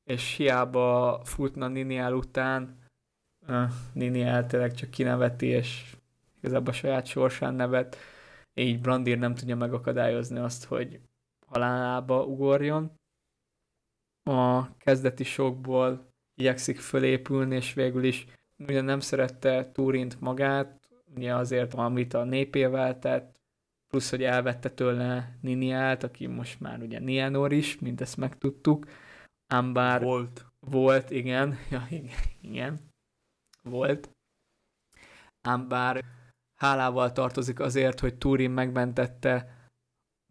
[0.08, 2.78] és hiába futna Niniel után,
[3.92, 5.96] Niniel tényleg csak kineveti, és
[6.38, 7.96] igazából a saját sorsán nevet,
[8.54, 11.00] így Brandir nem tudja megakadályozni azt, hogy
[11.46, 12.92] halálába ugorjon.
[14.22, 18.26] A kezdeti sokból igyekszik fölépülni, és végül is
[18.58, 20.80] ugye nem szerette Túrint magát,
[21.14, 23.40] ugye azért, amit a népével tett,
[23.88, 28.86] plusz, hogy elvette tőle Niniát, aki most már ugye Nienor is, mint ezt megtudtuk,
[29.48, 30.46] ám bár Volt.
[30.60, 32.78] volt, igen, ja, igen, igen,
[33.62, 34.10] volt,
[35.48, 36.04] ám bár
[36.60, 39.56] hálával tartozik azért, hogy Turin megmentette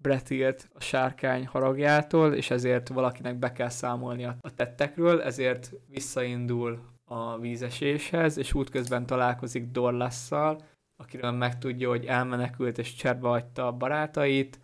[0.01, 7.39] Bretilt a sárkány haragjától, és ezért valakinek be kell számolni a tettekről, ezért visszaindul a
[7.39, 10.63] vízeséshez, és útközben találkozik Dorlasszal,
[10.95, 14.59] akiről megtudja, hogy elmenekült és cserbe hagyta a barátait,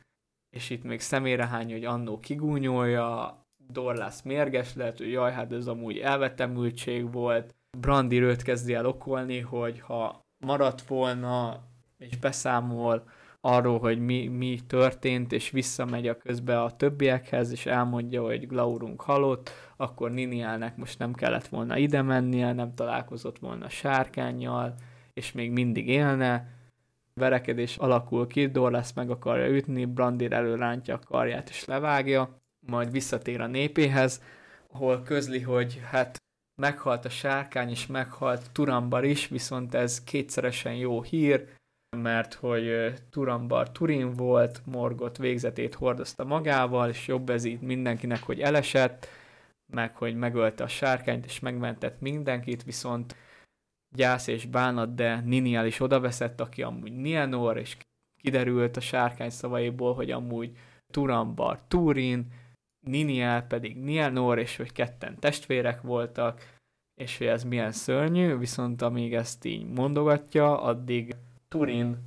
[0.49, 3.42] és itt még szemére hány, hogy annó kigúnyolja,
[3.74, 7.56] Dorlasz mérges lett, hogy jaj, hát ez amúgy elvetemültség volt.
[7.77, 11.64] Brandi őt kezdi el okolni, hogy ha maradt volna,
[11.98, 13.03] és beszámol
[13.42, 19.02] arról, hogy mi, mi történt, és visszamegy a közbe a többiekhez, és elmondja, hogy Glaurunk
[19.02, 24.74] halott, akkor Ninielnek most nem kellett volna ide mennie, nem találkozott volna sárkányjal,
[25.14, 26.48] és még mindig élne.
[27.14, 33.42] Verekedés alakul ki, Dorlasz meg akarja ütni, Brandir előrántja a karját és levágja, majd visszatér
[33.42, 34.22] a népéhez,
[34.72, 36.17] ahol közli, hogy hát
[36.61, 41.50] meghalt a sárkány, és meghalt Turambar is, viszont ez kétszeresen jó hír,
[41.98, 48.40] mert hogy Turambar Turin volt, Morgot végzetét hordozta magával, és jobb ez így mindenkinek, hogy
[48.40, 49.08] elesett,
[49.74, 53.16] meg hogy megölte a sárkányt, és megmentett mindenkit, viszont
[53.95, 57.77] gyász és bánat, de Niniel is odaveszett, aki amúgy Nienor, és
[58.22, 60.58] kiderült a sárkány szavaiból, hogy amúgy
[60.93, 62.27] Turambar Turin,
[62.84, 66.60] Niniel pedig Nienor, és hogy ketten testvérek voltak,
[66.95, 71.16] és hogy ez milyen szörnyű, viszont amíg ezt így mondogatja, addig
[71.48, 71.98] Turin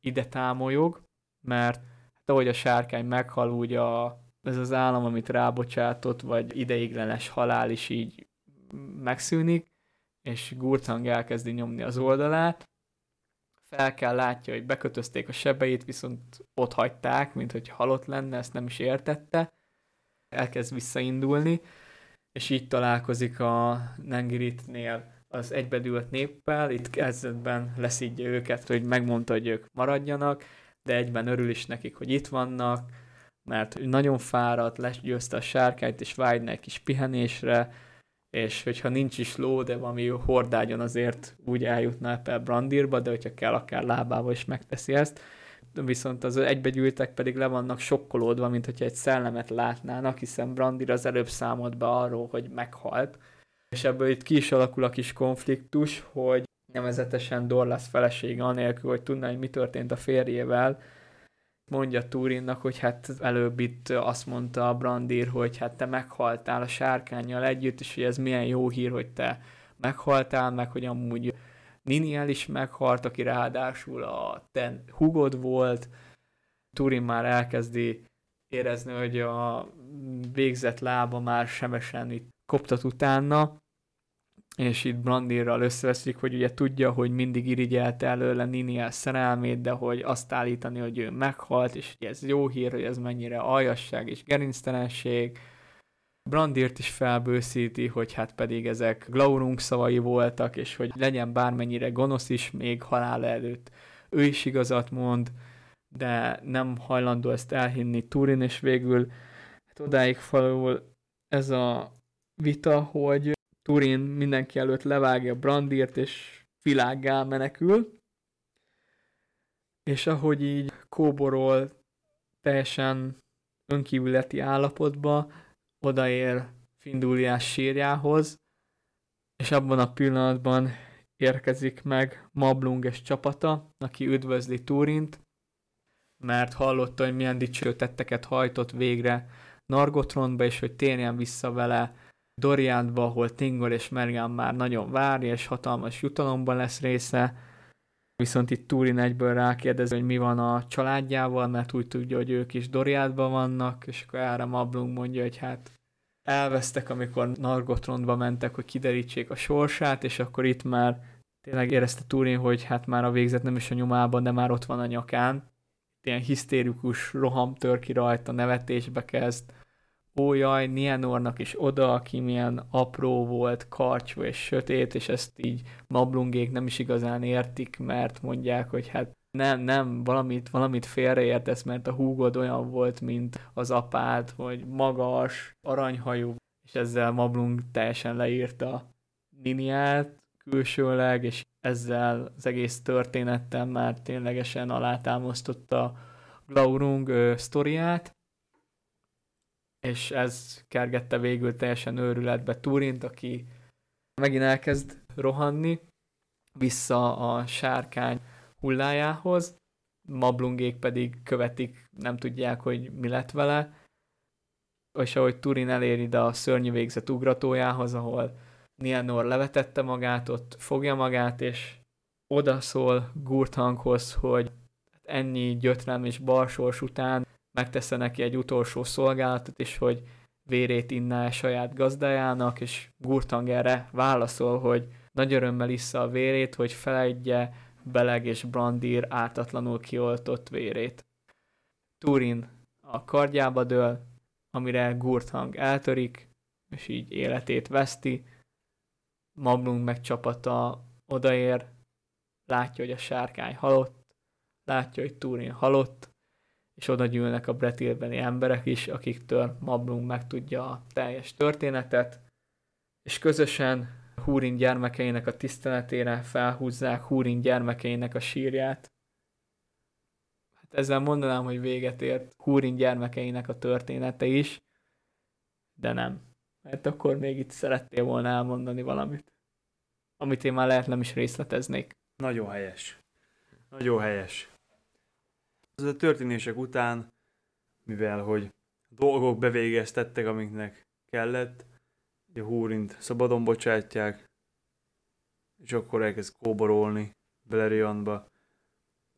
[0.00, 1.02] ide támolyog,
[1.40, 1.76] mert
[2.14, 7.70] hát ahogy a sárkány meghal, úgy a ez az állam, amit rábocsátott, vagy ideiglenes halál
[7.70, 8.26] is így
[9.02, 9.72] megszűnik,
[10.22, 12.68] és Gurthang elkezdi nyomni az oldalát,
[13.62, 18.52] fel kell látja, hogy bekötözték a sebeit, viszont ott hagyták, mint hogy halott lenne, ezt
[18.52, 19.52] nem is értette,
[20.28, 21.60] elkezd visszaindulni,
[22.32, 29.46] és így találkozik a Nengiritnél az egybedült néppel, itt kezdetben leszídja őket, hogy megmondta, hogy
[29.46, 30.44] ők maradjanak,
[30.82, 32.90] de egyben örül is nekik, hogy itt vannak,
[33.48, 37.72] mert nagyon fáradt, legyőzte a sárkányt, és vágyna egy kis pihenésre,
[38.30, 43.34] és hogyha nincs is ló, de valami hordágyon azért úgy eljutna Apple Brandirba, de hogyha
[43.34, 45.20] kell, akár lábával is megteszi ezt.
[45.84, 51.06] Viszont az egybegyűltek pedig le vannak sokkolódva, mint hogyha egy szellemet látnának, hiszen Brandir az
[51.06, 53.18] előbb számolt be arról, hogy meghalt.
[53.68, 59.02] És ebből itt ki is alakul a kis konfliktus, hogy nevezetesen Dorlas felesége anélkül, hogy
[59.02, 60.78] tudná, hogy mi történt a férjével,
[61.70, 66.66] mondja Turinnak, hogy hát előbb itt azt mondta a Brandir, hogy hát te meghaltál a
[66.66, 69.40] sárkányjal együtt, és hogy ez milyen jó hír, hogy te
[69.80, 71.34] meghaltál, meg hogy amúgy
[71.86, 75.88] Niniel is meghalt, aki ráadásul a te hugod volt.
[76.76, 78.04] Turin már elkezdi
[78.48, 79.68] érezni, hogy a
[80.32, 83.60] végzett lába már semesen itt koptat utána,
[84.56, 90.00] és itt Brandirral összeveszik, hogy ugye tudja, hogy mindig irigyelte előle Niniel szerelmét, de hogy
[90.00, 94.24] azt állítani, hogy ő meghalt, és hogy ez jó hír, hogy ez mennyire aljasság és
[94.24, 95.38] gerinctelenség.
[96.28, 102.28] Brandirt is felbőszíti, hogy hát pedig ezek Glaurung szavai voltak, és hogy legyen bármennyire gonosz
[102.28, 103.70] is még halál előtt.
[104.08, 105.32] Ő is igazat mond,
[105.88, 109.10] de nem hajlandó ezt elhinni Turin, és végül
[109.66, 110.94] hát odáig falul
[111.28, 111.92] ez a
[112.42, 113.32] vita, hogy
[113.62, 117.98] Turin mindenki előtt levágja Brandirt, és világgá menekül.
[119.82, 121.72] És ahogy így kóborol
[122.40, 123.16] teljesen
[123.72, 125.30] önkívületi állapotba,
[125.80, 126.48] odaér
[126.82, 128.36] Finduliás sírjához,
[129.36, 130.70] és abban a pillanatban
[131.16, 135.20] érkezik meg Mablung és csapata, aki üdvözli Turint,
[136.24, 139.28] mert hallotta, hogy milyen dicső tetteket hajtott végre
[139.66, 141.94] Nargotronba, és hogy térjen vissza vele
[142.40, 147.34] Doriantba, ahol Tingol és Mergán már nagyon várja, és hatalmas jutalomban lesz része,
[148.16, 152.54] viszont itt Turin egyből rákérdez, hogy mi van a családjával, mert úgy tudja, hogy ők
[152.54, 155.70] is Doriátban vannak, és akkor erre Mablung mondja, hogy hát
[156.22, 161.00] elvesztek, amikor Nargothrondba mentek, hogy kiderítsék a sorsát, és akkor itt már
[161.40, 164.64] tényleg érezte Turin, hogy hát már a végzet nem is a nyomában, de már ott
[164.64, 165.50] van a nyakán.
[166.02, 169.52] Ilyen hisztérikus roham tör ki rajta, nevetésbe kezd,
[170.20, 175.62] ó jaj, Nianornak is oda, aki milyen apró volt, karcsú és sötét, és ezt így
[175.86, 181.86] mablungék nem is igazán értik, mert mondják, hogy hát nem, nem, valamit, valamit félreértesz, mert
[181.86, 186.34] a húgod olyan volt, mint az apád, hogy magas, aranyhajú,
[186.66, 188.94] és ezzel Mablung teljesen leírta
[189.42, 190.16] Niniát
[190.50, 195.96] külsőleg, és ezzel az egész történettel már ténylegesen alátámasztotta
[196.46, 198.15] Glaurung ö, sztoriát,
[199.86, 203.46] és ez kergette végül teljesen őrületbe Turint, aki
[204.20, 205.80] megint elkezd rohanni
[206.58, 208.20] vissza a sárkány
[208.60, 209.56] hullájához,
[210.08, 213.74] Mablungék pedig követik, nem tudják, hogy mi lett vele,
[214.98, 218.38] és ahogy Turin elér ide a szörnyű végzet ugratójához, ahol
[218.82, 221.78] Nienor levetette magát, ott fogja magát, és
[222.34, 224.52] odaszól Gurthanghoz, hogy
[225.02, 227.25] ennyi gyötrem és balsors után
[227.56, 230.02] megtesz neki egy utolsó szolgálatot, és hogy
[230.48, 236.72] vérét inná saját gazdájának, és Gurtang erre válaszol, hogy nagy örömmel issza a vérét, hogy
[236.72, 241.06] felejtje Beleg és Brandir ártatlanul kioltott vérét.
[241.98, 242.48] Turin
[242.80, 244.06] a kardjába dől,
[244.50, 246.28] amire Gurthang eltörik,
[246.70, 248.24] és így életét veszti.
[249.38, 251.66] Mablung meg csapata odaér,
[252.46, 254.16] látja, hogy a sárkány halott,
[254.64, 256.15] látja, hogy Turin halott,
[256.76, 262.20] és oda gyűlnek a Bretilbeni emberek is, akiktől Mablung megtudja a teljes történetet,
[263.02, 268.92] és közösen Húrin gyermekeinek a tiszteletére felhúzzák Húrin gyermekeinek a sírját.
[270.52, 274.60] Hát ezzel mondanám, hogy véget ért Húrin gyermekeinek a története is,
[275.74, 276.20] de nem.
[276.62, 279.32] Mert akkor még itt szerettél volna elmondani valamit,
[280.16, 281.92] amit én már lehet nem is részleteznék.
[282.16, 282.98] Nagyon helyes.
[283.70, 284.55] Nagyon helyes.
[285.78, 287.12] Az a történések után,
[287.82, 288.54] mivel hogy
[288.88, 291.66] dolgok bevégeztettek, amiknek kellett,
[292.34, 294.30] a húrint szabadon bocsátják,
[295.62, 297.10] és akkor elkezd kóborolni
[297.48, 298.28] Beleriandba,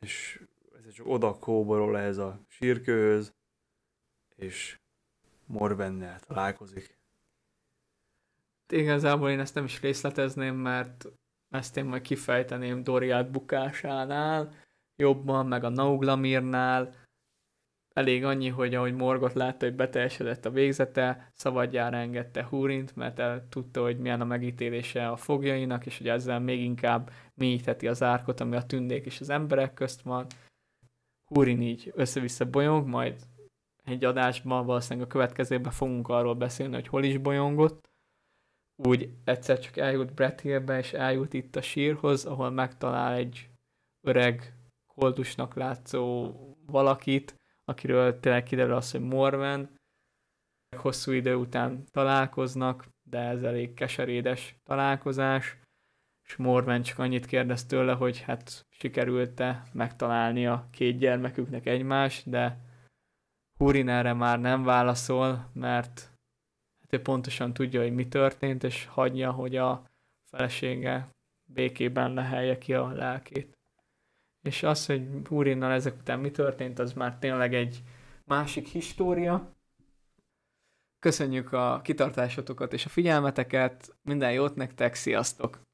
[0.00, 0.42] és
[0.86, 3.34] ez csak oda kóborol ehhez a sírkőhöz,
[4.36, 4.78] és
[5.46, 6.98] Morvennel találkozik.
[8.68, 11.06] Igazából én ezt nem is részletezném, mert
[11.48, 14.54] ezt én majd kifejteném Doriát bukásánál,
[14.98, 16.94] jobban, meg a Nauglamirnál.
[17.94, 23.48] Elég annyi, hogy ahogy Morgot látta, hogy beteljesedett a végzete, szabadjára engedte Húrint, mert el
[23.48, 28.40] tudta, hogy milyen a megítélése a fogjainak, és hogy ezzel még inkább mélyítheti az árkot,
[28.40, 30.26] ami a tündék és az emberek közt van.
[31.34, 33.22] Húrin így össze-vissza bolyong, majd
[33.84, 37.88] egy adásban, valószínűleg a következőben fogunk arról beszélni, hogy hol is bolyongott.
[38.76, 43.48] Úgy egyszer csak eljut Brett Hillbe, és eljut itt a sírhoz, ahol megtalál egy
[44.06, 44.57] öreg,
[44.98, 46.32] koldusnak látszó
[46.66, 49.76] valakit, akiről tényleg kiderül az, hogy Morven.
[50.76, 55.58] Hosszú idő után találkoznak, de ez elég keserédes találkozás,
[56.28, 62.58] és Morven csak annyit kérdez tőle, hogy hát sikerült-e megtalálni a két gyermeküknek egymást, de
[63.58, 66.00] Hurin erre már nem válaszol, mert
[66.80, 69.84] hát ő pontosan tudja, hogy mi történt, és hagyja, hogy a
[70.30, 71.08] felesége
[71.44, 73.57] békében lehelje ki a lelkét.
[74.48, 77.82] És az, hogy Hurinnal ezek után mi történt, az már tényleg egy
[78.24, 79.56] másik história.
[80.98, 85.67] Köszönjük a kitartásotokat és a figyelmeteket, minden jót nektek, sziasztok!